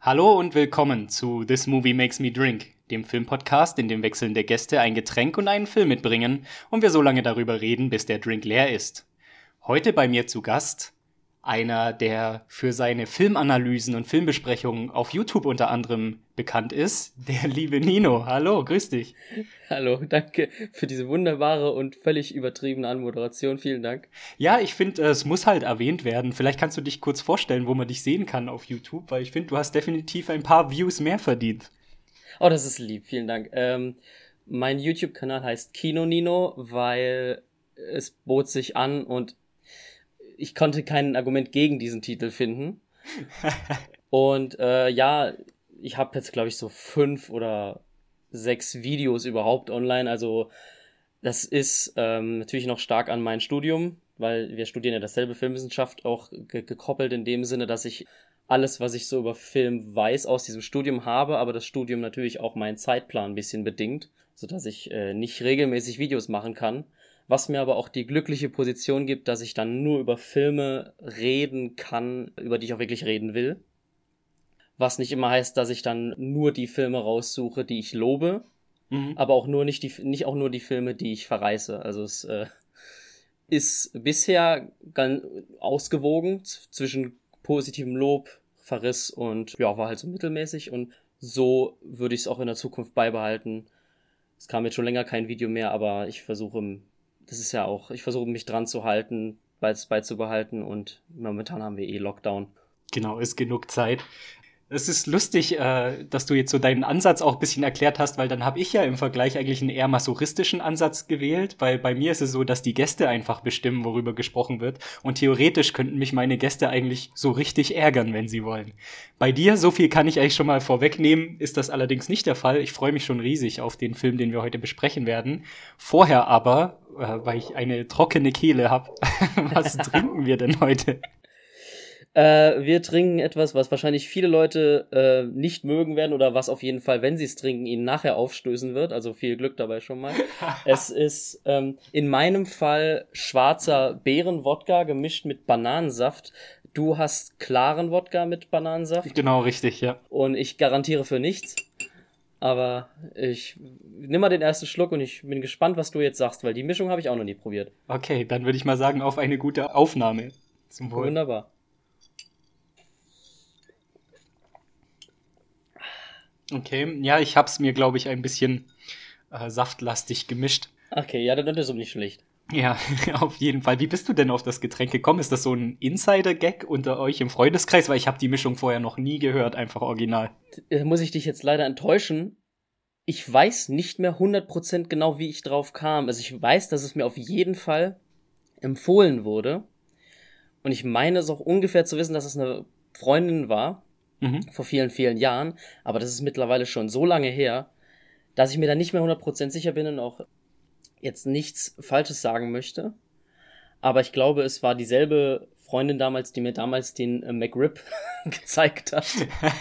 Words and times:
Hallo 0.00 0.38
und 0.38 0.54
willkommen 0.54 1.08
zu 1.08 1.42
This 1.42 1.66
Movie 1.66 1.92
Makes 1.92 2.20
Me 2.20 2.30
Drink, 2.30 2.66
dem 2.88 3.02
Filmpodcast, 3.02 3.80
in 3.80 3.88
dem 3.88 4.00
wechselnde 4.04 4.44
Gäste 4.44 4.80
ein 4.80 4.94
Getränk 4.94 5.36
und 5.36 5.48
einen 5.48 5.66
Film 5.66 5.88
mitbringen 5.88 6.46
und 6.70 6.82
wir 6.82 6.90
so 6.90 7.02
lange 7.02 7.24
darüber 7.24 7.60
reden, 7.60 7.90
bis 7.90 8.06
der 8.06 8.20
Drink 8.20 8.44
leer 8.44 8.72
ist. 8.72 9.08
Heute 9.66 9.92
bei 9.92 10.06
mir 10.06 10.28
zu 10.28 10.40
Gast 10.40 10.92
einer, 11.42 11.92
der 11.92 12.44
für 12.48 12.72
seine 12.72 13.06
Filmanalysen 13.06 13.94
und 13.94 14.06
Filmbesprechungen 14.06 14.90
auf 14.90 15.10
YouTube 15.10 15.46
unter 15.46 15.70
anderem 15.70 16.18
bekannt 16.36 16.72
ist, 16.72 17.14
der 17.16 17.48
liebe 17.48 17.80
Nino. 17.80 18.26
Hallo, 18.26 18.64
grüß 18.64 18.90
dich. 18.90 19.14
Hallo, 19.70 19.96
danke 19.96 20.48
für 20.72 20.86
diese 20.86 21.08
wunderbare 21.08 21.72
und 21.72 21.96
völlig 21.96 22.34
übertriebene 22.34 22.88
Anmoderation. 22.88 23.58
Vielen 23.58 23.82
Dank. 23.82 24.08
Ja, 24.36 24.60
ich 24.60 24.74
finde, 24.74 25.02
es 25.02 25.24
muss 25.24 25.46
halt 25.46 25.62
erwähnt 25.62 26.04
werden. 26.04 26.32
Vielleicht 26.32 26.60
kannst 26.60 26.76
du 26.76 26.80
dich 26.80 27.00
kurz 27.00 27.20
vorstellen, 27.20 27.66
wo 27.66 27.74
man 27.74 27.88
dich 27.88 28.02
sehen 28.02 28.26
kann 28.26 28.48
auf 28.48 28.64
YouTube, 28.64 29.10
weil 29.10 29.22
ich 29.22 29.32
finde, 29.32 29.48
du 29.48 29.56
hast 29.56 29.74
definitiv 29.74 30.30
ein 30.30 30.42
paar 30.42 30.70
Views 30.70 31.00
mehr 31.00 31.18
verdient. 31.18 31.70
Oh, 32.40 32.48
das 32.48 32.66
ist 32.66 32.78
lieb. 32.78 33.06
Vielen 33.06 33.26
Dank. 33.26 33.50
Ähm, 33.52 33.96
mein 34.46 34.78
YouTube-Kanal 34.78 35.42
heißt 35.42 35.74
Kino 35.74 36.06
Nino, 36.06 36.54
weil 36.56 37.42
es 37.74 38.10
bot 38.10 38.48
sich 38.48 38.76
an 38.76 39.04
und 39.04 39.36
ich 40.38 40.54
konnte 40.54 40.82
kein 40.84 41.16
Argument 41.16 41.52
gegen 41.52 41.78
diesen 41.78 42.00
Titel 42.00 42.30
finden. 42.30 42.80
Und 44.10 44.58
äh, 44.58 44.88
ja, 44.88 45.34
ich 45.80 45.98
habe 45.98 46.16
jetzt, 46.16 46.32
glaube 46.32 46.48
ich, 46.48 46.56
so 46.56 46.68
fünf 46.68 47.28
oder 47.28 47.80
sechs 48.30 48.82
Videos 48.82 49.24
überhaupt 49.24 49.68
online. 49.68 50.08
Also 50.08 50.50
das 51.22 51.44
ist 51.44 51.92
ähm, 51.96 52.38
natürlich 52.38 52.66
noch 52.66 52.78
stark 52.78 53.08
an 53.08 53.20
mein 53.20 53.40
Studium, 53.40 53.96
weil 54.16 54.56
wir 54.56 54.66
studieren 54.66 54.94
ja 54.94 55.00
dasselbe 55.00 55.34
Filmwissenschaft 55.34 56.04
auch 56.04 56.30
ge 56.30 56.62
gekoppelt 56.62 57.12
in 57.12 57.24
dem 57.24 57.44
Sinne, 57.44 57.66
dass 57.66 57.84
ich 57.84 58.06
alles, 58.46 58.80
was 58.80 58.94
ich 58.94 59.08
so 59.08 59.18
über 59.18 59.34
Film 59.34 59.94
weiß, 59.94 60.26
aus 60.26 60.44
diesem 60.44 60.62
Studium 60.62 61.04
habe, 61.04 61.38
aber 61.38 61.52
das 61.52 61.66
Studium 61.66 62.00
natürlich 62.00 62.40
auch 62.40 62.54
meinen 62.54 62.76
Zeitplan 62.78 63.32
ein 63.32 63.34
bisschen 63.34 63.64
bedingt, 63.64 64.10
sodass 64.34 64.64
ich 64.66 64.90
äh, 64.90 65.12
nicht 65.12 65.42
regelmäßig 65.42 65.98
Videos 65.98 66.28
machen 66.28 66.54
kann 66.54 66.84
was 67.28 67.50
mir 67.50 67.60
aber 67.60 67.76
auch 67.76 67.88
die 67.88 68.06
glückliche 68.06 68.48
Position 68.48 69.06
gibt, 69.06 69.28
dass 69.28 69.42
ich 69.42 69.52
dann 69.52 69.82
nur 69.82 70.00
über 70.00 70.16
Filme 70.16 70.94
reden 71.00 71.76
kann, 71.76 72.32
über 72.40 72.58
die 72.58 72.66
ich 72.66 72.74
auch 72.74 72.78
wirklich 72.78 73.04
reden 73.04 73.34
will. 73.34 73.62
Was 74.78 74.98
nicht 74.98 75.12
immer 75.12 75.28
heißt, 75.28 75.56
dass 75.56 75.68
ich 75.68 75.82
dann 75.82 76.14
nur 76.16 76.52
die 76.52 76.66
Filme 76.66 76.98
raussuche, 76.98 77.64
die 77.64 77.78
ich 77.78 77.92
lobe, 77.92 78.44
mhm. 78.88 79.12
aber 79.16 79.34
auch 79.34 79.46
nur 79.46 79.66
nicht 79.66 79.82
die, 79.82 79.92
nicht 80.02 80.24
auch 80.24 80.34
nur 80.34 80.50
die 80.50 80.60
Filme, 80.60 80.94
die 80.94 81.12
ich 81.12 81.26
verreiße. 81.26 81.84
Also 81.84 82.02
es 82.02 82.24
äh, 82.24 82.46
ist 83.48 83.90
bisher 83.92 84.72
ganz 84.94 85.22
ausgewogen 85.58 86.42
zwischen 86.44 87.18
positivem 87.42 87.94
Lob, 87.94 88.30
Verriss 88.56 89.10
und 89.10 89.58
ja, 89.58 89.76
war 89.76 89.88
halt 89.88 89.98
so 89.98 90.06
mittelmäßig 90.06 90.70
und 90.70 90.92
so 91.18 91.76
würde 91.82 92.14
ich 92.14 92.22
es 92.22 92.28
auch 92.28 92.38
in 92.38 92.46
der 92.46 92.56
Zukunft 92.56 92.94
beibehalten. 92.94 93.66
Es 94.38 94.46
kam 94.46 94.64
jetzt 94.64 94.74
schon 94.74 94.84
länger 94.84 95.04
kein 95.04 95.28
Video 95.28 95.48
mehr, 95.48 95.72
aber 95.72 96.06
ich 96.08 96.22
versuche 96.22 96.78
das 97.28 97.38
ist 97.38 97.52
ja 97.52 97.64
auch, 97.64 97.90
ich 97.90 98.02
versuche 98.02 98.28
mich 98.28 98.46
dran 98.46 98.66
zu 98.66 98.84
halten, 98.84 99.38
beizubehalten 99.60 100.62
und 100.62 101.02
momentan 101.08 101.62
haben 101.62 101.76
wir 101.76 101.86
eh 101.86 101.98
Lockdown. 101.98 102.48
Genau, 102.92 103.18
ist 103.18 103.36
genug 103.36 103.70
Zeit. 103.70 104.02
Es 104.70 104.86
ist 104.86 105.06
lustig, 105.06 105.58
äh, 105.58 106.04
dass 106.10 106.26
du 106.26 106.34
jetzt 106.34 106.50
so 106.50 106.58
deinen 106.58 106.84
Ansatz 106.84 107.22
auch 107.22 107.34
ein 107.34 107.38
bisschen 107.38 107.62
erklärt 107.62 107.98
hast, 107.98 108.18
weil 108.18 108.28
dann 108.28 108.44
habe 108.44 108.58
ich 108.58 108.74
ja 108.74 108.82
im 108.82 108.98
Vergleich 108.98 109.38
eigentlich 109.38 109.62
einen 109.62 109.70
eher 109.70 109.88
masochistischen 109.88 110.60
Ansatz 110.60 111.06
gewählt, 111.06 111.56
weil 111.58 111.78
bei 111.78 111.94
mir 111.94 112.12
ist 112.12 112.20
es 112.20 112.32
so, 112.32 112.44
dass 112.44 112.60
die 112.60 112.74
Gäste 112.74 113.08
einfach 113.08 113.40
bestimmen, 113.40 113.86
worüber 113.86 114.14
gesprochen 114.14 114.60
wird. 114.60 114.78
Und 115.02 115.16
theoretisch 115.16 115.72
könnten 115.72 115.96
mich 115.96 116.12
meine 116.12 116.36
Gäste 116.36 116.68
eigentlich 116.68 117.10
so 117.14 117.30
richtig 117.30 117.76
ärgern, 117.76 118.12
wenn 118.12 118.28
sie 118.28 118.44
wollen. 118.44 118.74
Bei 119.18 119.32
dir, 119.32 119.56
so 119.56 119.70
viel 119.70 119.88
kann 119.88 120.06
ich 120.06 120.20
eigentlich 120.20 120.34
schon 120.34 120.46
mal 120.46 120.60
vorwegnehmen, 120.60 121.36
ist 121.38 121.56
das 121.56 121.70
allerdings 121.70 122.10
nicht 122.10 122.26
der 122.26 122.34
Fall. 122.34 122.58
Ich 122.58 122.72
freue 122.72 122.92
mich 122.92 123.06
schon 123.06 123.20
riesig 123.20 123.62
auf 123.62 123.78
den 123.78 123.94
Film, 123.94 124.18
den 124.18 124.32
wir 124.32 124.42
heute 124.42 124.58
besprechen 124.58 125.06
werden. 125.06 125.44
Vorher 125.78 126.26
aber, 126.26 126.78
weil 126.98 127.38
ich 127.38 127.56
eine 127.56 127.88
trockene 127.88 128.32
Kehle 128.32 128.70
habe, 128.70 128.90
was 129.54 129.76
trinken 129.76 130.26
wir 130.26 130.36
denn 130.36 130.60
heute? 130.60 131.00
Äh, 132.14 132.64
wir 132.64 132.82
trinken 132.82 133.20
etwas, 133.20 133.54
was 133.54 133.70
wahrscheinlich 133.70 134.08
viele 134.08 134.28
Leute 134.28 134.88
äh, 134.90 135.22
nicht 135.32 135.64
mögen 135.64 135.94
werden 135.94 136.12
oder 136.12 136.34
was 136.34 136.48
auf 136.48 136.62
jeden 136.62 136.80
Fall, 136.80 137.00
wenn 137.02 137.16
sie 137.16 137.24
es 137.24 137.36
trinken, 137.36 137.66
ihnen 137.66 137.84
nachher 137.84 138.16
aufstößen 138.16 138.74
wird. 138.74 138.92
Also 138.92 139.14
viel 139.14 139.36
Glück 139.36 139.56
dabei 139.56 139.80
schon 139.80 140.00
mal. 140.00 140.14
es 140.64 140.90
ist 140.90 141.42
ähm, 141.44 141.78
in 141.92 142.08
meinem 142.08 142.46
Fall 142.46 143.06
schwarzer 143.12 144.00
Beerenwodka 144.02 144.82
gemischt 144.84 145.26
mit 145.26 145.46
Bananensaft. 145.46 146.32
Du 146.74 146.98
hast 146.98 147.38
klaren 147.38 147.90
Wodka 147.90 148.26
mit 148.26 148.50
Bananensaft. 148.50 149.14
Genau, 149.14 149.40
richtig, 149.40 149.80
ja. 149.80 149.98
Und 150.08 150.34
ich 150.34 150.58
garantiere 150.58 151.04
für 151.04 151.18
nichts. 151.18 151.56
Aber 152.40 152.88
ich 153.14 153.58
nimm 153.98 154.20
mal 154.20 154.28
den 154.28 154.42
ersten 154.42 154.66
Schluck 154.66 154.92
und 154.92 155.00
ich 155.00 155.22
bin 155.22 155.40
gespannt, 155.40 155.76
was 155.76 155.90
du 155.90 156.00
jetzt 156.00 156.18
sagst, 156.18 156.44
weil 156.44 156.54
die 156.54 156.62
Mischung 156.62 156.90
habe 156.90 157.00
ich 157.00 157.08
auch 157.08 157.16
noch 157.16 157.24
nie 157.24 157.34
probiert. 157.34 157.72
Okay, 157.88 158.24
dann 158.24 158.44
würde 158.44 158.56
ich 158.56 158.64
mal 158.64 158.76
sagen, 158.76 159.02
auf 159.02 159.18
eine 159.18 159.38
gute 159.38 159.74
Aufnahme. 159.74 160.30
Zum 160.68 160.90
Wohl. 160.90 161.06
Wunderbar. 161.06 161.50
Okay, 166.52 166.98
ja, 167.02 167.18
ich 167.18 167.36
hab's 167.36 167.58
mir, 167.58 167.72
glaube 167.72 167.98
ich, 167.98 168.08
ein 168.08 168.22
bisschen 168.22 168.64
äh, 169.30 169.50
saftlastig 169.50 170.28
gemischt. 170.28 170.70
Okay, 170.90 171.22
ja, 171.22 171.36
dann 171.36 171.56
ist 171.56 171.68
es 171.68 171.74
nicht 171.74 171.90
schlecht. 171.90 172.24
Ja, 172.50 172.78
auf 173.20 173.36
jeden 173.36 173.60
Fall. 173.62 173.78
Wie 173.80 173.86
bist 173.86 174.08
du 174.08 174.14
denn 174.14 174.30
auf 174.30 174.42
das 174.42 174.62
Getränk 174.62 174.90
gekommen? 174.90 175.20
Ist 175.20 175.30
das 175.32 175.42
so 175.42 175.54
ein 175.54 175.76
Insider-Gag 175.80 176.64
unter 176.66 176.98
euch 176.98 177.20
im 177.20 177.28
Freundeskreis? 177.28 177.90
Weil 177.90 177.98
ich 177.98 178.06
habe 178.06 178.18
die 178.18 178.28
Mischung 178.28 178.56
vorher 178.56 178.80
noch 178.80 178.96
nie 178.96 179.18
gehört, 179.18 179.56
einfach 179.56 179.82
original. 179.82 180.30
Äh, 180.70 180.84
muss 180.84 181.02
ich 181.02 181.10
dich 181.10 181.26
jetzt 181.26 181.42
leider 181.42 181.66
enttäuschen. 181.66 182.37
Ich 183.10 183.32
weiß 183.32 183.70
nicht 183.70 183.98
mehr 184.00 184.18
100% 184.18 184.88
genau, 184.88 185.18
wie 185.18 185.30
ich 185.30 185.40
drauf 185.40 185.72
kam. 185.72 186.08
Also 186.08 186.20
ich 186.20 186.42
weiß, 186.42 186.68
dass 186.68 186.82
es 186.82 186.94
mir 186.94 187.06
auf 187.06 187.16
jeden 187.16 187.54
Fall 187.54 187.96
empfohlen 188.60 189.24
wurde. 189.24 189.62
Und 190.62 190.72
ich 190.72 190.84
meine 190.84 191.20
es 191.20 191.30
auch 191.30 191.40
ungefähr 191.40 191.86
zu 191.86 191.96
wissen, 191.96 192.12
dass 192.12 192.26
es 192.26 192.36
eine 192.36 192.66
Freundin 192.92 193.48
war, 193.48 193.82
mhm. 194.20 194.42
vor 194.52 194.66
vielen, 194.66 194.90
vielen 194.90 195.16
Jahren. 195.16 195.54
Aber 195.84 196.00
das 196.00 196.10
ist 196.10 196.20
mittlerweile 196.20 196.66
schon 196.66 196.90
so 196.90 197.06
lange 197.06 197.30
her, 197.30 197.70
dass 198.34 198.52
ich 198.52 198.58
mir 198.58 198.66
da 198.66 198.74
nicht 198.74 198.92
mehr 198.92 199.00
100% 199.00 199.48
sicher 199.48 199.72
bin 199.72 199.86
und 199.86 200.00
auch 200.00 200.26
jetzt 201.00 201.24
nichts 201.24 201.76
Falsches 201.80 202.20
sagen 202.20 202.52
möchte. 202.52 202.92
Aber 203.80 204.02
ich 204.02 204.12
glaube, 204.12 204.42
es 204.42 204.62
war 204.62 204.74
dieselbe 204.74 205.48
Freundin 205.68 205.98
damals, 205.98 206.32
die 206.32 206.40
mir 206.40 206.52
damals 206.52 206.94
den 206.94 207.22
äh, 207.22 207.32
McRib 207.32 207.80
gezeigt 208.24 208.92
hat. 208.92 209.06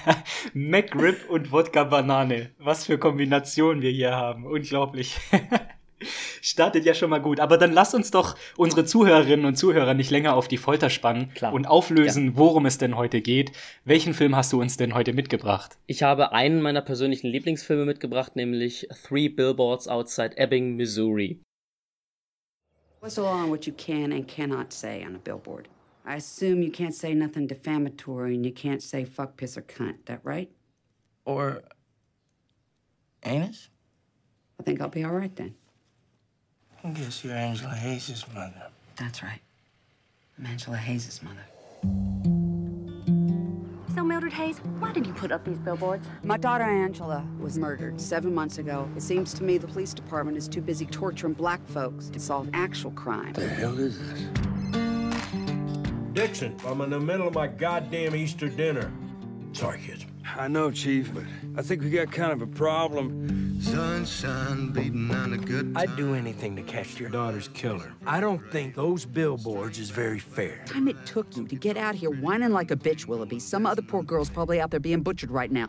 McRib 0.53 1.29
und 1.29 1.51
Wodka 1.51 1.83
Banane. 1.83 2.51
Was 2.59 2.85
für 2.85 2.97
Kombinationen 2.97 3.81
wir 3.81 3.91
hier 3.91 4.15
haben. 4.15 4.45
Unglaublich. 4.45 5.17
Startet 6.41 6.85
ja 6.85 6.93
schon 6.93 7.09
mal 7.09 7.19
gut. 7.19 7.41
Aber 7.41 7.57
dann 7.57 7.73
lass 7.73 7.93
uns 7.93 8.11
doch 8.11 8.37
unsere 8.55 8.85
Zuhörerinnen 8.85 9.45
und 9.45 9.57
Zuhörer 9.57 9.95
nicht 9.95 10.09
länger 10.09 10.35
auf 10.35 10.47
die 10.47 10.57
Folter 10.57 10.89
spannen 10.89 11.33
Klar. 11.33 11.51
und 11.51 11.65
auflösen, 11.65 12.27
ja. 12.27 12.31
worum 12.35 12.65
es 12.67 12.77
denn 12.77 12.95
heute 12.95 13.19
geht. 13.19 13.51
Welchen 13.83 14.13
Film 14.13 14.33
hast 14.33 14.53
du 14.53 14.61
uns 14.61 14.77
denn 14.77 14.93
heute 14.93 15.11
mitgebracht? 15.11 15.77
Ich 15.87 16.03
habe 16.03 16.31
einen 16.31 16.61
meiner 16.61 16.81
persönlichen 16.81 17.27
Lieblingsfilme 17.27 17.83
mitgebracht, 17.83 18.37
nämlich 18.37 18.87
Three 19.05 19.27
Billboards 19.27 19.89
Outside 19.89 20.37
Ebbing, 20.37 20.77
Missouri. 20.77 21.41
What's 23.01 23.15
the 23.15 23.21
law 23.21 23.43
on 23.43 23.49
what 23.49 23.65
you 23.65 23.73
can 23.73 24.13
and 24.13 24.25
cannot 24.25 24.71
say 24.71 25.05
on 25.05 25.15
a 25.15 25.19
billboard? 25.19 25.67
I 26.07 26.15
assume 26.15 26.63
you 26.63 26.71
can't 26.71 26.95
say 26.95 27.13
nothing 27.13 27.47
defamatory 27.47 28.33
and 28.33 28.45
you 28.45 28.53
can't 28.53 28.81
say 28.81 29.03
fuck, 29.03 29.35
piss 29.35 29.57
or 29.57 29.61
cunt. 29.61 30.05
That 30.05 30.21
right? 30.23 30.49
Or 31.25 31.63
anus? 33.23 33.67
I 34.57 34.63
think 34.63 34.79
I'll 34.79 34.87
be 34.87 35.03
all 35.03 35.11
right 35.11 35.35
then. 35.35 35.53
I 36.81 36.91
guess 36.91 37.25
you're 37.25 37.33
Angela 37.33 37.75
Hayes' 37.75 38.23
mother. 38.33 38.67
That's 38.95 39.21
right. 39.21 39.41
I'm 40.39 40.45
Angela 40.45 40.77
Hayes' 40.77 41.19
mother. 41.21 41.43
So, 43.93 44.01
Mildred 44.01 44.31
Hayes, 44.31 44.59
why 44.79 44.93
did 44.93 45.05
you 45.05 45.11
put 45.11 45.33
up 45.33 45.43
these 45.43 45.59
billboards? 45.59 46.07
My 46.23 46.37
daughter 46.37 46.63
Angela 46.63 47.27
was 47.37 47.57
murdered 47.57 47.99
seven 47.99 48.33
months 48.33 48.59
ago. 48.59 48.89
It 48.95 49.01
seems 49.01 49.33
to 49.33 49.43
me 49.43 49.57
the 49.57 49.67
police 49.67 49.93
department 49.93 50.37
is 50.37 50.47
too 50.47 50.61
busy 50.61 50.85
torturing 50.85 51.33
black 51.33 51.67
folks 51.67 52.07
to 52.09 52.19
solve 52.19 52.49
actual 52.53 52.91
crime. 52.91 53.33
What 53.33 53.35
the 53.35 53.49
hell 53.49 53.77
is 53.77 53.99
this? 53.99 54.46
Dixon, 56.17 56.57
I'm 56.65 56.81
in 56.81 56.89
the 56.89 56.99
middle 56.99 57.27
of 57.27 57.35
my 57.35 57.45
goddamn 57.45 58.15
Easter 58.15 58.49
dinner. 58.49 58.91
Sorry, 59.53 59.79
kids. 59.79 60.03
I 60.35 60.47
know, 60.47 60.71
Chief, 60.71 61.13
but 61.13 61.25
I 61.55 61.61
think 61.61 61.83
we 61.83 61.91
got 61.91 62.11
kind 62.11 62.31
of 62.31 62.41
a 62.41 62.47
problem. 62.47 63.61
Sunshine 63.61 64.71
beating 64.71 65.11
on 65.11 65.33
a 65.33 65.37
good 65.37 65.75
time. 65.75 65.77
I'd 65.77 65.95
do 65.95 66.15
anything 66.15 66.55
to 66.55 66.63
catch 66.63 66.99
your 66.99 67.09
daughter's 67.09 67.49
killer. 67.49 67.93
I 68.07 68.19
don't 68.19 68.41
think 68.51 68.73
those 68.73 69.05
billboards 69.05 69.77
is 69.77 69.91
very 69.91 70.17
fair. 70.17 70.63
The 70.65 70.73
Time 70.73 70.87
it 70.87 71.05
took 71.05 71.37
you 71.37 71.45
to 71.45 71.55
get 71.55 71.77
out 71.77 71.93
here 71.93 72.09
whining 72.09 72.51
like 72.51 72.71
a 72.71 72.75
bitch, 72.75 73.05
Willoughby. 73.05 73.37
Some 73.39 73.67
other 73.67 73.83
poor 73.83 74.01
girl's 74.01 74.31
probably 74.31 74.59
out 74.59 74.71
there 74.71 74.79
being 74.79 75.01
butchered 75.03 75.29
right 75.29 75.51
now. 75.51 75.67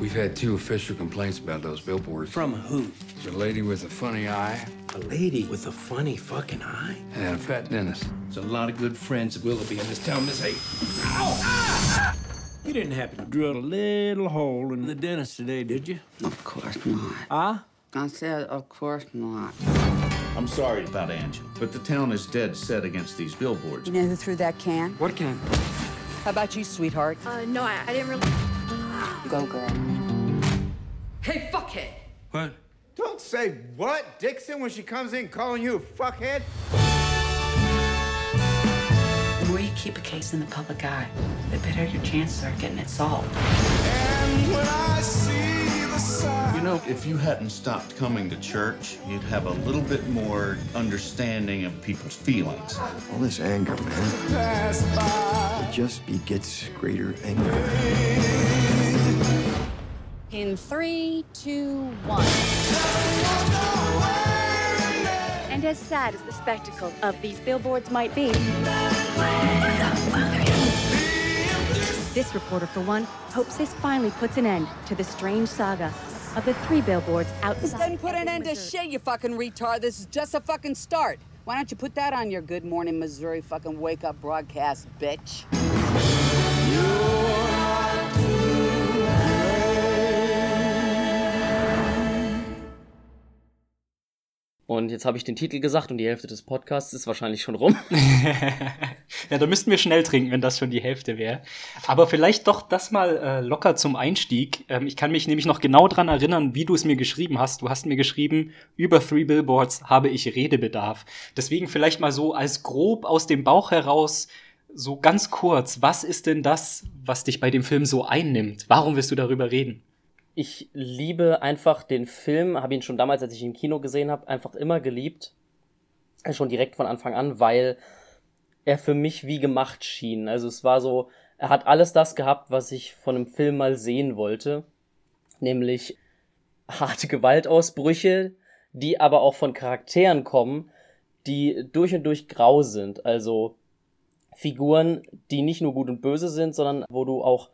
We've 0.00 0.14
had 0.14 0.34
two 0.34 0.54
official 0.54 0.96
complaints 0.96 1.38
about 1.38 1.60
those 1.60 1.82
billboards. 1.82 2.30
From 2.30 2.54
who? 2.54 2.90
The 3.22 3.36
lady 3.36 3.60
with 3.60 3.84
a 3.84 3.88
funny 3.88 4.28
eye. 4.28 4.66
A 4.94 4.98
lady 5.00 5.44
with 5.44 5.66
a 5.66 5.72
funny 5.72 6.16
fucking 6.16 6.62
eye? 6.62 6.96
And 7.16 7.36
a 7.36 7.38
fat 7.38 7.68
dentist. 7.68 8.06
There's 8.30 8.38
a 8.38 8.48
lot 8.48 8.70
of 8.70 8.78
good 8.78 8.96
friends 8.96 9.36
of 9.36 9.44
Willoughby 9.44 9.78
in 9.78 9.86
this 9.88 9.98
town, 9.98 10.24
Miss 10.24 10.40
Hay. 10.42 10.54
Ow! 11.04 11.38
Ah! 11.42 12.14
ah! 12.14 12.16
You 12.64 12.72
didn't 12.72 12.92
happen 12.92 13.18
to 13.18 13.24
drill 13.26 13.58
a 13.58 13.60
little 13.60 14.30
hole 14.30 14.72
in 14.72 14.86
the 14.86 14.94
dentist 14.94 15.36
today, 15.36 15.64
did 15.64 15.86
you? 15.86 15.98
Of 16.24 16.42
course 16.44 16.78
not. 16.86 17.14
Huh? 17.30 17.58
I 17.94 18.06
said, 18.06 18.44
of 18.44 18.70
course 18.70 19.04
not. 19.12 19.52
I'm 20.34 20.48
sorry 20.48 20.84
about 20.86 21.10
Angela, 21.10 21.46
but 21.58 21.72
the 21.72 21.78
town 21.80 22.10
is 22.10 22.24
dead 22.26 22.56
set 22.56 22.86
against 22.86 23.18
these 23.18 23.34
billboards. 23.34 23.86
You 23.86 23.92
know 23.92 24.08
who 24.08 24.16
threw 24.16 24.36
that 24.36 24.58
can? 24.58 24.92
What 24.92 25.14
can? 25.14 25.38
How 26.24 26.30
about 26.30 26.56
you, 26.56 26.64
sweetheart? 26.64 27.18
Uh, 27.26 27.44
no, 27.44 27.62
I, 27.64 27.82
I 27.86 27.92
didn't 27.92 28.08
really. 28.08 28.50
Go, 29.28 29.46
girl. 29.46 29.89
Hey, 31.22 31.50
fuckhead! 31.52 31.88
What? 32.30 32.54
Don't 32.96 33.20
say 33.20 33.50
what, 33.76 34.18
Dixon, 34.18 34.58
when 34.58 34.70
she 34.70 34.82
comes 34.82 35.12
in 35.12 35.28
calling 35.28 35.62
you 35.62 35.76
a 35.76 35.78
fuckhead. 35.78 36.40
The 39.40 39.46
more 39.48 39.60
you 39.60 39.70
keep 39.76 39.98
a 39.98 40.00
case 40.00 40.32
in 40.32 40.40
the 40.40 40.46
public 40.46 40.82
eye, 40.82 41.06
the 41.50 41.58
better 41.58 41.84
your 41.84 42.02
chances 42.02 42.42
are 42.42 42.52
getting 42.52 42.78
it 42.78 42.88
solved. 42.88 43.28
You 46.56 46.62
know, 46.62 46.80
if 46.88 47.04
you 47.04 47.18
hadn't 47.18 47.50
stopped 47.50 47.96
coming 47.96 48.30
to 48.30 48.40
church, 48.40 48.96
you'd 49.06 49.22
have 49.24 49.44
a 49.44 49.52
little 49.66 49.82
bit 49.82 50.08
more 50.08 50.56
understanding 50.74 51.66
of 51.66 51.82
people's 51.82 52.16
feelings. 52.16 52.78
All 53.12 53.18
this 53.18 53.40
anger, 53.40 53.76
man. 53.76 55.64
It 55.68 55.72
just 55.72 56.06
begets 56.06 56.66
greater 56.78 57.14
anger. 57.24 58.69
In 60.32 60.56
three, 60.56 61.24
two, 61.34 61.82
one. 62.06 62.24
And 65.50 65.64
as 65.64 65.76
sad 65.76 66.14
as 66.14 66.22
the 66.22 66.32
spectacle 66.32 66.92
of 67.02 67.20
these 67.20 67.40
billboards 67.40 67.90
might 67.90 68.14
be, 68.14 68.28
this 72.14 72.32
reporter, 72.32 72.66
for 72.66 72.80
one, 72.82 73.02
hopes 73.32 73.56
this 73.56 73.74
finally 73.74 74.10
puts 74.12 74.36
an 74.36 74.46
end 74.46 74.68
to 74.86 74.94
the 74.94 75.02
strange 75.02 75.48
saga 75.48 75.92
of 76.36 76.44
the 76.44 76.54
three 76.54 76.80
billboards 76.80 77.28
This 77.28 77.42
outside. 77.42 77.78
doesn't 77.78 77.98
put 77.98 78.14
an 78.14 78.28
end 78.28 78.44
to 78.44 78.54
shit, 78.54 78.86
you 78.86 79.00
fucking 79.00 79.32
retard. 79.32 79.80
This 79.80 79.98
is 79.98 80.06
just 80.06 80.34
a 80.34 80.40
fucking 80.40 80.76
start. 80.76 81.18
Why 81.42 81.56
don't 81.56 81.68
you 81.72 81.76
put 81.76 81.96
that 81.96 82.12
on 82.12 82.30
your 82.30 82.42
Good 82.42 82.64
Morning 82.64 83.00
Missouri 83.00 83.40
fucking 83.40 83.80
wake 83.80 84.04
up 84.04 84.20
broadcast, 84.20 84.86
bitch? 85.00 85.44
Und 94.70 94.92
jetzt 94.92 95.04
habe 95.04 95.16
ich 95.16 95.24
den 95.24 95.34
Titel 95.34 95.58
gesagt 95.58 95.90
und 95.90 95.98
die 95.98 96.06
Hälfte 96.06 96.28
des 96.28 96.42
Podcasts 96.42 96.92
ist 96.92 97.08
wahrscheinlich 97.08 97.42
schon 97.42 97.56
rum. 97.56 97.76
ja, 99.28 99.36
da 99.36 99.46
müssten 99.48 99.68
wir 99.68 99.78
schnell 99.78 100.04
trinken, 100.04 100.30
wenn 100.30 100.40
das 100.40 100.58
schon 100.58 100.70
die 100.70 100.80
Hälfte 100.80 101.18
wäre. 101.18 101.40
Aber 101.88 102.06
vielleicht 102.06 102.46
doch 102.46 102.62
das 102.62 102.92
mal 102.92 103.16
äh, 103.16 103.40
locker 103.40 103.74
zum 103.74 103.96
Einstieg. 103.96 104.64
Ähm, 104.68 104.86
ich 104.86 104.94
kann 104.94 105.10
mich 105.10 105.26
nämlich 105.26 105.44
noch 105.44 105.58
genau 105.58 105.88
dran 105.88 106.06
erinnern, 106.06 106.54
wie 106.54 106.66
du 106.66 106.76
es 106.76 106.84
mir 106.84 106.94
geschrieben 106.94 107.40
hast. 107.40 107.62
Du 107.62 107.68
hast 107.68 107.84
mir 107.84 107.96
geschrieben, 107.96 108.52
über 108.76 109.00
Three 109.00 109.24
Billboards 109.24 109.82
habe 109.86 110.08
ich 110.08 110.36
Redebedarf. 110.36 111.04
Deswegen 111.36 111.66
vielleicht 111.66 111.98
mal 111.98 112.12
so 112.12 112.32
als 112.34 112.62
grob 112.62 113.06
aus 113.06 113.26
dem 113.26 113.42
Bauch 113.42 113.72
heraus, 113.72 114.28
so 114.72 115.00
ganz 115.00 115.32
kurz, 115.32 115.82
was 115.82 116.04
ist 116.04 116.26
denn 116.26 116.44
das, 116.44 116.84
was 117.04 117.24
dich 117.24 117.40
bei 117.40 117.50
dem 117.50 117.64
Film 117.64 117.84
so 117.84 118.04
einnimmt? 118.04 118.66
Warum 118.68 118.94
willst 118.94 119.10
du 119.10 119.16
darüber 119.16 119.50
reden? 119.50 119.82
Ich 120.34 120.70
liebe 120.72 121.42
einfach 121.42 121.82
den 121.82 122.06
Film, 122.06 122.60
habe 122.60 122.74
ihn 122.74 122.82
schon 122.82 122.96
damals, 122.96 123.22
als 123.22 123.34
ich 123.34 123.42
ihn 123.42 123.48
im 123.48 123.56
Kino 123.56 123.80
gesehen 123.80 124.10
habe, 124.10 124.28
einfach 124.28 124.54
immer 124.54 124.80
geliebt. 124.80 125.32
Äh, 126.24 126.32
Schon 126.32 126.48
direkt 126.48 126.76
von 126.76 126.86
Anfang 126.86 127.14
an, 127.14 127.40
weil 127.40 127.76
er 128.64 128.78
für 128.78 128.94
mich 128.94 129.26
wie 129.26 129.40
gemacht 129.40 129.84
schien. 129.84 130.28
Also 130.28 130.48
es 130.48 130.62
war 130.64 130.80
so, 130.80 131.08
er 131.38 131.48
hat 131.48 131.66
alles 131.66 131.92
das 131.92 132.14
gehabt, 132.14 132.50
was 132.50 132.70
ich 132.72 132.94
von 132.94 133.16
einem 133.16 133.26
Film 133.26 133.56
mal 133.56 133.76
sehen 133.76 134.16
wollte. 134.16 134.64
Nämlich 135.40 135.96
harte 136.68 137.08
Gewaltausbrüche, 137.08 138.32
die 138.72 139.00
aber 139.00 139.22
auch 139.22 139.34
von 139.34 139.54
Charakteren 139.54 140.24
kommen, 140.24 140.70
die 141.26 141.66
durch 141.72 141.94
und 141.94 142.04
durch 142.04 142.28
grau 142.28 142.62
sind. 142.62 143.04
Also 143.04 143.56
Figuren, 144.36 145.02
die 145.30 145.42
nicht 145.42 145.60
nur 145.60 145.74
gut 145.74 145.88
und 145.88 146.00
böse 146.00 146.28
sind, 146.28 146.54
sondern 146.54 146.84
wo 146.88 147.04
du 147.04 147.22
auch 147.22 147.50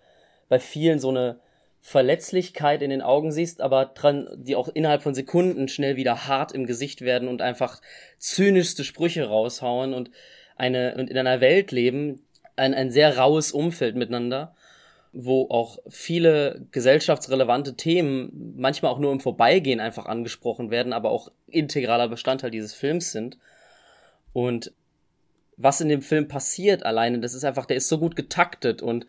bei 0.49 0.59
vielen 0.59 0.99
so 0.99 1.09
eine 1.09 1.41
Verletzlichkeit 1.87 2.83
in 2.83 2.91
den 2.91 3.01
Augen 3.01 3.31
siehst, 3.31 3.61
aber 3.61 3.87
dran, 3.87 4.29
die 4.35 4.57
auch 4.57 4.67
innerhalb 4.67 5.03
von 5.03 5.15
Sekunden 5.15 5.69
schnell 5.69 5.95
wieder 5.95 6.27
hart 6.27 6.51
im 6.51 6.67
Gesicht 6.67 7.03
werden 7.03 7.29
und 7.29 7.43
einfach 7.43 7.81
zynischste 8.19 8.83
Sprüche 8.83 9.29
raushauen 9.29 9.95
und 9.95 10.11
eine 10.57 10.97
und 10.97 11.09
in 11.11 11.17
einer 11.17 11.41
Welt 11.41 11.71
leben, 11.71 12.27
ein, 12.57 12.75
ein 12.75 12.91
sehr 12.91 13.17
raues 13.19 13.53
Umfeld 13.53 13.95
miteinander, 13.95 14.57
wo 15.13 15.49
auch 15.49 15.79
viele 15.89 16.67
gesellschaftsrelevante 16.73 17.77
Themen 17.77 18.55
manchmal 18.57 18.91
auch 18.91 18.99
nur 18.99 19.13
im 19.13 19.21
Vorbeigehen 19.21 19.79
einfach 19.79 20.07
angesprochen 20.07 20.73
werden, 20.73 20.93
aber 20.93 21.13
auch 21.13 21.31
integraler 21.47 22.09
Bestandteil 22.09 22.51
dieses 22.51 22.75
Films 22.75 23.13
sind. 23.13 23.39
Und 24.33 24.73
was 25.57 25.81
in 25.81 25.89
dem 25.89 26.03
Film 26.03 26.27
passiert 26.27 26.85
alleine, 26.85 27.21
das 27.21 27.33
ist 27.33 27.45
einfach, 27.45 27.65
der 27.65 27.77
ist 27.77 27.89
so 27.89 27.99
gut 27.99 28.17
getaktet 28.17 28.83
und 28.83 29.07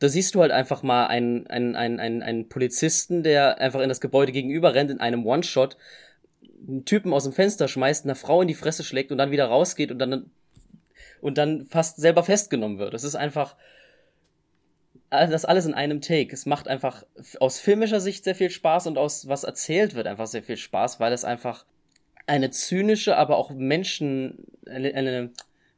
da 0.00 0.08
siehst 0.08 0.34
du 0.34 0.40
halt 0.40 0.50
einfach 0.50 0.82
mal 0.82 1.06
einen, 1.06 1.46
einen, 1.46 1.76
einen, 1.76 2.00
einen, 2.00 2.22
einen 2.22 2.48
Polizisten, 2.48 3.22
der 3.22 3.58
einfach 3.58 3.80
in 3.80 3.88
das 3.88 4.00
Gebäude 4.00 4.32
gegenüber 4.32 4.74
rennt 4.74 4.90
in 4.90 4.98
einem 4.98 5.26
One-Shot, 5.26 5.76
einen 6.66 6.86
Typen 6.86 7.12
aus 7.12 7.24
dem 7.24 7.34
Fenster 7.34 7.68
schmeißt, 7.68 8.04
einer 8.04 8.14
Frau 8.14 8.40
in 8.42 8.48
die 8.48 8.54
Fresse 8.54 8.82
schlägt 8.82 9.12
und 9.12 9.18
dann 9.18 9.30
wieder 9.30 9.46
rausgeht 9.46 9.92
und 9.92 9.98
dann 9.98 10.30
und 11.20 11.36
dann 11.36 11.66
fast 11.66 11.98
selber 11.98 12.24
festgenommen 12.24 12.78
wird. 12.78 12.94
Das 12.94 13.04
ist 13.04 13.14
einfach 13.14 13.56
das 15.10 15.44
alles 15.44 15.66
in 15.66 15.74
einem 15.74 16.00
Take. 16.00 16.32
Es 16.32 16.46
macht 16.46 16.66
einfach 16.66 17.04
aus 17.40 17.60
filmischer 17.60 18.00
Sicht 18.00 18.24
sehr 18.24 18.34
viel 18.34 18.48
Spaß 18.48 18.86
und 18.86 18.96
aus 18.96 19.28
was 19.28 19.44
erzählt 19.44 19.94
wird 19.94 20.06
einfach 20.06 20.26
sehr 20.26 20.42
viel 20.42 20.56
Spaß, 20.56 20.98
weil 20.98 21.12
es 21.12 21.24
einfach 21.24 21.66
eine 22.26 22.50
zynische, 22.50 23.16
aber 23.16 23.36
auch 23.36 23.50
Menschen 23.50 24.46
eine, 24.66 24.94
eine 24.94 25.30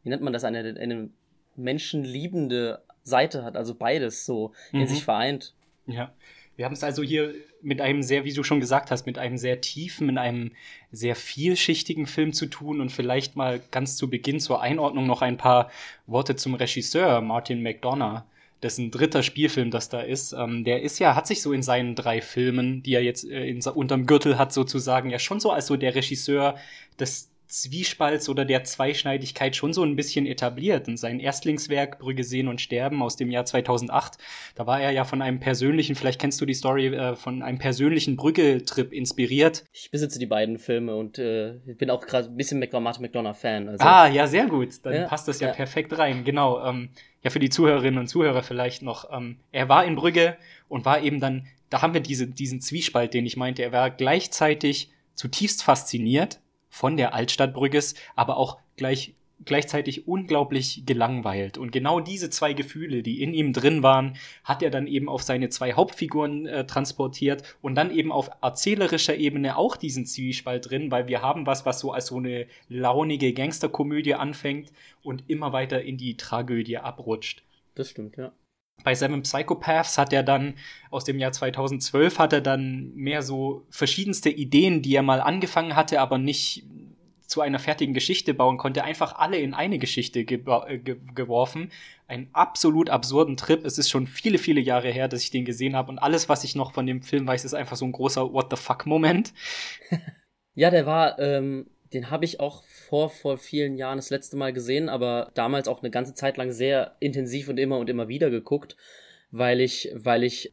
wie 0.04 0.10
nennt 0.10 0.22
man 0.22 0.32
das 0.32 0.44
eine 0.44 0.78
eine 0.78 1.10
menschenliebende 1.56 2.82
Seite 3.04 3.44
hat, 3.44 3.56
also 3.56 3.74
beides 3.74 4.24
so 4.24 4.52
in 4.72 4.80
Mhm. 4.80 4.86
sich 4.86 5.04
vereint. 5.04 5.54
Ja. 5.86 6.12
Wir 6.56 6.66
haben 6.66 6.74
es 6.74 6.84
also 6.84 7.02
hier 7.02 7.34
mit 7.62 7.80
einem 7.80 8.02
sehr, 8.02 8.24
wie 8.24 8.32
du 8.32 8.42
schon 8.42 8.60
gesagt 8.60 8.90
hast, 8.90 9.06
mit 9.06 9.16
einem 9.16 9.38
sehr 9.38 9.60
tiefen, 9.62 10.06
mit 10.06 10.18
einem 10.18 10.52
sehr 10.92 11.16
vielschichtigen 11.16 12.06
Film 12.06 12.32
zu 12.34 12.46
tun 12.46 12.80
und 12.80 12.90
vielleicht 12.90 13.36
mal 13.36 13.60
ganz 13.70 13.96
zu 13.96 14.10
Beginn 14.10 14.38
zur 14.38 14.60
Einordnung 14.60 15.06
noch 15.06 15.22
ein 15.22 15.38
paar 15.38 15.70
Worte 16.06 16.36
zum 16.36 16.54
Regisseur 16.54 17.22
Martin 17.22 17.62
McDonough, 17.62 18.22
dessen 18.62 18.90
dritter 18.90 19.22
Spielfilm 19.22 19.70
das 19.70 19.88
da 19.88 20.02
ist. 20.02 20.32
Ähm, 20.34 20.62
der 20.64 20.82
ist 20.82 20.98
ja, 20.98 21.16
hat 21.16 21.26
sich 21.26 21.40
so 21.40 21.52
in 21.52 21.62
seinen 21.62 21.94
drei 21.94 22.20
Filmen, 22.20 22.82
die 22.82 22.94
er 22.94 23.02
jetzt 23.02 23.24
äh, 23.24 23.46
in, 23.46 23.60
unterm 23.62 24.06
Gürtel 24.06 24.38
hat, 24.38 24.52
sozusagen, 24.52 25.08
ja 25.10 25.18
schon 25.18 25.40
so 25.40 25.50
als 25.50 25.66
so 25.66 25.76
der 25.76 25.94
Regisseur 25.94 26.56
des 27.00 27.31
Zwiespalts 27.52 28.30
oder 28.30 28.46
der 28.46 28.64
Zweischneidigkeit 28.64 29.54
schon 29.54 29.74
so 29.74 29.82
ein 29.82 29.94
bisschen 29.94 30.24
etabliert. 30.24 30.88
Und 30.88 30.96
sein 30.96 31.20
Erstlingswerk 31.20 31.98
Brügge 31.98 32.24
sehen 32.24 32.48
und 32.48 32.62
sterben 32.62 33.02
aus 33.02 33.16
dem 33.16 33.30
Jahr 33.30 33.44
2008, 33.44 34.16
da 34.54 34.66
war 34.66 34.80
er 34.80 34.90
ja 34.90 35.04
von 35.04 35.20
einem 35.20 35.38
persönlichen, 35.38 35.94
vielleicht 35.94 36.18
kennst 36.18 36.40
du 36.40 36.46
die 36.46 36.54
Story, 36.54 36.86
äh, 36.86 37.14
von 37.14 37.42
einem 37.42 37.58
persönlichen 37.58 38.16
Brügge-Trip 38.16 38.90
inspiriert. 38.92 39.64
Ich 39.74 39.90
besitze 39.90 40.18
die 40.18 40.26
beiden 40.26 40.58
Filme 40.58 40.96
und 40.96 41.18
äh, 41.18 41.58
bin 41.76 41.90
auch 41.90 42.06
gerade 42.06 42.28
ein 42.28 42.36
bisschen 42.36 42.58
Martin 42.58 43.02
McDonough-Fan. 43.02 43.68
Also. 43.68 43.84
Ah, 43.84 44.08
ja, 44.08 44.26
sehr 44.26 44.46
gut. 44.46 44.70
Dann 44.84 44.94
Ja, 44.94 45.06
passt 45.06 45.28
das 45.28 45.40
ja, 45.40 45.48
ja. 45.48 45.54
perfekt 45.54 45.96
rein. 45.98 46.24
Genau. 46.24 46.64
Ähm, 46.64 46.88
ja, 47.22 47.28
für 47.28 47.38
die 47.38 47.50
Zuhörerinnen 47.50 48.00
und 48.00 48.06
Zuhörer 48.06 48.42
vielleicht 48.42 48.80
noch. 48.80 49.12
Ähm, 49.12 49.36
er 49.52 49.68
war 49.68 49.84
in 49.84 49.94
Brügge 49.94 50.38
und 50.68 50.86
war 50.86 51.02
eben 51.02 51.20
dann, 51.20 51.46
da 51.68 51.82
haben 51.82 51.92
wir 51.92 52.00
diese, 52.00 52.26
diesen 52.26 52.62
Zwiespalt, 52.62 53.12
den 53.12 53.26
ich 53.26 53.36
meinte. 53.36 53.62
Er 53.62 53.72
war 53.72 53.90
gleichzeitig 53.90 54.90
zutiefst 55.14 55.62
fasziniert 55.62 56.40
von 56.72 56.96
der 56.96 57.12
Altstadt 57.12 57.52
Brügges, 57.52 57.94
aber 58.16 58.38
auch 58.38 58.56
gleich, 58.76 59.14
gleichzeitig 59.44 60.08
unglaublich 60.08 60.84
gelangweilt. 60.86 61.58
Und 61.58 61.70
genau 61.70 62.00
diese 62.00 62.30
zwei 62.30 62.54
Gefühle, 62.54 63.02
die 63.02 63.22
in 63.22 63.34
ihm 63.34 63.52
drin 63.52 63.82
waren, 63.82 64.16
hat 64.42 64.62
er 64.62 64.70
dann 64.70 64.86
eben 64.86 65.06
auf 65.10 65.22
seine 65.22 65.50
zwei 65.50 65.74
Hauptfiguren 65.74 66.46
äh, 66.46 66.66
transportiert 66.66 67.56
und 67.60 67.74
dann 67.74 67.94
eben 67.94 68.10
auf 68.10 68.30
erzählerischer 68.40 69.16
Ebene 69.16 69.58
auch 69.58 69.76
diesen 69.76 70.06
Zwiespalt 70.06 70.70
drin, 70.70 70.90
weil 70.90 71.08
wir 71.08 71.20
haben 71.20 71.44
was, 71.44 71.66
was 71.66 71.78
so 71.78 71.92
als 71.92 72.06
so 72.06 72.16
eine 72.16 72.46
launige 72.70 73.34
Gangsterkomödie 73.34 74.14
anfängt 74.14 74.72
und 75.02 75.28
immer 75.28 75.52
weiter 75.52 75.82
in 75.82 75.98
die 75.98 76.16
Tragödie 76.16 76.78
abrutscht. 76.78 77.42
Das 77.74 77.90
stimmt, 77.90 78.16
ja. 78.16 78.32
Bei 78.84 78.94
Seven 78.94 79.22
Psychopaths 79.22 79.96
hat 79.96 80.12
er 80.12 80.22
dann 80.22 80.54
aus 80.90 81.04
dem 81.04 81.18
Jahr 81.18 81.32
2012 81.32 82.18
hat 82.18 82.32
er 82.32 82.40
dann 82.40 82.92
mehr 82.94 83.22
so 83.22 83.64
verschiedenste 83.70 84.28
Ideen, 84.28 84.82
die 84.82 84.94
er 84.96 85.02
mal 85.02 85.20
angefangen 85.20 85.76
hatte, 85.76 86.00
aber 86.00 86.18
nicht 86.18 86.64
zu 87.20 87.40
einer 87.40 87.58
fertigen 87.58 87.94
Geschichte 87.94 88.34
bauen 88.34 88.58
konnte, 88.58 88.84
einfach 88.84 89.14
alle 89.16 89.38
in 89.38 89.54
eine 89.54 89.78
Geschichte 89.78 90.20
geba- 90.20 90.66
äh, 90.68 90.78
ge 90.78 90.98
geworfen. 91.14 91.70
Einen 92.06 92.28
absolut 92.34 92.90
absurden 92.90 93.38
Trip. 93.38 93.64
Es 93.64 93.78
ist 93.78 93.88
schon 93.88 94.06
viele, 94.06 94.36
viele 94.36 94.60
Jahre 94.60 94.90
her, 94.90 95.08
dass 95.08 95.22
ich 95.22 95.30
den 95.30 95.46
gesehen 95.46 95.74
habe 95.74 95.90
und 95.90 95.98
alles, 95.98 96.28
was 96.28 96.44
ich 96.44 96.56
noch 96.56 96.72
von 96.72 96.84
dem 96.86 97.02
Film 97.02 97.26
weiß, 97.26 97.44
ist 97.46 97.54
einfach 97.54 97.76
so 97.76 97.86
ein 97.86 97.92
großer 97.92 98.32
What 98.34 98.48
the 98.50 98.56
fuck 98.56 98.86
Moment. 98.86 99.32
Ja, 100.54 100.68
der 100.68 100.84
war, 100.84 101.18
ähm, 101.18 101.70
den 101.92 102.10
habe 102.10 102.24
ich 102.24 102.40
auch 102.40 102.62
vor, 102.62 103.10
vor 103.10 103.38
vielen 103.38 103.76
Jahren 103.76 103.98
das 103.98 104.10
letzte 104.10 104.36
Mal 104.36 104.52
gesehen, 104.52 104.88
aber 104.88 105.30
damals 105.34 105.68
auch 105.68 105.82
eine 105.82 105.90
ganze 105.90 106.14
Zeit 106.14 106.36
lang 106.36 106.52
sehr 106.52 106.96
intensiv 107.00 107.48
und 107.48 107.58
immer 107.58 107.78
und 107.78 107.90
immer 107.90 108.08
wieder 108.08 108.30
geguckt, 108.30 108.76
weil 109.30 109.60
ich, 109.60 109.90
weil 109.94 110.24
ich 110.24 110.52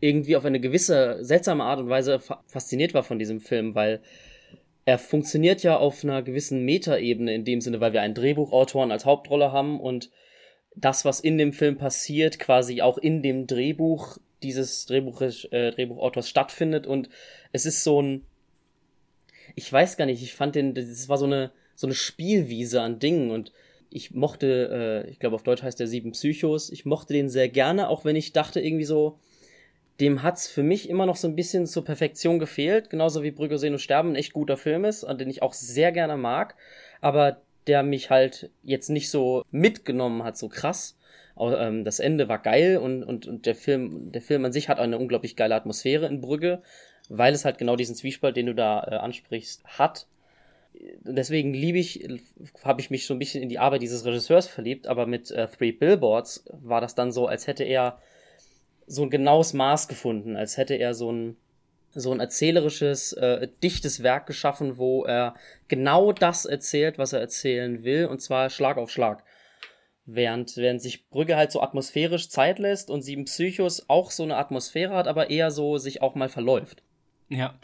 irgendwie 0.00 0.36
auf 0.36 0.44
eine 0.44 0.60
gewisse 0.60 1.18
seltsame 1.24 1.64
Art 1.64 1.80
und 1.80 1.88
Weise 1.88 2.20
fasziniert 2.46 2.94
war 2.94 3.02
von 3.02 3.18
diesem 3.18 3.40
Film, 3.40 3.74
weil 3.74 4.02
er 4.84 4.98
funktioniert 4.98 5.62
ja 5.62 5.78
auf 5.78 6.04
einer 6.04 6.22
gewissen 6.22 6.64
Metaebene 6.64 7.34
in 7.34 7.44
dem 7.44 7.60
Sinne, 7.60 7.80
weil 7.80 7.92
wir 7.92 8.02
einen 8.02 8.14
Drehbuchautoren 8.14 8.92
als 8.92 9.06
Hauptrolle 9.06 9.50
haben 9.50 9.80
und 9.80 10.10
das, 10.76 11.04
was 11.04 11.20
in 11.20 11.38
dem 11.38 11.52
Film 11.52 11.78
passiert, 11.78 12.38
quasi 12.38 12.82
auch 12.82 12.98
in 12.98 13.22
dem 13.22 13.46
Drehbuch 13.46 14.18
dieses 14.42 14.84
Drehbuch, 14.86 15.22
äh, 15.22 15.70
Drehbuchautors 15.70 16.28
stattfindet 16.28 16.86
und 16.86 17.08
es 17.52 17.64
ist 17.64 17.82
so 17.82 18.02
ein, 18.02 18.26
ich 19.54 19.72
weiß 19.72 19.96
gar 19.96 20.06
nicht, 20.06 20.22
ich 20.22 20.34
fand 20.34 20.54
den, 20.54 20.74
das 20.74 21.08
war 21.08 21.18
so 21.18 21.26
eine, 21.26 21.52
so 21.74 21.86
eine 21.86 21.94
Spielwiese 21.94 22.80
an 22.80 22.98
Dingen 22.98 23.30
und 23.30 23.52
ich 23.90 24.12
mochte, 24.12 25.04
äh, 25.06 25.10
ich 25.10 25.20
glaube 25.20 25.36
auf 25.36 25.42
Deutsch 25.42 25.62
heißt 25.62 25.78
der 25.78 25.86
Sieben 25.86 26.12
Psychos, 26.12 26.70
ich 26.70 26.84
mochte 26.84 27.12
den 27.12 27.28
sehr 27.28 27.48
gerne, 27.48 27.88
auch 27.88 28.04
wenn 28.04 28.16
ich 28.16 28.32
dachte 28.32 28.60
irgendwie 28.60 28.84
so, 28.84 29.18
dem 30.00 30.22
hat's 30.22 30.48
für 30.48 30.64
mich 30.64 30.88
immer 30.88 31.06
noch 31.06 31.16
so 31.16 31.28
ein 31.28 31.36
bisschen 31.36 31.66
zur 31.66 31.84
Perfektion 31.84 32.40
gefehlt, 32.40 32.90
genauso 32.90 33.22
wie 33.22 33.30
Brügge 33.30 33.58
sehen 33.58 33.74
und 33.74 33.78
sterben 33.78 34.10
ein 34.10 34.16
echt 34.16 34.32
guter 34.32 34.56
Film 34.56 34.84
ist, 34.84 35.04
an 35.04 35.18
den 35.18 35.30
ich 35.30 35.42
auch 35.42 35.52
sehr 35.52 35.92
gerne 35.92 36.16
mag, 36.16 36.56
aber 37.00 37.42
der 37.66 37.82
mich 37.82 38.10
halt 38.10 38.50
jetzt 38.62 38.90
nicht 38.90 39.10
so 39.10 39.44
mitgenommen 39.50 40.24
hat, 40.24 40.36
so 40.36 40.48
krass. 40.48 40.98
Ähm, 41.38 41.84
das 41.84 42.00
Ende 42.00 42.28
war 42.28 42.40
geil 42.40 42.76
und, 42.78 43.04
und, 43.04 43.26
und 43.26 43.46
der 43.46 43.54
Film, 43.54 44.12
der 44.12 44.22
Film 44.22 44.44
an 44.44 44.52
sich 44.52 44.68
hat 44.68 44.78
eine 44.78 44.98
unglaublich 44.98 45.36
geile 45.36 45.54
Atmosphäre 45.54 46.06
in 46.06 46.20
Brügge, 46.20 46.62
weil 47.08 47.34
es 47.34 47.44
halt 47.44 47.58
genau 47.58 47.76
diesen 47.76 47.94
Zwiespalt, 47.94 48.36
den 48.36 48.46
du 48.46 48.54
da 48.54 48.84
äh, 48.84 48.94
ansprichst, 48.96 49.64
hat. 49.64 50.06
Deswegen 51.02 51.54
liebe 51.54 51.78
ich, 51.78 52.08
habe 52.64 52.80
ich 52.80 52.90
mich 52.90 53.06
so 53.06 53.14
ein 53.14 53.18
bisschen 53.18 53.42
in 53.42 53.48
die 53.48 53.58
Arbeit 53.58 53.82
dieses 53.82 54.04
Regisseurs 54.04 54.48
verliebt, 54.48 54.86
aber 54.86 55.06
mit 55.06 55.30
äh, 55.30 55.46
Three 55.48 55.72
Billboards 55.72 56.44
war 56.50 56.80
das 56.80 56.94
dann 56.94 57.12
so, 57.12 57.26
als 57.26 57.46
hätte 57.46 57.64
er 57.64 57.98
so 58.86 59.02
ein 59.02 59.10
genaues 59.10 59.52
Maß 59.52 59.88
gefunden, 59.88 60.36
als 60.36 60.56
hätte 60.56 60.74
er 60.74 60.94
so 60.94 61.12
ein 61.12 61.36
so 61.94 62.12
ein 62.12 62.20
erzählerisches, 62.20 63.12
äh, 63.12 63.48
dichtes 63.62 64.02
Werk 64.02 64.26
geschaffen, 64.26 64.78
wo 64.78 65.04
er 65.04 65.34
genau 65.68 66.12
das 66.12 66.44
erzählt, 66.44 66.98
was 66.98 67.12
er 67.12 67.20
erzählen 67.20 67.84
will, 67.84 68.06
und 68.06 68.20
zwar 68.20 68.50
Schlag 68.50 68.76
auf 68.78 68.90
Schlag. 68.90 69.22
Während, 70.06 70.56
während 70.56 70.82
sich 70.82 71.08
Brügge 71.08 71.36
halt 71.36 71.52
so 71.52 71.62
atmosphärisch 71.62 72.28
Zeit 72.28 72.58
lässt 72.58 72.90
und 72.90 73.02
Sieben 73.02 73.24
Psychos 73.24 73.88
auch 73.88 74.10
so 74.10 74.22
eine 74.22 74.36
Atmosphäre 74.36 74.94
hat, 74.94 75.08
aber 75.08 75.30
eher 75.30 75.50
so 75.50 75.78
sich 75.78 76.02
auch 76.02 76.14
mal 76.14 76.28
verläuft. 76.28 76.82
Ja, 77.28 77.58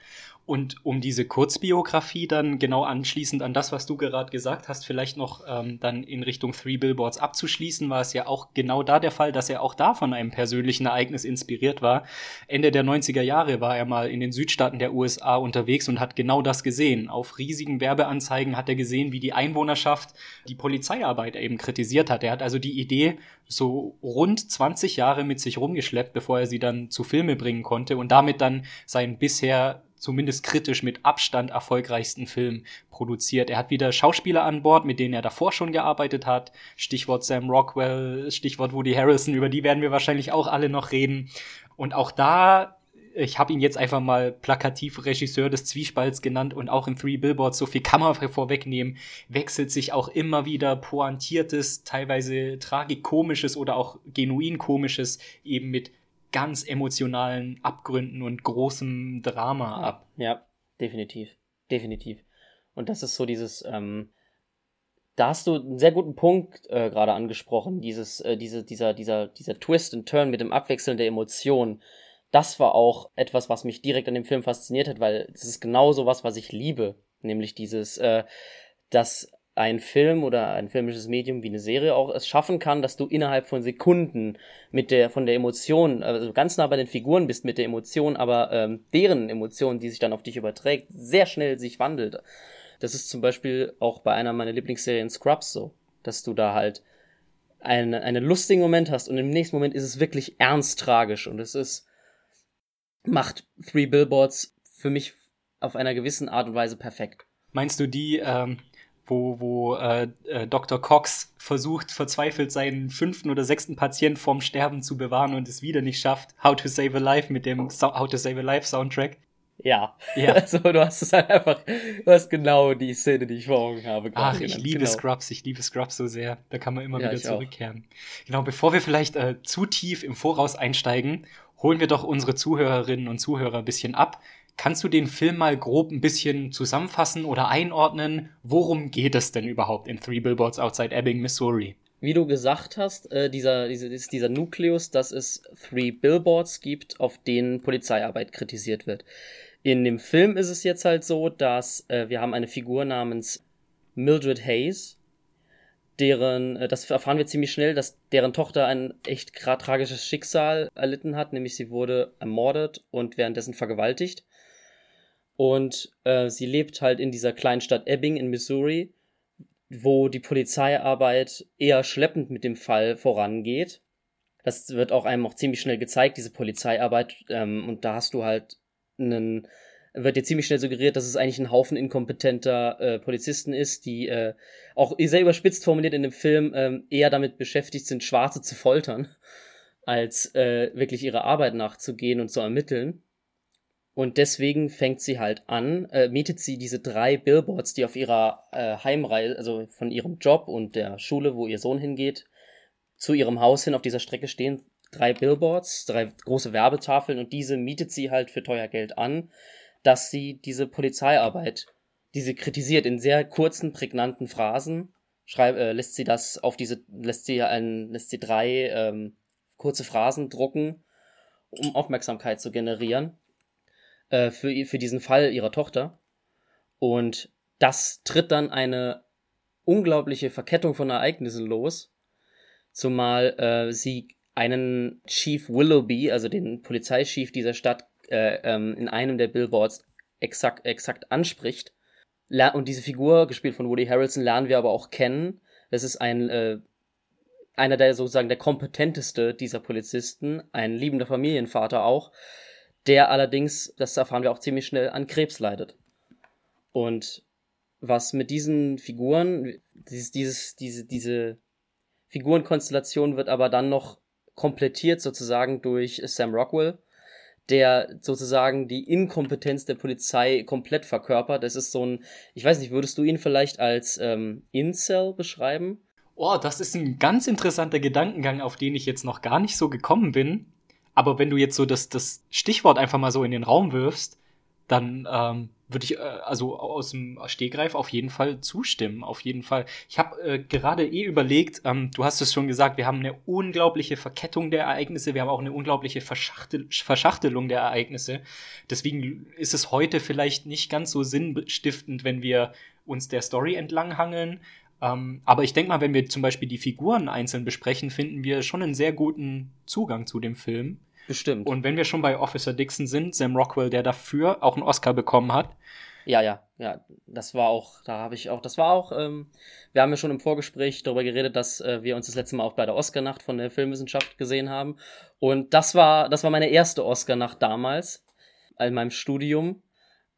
und 0.51 0.85
um 0.85 1.01
diese 1.01 1.27
Kurzbiografie 1.27 2.27
dann 2.27 2.59
genau 2.59 2.83
anschließend 2.83 3.41
an 3.41 3.55
das, 3.55 3.71
was 3.71 3.87
du 3.87 3.97
gerade 3.97 4.33
gesagt 4.33 4.69
hast, 4.69 4.85
vielleicht 4.85 5.17
noch 5.17 5.45
ähm, 5.47 5.79
dann 5.79 6.03
in 6.03 6.25
Richtung 6.25 6.51
Three 6.51 6.77
Billboards 6.77 7.19
abzuschließen, 7.19 7.89
war 7.89 8.01
es 8.01 8.15
ja 8.15 8.27
auch 8.27 8.53
genau 8.53 8.83
da 8.83 8.99
der 8.99 9.13
Fall, 9.13 9.31
dass 9.31 9.49
er 9.49 9.63
auch 9.63 9.75
da 9.75 9.95
von 9.95 10.13
einem 10.13 10.33
persönlichen 10.33 10.87
Ereignis 10.87 11.25
inspiriert 11.25 11.83
war. 11.83 12.03
Ende 12.49 12.73
der 12.73 12.83
90er 12.83 13.23
Jahre 13.23 13.61
war 13.61 13.77
er 13.77 13.85
mal 13.85 14.11
in 14.11 14.19
den 14.19 14.33
Südstaaten 14.33 14.81
der 14.81 14.93
USA 14.93 15.37
unterwegs 15.37 15.89
und 15.89 16.01
hat 16.01 16.17
genau 16.17 16.43
das 16.43 16.65
gesehen. 16.65 17.09
Auf 17.09 17.39
riesigen 17.39 17.81
Werbeanzeigen 17.81 18.57
hat 18.57 18.69
er 18.69 18.75
gesehen, 18.75 19.13
wie 19.13 19.21
die 19.21 19.33
Einwohnerschaft 19.33 20.17
die 20.49 20.57
Polizeiarbeit 20.57 21.37
eben 21.37 21.59
kritisiert 21.59 22.11
hat. 22.11 22.25
Er 22.25 22.33
hat 22.33 22.43
also 22.43 22.59
die 22.59 22.81
Idee 22.81 23.19
so 23.47 23.97
rund 24.03 24.51
20 24.51 24.97
Jahre 24.97 25.23
mit 25.23 25.39
sich 25.39 25.59
rumgeschleppt, 25.59 26.13
bevor 26.13 26.41
er 26.41 26.47
sie 26.47 26.59
dann 26.59 26.91
zu 26.91 27.05
Filme 27.05 27.37
bringen 27.37 27.63
konnte 27.63 27.97
und 27.97 28.11
damit 28.11 28.41
dann 28.41 28.65
sein 28.85 29.17
bisher 29.17 29.85
zumindest 30.01 30.43
kritisch 30.43 30.83
mit 30.83 31.05
Abstand 31.05 31.51
erfolgreichsten 31.51 32.27
Film 32.27 32.65
produziert. 32.91 33.51
Er 33.51 33.59
hat 33.59 33.71
wieder 33.71 33.93
Schauspieler 33.93 34.43
an 34.43 34.63
Bord, 34.63 34.85
mit 34.85 34.99
denen 34.99 35.15
er 35.15 35.23
davor 35.23 35.53
schon 35.53 35.71
gearbeitet 35.71 36.27
hat. 36.27 36.51
Stichwort 36.75 37.23
Sam 37.23 37.49
Rockwell, 37.49 38.31
Stichwort 38.33 38.73
Woody 38.73 38.95
Harrelson, 38.95 39.35
über 39.35 39.49
die 39.49 39.63
werden 39.63 39.83
wir 39.83 39.93
wahrscheinlich 39.93 40.33
auch 40.33 40.49
alle 40.49 40.69
noch 40.69 40.91
reden. 40.91 41.31
Und 41.77 41.95
auch 41.95 42.11
da 42.11 42.77
ich 43.15 43.39
habe 43.39 43.53
ihn 43.53 43.61
jetzt 43.61 43.77
einfach 43.77 44.01
mal 44.01 44.33
plakativ 44.33 45.05
Regisseur 45.05 45.51
des 45.51 45.65
Zwiespalts 45.65 46.23
genannt 46.23 46.55
und 46.55 46.69
auch 46.69 46.87
in 46.87 46.97
Three 46.97 47.17
Billboards, 47.17 47.59
so 47.59 47.67
viel 47.67 47.81
kann 47.81 48.01
man 48.01 48.15
vorwegnehmen, 48.15 48.99
wechselt 49.29 49.71
sich 49.71 49.93
auch 49.93 50.09
immer 50.09 50.45
wieder 50.45 50.77
pointiertes, 50.77 51.83
teilweise 51.83 52.59
tragikomisches 52.59 53.57
oder 53.57 53.77
auch 53.77 53.99
genuin 54.15 54.59
komisches 54.59 55.19
eben 55.45 55.71
mit 55.71 55.91
ganz 56.33 56.67
emotionalen 56.67 57.61
Abgründen 57.63 58.23
und 58.23 58.43
großem 58.43 59.23
Drama 59.23 59.83
ab. 59.83 60.07
Ja, 60.17 60.45
definitiv. 60.81 61.29
Definitiv. 61.71 62.19
Und 62.75 62.89
das 62.89 63.03
ist 63.03 63.17
so 63.17 63.27
dieses, 63.27 63.65
ähm, 63.67 64.11
da 65.17 65.29
hast 65.29 65.47
du 65.47 65.57
einen 65.57 65.79
sehr 65.79 65.93
guten 65.93 66.15
Punkt 66.15 66.67
äh, 66.71 66.91
gerade 66.91 67.13
angesprochen, 67.13 67.81
dieses, 67.81 68.21
äh, 68.21 68.37
diese, 68.37 68.65
dieser, 68.65 68.95
dieser, 68.95 69.29
dieser 69.29 69.59
Twist 69.59 69.93
and 69.95 70.09
Turn 70.09 70.31
mit 70.31 70.41
dem 70.41 70.53
Abwechseln 70.53 70.97
der 70.97 71.07
Emotionen. 71.07 71.83
Das 72.31 72.61
war 72.61 72.75
auch 72.75 73.11
etwas, 73.17 73.49
was 73.49 73.65
mich 73.65 73.83
direkt 73.83 74.09
an 74.09 74.15
dem 74.15 74.25
Film 74.25 74.43
fasziniert 74.43 74.89
hat, 74.89 75.01
weil 75.01 75.29
es 75.35 75.45
ist 75.45 75.61
genau 75.61 75.93
so 75.93 76.07
was, 76.07 76.25
was 76.25 76.37
ich 76.37 76.53
liebe. 76.53 76.95
Nämlich 77.23 77.55
dieses, 77.55 77.99
äh, 77.99 78.25
dass 78.89 79.31
ein 79.61 79.79
Film 79.79 80.25
oder 80.25 80.55
ein 80.55 80.71
filmisches 80.71 81.07
Medium 81.07 81.43
wie 81.43 81.49
eine 81.49 81.59
Serie 81.59 81.95
auch 81.95 82.09
es 82.15 82.27
schaffen 82.27 82.59
kann, 82.59 82.81
dass 82.81 82.97
du 82.97 83.07
innerhalb 83.07 83.47
von 83.47 83.63
Sekunden 83.63 84.39
mit 84.71 84.91
der 84.91 85.11
von 85.11 85.27
der 85.27 85.35
Emotion, 85.35 86.03
also 86.03 86.33
ganz 86.33 86.57
nah 86.57 86.67
bei 86.67 86.79
den 86.79 86.87
Figuren 86.87 87.27
bist 87.27 87.45
mit 87.45 87.59
der 87.59 87.67
Emotion, 87.67 88.17
aber 88.17 88.51
ähm, 88.53 88.87
deren 88.95 89.29
Emotion, 89.29 89.79
die 89.79 89.91
sich 89.91 89.99
dann 89.99 90.15
auf 90.15 90.23
dich 90.23 90.39
überträgt, 90.39 90.87
sehr 90.89 91.27
schnell 91.27 91.59
sich 91.59 91.79
wandelt. 91.79 92.23
Das 92.79 92.95
ist 92.95 93.11
zum 93.11 93.21
Beispiel 93.21 93.75
auch 93.81 93.99
bei 93.99 94.15
einer 94.15 94.33
meiner 94.33 94.53
Lieblingsserien 94.53 95.11
Scrubs 95.11 95.53
so, 95.53 95.75
dass 96.03 96.23
du 96.23 96.33
da 96.33 96.55
halt 96.55 96.83
einen, 97.59 97.93
einen 97.93 98.25
lustigen 98.25 98.63
Moment 98.63 98.91
hast 98.91 99.11
und 99.11 99.19
im 99.19 99.29
nächsten 99.29 99.57
Moment 99.57 99.75
ist 99.75 99.85
es 99.85 100.01
wirklich 100.01 100.41
ernst 100.41 100.81
tragisch 100.81 101.27
und 101.27 101.39
es 101.39 101.55
ist 101.55 101.87
macht 103.05 103.47
Three 103.71 103.85
Billboards 103.85 104.57
für 104.73 104.89
mich 104.89 105.13
auf 105.61 105.77
einer 105.77 105.93
gewissen 105.93 106.31
Art 106.31 106.49
und 106.49 106.55
Weise 106.55 106.79
perfekt. 106.79 107.27
Meinst 107.53 107.79
du 107.79 107.87
die 107.87 108.23
ähm, 108.25 108.59
wo, 109.11 109.41
wo 109.41 109.75
äh, 109.75 110.09
äh, 110.25 110.47
Dr. 110.47 110.81
Cox 110.81 111.35
versucht, 111.37 111.91
verzweifelt 111.91 112.53
seinen 112.53 112.89
fünften 112.91 113.31
oder 113.31 113.45
sechsten 113.45 113.77
Patient 113.77 114.19
vorm 114.19 114.41
Sterben 114.41 114.83
zu 114.83 114.97
bewahren 114.97 115.35
und 115.35 115.49
es 115.49 115.61
wieder 115.61 115.83
nicht 115.83 116.01
schafft. 116.01 116.31
How 116.43 116.57
to 116.57 116.69
Save 116.69 116.97
a 116.97 117.01
Life 117.01 117.33
mit 117.33 117.45
dem 117.45 117.69
so 117.69 117.95
How 117.95 118.09
to 118.09 118.17
Save 118.17 118.39
a 118.39 118.43
Life 118.43 118.67
Soundtrack. 118.67 119.19
Ja. 119.63 119.97
ja. 120.17 120.33
Also 120.35 120.59
du 120.59 120.81
hast 120.81 121.03
es 121.03 121.13
halt 121.13 121.29
einfach, 121.29 121.61
du 121.65 122.11
hast 122.11 122.31
genau 122.31 122.75
die 122.75 122.95
Szene, 122.95 123.27
die 123.27 123.35
ich 123.35 123.47
vor 123.47 123.59
Augen 123.59 123.85
habe. 123.87 124.11
Ach, 124.15 124.41
ich 124.41 124.57
liebe 124.57 124.79
genau. 124.79 124.91
Scrubs, 124.91 125.31
ich 125.31 125.45
liebe 125.45 125.63
Scrubs 125.63 125.97
so 125.97 126.07
sehr. 126.07 126.39
Da 126.51 126.59
kann 126.59 126.75
man 126.75 126.85
immer 126.85 127.01
ja, 127.01 127.11
wieder 127.11 127.21
zurückkehren. 127.21 127.85
Auch. 127.87 128.27
Genau, 128.27 128.43
bevor 128.43 128.73
wir 128.73 128.81
vielleicht 128.81 129.17
äh, 129.17 129.43
zu 129.43 129.67
tief 129.67 130.03
im 130.03 130.15
Voraus 130.15 130.57
einsteigen, 130.57 131.27
holen 131.63 131.81
wir 131.81 131.89
doch 131.89 132.05
unsere 132.05 132.35
Zuhörerinnen 132.35 133.09
und 133.09 133.19
Zuhörer 133.19 133.59
ein 133.59 133.65
bisschen 133.65 133.95
ab. 133.95 134.21
Kannst 134.61 134.85
du 134.85 134.89
den 134.89 135.07
Film 135.07 135.39
mal 135.39 135.57
grob 135.57 135.91
ein 135.91 136.03
bisschen 136.03 136.53
zusammenfassen 136.53 137.25
oder 137.25 137.49
einordnen? 137.49 138.29
Worum 138.43 138.91
geht 138.91 139.15
es 139.15 139.33
denn 139.33 139.49
überhaupt 139.49 139.89
in 139.89 140.01
Three 140.01 140.21
Billboards 140.21 140.59
Outside 140.59 140.95
Ebbing, 140.95 141.23
Missouri? 141.23 141.77
Wie 142.03 142.13
du 142.13 142.27
gesagt 142.27 142.77
hast, 142.77 143.11
äh, 143.11 143.31
dieser, 143.31 143.69
ist 143.69 144.13
dieser 144.13 144.29
Nukleus, 144.29 144.91
dass 144.91 145.13
es 145.13 145.45
Three 145.67 145.93
Billboards 145.93 146.61
gibt, 146.61 147.01
auf 147.01 147.17
denen 147.27 147.63
Polizeiarbeit 147.63 148.33
kritisiert 148.33 148.87
wird. 148.87 149.07
In 149.63 149.83
dem 149.83 149.99
Film 149.99 150.37
ist 150.37 150.51
es 150.51 150.63
jetzt 150.63 150.85
halt 150.85 151.05
so, 151.05 151.31
dass 151.31 151.87
äh, 151.89 152.11
wir 152.11 152.21
haben 152.21 152.35
eine 152.35 152.47
Figur 152.47 152.85
namens 152.85 153.43
Mildred 153.95 154.45
Hayes, 154.45 154.99
deren, 156.01 156.57
äh, 156.57 156.69
das 156.69 156.91
erfahren 156.91 157.17
wir 157.17 157.25
ziemlich 157.25 157.51
schnell, 157.51 157.73
dass 157.73 157.97
deren 158.13 158.35
Tochter 158.35 158.67
ein 158.67 158.93
echt 159.07 159.33
tragisches 159.35 160.05
Schicksal 160.05 160.69
erlitten 160.75 161.17
hat, 161.17 161.33
nämlich 161.33 161.57
sie 161.57 161.71
wurde 161.71 162.13
ermordet 162.19 162.85
und 162.91 163.17
währenddessen 163.17 163.55
vergewaltigt. 163.55 164.23
Und 165.41 165.91
äh, 166.05 166.29
sie 166.29 166.45
lebt 166.45 166.83
halt 166.83 167.01
in 167.01 167.11
dieser 167.11 167.33
kleinen 167.33 167.63
Stadt 167.63 167.87
Ebbing 167.87 168.17
in 168.17 168.29
Missouri, 168.29 168.93
wo 169.71 170.11
die 170.11 170.21
Polizeiarbeit 170.21 171.47
eher 171.57 171.83
schleppend 171.83 172.29
mit 172.29 172.45
dem 172.45 172.57
Fall 172.57 172.95
vorangeht. 172.99 173.81
Das 174.45 174.69
wird 174.69 174.93
auch 174.93 175.07
einem 175.07 175.25
auch 175.25 175.33
ziemlich 175.33 175.63
schnell 175.63 175.79
gezeigt, 175.79 176.19
diese 176.19 176.31
Polizeiarbeit. 176.31 177.17
Ähm, 177.31 177.67
und 177.67 177.87
da 177.87 177.95
hast 177.95 178.13
du 178.13 178.23
halt 178.23 178.59
einen, 178.99 179.49
wird 179.95 180.17
dir 180.17 180.25
ziemlich 180.25 180.47
schnell 180.47 180.59
suggeriert, 180.59 180.97
dass 180.97 181.07
es 181.07 181.17
eigentlich 181.17 181.39
ein 181.39 181.51
Haufen 181.51 181.79
inkompetenter 181.79 182.79
äh, 182.79 182.99
Polizisten 182.99 183.55
ist, 183.55 183.87
die 183.87 184.09
äh, 184.09 184.35
auch 184.75 184.95
sehr 184.99 185.23
überspitzt 185.23 185.65
formuliert 185.65 185.95
in 185.95 186.03
dem 186.03 186.13
Film 186.13 186.53
ähm, 186.55 186.87
eher 186.91 187.09
damit 187.09 187.39
beschäftigt 187.39 187.87
sind, 187.87 188.05
Schwarze 188.05 188.43
zu 188.43 188.55
foltern, 188.55 189.09
als 189.87 190.35
äh, 190.35 190.71
wirklich 190.75 191.03
ihrer 191.03 191.25
Arbeit 191.25 191.55
nachzugehen 191.55 192.21
und 192.21 192.29
zu 192.29 192.41
ermitteln. 192.41 193.03
Und 194.01 194.17
deswegen 194.17 194.71
fängt 194.71 195.03
sie 195.03 195.19
halt 195.19 195.43
an, 195.47 195.85
äh, 195.91 196.09
mietet 196.09 196.41
sie 196.41 196.57
diese 196.57 196.81
drei 196.81 197.19
Billboards, 197.19 197.75
die 197.75 197.85
auf 197.85 197.97
ihrer 197.97 198.49
äh, 198.51 198.79
Heimreise, 198.83 199.37
also 199.37 199.67
von 199.67 199.91
ihrem 199.91 200.17
Job 200.17 200.49
und 200.49 200.75
der 200.75 200.99
Schule, 200.99 201.37
wo 201.37 201.47
ihr 201.47 201.59
Sohn 201.59 201.77
hingeht, 201.77 202.25
zu 202.97 203.13
ihrem 203.13 203.41
Haus 203.41 203.65
hin 203.65 203.75
auf 203.75 203.83
dieser 203.83 203.99
Strecke 203.99 204.27
stehen. 204.27 204.65
Drei 204.91 205.13
Billboards, 205.13 205.85
drei 205.85 206.15
große 206.25 206.55
Werbetafeln 206.55 207.19
und 207.19 207.35
diese 207.35 207.59
mietet 207.59 207.93
sie 207.93 208.11
halt 208.11 208.31
für 208.31 208.43
teuer 208.43 208.69
Geld 208.69 208.97
an, 208.97 209.31
dass 209.83 210.11
sie 210.11 210.41
diese 210.43 210.67
Polizeiarbeit, 210.67 211.67
die 212.15 212.23
sie 212.23 212.35
kritisiert 212.35 212.87
in 212.87 212.99
sehr 212.99 213.23
kurzen, 213.27 213.75
prägnanten 213.75 214.29
Phrasen, 214.29 214.95
schreib, 215.27 215.57
äh, 215.57 215.73
lässt 215.73 215.95
sie 215.95 216.05
das 216.05 216.39
auf 216.39 216.57
diese, 216.57 216.83
lässt 216.89 217.27
sie 217.27 217.43
ein, 217.43 217.91
lässt 217.91 218.09
sie 218.09 218.19
drei 218.19 218.71
ähm, 218.71 219.19
kurze 219.59 219.85
Phrasen 219.85 220.31
drucken, 220.31 220.85
um 221.51 221.77
Aufmerksamkeit 221.77 222.41
zu 222.41 222.51
generieren 222.51 223.20
äh, 224.11 224.31
für, 224.31 224.65
für 224.67 224.79
diesen 224.79 225.01
Fall 225.01 225.33
ihrer 225.33 225.53
Tochter. 225.53 225.99
Und 226.79 227.33
das 227.59 228.03
tritt 228.05 228.31
dann 228.31 228.51
eine 228.51 229.05
unglaubliche 229.65 230.31
Verkettung 230.31 230.75
von 230.75 230.91
Ereignissen 230.91 231.47
los, 231.47 231.93
zumal 232.73 233.39
äh, 233.39 233.73
sie 233.73 234.17
einen 234.35 235.03
Chief 235.07 235.49
Willoughby, 235.49 236.11
also 236.11 236.29
den 236.29 236.63
Polizeichef 236.63 237.33
dieser 237.33 237.55
Stadt, 237.55 237.85
äh, 238.09 238.39
ähm, 238.43 238.75
in 238.77 238.89
einem 238.89 239.19
der 239.19 239.29
Billboards 239.29 239.85
exakt, 240.21 240.65
exakt 240.67 241.11
anspricht. 241.13 241.75
Und 242.55 242.69
diese 242.69 242.83
Figur, 242.83 243.27
gespielt 243.27 243.57
von 243.57 243.69
Woody 243.69 243.87
Harrelson, 243.87 244.23
lernen 244.23 244.49
wir 244.49 244.57
aber 244.57 244.71
auch 244.71 244.91
kennen. 244.91 245.41
Das 245.71 245.83
ist 245.83 245.97
ein 245.97 246.31
äh, 246.31 246.59
einer 247.61 247.77
der 247.77 247.95
sozusagen 247.95 248.29
der 248.29 248.39
kompetenteste 248.39 249.35
dieser 249.35 249.61
Polizisten, 249.61 250.43
ein 250.53 250.75
liebender 250.75 251.07
Familienvater 251.07 251.85
auch, 251.85 252.11
der 252.87 253.11
allerdings, 253.11 253.75
das 253.77 253.97
erfahren 253.97 254.23
wir 254.23 254.31
auch 254.31 254.39
ziemlich 254.39 254.67
schnell, 254.67 254.91
an 254.91 255.07
Krebs 255.07 255.39
leidet. 255.39 255.77
Und 256.73 257.23
was 257.81 258.13
mit 258.13 258.31
diesen 258.31 258.79
Figuren, 258.79 259.61
dieses, 259.73 260.11
dieses, 260.11 260.57
diese, 260.57 260.85
diese 260.85 261.39
Figurenkonstellation 262.09 263.17
wird 263.17 263.29
aber 263.29 263.49
dann 263.49 263.69
noch 263.69 263.99
komplettiert 264.35 265.01
sozusagen 265.01 265.63
durch 265.63 266.03
Sam 266.05 266.35
Rockwell, 266.35 266.79
der 267.49 267.99
sozusagen 268.01 268.69
die 268.69 268.89
Inkompetenz 268.89 269.65
der 269.65 269.75
Polizei 269.75 270.43
komplett 270.45 270.85
verkörpert. 270.85 271.45
Es 271.45 271.57
ist 271.57 271.73
so 271.73 271.85
ein, 271.85 272.05
ich 272.35 272.45
weiß 272.45 272.59
nicht, 272.61 272.71
würdest 272.71 272.97
du 272.99 273.03
ihn 273.03 273.19
vielleicht 273.19 273.61
als 273.61 273.99
ähm, 274.01 274.45
Incel 274.53 275.13
beschreiben? 275.15 275.83
Oh, 276.15 276.37
das 276.41 276.61
ist 276.61 276.75
ein 276.75 276.99
ganz 276.99 277.27
interessanter 277.27 277.81
Gedankengang, 277.81 278.41
auf 278.41 278.57
den 278.57 278.75
ich 278.75 278.87
jetzt 278.87 279.05
noch 279.05 279.23
gar 279.23 279.41
nicht 279.41 279.57
so 279.57 279.69
gekommen 279.69 280.13
bin. 280.13 280.53
Aber 281.01 281.19
wenn 281.19 281.31
du 281.31 281.39
jetzt 281.39 281.57
so 281.57 281.65
das, 281.65 281.89
das 281.89 282.23
Stichwort 282.29 282.77
einfach 282.77 282.99
mal 282.99 283.11
so 283.11 283.25
in 283.25 283.31
den 283.31 283.43
Raum 283.43 283.73
wirfst, 283.73 284.19
dann 284.69 285.09
ähm, 285.11 285.49
würde 285.67 285.85
ich 285.85 285.97
äh, 285.97 286.03
also 286.03 286.59
aus 286.59 286.91
dem 286.91 287.19
Stehgreif 287.25 287.75
auf 287.75 287.89
jeden 287.89 288.11
Fall 288.11 288.43
zustimmen, 288.43 289.03
auf 289.03 289.23
jeden 289.23 289.43
Fall. 289.43 289.65
Ich 289.89 289.99
habe 289.99 290.21
äh, 290.21 290.39
gerade 290.39 290.87
eh 290.87 291.03
überlegt, 291.05 291.63
ähm, 291.65 291.91
du 291.95 292.05
hast 292.05 292.21
es 292.21 292.35
schon 292.35 292.49
gesagt, 292.49 292.77
wir 292.77 292.87
haben 292.87 292.99
eine 292.99 293.15
unglaubliche 293.25 293.97
Verkettung 293.97 294.51
der 294.51 294.65
Ereignisse, 294.65 295.15
wir 295.15 295.23
haben 295.23 295.31
auch 295.31 295.41
eine 295.41 295.53
unglaubliche 295.53 296.03
Verschachtel 296.03 296.67
Verschachtelung 296.71 297.49
der 297.49 297.61
Ereignisse. 297.61 298.21
Deswegen 298.69 299.25
ist 299.39 299.55
es 299.55 299.71
heute 299.71 300.01
vielleicht 300.01 300.45
nicht 300.45 300.71
ganz 300.71 300.91
so 300.91 301.03
sinnstiftend, 301.03 302.05
wenn 302.05 302.21
wir 302.21 302.53
uns 302.85 303.09
der 303.09 303.23
Story 303.23 303.55
entlanghangeln. 303.55 304.41
Ähm, 304.83 305.23
aber 305.25 305.45
ich 305.45 305.55
denke 305.55 305.71
mal, 305.71 305.81
wenn 305.81 305.95
wir 305.95 306.07
zum 306.11 306.21
Beispiel 306.21 306.49
die 306.49 306.59
Figuren 306.59 307.09
einzeln 307.09 307.47
besprechen, 307.47 307.89
finden 307.89 308.23
wir 308.23 308.43
schon 308.43 308.63
einen 308.63 308.75
sehr 308.75 308.93
guten 308.93 309.51
Zugang 309.65 310.07
zu 310.07 310.21
dem 310.21 310.37
Film. 310.37 310.79
Bestimmt. 311.07 311.47
Und 311.47 311.65
wenn 311.65 311.77
wir 311.77 311.85
schon 311.85 312.03
bei 312.03 312.19
Officer 312.19 312.53
Dixon 312.53 312.87
sind, 312.87 313.15
Sam 313.15 313.37
Rockwell, 313.37 313.71
der 313.71 313.83
dafür 313.83 314.43
auch 314.43 314.57
einen 314.57 314.63
Oscar 314.63 314.95
bekommen 314.95 315.33
hat. 315.33 315.51
Ja, 316.07 316.23
ja, 316.23 316.43
ja, 316.59 316.81
das 317.07 317.35
war 317.35 317.49
auch, 317.49 317.83
da 317.85 317.99
habe 317.99 318.15
ich 318.15 318.31
auch, 318.31 318.41
das 318.41 318.57
war 318.57 318.73
auch, 318.73 318.91
ähm, 318.93 319.31
wir 319.73 319.83
haben 319.83 319.91
ja 319.91 319.97
schon 319.97 320.11
im 320.11 320.21
Vorgespräch 320.21 320.83
darüber 320.83 321.05
geredet, 321.05 321.37
dass 321.37 321.61
äh, 321.61 321.83
wir 321.83 321.95
uns 321.95 322.07
das 322.07 322.15
letzte 322.15 322.37
Mal 322.37 322.45
auch 322.45 322.55
bei 322.55 322.65
der 322.65 322.75
Oscar-Nacht 322.75 323.23
von 323.23 323.39
der 323.39 323.51
Filmwissenschaft 323.51 324.17
gesehen 324.17 324.49
haben. 324.49 324.77
Und 325.19 325.53
das 325.53 325.75
war, 325.75 326.09
das 326.09 326.25
war 326.25 326.31
meine 326.31 326.49
erste 326.49 326.85
Oscar-Nacht 326.85 327.43
damals, 327.43 328.05
in 328.59 328.75
meinem 328.75 328.91
Studium. 328.91 329.63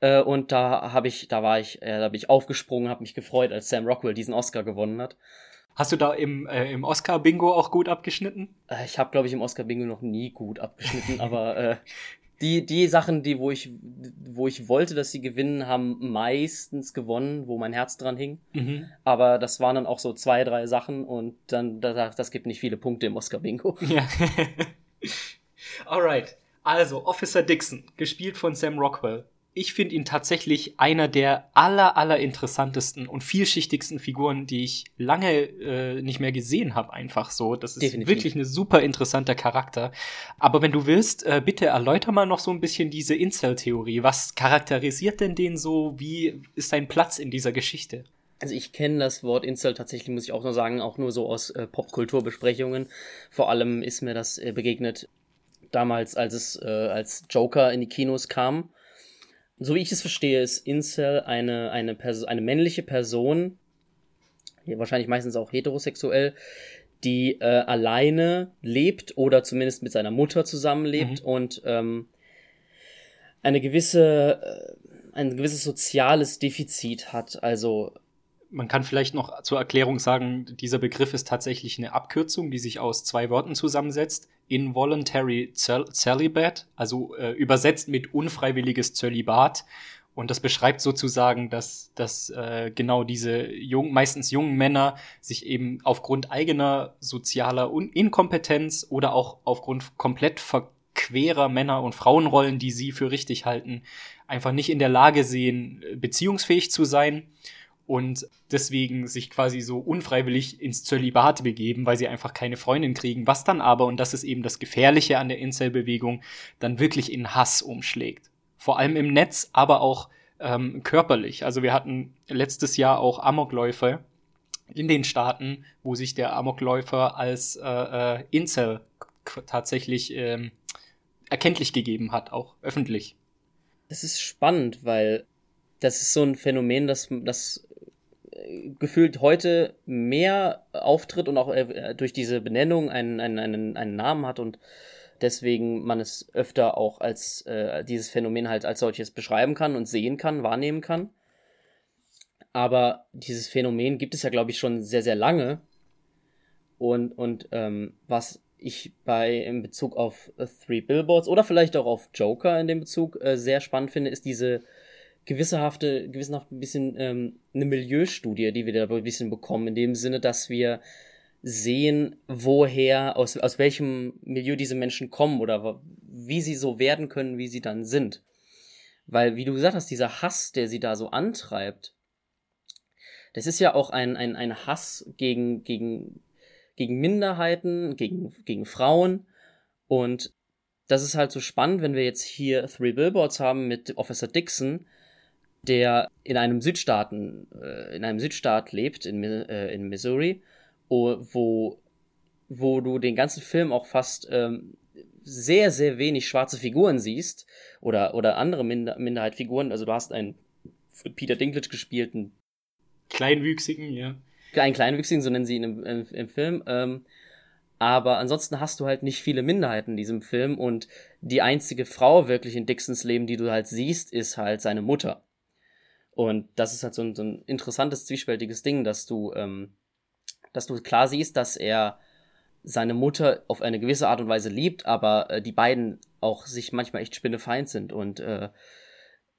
Äh, 0.01 0.21
und 0.21 0.53
da 0.53 0.93
habe 0.93 1.09
ich, 1.09 1.29
da 1.29 1.43
war 1.43 1.61
ich, 1.61 1.81
äh, 1.83 1.99
da 1.99 2.09
bin 2.09 2.19
ich 2.19 2.31
aufgesprungen, 2.31 2.89
habe 2.89 3.03
mich 3.03 3.15
gefreut, 3.15 3.53
als 3.53 3.69
Sam 3.69 3.87
Rockwell 3.87 4.15
diesen 4.15 4.35
Oscar 4.35 4.63
gewonnen 4.63 5.01
hat. 5.01 5.17
Hast 5.75 5.93
du 5.93 5.97
da 5.97 6.13
im, 6.13 6.47
äh, 6.47 6.71
im 6.71 6.85
Oscar-Bingo 6.85 7.53
auch 7.53 7.71
gut 7.71 7.89
abgeschnitten? 7.89 8.49
Äh, 8.69 8.85
ich 8.85 8.99
habe, 8.99 9.11
glaube 9.11 9.27
ich, 9.27 9.33
im 9.33 9.41
Oscar-Bingo 9.41 9.87
noch 9.87 10.03
nie 10.03 10.31
gut 10.31 10.61
abgeschnitten, 10.61 11.21
aber 11.21 11.57
äh, 11.57 11.77
die, 12.43 12.67
die 12.67 12.89
Sachen, 12.89 13.23
die, 13.23 13.39
wo 13.39 13.51
ich, 13.51 13.71
wo 14.25 14.49
ich 14.49 14.69
wollte, 14.69 14.95
dass 14.95 15.13
sie 15.13 15.21
gewinnen, 15.21 15.67
haben 15.67 15.97
meistens 16.01 16.93
gewonnen, 16.93 17.47
wo 17.47 17.57
mein 17.57 17.73
Herz 17.73 17.97
dran 17.97 18.17
hing. 18.17 18.39
Mhm. 18.53 18.87
Aber 19.05 19.39
das 19.39 19.61
waren 19.61 19.77
dann 19.77 19.87
auch 19.87 20.01
so 20.01 20.13
zwei, 20.13 20.45
drei 20.45 20.67
Sachen 20.67 21.05
und 21.05 21.37
dann, 21.47 21.81
das, 21.81 22.17
das 22.17 22.31
gibt 22.31 22.47
nicht 22.47 22.61
viele 22.61 22.77
Punkte 22.77 23.07
im 23.07 23.17
Oscar-Bingo. 23.17 23.79
Ja. 23.89 24.07
Alright. 25.87 26.37
Also, 26.65 27.07
Officer 27.07 27.43
Dixon, 27.43 27.85
gespielt 27.97 28.37
von 28.37 28.55
Sam 28.55 28.79
Rockwell 28.79 29.25
ich 29.55 29.75
finde 29.75 29.95
ihn 29.95 30.05
tatsächlich 30.05 30.81
einer 30.81 31.09
der 31.09 31.51
aller, 31.53 31.97
aller 31.97 32.19
interessantesten 32.19 33.07
und 33.07 33.23
vielschichtigsten 33.23 33.99
Figuren, 33.99 34.47
die 34.47 34.65
ich 34.65 34.85
lange 34.97 35.43
äh, 35.43 36.01
nicht 36.01 36.21
mehr 36.21 36.33
gesehen 36.33 36.75
habe, 36.75 36.93
einfach 36.93 37.31
so. 37.31 37.55
Das 37.57 37.73
ist 37.73 37.83
Definitiv. 37.83 38.09
wirklich 38.09 38.35
ein 38.35 38.45
super 38.45 38.81
interessanter 38.81 39.35
Charakter. 39.35 39.93
Aber 40.39 40.63
wenn 40.63 40.73
du 40.73 40.87
willst, 40.87 41.27
äh, 41.27 41.43
bitte 41.45 41.67
erläuter 41.67 42.13
mal 42.13 42.25
noch 42.25 42.39
so 42.39 42.51
ein 42.51 42.61
bisschen 42.61 42.91
diese 42.91 43.15
Incel-Theorie. 43.15 44.03
Was 44.03 44.35
charakterisiert 44.35 45.21
denn 45.21 45.35
den 45.35 45.59
so? 45.59 45.95
Wie 45.99 46.41
ist 46.55 46.71
sein 46.71 46.89
Platz 46.89 47.19
in 47.19 47.31
dieser 47.31 47.53
Geschichte? 47.53 48.05
Also 48.41 48.55
ich 48.55 48.73
kenne 48.73 49.01
das 49.01 49.23
Wort 49.23 49.45
Incel 49.45 49.75
tatsächlich, 49.75 50.09
muss 50.09 50.25
ich 50.25 50.33
auch 50.33 50.45
nur 50.45 50.55
sagen, 50.55 50.81
auch 50.81 50.97
nur 50.97 51.13
so 51.13 51.29
aus 51.29 51.51
äh, 51.51 51.67
Popkulturbesprechungen. 51.67 52.89
Vor 53.31 53.51
allem 53.51 53.83
ist 53.83 54.01
mir 54.01 54.15
das 54.15 54.39
äh, 54.39 54.53
begegnet 54.53 55.09
damals, 55.73 56.17
als 56.17 56.33
es 56.33 56.61
äh, 56.61 56.67
als 56.67 57.25
Joker 57.29 57.71
in 57.71 57.81
die 57.81 57.89
Kinos 57.89 58.29
kam 58.29 58.71
so 59.65 59.75
wie 59.75 59.81
ich 59.81 59.93
es 59.93 60.01
verstehe, 60.01 60.43
ist 60.43 60.67
Incel 60.67 61.21
eine, 61.21 61.71
eine, 61.71 61.95
Perso 61.95 62.27
eine 62.27 62.41
männliche 62.41 62.83
Person, 62.83 63.59
wahrscheinlich 64.67 65.09
meistens 65.09 65.37
auch 65.37 65.53
heterosexuell, 65.53 66.35
die 67.05 67.41
äh, 67.41 67.45
alleine 67.45 68.53
lebt 68.63 69.17
oder 69.17 69.43
zumindest 69.43 69.83
mit 69.83 69.93
seiner 69.93 70.11
Mutter 70.11 70.45
zusammenlebt 70.45 71.23
mhm. 71.23 71.27
und 71.27 71.63
ähm, 71.65 72.07
eine 73.43 73.61
gewisse, 73.61 74.77
äh, 75.13 75.17
ein 75.17 75.37
gewisses 75.37 75.65
soziales 75.65 76.39
Defizit 76.39 77.13
hat. 77.13 77.43
Also 77.43 77.93
man 78.51 78.69
kann 78.69 78.85
vielleicht 78.85 79.15
noch 79.15 79.43
zur 79.43 79.59
Erklärung 79.59 79.99
sagen, 79.99 80.47
dieser 80.61 80.79
Begriff 80.79 81.15
ist 81.15 81.27
tatsächlich 81.27 81.79
eine 81.79 81.93
Abkürzung, 81.93 82.51
die 82.51 82.59
sich 82.59 82.79
aus 82.79 83.03
zwei 83.03 83.31
Worten 83.31 83.55
zusammensetzt. 83.55 84.29
Involuntary 84.53 85.53
Celibate, 85.55 86.65
also 86.77 87.15
äh, 87.17 87.33
übersetzt 87.33 87.89
mit 87.89 88.13
unfreiwilliges 88.13 88.95
Zölibat. 88.95 89.65
Und 90.15 90.31
das 90.31 90.41
beschreibt 90.41 90.83
sozusagen, 90.83 91.49
dass, 91.49 91.91
dass 91.95 92.29
äh, 92.29 92.71
genau 92.75 93.03
diese 93.03 93.51
jung, 93.51 93.93
meistens 93.93 94.31
jungen 94.31 94.57
Männer 94.57 94.97
sich 95.23 95.47
eben 95.47 95.79
aufgrund 95.85 96.31
eigener 96.31 96.95
sozialer 97.01 97.73
Un 97.73 97.89
Inkompetenz 97.89 98.87
oder 98.91 99.15
auch 99.15 99.39
aufgrund 99.45 99.97
komplett 99.97 100.39
verquerer 100.39 101.49
Männer- 101.49 101.83
und 101.83 101.95
Frauenrollen, 101.95 102.59
die 102.59 102.73
sie 102.73 102.93
für 102.93 103.11
richtig 103.11 103.47
halten, 103.47 103.83
einfach 104.27 104.53
nicht 104.53 104.69
in 104.69 104.79
der 104.79 104.91
Lage 104.91 105.25
sehen, 105.25 105.83
beziehungsfähig 105.97 106.71
zu 106.71 106.85
sein 106.85 107.27
und 107.87 108.29
deswegen 108.51 109.07
sich 109.07 109.31
quasi 109.31 109.61
so 109.61 109.79
unfreiwillig 109.79 110.61
ins 110.61 110.85
Zölibat 110.85 111.43
begeben, 111.43 111.87
weil 111.87 111.97
sie 111.97 112.09
einfach 112.09 112.33
keine 112.33 112.57
Freundin 112.57 112.95
kriegen, 112.95 113.27
was 113.27 113.45
dann 113.45 113.61
aber, 113.61 113.87
und 113.87 113.99
das 113.99 114.15
ist 114.15 114.25
eben 114.25 114.43
das 114.43 114.59
Gefährliche 114.59 115.19
an 115.19 115.29
der 115.29 115.39
Incel-Bewegung, 115.39 116.23
dann 116.59 116.79
wirklich 116.79 117.13
in 117.13 117.35
Hass 117.35 117.63
umschlägt. 117.63 118.31
Vor 118.57 118.79
allem 118.79 118.97
im 118.97 119.13
Netz, 119.13 119.51
aber 119.53 119.81
auch 119.81 120.09
ähm, 120.39 120.83
körperlich. 120.83 121.45
Also 121.45 121.63
wir 121.63 121.73
hatten 121.73 122.15
letztes 122.29 122.77
Jahr 122.77 123.01
auch 123.01 123.19
Amokläufe 123.19 124.01
in 124.75 124.89
den 124.89 125.05
Staaten, 125.05 125.65
wo 125.83 125.95
sich 125.95 126.15
der 126.15 126.35
Amokläufer 126.35 127.17
als 127.17 127.57
äh, 127.57 127.69
äh, 127.69 128.25
Incel 128.31 128.81
tatsächlich 129.47 130.15
ähm, 130.15 130.51
erkenntlich 131.31 131.73
gegeben 131.73 132.13
hat, 132.13 132.33
auch 132.33 132.55
öffentlich. 132.63 133.17
Das 133.89 134.05
ist 134.05 134.21
spannend, 134.21 134.85
weil 134.85 135.27
das 135.81 136.01
ist 136.01 136.13
so 136.13 136.23
ein 136.23 136.37
Phänomen, 136.37 136.87
das, 136.87 137.09
das 137.11 137.67
gefühlt 138.79 139.21
heute 139.21 139.75
mehr 139.87 140.67
auftritt 140.73 141.29
und 141.29 141.39
auch 141.39 141.53
äh, 141.53 141.95
durch 141.95 142.13
diese 142.13 142.41
Benennung 142.41 142.91
einen, 142.91 143.21
einen, 143.21 143.39
einen, 143.39 143.77
einen 143.77 143.97
Namen 143.97 144.27
hat 144.27 144.39
und 144.39 144.59
deswegen 145.21 145.85
man 145.85 146.01
es 146.01 146.29
öfter 146.35 146.77
auch 146.77 147.01
als 147.01 147.43
äh, 147.43 147.85
dieses 147.85 148.11
Phänomen 148.11 148.49
halt 148.49 148.65
als 148.65 148.81
solches 148.81 149.11
beschreiben 149.11 149.55
kann 149.55 149.77
und 149.77 149.87
sehen 149.87 150.17
kann, 150.17 150.43
wahrnehmen 150.43 150.81
kann. 150.81 151.11
Aber 152.53 153.07
dieses 153.13 153.49
Phänomen 153.49 153.99
gibt 153.99 154.15
es 154.15 154.23
ja, 154.23 154.31
glaube 154.31 154.51
ich, 154.51 154.59
schon 154.59 154.83
sehr, 154.83 155.03
sehr 155.03 155.15
lange. 155.15 155.61
Und, 156.79 157.13
und 157.13 157.49
ähm, 157.53 157.95
was 158.09 158.43
ich 158.59 158.93
bei 159.05 159.37
in 159.37 159.63
Bezug 159.63 159.97
auf 159.97 160.33
Three 160.65 160.81
Billboards 160.81 161.29
oder 161.29 161.45
vielleicht 161.45 161.77
auch 161.77 161.87
auf 161.87 162.11
Joker 162.15 162.61
in 162.61 162.67
dem 162.67 162.81
Bezug 162.81 163.19
äh, 163.23 163.37
sehr 163.37 163.61
spannend 163.61 163.91
finde, 163.91 164.11
ist 164.11 164.25
diese 164.25 164.61
gewissehafte, 165.25 166.09
gewissenhaft 166.09 166.51
ein 166.51 166.61
bisschen 166.61 166.95
ähm, 166.99 167.37
eine 167.55 167.65
Milieustudie, 167.65 168.53
die 168.53 168.67
wir 168.67 168.73
da 168.73 168.95
ein 168.95 169.05
bisschen 169.05 169.31
bekommen, 169.31 169.69
in 169.69 169.75
dem 169.75 169.95
Sinne, 169.95 170.21
dass 170.21 170.49
wir 170.49 170.81
sehen, 171.43 172.17
woher, 172.29 173.17
aus, 173.17 173.37
aus 173.37 173.59
welchem 173.59 174.15
Milieu 174.23 174.57
diese 174.57 174.75
Menschen 174.75 175.11
kommen 175.11 175.41
oder 175.41 175.81
wie 176.03 176.41
sie 176.41 176.55
so 176.55 176.79
werden 176.79 177.09
können, 177.09 177.39
wie 177.39 177.49
sie 177.49 177.61
dann 177.61 177.85
sind. 177.85 178.23
Weil, 179.07 179.37
wie 179.37 179.45
du 179.45 179.53
gesagt 179.53 179.75
hast, 179.75 179.91
dieser 179.91 180.23
Hass, 180.23 180.53
der 180.53 180.69
sie 180.69 180.81
da 180.81 180.95
so 180.95 181.11
antreibt, 181.11 181.95
das 183.33 183.47
ist 183.47 183.59
ja 183.59 183.75
auch 183.75 183.91
ein, 183.91 184.17
ein, 184.17 184.37
ein 184.37 184.67
Hass 184.67 185.11
gegen, 185.17 185.65
gegen, 185.65 186.21
gegen 186.77 187.01
Minderheiten, 187.01 187.97
gegen, 187.97 188.33
gegen 188.45 188.67
Frauen 188.67 189.27
Und 189.89 190.33
das 190.87 191.03
ist 191.03 191.15
halt 191.15 191.33
so 191.33 191.41
spannend, 191.41 191.83
wenn 191.83 191.95
wir 191.95 192.05
jetzt 192.05 192.23
hier 192.23 192.67
Three 192.67 192.93
Billboards 192.93 193.41
haben 193.41 193.69
mit 193.69 193.97
Officer 193.97 194.29
Dixon, 194.29 194.87
der 195.63 196.11
in 196.25 196.37
einem 196.37 196.61
Südstaaten, 196.61 197.47
äh, 197.61 197.97
in 197.97 198.05
einem 198.05 198.19
Südstaat 198.19 198.73
lebt, 198.73 199.07
in, 199.07 199.23
äh, 199.23 199.73
in 199.73 199.89
Missouri, 199.89 200.43
wo, 200.89 201.79
wo 202.49 202.81
du 202.81 202.99
den 202.99 203.17
ganzen 203.17 203.43
Film 203.43 203.73
auch 203.73 203.87
fast 203.87 204.29
ähm, 204.31 204.75
sehr, 205.23 205.71
sehr 205.71 205.99
wenig 205.99 206.29
schwarze 206.29 206.59
Figuren 206.59 206.99
siehst 206.99 207.47
oder, 207.81 208.15
oder 208.15 208.37
andere 208.37 208.65
Minder 208.65 208.99
Minderheitfiguren. 208.99 209.73
Also 209.73 209.85
du 209.85 209.93
hast 209.93 210.13
einen 210.13 210.35
Peter 211.17 211.37
Dinklage 211.37 211.69
gespielten 211.69 212.33
Kleinwüchsigen, 213.09 213.93
ja. 213.93 214.17
Einen 214.55 214.75
Kleinwüchsigen, 214.75 215.23
so 215.23 215.31
nennen 215.31 215.47
sie 215.47 215.57
ihn 215.57 215.65
im, 215.65 215.85
im, 215.85 216.07
im 216.11 216.29
Film. 216.29 216.63
Ähm, 216.67 217.05
aber 217.79 218.19
ansonsten 218.19 218.61
hast 218.61 218.81
du 218.81 218.87
halt 218.87 219.03
nicht 219.03 219.23
viele 219.23 219.43
Minderheiten 219.43 219.93
in 219.93 219.97
diesem 219.97 220.23
Film 220.23 220.59
und 220.59 220.89
die 221.21 221.43
einzige 221.43 221.85
Frau 221.85 222.29
wirklich 222.29 222.55
in 222.55 222.67
Dixons 222.67 223.05
Leben, 223.05 223.27
die 223.27 223.37
du 223.37 223.51
halt 223.51 223.67
siehst, 223.67 224.13
ist 224.13 224.37
halt 224.37 224.61
seine 224.61 224.83
Mutter. 224.83 225.25
Und 226.15 226.49
das 226.57 226.75
ist 226.75 226.83
halt 226.83 226.95
so 226.95 227.03
ein, 227.03 227.15
so 227.15 227.23
ein 227.23 227.43
interessantes, 227.47 228.05
zwiespältiges 228.05 228.63
Ding, 228.63 228.85
dass 228.85 229.07
du, 229.07 229.33
ähm, 229.35 229.73
dass 230.53 230.67
du 230.67 230.81
klar 230.81 231.09
siehst, 231.09 231.37
dass 231.37 231.57
er 231.57 231.99
seine 232.63 232.95
Mutter 232.95 233.43
auf 233.49 233.63
eine 233.63 233.81
gewisse 233.81 234.09
Art 234.09 234.21
und 234.21 234.29
Weise 234.29 234.49
liebt, 234.49 234.87
aber 234.87 235.31
äh, 235.31 235.43
die 235.43 235.53
beiden 235.53 235.99
auch 236.21 236.47
sich 236.47 236.73
manchmal 236.73 237.03
echt 237.03 237.17
spinnefeind 237.17 237.69
sind 237.69 237.93
und 237.93 238.21
äh, 238.21 238.51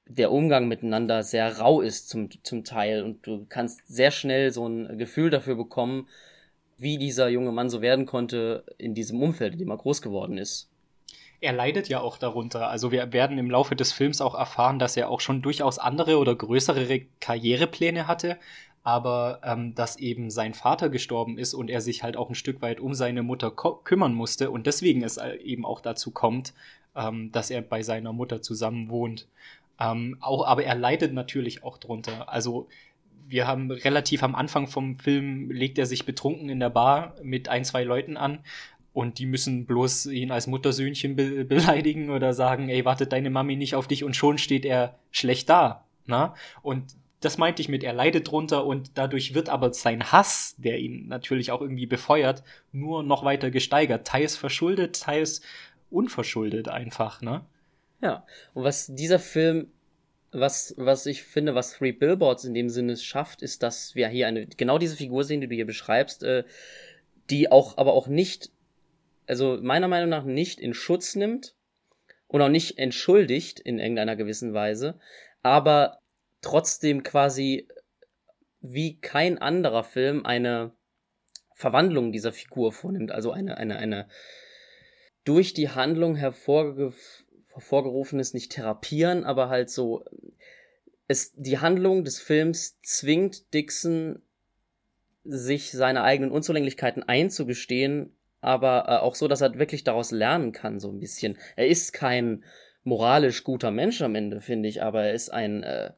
der 0.05 0.31
Umgang 0.31 0.67
miteinander 0.67 1.23
sehr 1.23 1.59
rau 1.59 1.79
ist 1.79 2.09
zum, 2.09 2.29
zum 2.43 2.65
Teil 2.65 3.03
und 3.03 3.25
du 3.25 3.45
kannst 3.47 3.81
sehr 3.87 4.11
schnell 4.11 4.51
so 4.51 4.67
ein 4.67 4.97
Gefühl 4.97 5.29
dafür 5.29 5.55
bekommen, 5.55 6.09
wie 6.77 6.97
dieser 6.97 7.29
junge 7.29 7.53
Mann 7.53 7.69
so 7.69 7.81
werden 7.81 8.05
konnte 8.05 8.65
in 8.77 8.93
diesem 8.93 9.21
Umfeld, 9.21 9.53
in 9.53 9.59
dem 9.59 9.69
er 9.69 9.77
groß 9.77 10.01
geworden 10.01 10.37
ist. 10.37 10.69
Er 11.43 11.51
leidet 11.51 11.89
ja 11.89 11.99
auch 11.99 12.17
darunter. 12.17 12.69
Also 12.69 12.93
wir 12.93 13.11
werden 13.11 13.37
im 13.37 13.51
Laufe 13.51 13.75
des 13.75 13.91
Films 13.91 14.21
auch 14.21 14.33
erfahren, 14.33 14.79
dass 14.79 14.95
er 14.95 15.09
auch 15.09 15.19
schon 15.19 15.41
durchaus 15.41 15.77
andere 15.77 16.17
oder 16.17 16.33
größere 16.33 17.01
Karrierepläne 17.19 18.07
hatte, 18.07 18.37
aber 18.81 19.41
ähm, 19.43 19.75
dass 19.75 19.97
eben 19.97 20.29
sein 20.29 20.53
Vater 20.53 20.87
gestorben 20.87 21.37
ist 21.37 21.53
und 21.53 21.69
er 21.69 21.81
sich 21.81 22.01
halt 22.01 22.15
auch 22.15 22.29
ein 22.29 22.35
Stück 22.35 22.61
weit 22.61 22.79
um 22.79 22.93
seine 22.93 23.23
Mutter 23.23 23.51
kümmern 23.51 24.13
musste 24.13 24.51
und 24.51 24.67
deswegen 24.67 25.03
es 25.03 25.17
eben 25.17 25.65
auch 25.65 25.81
dazu 25.81 26.11
kommt, 26.11 26.53
ähm, 26.95 27.33
dass 27.33 27.49
er 27.49 27.61
bei 27.61 27.83
seiner 27.83 28.13
Mutter 28.13 28.41
zusammen 28.41 28.87
wohnt. 28.87 29.27
Ähm, 29.81 30.15
auch, 30.21 30.47
aber 30.47 30.63
er 30.63 30.75
leidet 30.75 31.11
natürlich 31.11 31.61
auch 31.61 31.77
drunter. 31.77 32.29
Also 32.29 32.69
wir 33.27 33.47
haben 33.47 33.69
relativ 33.69 34.23
am 34.23 34.35
Anfang 34.35 34.67
vom 34.67 34.95
Film 34.95 35.51
legt 35.51 35.77
er 35.77 35.87
sich 35.87 36.05
betrunken 36.05 36.47
in 36.47 36.61
der 36.61 36.69
Bar 36.69 37.15
mit 37.21 37.49
ein, 37.49 37.65
zwei 37.65 37.83
Leuten 37.83 38.15
an 38.15 38.39
und 38.93 39.19
die 39.19 39.25
müssen 39.25 39.65
bloß 39.65 40.07
ihn 40.07 40.31
als 40.31 40.47
Muttersöhnchen 40.47 41.15
be 41.15 41.45
beleidigen 41.45 42.09
oder 42.09 42.33
sagen, 42.33 42.69
ey, 42.69 42.85
wartet 42.85 43.11
deine 43.11 43.29
Mami 43.29 43.55
nicht 43.55 43.75
auf 43.75 43.87
dich 43.87 44.03
und 44.03 44.15
schon 44.15 44.37
steht 44.37 44.65
er 44.65 44.97
schlecht 45.11 45.49
da. 45.49 45.85
Na? 46.05 46.35
Und 46.61 46.95
das 47.19 47.37
meinte 47.37 47.61
ich 47.61 47.69
mit, 47.69 47.83
er 47.83 47.93
leidet 47.93 48.29
drunter 48.29 48.65
und 48.65 48.91
dadurch 48.95 49.33
wird 49.33 49.49
aber 49.49 49.73
sein 49.73 50.11
Hass, 50.11 50.55
der 50.57 50.79
ihn 50.79 51.07
natürlich 51.07 51.51
auch 51.51 51.61
irgendwie 51.61 51.85
befeuert, 51.85 52.43
nur 52.71 53.01
noch 53.01 53.23
weiter 53.23 53.49
gesteigert. 53.49 54.05
Teils 54.05 54.35
verschuldet, 54.35 55.01
teils 55.01 55.41
unverschuldet 55.89 56.67
einfach, 56.67 57.21
ne? 57.21 57.41
Ja, 58.01 58.25
und 58.53 58.65
was 58.65 58.93
dieser 58.93 59.19
Film 59.19 59.67
was, 60.33 60.73
was 60.77 61.05
ich 61.05 61.23
finde, 61.23 61.55
was 61.55 61.73
Three 61.73 61.91
Billboards 61.91 62.43
in 62.43 62.53
dem 62.53 62.69
Sinne 62.69 62.97
schafft, 62.97 63.41
ist, 63.41 63.63
dass 63.63 63.95
wir 63.95 64.07
hier 64.07 64.27
eine, 64.27 64.47
genau 64.47 64.77
diese 64.77 64.95
Figur 64.95 65.23
sehen, 65.23 65.41
die 65.41 65.47
du 65.47 65.55
hier 65.55 65.67
beschreibst, 65.67 66.23
äh, 66.23 66.43
die 67.29 67.51
auch, 67.51 67.77
aber 67.77 67.93
auch 67.93 68.07
nicht, 68.07 68.51
also 69.27 69.59
meiner 69.61 69.87
Meinung 69.87 70.09
nach 70.09 70.23
nicht 70.23 70.59
in 70.59 70.73
Schutz 70.73 71.15
nimmt 71.15 71.55
und 72.27 72.41
auch 72.41 72.49
nicht 72.49 72.77
entschuldigt 72.77 73.59
in 73.59 73.79
irgendeiner 73.79 74.15
gewissen 74.15 74.53
Weise, 74.53 74.99
aber 75.41 75.99
trotzdem 76.41 77.03
quasi 77.03 77.67
wie 78.61 78.99
kein 78.99 79.37
anderer 79.37 79.83
Film 79.83 80.25
eine 80.25 80.71
Verwandlung 81.53 82.11
dieser 82.11 82.31
Figur 82.31 82.71
vornimmt, 82.71 83.11
also 83.11 83.31
eine, 83.31 83.57
eine, 83.57 83.77
eine 83.77 84.07
durch 85.23 85.53
die 85.53 85.69
Handlung 85.69 86.15
hervorge 86.15 86.93
hervorgerufenes 87.53 88.33
nicht 88.33 88.51
therapieren, 88.51 89.25
aber 89.25 89.47
halt 89.49 89.69
so 89.69 90.03
es 91.07 91.33
die 91.35 91.59
Handlung 91.59 92.03
des 92.03 92.19
Films 92.19 92.79
zwingt 92.81 93.53
Dixon 93.53 94.21
sich 95.23 95.71
seine 95.71 96.03
eigenen 96.03 96.31
Unzulänglichkeiten 96.31 97.03
einzugestehen, 97.03 98.15
aber 98.43 98.85
äh, 98.87 98.97
auch 98.97 99.15
so, 99.15 99.27
dass 99.27 99.41
er 99.41 99.57
wirklich 99.57 99.83
daraus 99.83 100.11
lernen 100.11 100.51
kann 100.51 100.79
so 100.79 100.89
ein 100.89 100.99
bisschen. 100.99 101.37
Er 101.55 101.67
ist 101.67 101.93
kein 101.93 102.43
moralisch 102.83 103.43
guter 103.43 103.71
Mensch 103.71 104.01
am 104.01 104.15
Ende, 104.15 104.41
finde 104.41 104.69
ich, 104.69 104.83
aber 104.83 105.03
er 105.05 105.13
ist 105.13 105.29
ein 105.29 105.63
äh, 105.63 105.91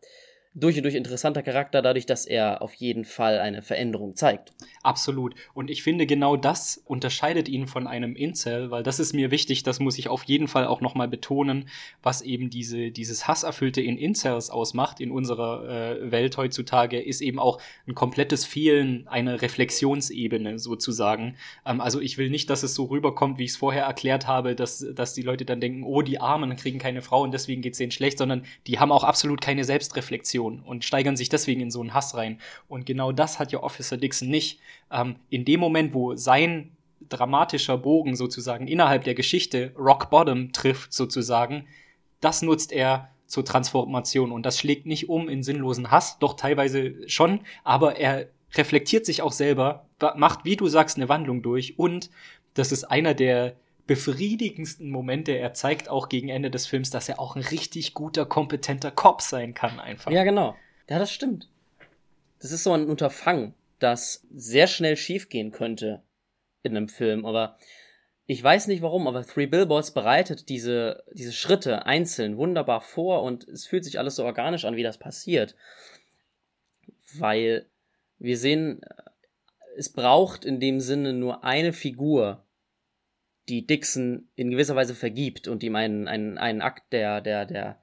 durch 0.56 0.78
und 0.78 0.84
durch 0.84 0.96
interessanter 0.96 1.44
Charakter, 1.44 1.82
dadurch, 1.82 2.06
dass 2.06 2.26
er 2.26 2.62
auf 2.62 2.74
jeden 2.74 3.04
Fall 3.04 3.40
eine 3.40 3.62
Veränderung 3.62 4.16
zeigt. 4.16 4.54
Absolut. 4.84 5.36
Und 5.54 5.70
ich 5.70 5.84
finde, 5.84 6.06
genau 6.06 6.38
das 6.38 6.82
unterscheidet 6.86 7.50
ihn 7.50 7.68
von 7.68 7.88
einem 7.88 8.16
Incel, 8.16 8.72
weil 8.72 8.82
das 8.82 9.00
ist 9.00 9.14
mir 9.14 9.32
wichtig, 9.32 9.64
das 9.64 9.82
muss 9.82 9.98
ich 9.98 10.08
auf 10.08 10.24
jeden 10.24 10.48
Fall 10.48 10.66
auch 10.66 10.80
nochmal 10.80 11.10
betonen, 11.10 11.68
was 12.02 12.22
eben 12.22 12.50
diese, 12.50 12.92
dieses 12.92 13.28
Hasserfüllte 13.28 13.82
in 13.82 13.98
Incels 13.98 14.50
ausmacht 14.50 15.02
in 15.02 15.12
unserer 15.12 15.68
äh, 15.68 16.12
Welt 16.12 16.38
heutzutage, 16.38 17.02
ist 17.02 17.20
eben 17.20 17.38
auch 17.38 17.60
ein 17.86 17.94
komplettes 17.94 18.46
Fehlen 18.46 19.10
einer 19.10 19.42
Reflexionsebene 19.42 20.58
sozusagen. 20.58 21.36
Ähm, 21.66 21.82
also 21.82 22.00
ich 22.00 22.18
will 22.18 22.30
nicht, 22.30 22.50
dass 22.50 22.64
es 22.64 22.76
so 22.76 22.86
rüberkommt, 22.86 23.40
wie 23.40 23.44
ich 23.44 23.52
es 23.52 23.58
vorher 23.58 23.84
erklärt 23.84 24.26
habe, 24.26 24.56
dass, 24.56 24.86
dass 24.96 25.14
die 25.14 25.22
Leute 25.22 25.44
dann 25.44 25.60
denken, 25.60 25.84
oh, 25.84 26.02
die 26.02 26.22
Armen 26.22 26.56
kriegen 26.56 26.80
keine 26.80 27.02
Frau 27.02 27.24
und 27.24 27.34
deswegen 27.34 27.62
geht 27.62 27.74
es 27.74 27.80
denen 27.80 27.92
schlecht, 27.92 28.20
sondern 28.20 28.46
die 28.68 28.80
haben 28.80 28.94
auch 28.94 29.04
absolut 29.04 29.42
keine 29.42 29.66
Selbstreflexion 29.66 30.45
Aggression 30.46 30.60
und 30.66 30.84
steigern 30.84 31.18
sich 31.18 31.30
deswegen 31.30 31.62
in 31.62 31.72
so 31.72 31.82
einen 31.82 31.94
Hass 31.94 32.16
rein. 32.16 32.40
Und 32.68 32.86
genau 32.86 33.12
das 33.12 33.40
hat 33.40 33.52
ja 33.52 33.62
Officer 33.62 33.98
Dixon 33.98 34.30
nicht. 34.30 34.60
Ähm, 34.92 35.16
in 35.30 35.46
dem 35.46 35.60
Moment, 35.60 35.94
wo 35.94 36.16
sein 36.16 36.72
dramatischer 37.10 37.78
Bogen 37.78 38.16
sozusagen 38.16 38.68
innerhalb 38.68 39.04
der 39.04 39.16
Geschichte 39.16 39.74
Rock 39.78 40.10
Bottom 40.10 40.52
trifft 40.52 40.94
sozusagen, 40.94 41.68
das 42.20 42.42
nutzt 42.42 42.72
er 42.72 43.10
zur 43.28 43.46
Transformation 43.46 44.32
und 44.32 44.46
das 44.46 44.60
schlägt 44.60 44.86
nicht 44.86 45.10
um 45.10 45.30
in 45.30 45.44
sinnlosen 45.44 45.92
Hass, 45.92 46.18
doch 46.20 46.36
teilweise 46.36 47.08
schon, 47.08 47.42
aber 47.64 47.98
er 47.98 48.28
reflektiert 48.54 49.06
sich 49.06 49.22
auch 49.22 49.34
selber, 49.34 49.88
macht, 50.16 50.46
wie 50.46 50.56
du 50.56 50.68
sagst, 50.68 50.98
eine 50.98 51.10
Wandlung 51.10 51.42
durch 51.42 51.78
und 51.78 52.10
das 52.54 52.72
ist 52.72 52.86
einer 52.86 53.14
der 53.14 53.56
befriedigendsten 53.88 54.90
Momente. 54.90 55.34
Er 55.34 55.54
zeigt 55.54 55.90
auch 55.90 56.10
gegen 56.10 56.30
Ende 56.30 56.50
des 56.50 56.68
Films, 56.68 56.90
dass 56.90 57.10
er 57.10 57.20
auch 57.20 57.36
ein 57.36 57.44
richtig 57.44 57.94
guter, 57.94 58.26
kompetenter 58.26 58.92
Cop 58.92 59.22
sein 59.22 59.54
kann, 59.54 59.80
einfach. 59.80 60.12
Ja, 60.12 60.24
genau. 60.24 60.56
Ja, 60.90 61.00
das 61.00 61.12
stimmt. 61.12 61.50
Das 62.40 62.52
ist 62.52 62.64
so 62.64 62.74
ein 62.74 62.88
Unterfangen, 62.88 63.54
das 63.80 64.26
sehr 64.34 64.68
schnell 64.68 64.98
schiefgehen 64.98 65.52
könnte 65.52 66.04
in 66.64 66.76
einem 66.76 66.90
Film, 66.90 67.26
aber 67.26 67.58
ich 68.28 68.44
weiß 68.44 68.68
nicht 68.68 68.82
warum, 68.82 69.08
aber 69.08 69.26
Three 69.26 69.46
Billboards 69.46 69.92
bereitet 69.92 70.50
diese, 70.50 71.04
diese 71.14 71.32
Schritte 71.32 71.86
einzeln 71.86 72.38
wunderbar 72.38 72.82
vor 72.82 73.22
und 73.22 73.48
es 73.48 73.68
fühlt 73.68 73.86
sich 73.86 74.00
alles 74.00 74.16
so 74.16 74.26
organisch 74.26 74.66
an, 74.66 74.76
wie 74.76 74.84
das 74.84 74.98
passiert. 74.98 75.56
Weil 77.14 77.68
wir 78.18 78.38
sehen, 78.38 78.82
es 79.78 79.90
braucht 79.90 80.44
in 80.44 80.60
dem 80.60 80.80
Sinne 80.80 81.14
nur 81.14 81.44
eine 81.44 81.72
Figur, 81.72 82.45
die 83.50 83.66
Dixon 83.66 84.30
in 84.36 84.52
gewisser 84.52 84.76
Weise 84.76 84.96
vergibt 84.96 85.48
und 85.48 85.64
ihm 85.64 85.76
einen, 85.76 86.08
einen, 86.08 86.38
einen 86.38 86.62
Akt 86.62 86.92
der, 86.94 87.22
der, 87.22 87.46
der, 87.46 87.82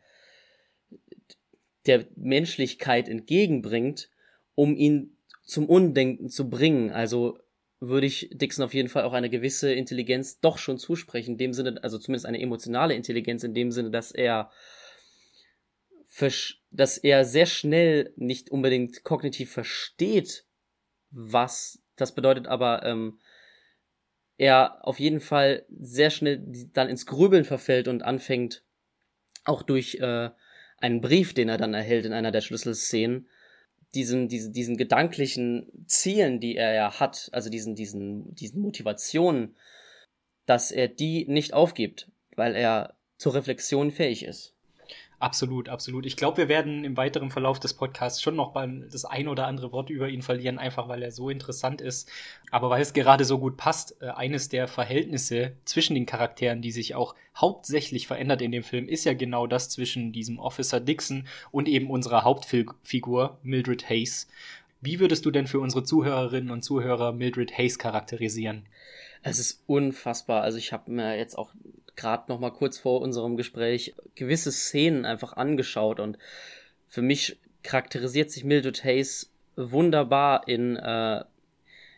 der 1.86 2.06
Menschlichkeit 2.16 3.08
entgegenbringt, 3.08 4.10
um 4.54 4.76
ihn 4.76 5.16
zum 5.44 5.66
Undenken 5.68 6.28
zu 6.28 6.48
bringen. 6.50 6.90
Also 6.90 7.38
würde 7.80 8.06
ich 8.06 8.30
Dixon 8.32 8.64
auf 8.64 8.74
jeden 8.74 8.88
Fall 8.88 9.04
auch 9.04 9.12
eine 9.12 9.30
gewisse 9.30 9.72
Intelligenz 9.72 10.40
doch 10.40 10.58
schon 10.58 10.78
zusprechen, 10.78 11.32
in 11.32 11.38
dem 11.38 11.52
Sinne, 11.52 11.82
also 11.82 11.98
zumindest 11.98 12.26
eine 12.26 12.40
emotionale 12.40 12.94
Intelligenz, 12.94 13.42
in 13.42 13.54
dem 13.54 13.72
Sinne, 13.72 13.90
dass 13.90 14.12
er 14.12 14.50
dass 16.70 16.98
er 16.98 17.24
sehr 17.24 17.46
schnell 17.46 18.12
nicht 18.16 18.50
unbedingt 18.50 19.02
kognitiv 19.02 19.50
versteht, 19.50 20.44
was 21.10 21.82
das 21.96 22.14
bedeutet, 22.14 22.46
aber 22.46 22.84
ähm, 22.84 23.18
er 24.38 24.86
auf 24.86 24.98
jeden 24.98 25.20
Fall 25.20 25.64
sehr 25.68 26.10
schnell 26.10 26.42
dann 26.72 26.88
ins 26.88 27.06
Grübeln 27.06 27.44
verfällt 27.44 27.88
und 27.88 28.02
anfängt, 28.02 28.64
auch 29.44 29.62
durch 29.62 29.96
äh, 29.96 30.30
einen 30.78 31.00
Brief, 31.00 31.34
den 31.34 31.48
er 31.48 31.58
dann 31.58 31.74
erhält 31.74 32.06
in 32.06 32.12
einer 32.12 32.32
der 32.32 32.40
Schlüsselszenen, 32.40 33.28
diesen, 33.94 34.28
diesen, 34.28 34.52
diesen 34.52 34.76
gedanklichen 34.76 35.84
Zielen, 35.86 36.40
die 36.40 36.56
er 36.56 36.72
ja 36.74 36.98
hat, 36.98 37.28
also 37.32 37.50
diesen, 37.50 37.74
diesen, 37.74 38.34
diesen 38.34 38.60
Motivationen, 38.60 39.56
dass 40.46 40.72
er 40.72 40.88
die 40.88 41.26
nicht 41.28 41.52
aufgibt, 41.52 42.10
weil 42.34 42.56
er 42.56 42.96
zur 43.18 43.34
Reflexion 43.34 43.90
fähig 43.90 44.24
ist. 44.24 44.54
Absolut, 45.22 45.68
absolut. 45.68 46.04
Ich 46.04 46.16
glaube, 46.16 46.38
wir 46.38 46.48
werden 46.48 46.82
im 46.84 46.96
weiteren 46.96 47.30
Verlauf 47.30 47.60
des 47.60 47.74
Podcasts 47.74 48.20
schon 48.20 48.34
noch 48.34 48.54
das 48.90 49.04
ein 49.04 49.28
oder 49.28 49.46
andere 49.46 49.70
Wort 49.70 49.88
über 49.88 50.08
ihn 50.08 50.20
verlieren, 50.20 50.58
einfach 50.58 50.88
weil 50.88 51.00
er 51.00 51.12
so 51.12 51.30
interessant 51.30 51.80
ist. 51.80 52.10
Aber 52.50 52.70
weil 52.70 52.82
es 52.82 52.92
gerade 52.92 53.24
so 53.24 53.38
gut 53.38 53.56
passt, 53.56 54.02
äh, 54.02 54.06
eines 54.06 54.48
der 54.48 54.66
Verhältnisse 54.66 55.52
zwischen 55.64 55.94
den 55.94 56.06
Charakteren, 56.06 56.60
die 56.60 56.72
sich 56.72 56.96
auch 56.96 57.14
hauptsächlich 57.36 58.08
verändert 58.08 58.42
in 58.42 58.50
dem 58.50 58.64
Film, 58.64 58.88
ist 58.88 59.04
ja 59.04 59.14
genau 59.14 59.46
das 59.46 59.68
zwischen 59.68 60.10
diesem 60.10 60.40
Officer 60.40 60.80
Dixon 60.80 61.28
und 61.52 61.68
eben 61.68 61.88
unserer 61.88 62.24
Hauptfigur 62.24 63.38
Mildred 63.44 63.88
Hayes. 63.88 64.26
Wie 64.80 64.98
würdest 64.98 65.24
du 65.24 65.30
denn 65.30 65.46
für 65.46 65.60
unsere 65.60 65.84
Zuhörerinnen 65.84 66.50
und 66.50 66.62
Zuhörer 66.62 67.12
Mildred 67.12 67.56
Hayes 67.56 67.78
charakterisieren? 67.78 68.66
Es 69.22 69.38
ist 69.38 69.62
unfassbar. 69.68 70.42
Also 70.42 70.58
ich 70.58 70.72
habe 70.72 70.90
mir 70.90 71.16
jetzt 71.16 71.38
auch 71.38 71.52
gerade 71.96 72.24
noch 72.28 72.40
mal 72.40 72.50
kurz 72.50 72.78
vor 72.78 73.00
unserem 73.00 73.36
Gespräch 73.36 73.94
gewisse 74.14 74.52
Szenen 74.52 75.04
einfach 75.04 75.34
angeschaut 75.34 76.00
und 76.00 76.18
für 76.88 77.02
mich 77.02 77.40
charakterisiert 77.62 78.30
sich 78.30 78.44
Mildred 78.44 78.84
Hayes 78.84 79.32
wunderbar 79.56 80.48
in 80.48 80.76
äh, 80.76 81.24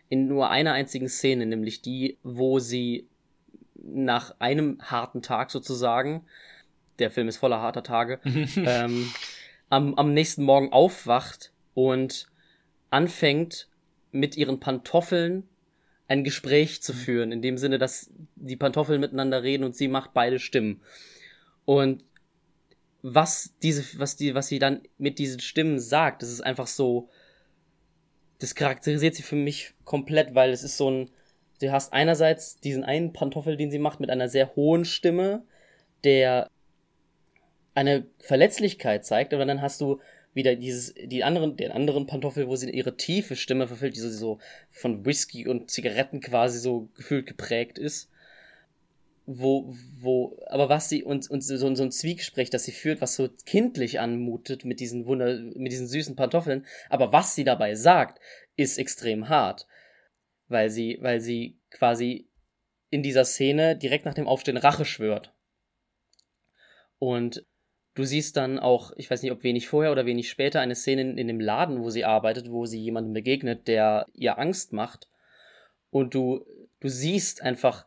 in 0.09 0.29
nur 0.29 0.51
einer 0.51 0.73
einzigen 0.73 1.09
Szene, 1.09 1.47
nämlich 1.47 1.83
die, 1.83 2.19
wo 2.23 2.59
sie 2.59 3.09
nach 3.75 4.37
einem 4.39 4.79
harten 4.81 5.23
Tag 5.23 5.51
sozusagen, 5.51 6.25
der 6.99 7.11
Film 7.11 7.29
ist 7.29 7.39
voller 7.39 7.61
harter 7.61 7.83
Tage, 7.83 8.21
ähm, 8.57 9.11
am, 9.71 9.95
am 9.95 10.13
nächsten 10.13 10.45
Morgen 10.45 10.73
aufwacht 10.73 11.53
und 11.75 12.27
anfängt 12.91 13.69
mit 14.13 14.37
ihren 14.37 14.61
Pantoffeln 14.61 15.49
ein 16.09 16.25
Gespräch 16.25 16.83
zu 16.83 16.93
mhm. 16.93 16.97
führen, 16.97 17.33
in 17.33 17.43
dem 17.43 17.59
Sinne, 17.59 17.79
dass 17.79 18.11
die 18.37 18.57
Pantoffeln 18.57 19.01
miteinander 19.01 19.43
reden 19.43 19.65
und 19.65 19.77
sie 19.77 19.89
macht 19.89 20.13
beide 20.15 20.39
Stimmen. 20.39 20.81
Und 21.65 22.05
was 23.03 23.55
diese, 23.63 23.99
was 23.99 24.17
die, 24.17 24.35
was 24.35 24.49
sie 24.49 24.59
dann 24.59 24.83
mit 24.99 25.19
diesen 25.19 25.41
Stimmen 25.41 25.79
sagt, 25.79 26.23
das 26.23 26.31
ist 26.31 26.41
einfach 26.41 26.67
so, 26.67 27.09
das 28.39 28.55
charakterisiert 28.55 29.15
sie 29.15 29.23
für 29.23 29.37
mich 29.37 29.75
komplett, 29.85 30.35
weil 30.35 30.51
es 30.51 30.63
ist 30.63 30.77
so 30.77 30.91
ein, 30.91 31.11
du 31.61 31.71
hast 31.73 31.93
einerseits 31.93 32.57
diesen 32.57 32.85
einen 32.85 33.13
Pantoffel, 33.13 33.57
den 33.57 33.71
sie 33.71 33.79
macht, 33.79 34.01
mit 34.01 34.11
einer 34.11 34.29
sehr 34.29 34.55
hohen 34.57 34.85
Stimme, 34.85 35.43
der 36.03 36.51
eine 37.75 38.07
Verletzlichkeit 38.19 39.05
zeigt, 39.05 39.35
aber 39.35 39.45
dann 39.45 39.63
hast 39.63 39.81
du 39.81 40.01
wieder 40.35 40.57
dieses, 40.57 40.95
die 40.95 41.25
anderen, 41.25 41.57
den 41.57 41.71
anderen 41.71 42.07
Pantoffel, 42.07 42.49
wo 42.49 42.57
sie 42.57 42.71
ihre 42.71 42.97
tiefe 42.97 43.37
Stimme 43.37 43.69
verfüllt, 43.69 43.97
die 43.97 44.01
so, 44.01 44.11
so 44.11 44.39
von 44.71 45.07
Whisky 45.07 45.47
und 45.47 45.71
Zigaretten 45.71 46.21
quasi 46.21 46.59
so 46.59 46.91
gefühlt 46.97 47.27
geprägt 47.27 47.79
ist. 47.79 48.11
Wo, 49.27 49.75
wo, 50.01 50.39
aber 50.49 50.69
was 50.69 50.91
sie, 50.91 51.03
und, 51.03 51.31
und 51.31 51.41
so, 51.41 51.57
so 51.57 51.83
ein 51.83 51.91
Zwiegespräch, 51.91 52.51
das 52.51 52.65
sie 52.65 52.73
führt, 52.73 53.01
was 53.01 53.15
so 53.15 53.31
kindlich 53.47 53.99
anmutet 53.99 54.67
mit 54.67 54.81
diesen 54.81 55.07
Wunder, 55.07 55.39
mit 55.39 55.73
diesen 55.73 55.87
süßen 55.87 56.15
Pantoffeln, 56.15 56.67
aber 56.91 57.11
was 57.13 57.35
sie 57.35 57.45
dabei 57.45 57.75
sagt, 57.75 58.21
ist 58.57 58.77
extrem 58.77 59.31
hart. 59.31 59.67
Weil 60.49 60.69
sie, 60.69 60.99
weil 61.01 61.21
sie 61.21 61.59
quasi 61.71 62.29
in 62.91 63.03
dieser 63.03 63.25
Szene 63.25 63.77
direkt 63.77 64.05
nach 64.05 64.13
dem 64.13 64.29
Aufstehen 64.29 64.59
Rache 64.59 64.85
schwört. 64.85 65.33
Und 66.99 67.47
Du 67.95 68.05
siehst 68.05 68.37
dann 68.37 68.59
auch, 68.59 68.93
ich 68.97 69.11
weiß 69.11 69.23
nicht, 69.23 69.31
ob 69.31 69.45
wenig 69.45 69.69
vorher 69.69 69.93
oder 69.93 70.05
wenig 70.05 70.29
später, 70.29 70.61
eine 70.61 70.75
Szene 70.75 71.03
in, 71.03 71.19
in 71.19 71.29
dem 71.29 71.41
Laden, 71.41 71.81
wo 71.81 71.91
sie 71.91 72.05
arbeitet, 72.05 72.51
wo 72.51 72.67
sie 72.67 72.81
jemandem 72.81 73.13
begegnet, 73.13 73.69
der 73.69 74.07
ihr 74.15 74.39
Angst 74.39 74.73
macht. 74.73 75.09
Und 75.91 76.15
du, 76.15 76.45
du 76.81 76.89
siehst 76.89 77.43
einfach 77.43 77.87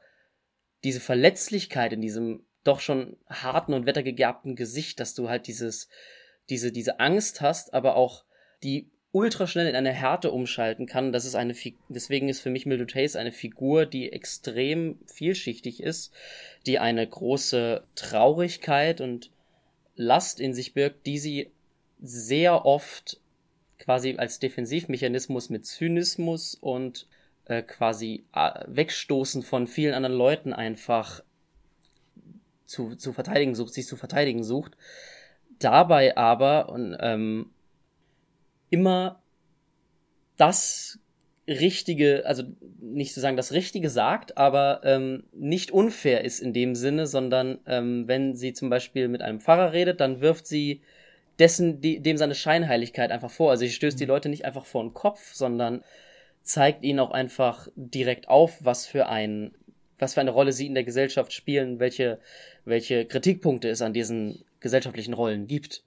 diese 0.83 1.01
Verletzlichkeit 1.01 1.91
in 1.91 2.01
diesem 2.01 2.45
doch 2.63 2.79
schon 2.79 3.17
harten 3.27 3.73
und 3.73 3.85
wettergegerbten 3.85 4.55
Gesicht, 4.55 4.99
dass 4.99 5.13
du 5.13 5.29
halt 5.29 5.47
dieses, 5.47 5.89
diese, 6.49 6.71
diese 6.71 6.99
Angst 6.99 7.41
hast, 7.41 7.73
aber 7.73 7.95
auch 7.95 8.23
die 8.63 8.89
ultra 9.11 9.47
schnell 9.47 9.67
in 9.67 9.75
eine 9.75 9.91
Härte 9.91 10.31
umschalten 10.31 10.85
kann. 10.85 11.11
Das 11.11 11.25
ist 11.25 11.35
eine, 11.35 11.55
deswegen 11.89 12.29
ist 12.29 12.41
für 12.41 12.49
mich 12.49 12.65
Mildred 12.65 12.93
Hayes 12.95 13.15
eine 13.15 13.31
Figur, 13.31 13.85
die 13.85 14.11
extrem 14.11 14.99
vielschichtig 15.07 15.81
ist, 15.81 16.13
die 16.65 16.79
eine 16.79 17.07
große 17.07 17.83
Traurigkeit 17.95 19.01
und 19.01 19.31
Last 19.97 20.39
in 20.39 20.53
sich 20.53 20.73
birgt, 20.73 21.05
die 21.05 21.17
sie 21.19 21.51
sehr 21.99 22.65
oft 22.65 23.19
quasi 23.79 24.15
als 24.17 24.39
Defensivmechanismus 24.39 25.49
mit 25.49 25.65
Zynismus 25.65 26.55
und 26.55 27.07
äh, 27.45 27.61
quasi 27.63 28.23
äh, 28.33 28.63
Wegstoßen 28.67 29.43
von 29.43 29.67
vielen 29.67 29.93
anderen 29.93 30.15
Leuten 30.15 30.53
einfach 30.53 31.21
zu, 32.65 32.95
zu 32.95 33.13
verteidigen 33.13 33.55
sucht, 33.55 33.73
sich 33.73 33.87
zu 33.87 33.97
verteidigen 33.97 34.43
sucht. 34.43 34.77
Dabei 35.59 36.15
aber 36.17 36.69
und, 36.69 36.95
ähm, 36.99 37.49
immer 38.69 39.21
das 40.37 40.99
Richtige, 41.47 42.23
also 42.25 42.43
nicht 42.81 43.13
zu 43.13 43.21
sagen 43.21 43.37
das 43.37 43.53
Richtige 43.53 43.89
sagt, 43.89 44.37
aber 44.37 44.81
ähm, 44.83 45.23
nicht 45.31 45.71
unfair 45.71 46.25
ist 46.25 46.39
in 46.39 46.51
dem 46.51 46.75
Sinne, 46.75 47.07
sondern 47.07 47.59
ähm, 47.65 48.07
wenn 48.07 48.35
sie 48.35 48.53
zum 48.53 48.69
Beispiel 48.69 49.07
mit 49.07 49.21
einem 49.21 49.39
Pfarrer 49.39 49.71
redet, 49.71 50.01
dann 50.01 50.19
wirft 50.19 50.45
sie 50.45 50.81
dessen, 51.39 51.79
die, 51.79 51.99
dem 52.01 52.17
seine 52.17 52.35
Scheinheiligkeit 52.35 53.11
einfach 53.11 53.31
vor. 53.31 53.51
Also 53.51 53.65
sie 53.65 53.71
stößt 53.71 53.99
die 53.99 54.05
mhm. 54.05 54.09
Leute 54.09 54.29
nicht 54.29 54.43
einfach 54.45 54.65
vor 54.65 54.83
den 54.83 54.93
Kopf, 54.93 55.33
sondern 55.33 55.83
zeigt 56.43 56.83
ihnen 56.83 56.99
auch 56.99 57.11
einfach 57.11 57.67
direkt 57.75 58.27
auf, 58.27 58.63
was 58.63 58.85
für 58.85 59.07
ein, 59.07 59.51
was 59.99 60.15
für 60.15 60.21
eine 60.21 60.31
Rolle 60.31 60.51
sie 60.51 60.67
in 60.67 60.73
der 60.73 60.83
Gesellschaft 60.83 61.31
spielen, 61.31 61.79
welche, 61.79 62.19
welche 62.65 63.05
Kritikpunkte 63.05 63.69
es 63.69 63.81
an 63.81 63.93
diesen 63.93 64.43
gesellschaftlichen 64.59 65.13
Rollen 65.13 65.47
gibt. 65.47 65.83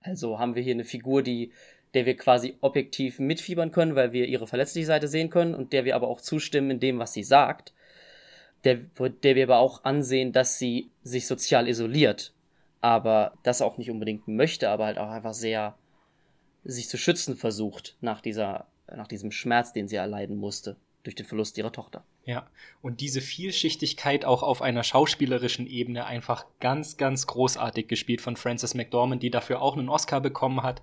Also 0.00 0.38
haben 0.38 0.54
wir 0.54 0.62
hier 0.62 0.74
eine 0.74 0.84
Figur, 0.84 1.22
die 1.22 1.52
der 1.94 2.06
wir 2.06 2.16
quasi 2.16 2.56
objektiv 2.60 3.18
mitfiebern 3.18 3.72
können, 3.72 3.94
weil 3.94 4.12
wir 4.12 4.26
ihre 4.26 4.46
verletzliche 4.46 4.86
Seite 4.86 5.08
sehen 5.08 5.30
können 5.30 5.54
und 5.54 5.72
der 5.72 5.84
wir 5.84 5.94
aber 5.94 6.08
auch 6.08 6.20
zustimmen 6.20 6.70
in 6.70 6.80
dem, 6.80 6.98
was 6.98 7.12
sie 7.12 7.24
sagt, 7.24 7.72
der, 8.64 8.76
der 8.76 9.34
wir 9.34 9.44
aber 9.44 9.58
auch 9.58 9.84
ansehen, 9.84 10.32
dass 10.32 10.58
sie 10.58 10.90
sich 11.02 11.26
sozial 11.26 11.68
isoliert, 11.68 12.32
aber 12.80 13.34
das 13.42 13.62
auch 13.62 13.78
nicht 13.78 13.90
unbedingt 13.90 14.28
möchte, 14.28 14.68
aber 14.68 14.86
halt 14.86 14.98
auch 14.98 15.10
einfach 15.10 15.34
sehr 15.34 15.76
sich 16.64 16.88
zu 16.88 16.96
schützen 16.96 17.36
versucht 17.36 17.96
nach 18.00 18.20
dieser, 18.20 18.66
nach 18.86 19.08
diesem 19.08 19.32
Schmerz, 19.32 19.72
den 19.72 19.88
sie 19.88 19.96
erleiden 19.96 20.36
musste 20.36 20.76
durch 21.02 21.16
den 21.16 21.26
Verlust 21.26 21.58
ihrer 21.58 21.72
Tochter. 21.72 22.04
Ja, 22.24 22.46
und 22.80 23.00
diese 23.00 23.20
Vielschichtigkeit 23.20 24.24
auch 24.24 24.44
auf 24.44 24.62
einer 24.62 24.84
schauspielerischen 24.84 25.66
Ebene 25.66 26.06
einfach 26.06 26.46
ganz, 26.60 26.96
ganz 26.96 27.26
großartig 27.26 27.88
gespielt 27.88 28.20
von 28.20 28.36
Frances 28.36 28.74
McDormand, 28.74 29.22
die 29.22 29.30
dafür 29.30 29.60
auch 29.60 29.76
einen 29.76 29.88
Oscar 29.88 30.20
bekommen 30.20 30.62
hat. 30.62 30.82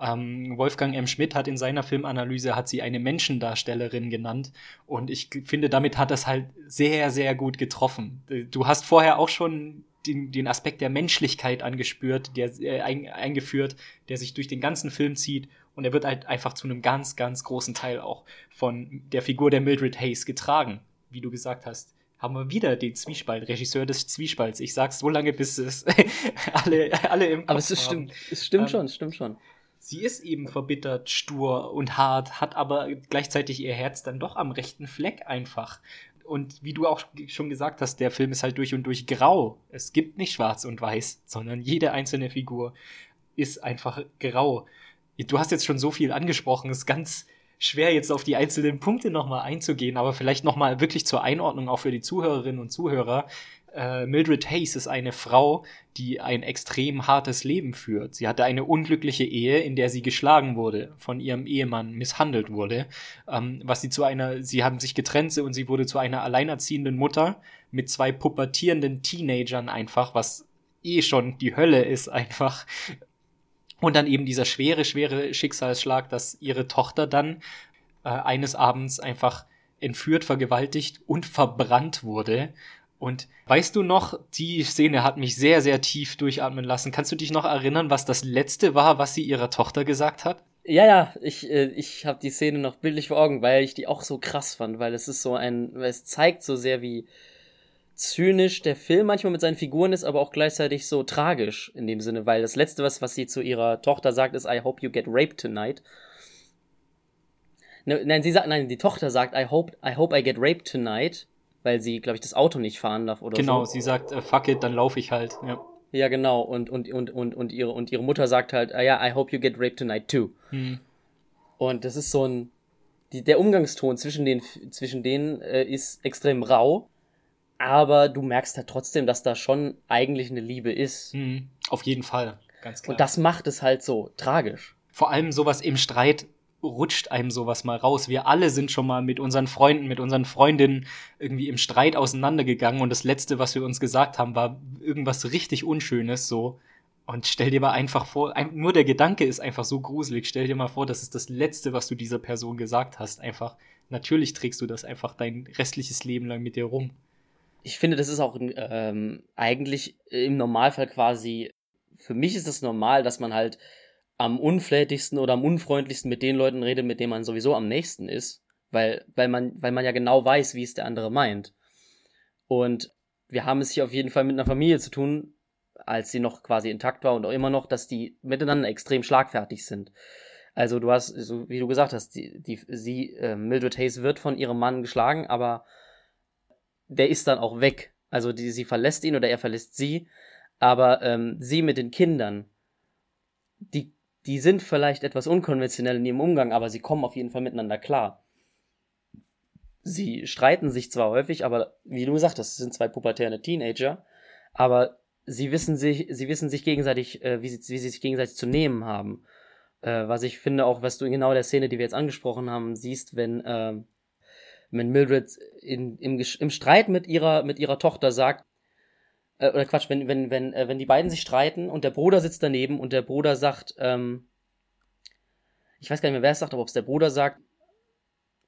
Ähm, 0.00 0.56
Wolfgang 0.56 0.94
M. 0.94 1.08
Schmidt 1.08 1.34
hat 1.34 1.48
in 1.48 1.56
seiner 1.56 1.82
Filmanalyse 1.82 2.54
hat 2.54 2.68
sie 2.68 2.82
eine 2.82 3.00
Menschendarstellerin 3.00 4.10
genannt 4.10 4.52
und 4.86 5.10
ich 5.10 5.30
finde, 5.44 5.68
damit 5.68 5.98
hat 5.98 6.12
das 6.12 6.26
halt 6.28 6.46
sehr, 6.68 7.10
sehr 7.10 7.34
gut 7.34 7.58
getroffen. 7.58 8.22
Du 8.50 8.66
hast 8.68 8.84
vorher 8.84 9.18
auch 9.18 9.28
schon 9.28 9.84
den, 10.06 10.30
den 10.30 10.46
Aspekt 10.46 10.80
der 10.80 10.90
Menschlichkeit 10.90 11.62
angespürt, 11.62 12.36
der 12.36 12.52
äh, 12.60 12.80
ein, 12.80 13.08
eingeführt, 13.08 13.76
der 14.08 14.16
sich 14.16 14.34
durch 14.34 14.46
den 14.46 14.60
ganzen 14.60 14.90
Film 14.90 15.16
zieht 15.16 15.48
und 15.76 15.84
er 15.84 15.92
wird 15.92 16.04
halt 16.04 16.26
einfach 16.26 16.54
zu 16.54 16.66
einem 16.66 16.82
ganz, 16.82 17.14
ganz 17.14 17.44
großen 17.44 17.74
Teil 17.74 18.00
auch 18.00 18.24
von 18.50 19.02
der 19.12 19.22
Figur 19.22 19.50
der 19.50 19.60
Mildred 19.60 20.00
Hayes 20.00 20.26
getragen. 20.26 20.80
Wie 21.10 21.20
du 21.20 21.30
gesagt 21.30 21.66
hast, 21.66 21.94
haben 22.18 22.34
wir 22.34 22.50
wieder 22.50 22.76
den 22.76 22.94
Zwiespalt, 22.96 23.46
Regisseur 23.46 23.84
des 23.84 24.06
Zwiespalts. 24.08 24.58
Ich 24.60 24.72
sag's 24.72 24.98
so 24.98 25.10
lange, 25.10 25.34
bis 25.34 25.58
es 25.58 25.84
alle, 26.52 26.90
alle 27.10 27.26
im 27.26 27.40
Kopf 27.40 27.50
Aber 27.50 27.58
es 27.58 27.70
ist, 27.70 27.84
stimmt, 27.84 28.12
es 28.30 28.44
stimmt 28.44 28.64
ähm, 28.64 28.68
schon, 28.68 28.86
es 28.86 28.94
stimmt 28.94 29.14
schon. 29.14 29.36
Sie 29.78 30.02
ist 30.02 30.24
eben 30.24 30.48
verbittert, 30.48 31.10
stur 31.10 31.72
und 31.74 31.98
hart, 31.98 32.40
hat 32.40 32.56
aber 32.56 32.88
gleichzeitig 33.10 33.60
ihr 33.60 33.74
Herz 33.74 34.02
dann 34.02 34.18
doch 34.18 34.34
am 34.36 34.50
rechten 34.50 34.86
Fleck 34.86 35.26
einfach. 35.26 35.80
Und 36.24 36.64
wie 36.64 36.72
du 36.72 36.88
auch 36.88 37.02
schon 37.28 37.50
gesagt 37.50 37.82
hast, 37.82 38.00
der 38.00 38.10
Film 38.10 38.32
ist 38.32 38.42
halt 38.42 38.56
durch 38.56 38.74
und 38.74 38.82
durch 38.84 39.06
grau. 39.06 39.58
Es 39.68 39.92
gibt 39.92 40.16
nicht 40.16 40.32
schwarz 40.32 40.64
und 40.64 40.80
weiß, 40.80 41.22
sondern 41.26 41.60
jede 41.60 41.92
einzelne 41.92 42.30
Figur 42.30 42.72
ist 43.36 43.62
einfach 43.62 44.02
grau 44.18 44.66
du 45.18 45.38
hast 45.38 45.50
jetzt 45.50 45.64
schon 45.64 45.78
so 45.78 45.90
viel 45.90 46.12
angesprochen, 46.12 46.70
ist 46.70 46.86
ganz 46.86 47.26
schwer 47.58 47.92
jetzt 47.94 48.12
auf 48.12 48.24
die 48.24 48.36
einzelnen 48.36 48.80
Punkte 48.80 49.10
nochmal 49.10 49.42
einzugehen, 49.42 49.96
aber 49.96 50.12
vielleicht 50.12 50.44
nochmal 50.44 50.80
wirklich 50.80 51.06
zur 51.06 51.22
Einordnung 51.22 51.68
auch 51.68 51.78
für 51.78 51.90
die 51.90 52.00
Zuhörerinnen 52.00 52.60
und 52.60 52.70
Zuhörer. 52.70 53.26
Äh, 53.74 54.06
Mildred 54.06 54.50
Hayes 54.50 54.76
ist 54.76 54.88
eine 54.88 55.12
Frau, 55.12 55.64
die 55.96 56.20
ein 56.20 56.42
extrem 56.42 57.06
hartes 57.06 57.44
Leben 57.44 57.74
führt. 57.74 58.14
Sie 58.14 58.28
hatte 58.28 58.44
eine 58.44 58.64
unglückliche 58.64 59.24
Ehe, 59.24 59.60
in 59.60 59.76
der 59.76 59.88
sie 59.88 60.02
geschlagen 60.02 60.56
wurde, 60.56 60.94
von 60.98 61.20
ihrem 61.20 61.46
Ehemann 61.46 61.92
misshandelt 61.92 62.50
wurde, 62.50 62.86
ähm, 63.28 63.62
was 63.64 63.80
sie 63.80 63.90
zu 63.90 64.04
einer, 64.04 64.42
sie 64.42 64.64
haben 64.64 64.80
sich 64.80 64.94
getrennt 64.94 65.36
und 65.38 65.52
sie 65.52 65.68
wurde 65.68 65.86
zu 65.86 65.98
einer 65.98 66.22
alleinerziehenden 66.22 66.96
Mutter 66.96 67.40
mit 67.70 67.90
zwei 67.90 68.12
pubertierenden 68.12 69.02
Teenagern 69.02 69.68
einfach, 69.68 70.14
was 70.14 70.46
eh 70.82 71.02
schon 71.02 71.36
die 71.38 71.56
Hölle 71.56 71.84
ist 71.84 72.08
einfach. 72.08 72.66
Und 73.80 73.94
dann 73.94 74.06
eben 74.06 74.24
dieser 74.24 74.44
schwere, 74.44 74.84
schwere 74.84 75.34
Schicksalsschlag, 75.34 76.08
dass 76.08 76.38
ihre 76.40 76.66
Tochter 76.66 77.06
dann 77.06 77.42
äh, 78.04 78.08
eines 78.08 78.54
Abends 78.54 79.00
einfach 79.00 79.44
entführt, 79.80 80.24
vergewaltigt 80.24 81.00
und 81.06 81.26
verbrannt 81.26 82.02
wurde. 82.02 82.50
Und 82.98 83.28
weißt 83.46 83.76
du 83.76 83.82
noch, 83.82 84.18
die 84.34 84.62
Szene 84.62 85.02
hat 85.02 85.18
mich 85.18 85.36
sehr, 85.36 85.60
sehr 85.60 85.80
tief 85.80 86.16
durchatmen 86.16 86.64
lassen. 86.64 86.92
Kannst 86.92 87.12
du 87.12 87.16
dich 87.16 87.30
noch 87.30 87.44
erinnern, 87.44 87.90
was 87.90 88.06
das 88.06 88.24
letzte 88.24 88.74
war, 88.74 88.98
was 88.98 89.14
sie 89.14 89.22
ihrer 89.22 89.50
Tochter 89.50 89.84
gesagt 89.84 90.24
hat? 90.24 90.42
Ja, 90.64 90.86
ja, 90.86 91.14
ich, 91.20 91.48
äh, 91.48 91.66
ich 91.66 92.06
habe 92.06 92.18
die 92.20 92.30
Szene 92.30 92.58
noch 92.58 92.76
bildlich 92.76 93.08
vor 93.08 93.18
Augen, 93.18 93.42
weil 93.42 93.62
ich 93.62 93.74
die 93.74 93.86
auch 93.86 94.02
so 94.02 94.18
krass 94.18 94.54
fand, 94.54 94.78
weil 94.78 94.94
es 94.94 95.06
ist 95.06 95.22
so 95.22 95.34
ein, 95.34 95.70
weil 95.74 95.90
es 95.90 96.04
zeigt 96.04 96.42
so 96.42 96.56
sehr, 96.56 96.82
wie 96.82 97.06
zynisch 97.96 98.62
der 98.62 98.76
Film 98.76 99.06
manchmal 99.06 99.32
mit 99.32 99.40
seinen 99.40 99.56
Figuren 99.56 99.92
ist, 99.92 100.04
aber 100.04 100.20
auch 100.20 100.30
gleichzeitig 100.30 100.86
so 100.86 101.02
tragisch 101.02 101.72
in 101.74 101.86
dem 101.86 102.00
Sinne, 102.00 102.26
weil 102.26 102.42
das 102.42 102.54
letzte, 102.54 102.82
was, 102.84 103.02
was 103.02 103.14
sie 103.14 103.26
zu 103.26 103.40
ihrer 103.40 103.82
Tochter 103.82 104.12
sagt, 104.12 104.34
ist 104.34 104.46
I 104.46 104.60
hope 104.62 104.82
you 104.82 104.90
get 104.90 105.06
raped 105.08 105.40
tonight. 105.40 105.82
Ne, 107.86 108.02
nein, 108.04 108.22
sie 108.22 108.32
sagt, 108.32 108.48
nein, 108.48 108.68
die 108.68 108.78
Tochter 108.78 109.10
sagt 109.10 109.34
I 109.34 109.46
hope, 109.46 109.72
I 109.84 109.96
hope 109.96 110.16
I 110.16 110.22
get 110.22 110.36
raped 110.38 110.70
tonight, 110.70 111.26
weil 111.62 111.80
sie, 111.80 112.00
glaube 112.00 112.16
ich, 112.16 112.20
das 112.20 112.34
Auto 112.34 112.58
nicht 112.58 112.78
fahren 112.78 113.06
darf 113.06 113.22
oder 113.22 113.36
genau, 113.36 113.64
so. 113.64 113.72
Genau, 113.72 113.72
sie 113.72 113.80
sagt 113.80 114.12
äh, 114.12 114.20
fuck 114.20 114.46
it, 114.48 114.62
dann 114.62 114.74
laufe 114.74 115.00
ich 115.00 115.10
halt, 115.10 115.34
ja. 115.46 115.58
Ja, 115.92 116.08
genau. 116.08 116.42
Und, 116.42 116.68
und, 116.68 116.92
und, 116.92 117.10
und, 117.10 117.34
und, 117.34 117.52
ihre, 117.52 117.70
und 117.70 117.90
ihre 117.90 118.02
Mutter 118.02 118.26
sagt 118.26 118.52
halt, 118.52 118.74
ah, 118.74 118.82
ja, 118.82 119.04
I 119.06 119.12
hope 119.12 119.34
you 119.34 119.40
get 119.40 119.58
raped 119.58 119.78
tonight 119.78 120.08
too. 120.08 120.30
Hm. 120.50 120.80
Und 121.58 121.84
das 121.84 121.96
ist 121.96 122.10
so 122.10 122.26
ein. 122.26 122.50
Die, 123.12 123.22
der 123.22 123.38
Umgangston 123.38 123.96
zwischen, 123.96 124.24
den, 124.24 124.42
zwischen 124.70 125.04
denen 125.04 125.40
äh, 125.40 125.62
ist 125.62 126.04
extrem 126.04 126.42
rau, 126.42 126.88
aber 127.58 128.08
du 128.08 128.22
merkst 128.22 128.56
halt 128.56 128.68
trotzdem, 128.68 129.06
dass 129.06 129.22
da 129.22 129.34
schon 129.34 129.76
eigentlich 129.88 130.30
eine 130.30 130.40
Liebe 130.40 130.72
ist. 130.72 131.12
Hm. 131.12 131.48
Auf 131.68 131.82
jeden 131.82 132.02
Fall, 132.02 132.38
ganz 132.62 132.82
klar. 132.82 132.94
Und 132.94 133.00
das 133.00 133.16
macht 133.16 133.46
es 133.46 133.62
halt 133.62 133.82
so 133.82 134.10
tragisch. 134.16 134.76
Vor 134.92 135.10
allem 135.10 135.32
sowas 135.32 135.60
im 135.60 135.76
Streit 135.76 136.26
rutscht 136.62 137.10
einem 137.10 137.30
sowas 137.30 137.64
mal 137.64 137.76
raus. 137.76 138.08
Wir 138.08 138.26
alle 138.26 138.50
sind 138.50 138.70
schon 138.70 138.86
mal 138.86 139.02
mit 139.02 139.20
unseren 139.20 139.46
Freunden, 139.46 139.86
mit 139.86 140.00
unseren 140.00 140.24
Freundinnen 140.24 140.86
irgendwie 141.18 141.48
im 141.48 141.58
Streit 141.58 141.96
auseinandergegangen 141.96 142.80
und 142.80 142.90
das 142.90 143.04
Letzte, 143.04 143.38
was 143.38 143.54
wir 143.54 143.64
uns 143.64 143.80
gesagt 143.80 144.18
haben, 144.18 144.34
war 144.34 144.60
irgendwas 144.80 145.32
richtig 145.32 145.64
Unschönes 145.64 146.28
so. 146.28 146.58
Und 147.04 147.26
stell 147.26 147.50
dir 147.50 147.60
mal 147.60 147.70
einfach 147.70 148.04
vor, 148.04 148.34
nur 148.52 148.72
der 148.72 148.84
Gedanke 148.84 149.24
ist 149.24 149.38
einfach 149.38 149.64
so 149.64 149.80
gruselig. 149.80 150.26
Stell 150.26 150.48
dir 150.48 150.56
mal 150.56 150.66
vor, 150.66 150.86
das 150.86 151.02
ist 151.02 151.14
das 151.14 151.28
Letzte, 151.28 151.72
was 151.72 151.86
du 151.86 151.94
dieser 151.94 152.18
Person 152.18 152.56
gesagt 152.56 152.98
hast. 152.98 153.20
Einfach, 153.20 153.56
natürlich 153.90 154.32
trägst 154.32 154.60
du 154.60 154.66
das 154.66 154.84
einfach 154.84 155.14
dein 155.14 155.48
restliches 155.56 156.02
Leben 156.02 156.26
lang 156.26 156.42
mit 156.42 156.56
dir 156.56 156.64
rum. 156.64 156.90
Ich 157.66 157.80
finde, 157.80 157.96
das 157.96 158.06
ist 158.06 158.20
auch 158.20 158.38
ähm, 158.38 159.24
eigentlich 159.34 159.98
im 160.08 160.36
Normalfall 160.36 160.86
quasi, 160.86 161.52
für 161.96 162.14
mich 162.14 162.36
ist 162.36 162.46
es 162.46 162.60
das 162.60 162.62
normal, 162.62 163.02
dass 163.02 163.18
man 163.18 163.34
halt 163.34 163.58
am 164.18 164.38
unflätigsten 164.38 165.18
oder 165.18 165.32
am 165.32 165.44
unfreundlichsten 165.44 166.08
mit 166.08 166.22
den 166.22 166.36
Leuten 166.36 166.62
redet, 166.62 166.86
mit 166.86 167.00
denen 167.00 167.10
man 167.10 167.24
sowieso 167.24 167.56
am 167.56 167.66
nächsten 167.66 168.08
ist, 168.08 168.44
weil, 168.70 169.04
weil, 169.16 169.26
man, 169.26 169.60
weil 169.60 169.72
man 169.72 169.84
ja 169.84 169.90
genau 169.90 170.24
weiß, 170.24 170.54
wie 170.54 170.62
es 170.62 170.74
der 170.74 170.84
andere 170.84 171.10
meint. 171.10 171.54
Und 172.46 172.94
wir 173.26 173.44
haben 173.44 173.60
es 173.60 173.72
hier 173.72 173.82
auf 173.82 173.92
jeden 173.92 174.10
Fall 174.10 174.22
mit 174.22 174.34
einer 174.34 174.46
Familie 174.46 174.78
zu 174.78 174.92
tun, 174.92 175.34
als 175.74 176.12
sie 176.12 176.20
noch 176.20 176.44
quasi 176.44 176.70
intakt 176.70 177.02
war 177.02 177.16
und 177.16 177.26
auch 177.26 177.32
immer 177.32 177.50
noch, 177.50 177.66
dass 177.66 177.88
die 177.88 178.16
miteinander 178.22 178.68
extrem 178.68 179.02
schlagfertig 179.02 179.66
sind. 179.66 179.90
Also 180.54 180.78
du 180.78 180.92
hast, 180.92 181.08
so 181.08 181.48
wie 181.48 181.58
du 181.58 181.66
gesagt 181.66 181.92
hast, 181.92 182.14
die, 182.14 182.40
die, 182.40 182.60
sie, 182.68 183.16
äh, 183.16 183.34
Mildred 183.34 183.76
Hayes 183.76 184.02
wird 184.02 184.20
von 184.20 184.38
ihrem 184.38 184.60
Mann 184.60 184.82
geschlagen, 184.82 185.26
aber 185.26 185.64
der 186.88 187.08
ist 187.08 187.26
dann 187.26 187.38
auch 187.38 187.60
weg. 187.60 187.92
Also 188.10 188.32
die, 188.32 188.50
sie 188.50 188.64
verlässt 188.64 189.04
ihn 189.04 189.16
oder 189.16 189.28
er 189.28 189.38
verlässt 189.38 189.76
sie, 189.76 190.08
aber 190.58 191.02
ähm, 191.02 191.36
sie 191.40 191.62
mit 191.62 191.76
den 191.76 191.90
Kindern, 191.90 192.46
die 193.58 193.96
die 194.26 194.40
sind 194.40 194.60
vielleicht 194.60 195.04
etwas 195.04 195.28
unkonventionell 195.28 195.96
in 195.96 196.04
ihrem 196.04 196.20
Umgang, 196.20 196.52
aber 196.52 196.68
sie 196.68 196.80
kommen 196.80 197.04
auf 197.04 197.14
jeden 197.14 197.30
Fall 197.30 197.42
miteinander 197.42 197.78
klar. 197.78 198.24
Sie 199.82 200.26
streiten 200.26 200.70
sich 200.70 200.90
zwar 200.90 201.10
häufig, 201.10 201.44
aber 201.44 201.76
wie 201.84 202.04
du 202.04 202.12
gesagt 202.12 202.40
hast, 202.40 202.56
sind 202.56 202.74
zwei 202.74 202.88
pubertäre 202.88 203.40
Teenager, 203.40 204.04
aber 204.52 204.98
sie 205.26 205.52
wissen 205.52 205.76
sich, 205.76 206.08
sie 206.10 206.26
wissen 206.26 206.50
sich 206.50 206.64
gegenseitig, 206.64 207.22
äh, 207.22 207.40
wie, 207.40 207.48
sie, 207.48 207.58
wie 207.72 207.78
sie 207.78 207.88
sich 207.88 208.00
gegenseitig 208.00 208.34
zu 208.34 208.46
nehmen 208.46 208.84
haben. 208.84 209.24
Äh, 209.80 210.08
was 210.08 210.24
ich 210.24 210.40
finde 210.40 210.66
auch, 210.66 210.82
was 210.82 210.98
du 210.98 211.04
in 211.04 211.12
genau 211.12 211.32
der 211.32 211.44
Szene, 211.44 211.68
die 211.68 211.78
wir 211.78 211.84
jetzt 211.84 211.94
angesprochen 211.94 212.50
haben, 212.50 212.74
siehst, 212.74 213.14
wenn, 213.14 213.44
äh, 213.44 213.74
wenn 214.78 214.90
Mildred 214.90 215.30
in, 215.60 215.98
im, 215.98 216.18
im 216.18 216.50
Streit 216.50 216.88
mit 216.88 217.06
ihrer, 217.06 217.42
mit 217.42 217.58
ihrer 217.58 217.78
Tochter 217.78 218.12
sagt, 218.12 218.44
äh, 219.38 219.50
oder 219.50 219.64
Quatsch, 219.64 219.88
wenn, 219.88 220.08
wenn, 220.08 220.30
wenn, 220.30 220.52
äh, 220.52 220.68
wenn 220.68 220.78
die 220.78 220.86
beiden 220.86 221.10
sich 221.10 221.20
streiten 221.20 221.68
und 221.68 221.84
der 221.84 221.90
Bruder 221.90 222.20
sitzt 222.20 222.42
daneben 222.42 222.80
und 222.80 222.92
der 222.92 223.02
Bruder 223.02 223.36
sagt, 223.36 223.74
ähm, 223.78 224.28
ich 225.80 225.90
weiß 225.90 226.00
gar 226.00 226.08
nicht 226.08 226.14
mehr, 226.14 226.22
wer 226.22 226.30
es 226.32 226.38
sagt, 226.38 226.52
aber 226.52 226.62
ob 226.62 226.68
es 226.68 226.74
der 226.74 226.82
Bruder 226.82 227.10
sagt, 227.10 227.40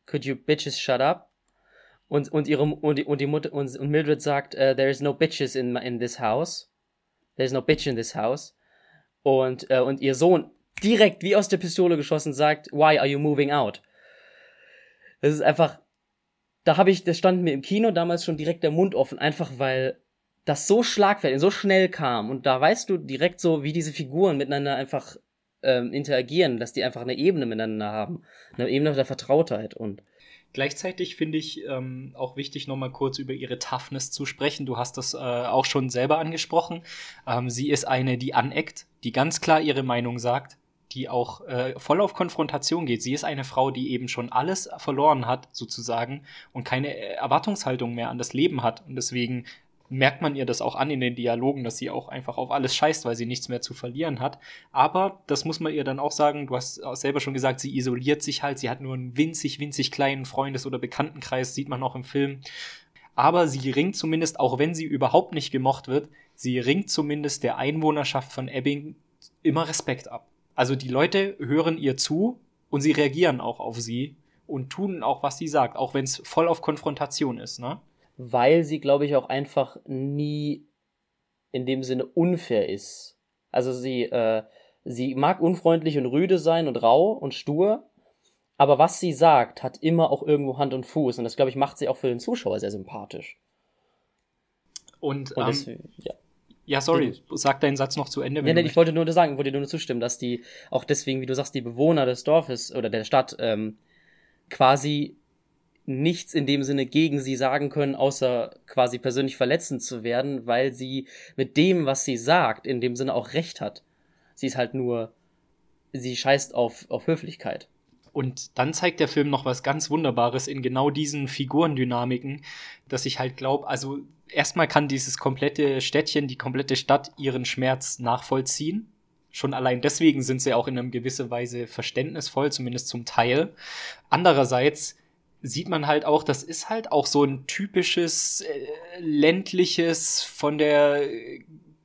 could 0.07 0.25
you 0.25 0.35
bitches 0.35 0.79
shut 0.79 1.01
up? 1.01 1.31
Und, 2.09 2.33
und 2.33 2.49
ihre, 2.49 2.63
und 2.63 3.07
und 3.07 3.21
die 3.21 3.27
Mutter, 3.27 3.53
und, 3.53 3.77
und 3.77 3.91
Mildred 3.91 4.23
sagt, 4.23 4.55
uh, 4.55 4.75
there 4.75 4.89
is 4.89 5.01
no 5.01 5.13
bitches 5.13 5.55
in, 5.55 5.77
in 5.77 5.99
this 5.99 6.19
house. 6.19 6.71
There 7.37 7.45
is 7.45 7.53
no 7.53 7.61
bitch 7.61 7.87
in 7.87 7.97
this 7.97 8.15
house. 8.15 8.57
Und, 9.23 9.71
äh, 9.71 9.81
und 9.81 10.01
ihr 10.01 10.15
Sohn 10.15 10.51
direkt 10.83 11.23
wie 11.23 11.37
aus 11.37 11.49
der 11.49 11.59
Pistole 11.59 11.97
geschossen 11.97 12.33
sagt, 12.33 12.69
why 12.73 12.99
are 12.99 13.07
you 13.07 13.19
moving 13.19 13.51
out? 13.51 13.83
Das 15.21 15.35
ist 15.35 15.43
einfach, 15.43 15.81
da 16.65 16.77
habe 16.77 16.91
ich, 16.91 17.05
das 17.05 17.19
stand 17.19 17.43
mir 17.43 17.53
im 17.53 17.63
Kino 17.63 17.91
damals 17.91 18.25
schon 18.25 18.37
direkt 18.37 18.63
der 18.63 18.71
Mund 18.71 18.95
offen, 18.95 19.19
einfach 19.19 19.53
weil 19.59 19.99
das 20.45 20.67
so 20.67 20.83
schlagfertig, 20.83 21.41
so 21.41 21.51
schnell 21.51 21.89
kam 21.89 22.31
und 22.31 22.47
da 22.47 22.61
weißt 22.61 22.89
du 22.89 22.97
direkt 22.97 23.41
so, 23.41 23.63
wie 23.63 23.73
diese 23.73 23.93
Figuren 23.93 24.37
miteinander 24.37 24.77
einfach 24.77 25.17
ähm, 25.63 25.93
interagieren, 25.93 26.59
dass 26.59 26.73
die 26.73 26.85
einfach 26.85 27.03
eine 27.03 27.17
Ebene 27.17 27.47
miteinander 27.47 27.93
haben, 27.93 28.23
eine 28.57 28.69
Ebene 28.69 28.95
der 28.95 29.05
Vertrautheit 29.05 29.75
und 29.75 30.03
Gleichzeitig 30.55 31.17
finde 31.17 31.37
ich 31.37 31.63
ähm, 31.67 32.15
auch 32.17 32.37
wichtig, 32.37 32.67
nochmal 32.69 32.91
kurz 32.91 33.19
über 33.19 33.35
ihre 33.35 33.59
Toughness 33.59 34.11
zu 34.11 34.25
sprechen. 34.25 34.65
Du 34.65 34.79
hast 34.79 34.97
das 34.97 35.13
äh, 35.13 35.19
auch 35.19 35.67
schon 35.67 35.91
selber 35.91 36.19
angesprochen. 36.19 36.83
Ähm, 37.27 37.51
sie 37.51 37.71
ist 37.71 37.87
eine, 37.87 38.17
die 38.17 38.33
aneckt, 38.33 38.87
die 39.05 39.13
ganz 39.13 39.43
klar 39.43 39.61
ihre 39.61 39.83
Meinung 39.83 40.19
sagt, 40.19 40.57
die 40.93 41.09
auch 41.09 41.43
äh, 41.47 41.79
voll 41.79 42.01
auf 42.01 42.15
Konfrontation 42.15 42.87
geht. 42.87 43.03
Sie 43.03 43.13
ist 43.13 43.25
eine 43.25 43.45
Frau, 43.45 43.71
die 43.71 43.91
eben 43.93 44.09
schon 44.09 44.33
alles 44.33 44.69
verloren 44.79 45.27
hat, 45.27 45.49
sozusagen, 45.53 46.23
und 46.53 46.65
keine 46.65 46.97
äh, 46.97 47.15
Erwartungshaltung 47.15 47.95
mehr 47.95 48.11
an 48.11 48.19
das 48.19 48.33
Leben 48.33 48.63
hat. 48.63 48.83
Und 48.87 48.97
deswegen 48.97 49.45
merkt 49.91 50.23
man 50.23 50.37
ihr 50.37 50.47
das 50.47 50.61
auch 50.61 50.75
an 50.75 50.91
in 50.91 51.01
den 51.01 51.15
Dialogen, 51.15 51.65
dass 51.65 51.79
sie 51.79 51.91
auch 51.91 52.09
einfach 52.09 52.37
auf 52.37 52.51
alles 52.51 52.75
scheißt, 52.75 53.05
weil 53.05 53.17
sie 53.17 53.27
nichts 53.27 53.49
mehr 53.49 53.61
zu 53.61 53.75
verlieren 53.75 54.21
hat. 54.21 54.39
Aber 54.71 55.23
das 55.27 55.45
muss 55.45 55.61
man 55.61 55.73
ihr 55.73 55.85
dann 55.85 55.99
auch 55.99 56.13
sagen, 56.13 56.47
du 56.47 56.57
hast 56.57 56.81
selber 56.95 57.21
schon 57.21 57.35
gesagt, 57.35 57.61
sie 57.61 57.77
isoliert 57.77 58.23
sich 58.23 58.43
halt, 58.43 58.59
sie 58.59 58.69
hat 58.69 58.81
nur 58.81 58.95
einen 58.95 59.17
winzig, 59.17 59.61
winzig 59.61 59.91
kleinen 59.91 60.27
Freundes- 60.27 60.67
oder 60.67 60.79
Bekanntenkreis, 60.79 61.55
sieht 61.55 61.69
man 61.69 61.83
auch 61.83 61.95
im 61.95 62.05
Film. 62.05 62.41
Aber 63.15 63.49
sie 63.49 63.71
ringt 63.71 63.97
zumindest, 63.97 64.39
auch 64.39 64.59
wenn 64.59 64.75
sie 64.75 64.85
überhaupt 64.85 65.35
nicht 65.35 65.51
gemocht 65.51 65.89
wird, 65.89 66.09
sie 66.35 66.59
ringt 66.59 66.91
zumindest 66.91 67.43
der 67.43 67.57
Einwohnerschaft 67.57 68.31
von 68.31 68.49
Ebbing 68.49 68.95
immer 69.43 69.69
Respekt 69.69 70.09
ab. 70.09 70.29
Also 70.59 70.75
die 70.75 70.89
Leute 70.89 71.37
hören 71.39 71.79
ihr 71.79 71.97
zu 71.97 72.41
und 72.69 72.81
sie 72.81 72.91
reagieren 72.91 73.41
auch 73.41 73.61
auf 73.61 73.79
sie 73.79 74.17
und 74.49 74.71
tun 74.71 75.05
auch, 75.05 75.23
was 75.23 75.39
sie 75.39 75.47
sagt, 75.47 75.77
auch 75.77 75.95
wenn 75.95 76.03
es 76.03 76.21
voll 76.25 76.49
auf 76.49 76.63
Konfrontation 76.63 77.39
ist, 77.39 77.61
ne? 77.61 77.81
weil 78.17 78.65
sie, 78.65 78.81
glaube 78.81 79.07
ich, 79.07 79.15
auch 79.15 79.29
einfach 79.29 79.77
nie 79.87 80.67
in 81.53 81.65
dem 81.65 81.85
Sinne 81.85 82.07
unfair 82.07 82.69
ist. 82.69 83.17
Also 83.53 83.73
sie, 83.73 84.07
äh, 84.07 84.43
sie 84.85 85.15
mag 85.15 85.41
unfreundlich 85.41 85.97
und 85.97 86.07
rüde 86.07 86.41
sein 86.41 86.67
und 86.67 86.83
rau 86.83 87.13
und 87.13 87.35
stur, 87.35 87.89
aber 88.57 88.81
was 88.81 88.99
sie 88.99 89.13
sagt, 89.13 89.63
hat 89.63 89.77
immer 89.81 90.11
auch 90.11 90.25
irgendwo 90.25 90.59
Hand 90.59 90.75
und 90.75 90.87
Fuß 90.87 91.19
und 91.19 91.25
das, 91.25 91.37
glaube 91.37 91.51
ich, 91.51 91.57
macht 91.57 91.79
sie 91.79 91.89
auch 91.89 91.99
für 91.99 92.09
den 92.09 92.19
Zuschauer 92.19 92.59
sehr 92.59 92.73
sympathisch. 92.73 93.39
Und, 94.99 95.31
und 95.37 95.69
ähm, 95.69 95.85
ja. 95.99 96.15
Ja, 96.69 96.83
sorry, 96.83 97.15
sag 97.31 97.61
deinen 97.61 97.79
Satz 97.79 97.97
noch 97.97 98.11
zu 98.11 98.21
Ende. 98.21 98.43
Ja, 98.47 98.53
nee, 98.53 98.61
ich 98.61 98.77
wollte 98.77 98.93
nur 98.93 99.11
sagen, 99.11 99.39
wollte 99.39 99.51
nur 99.51 99.67
zustimmen, 99.67 100.01
dass 100.01 100.19
die 100.19 100.45
auch 100.71 100.85
deswegen, 100.85 101.23
wie 101.23 101.27
du 101.27 101.35
sagst, 101.35 101.55
die 101.55 101.63
Bewohner 101.63 102.05
des 102.05 102.25
Dorfes 102.25 102.75
oder 102.75 102.91
der 102.91 103.05
Stadt 103.05 103.35
ähm, 103.39 103.79
quasi 104.51 105.17
nichts 105.87 106.35
in 106.35 106.45
dem 106.45 106.63
Sinne 106.63 106.85
gegen 106.85 107.21
sie 107.21 107.37
sagen 107.37 107.71
können, 107.71 107.95
außer 107.95 108.55
quasi 108.67 108.99
persönlich 108.99 109.39
verletzend 109.39 109.83
zu 109.83 110.03
werden, 110.03 110.47
weil 110.47 110.75
sie 110.75 111.07
mit 111.37 111.57
dem, 111.57 111.87
was 111.87 112.05
sie 112.05 112.19
sagt, 112.19 112.67
in 112.67 112.83
dem 112.83 112.97
Sinne 112.97 113.15
auch 113.15 113.33
recht 113.33 113.63
hat. 113.63 113.83
Sie 114.35 114.47
ist 114.47 114.59
halt 114.59 114.75
nur, 114.75 115.15
sie 115.95 116.17
scheißt 116.17 116.55
auf, 116.55 116.85
auf 116.91 117.07
Höflichkeit. 117.07 117.67
Und 118.19 118.59
dann 118.59 118.75
zeigt 118.75 118.99
der 118.99 119.07
Film 119.07 119.31
noch 119.31 119.45
was 119.45 119.63
ganz 119.63 119.91
Wunderbares 119.91 120.49
in 120.49 120.61
genau 120.61 120.91
diesen 120.91 121.29
Figurendynamiken, 121.29 122.43
dass 122.89 123.07
ich 123.07 123.21
halt 123.21 123.37
glaube, 123.37 123.69
also 123.69 124.01
erstmal 124.29 124.67
kann 124.67 124.89
dieses 124.89 125.19
komplette 125.19 125.81
Städtchen, 125.81 126.27
die 126.27 126.35
komplette 126.35 126.75
Stadt 126.75 127.13
ihren 127.17 127.45
Schmerz 127.45 128.01
nachvollziehen. 128.01 128.91
Schon 129.31 129.55
allein 129.55 129.83
deswegen 129.83 130.23
sind 130.23 130.43
sie 130.43 130.53
auch 130.53 130.67
in 130.67 130.77
einer 130.77 130.89
gewissen 130.89 131.31
Weise 131.31 131.69
verständnisvoll, 131.69 132.51
zumindest 132.51 132.89
zum 132.89 133.05
Teil. 133.05 133.55
Andererseits 134.11 134.97
sieht 135.41 135.69
man 135.69 135.87
halt 135.87 136.05
auch, 136.05 136.25
das 136.25 136.43
ist 136.43 136.69
halt 136.69 136.91
auch 136.91 137.07
so 137.07 137.23
ein 137.23 137.47
typisches 137.47 138.41
äh, 138.41 138.99
ländliches, 138.99 140.23
von 140.25 140.59
der 140.59 141.09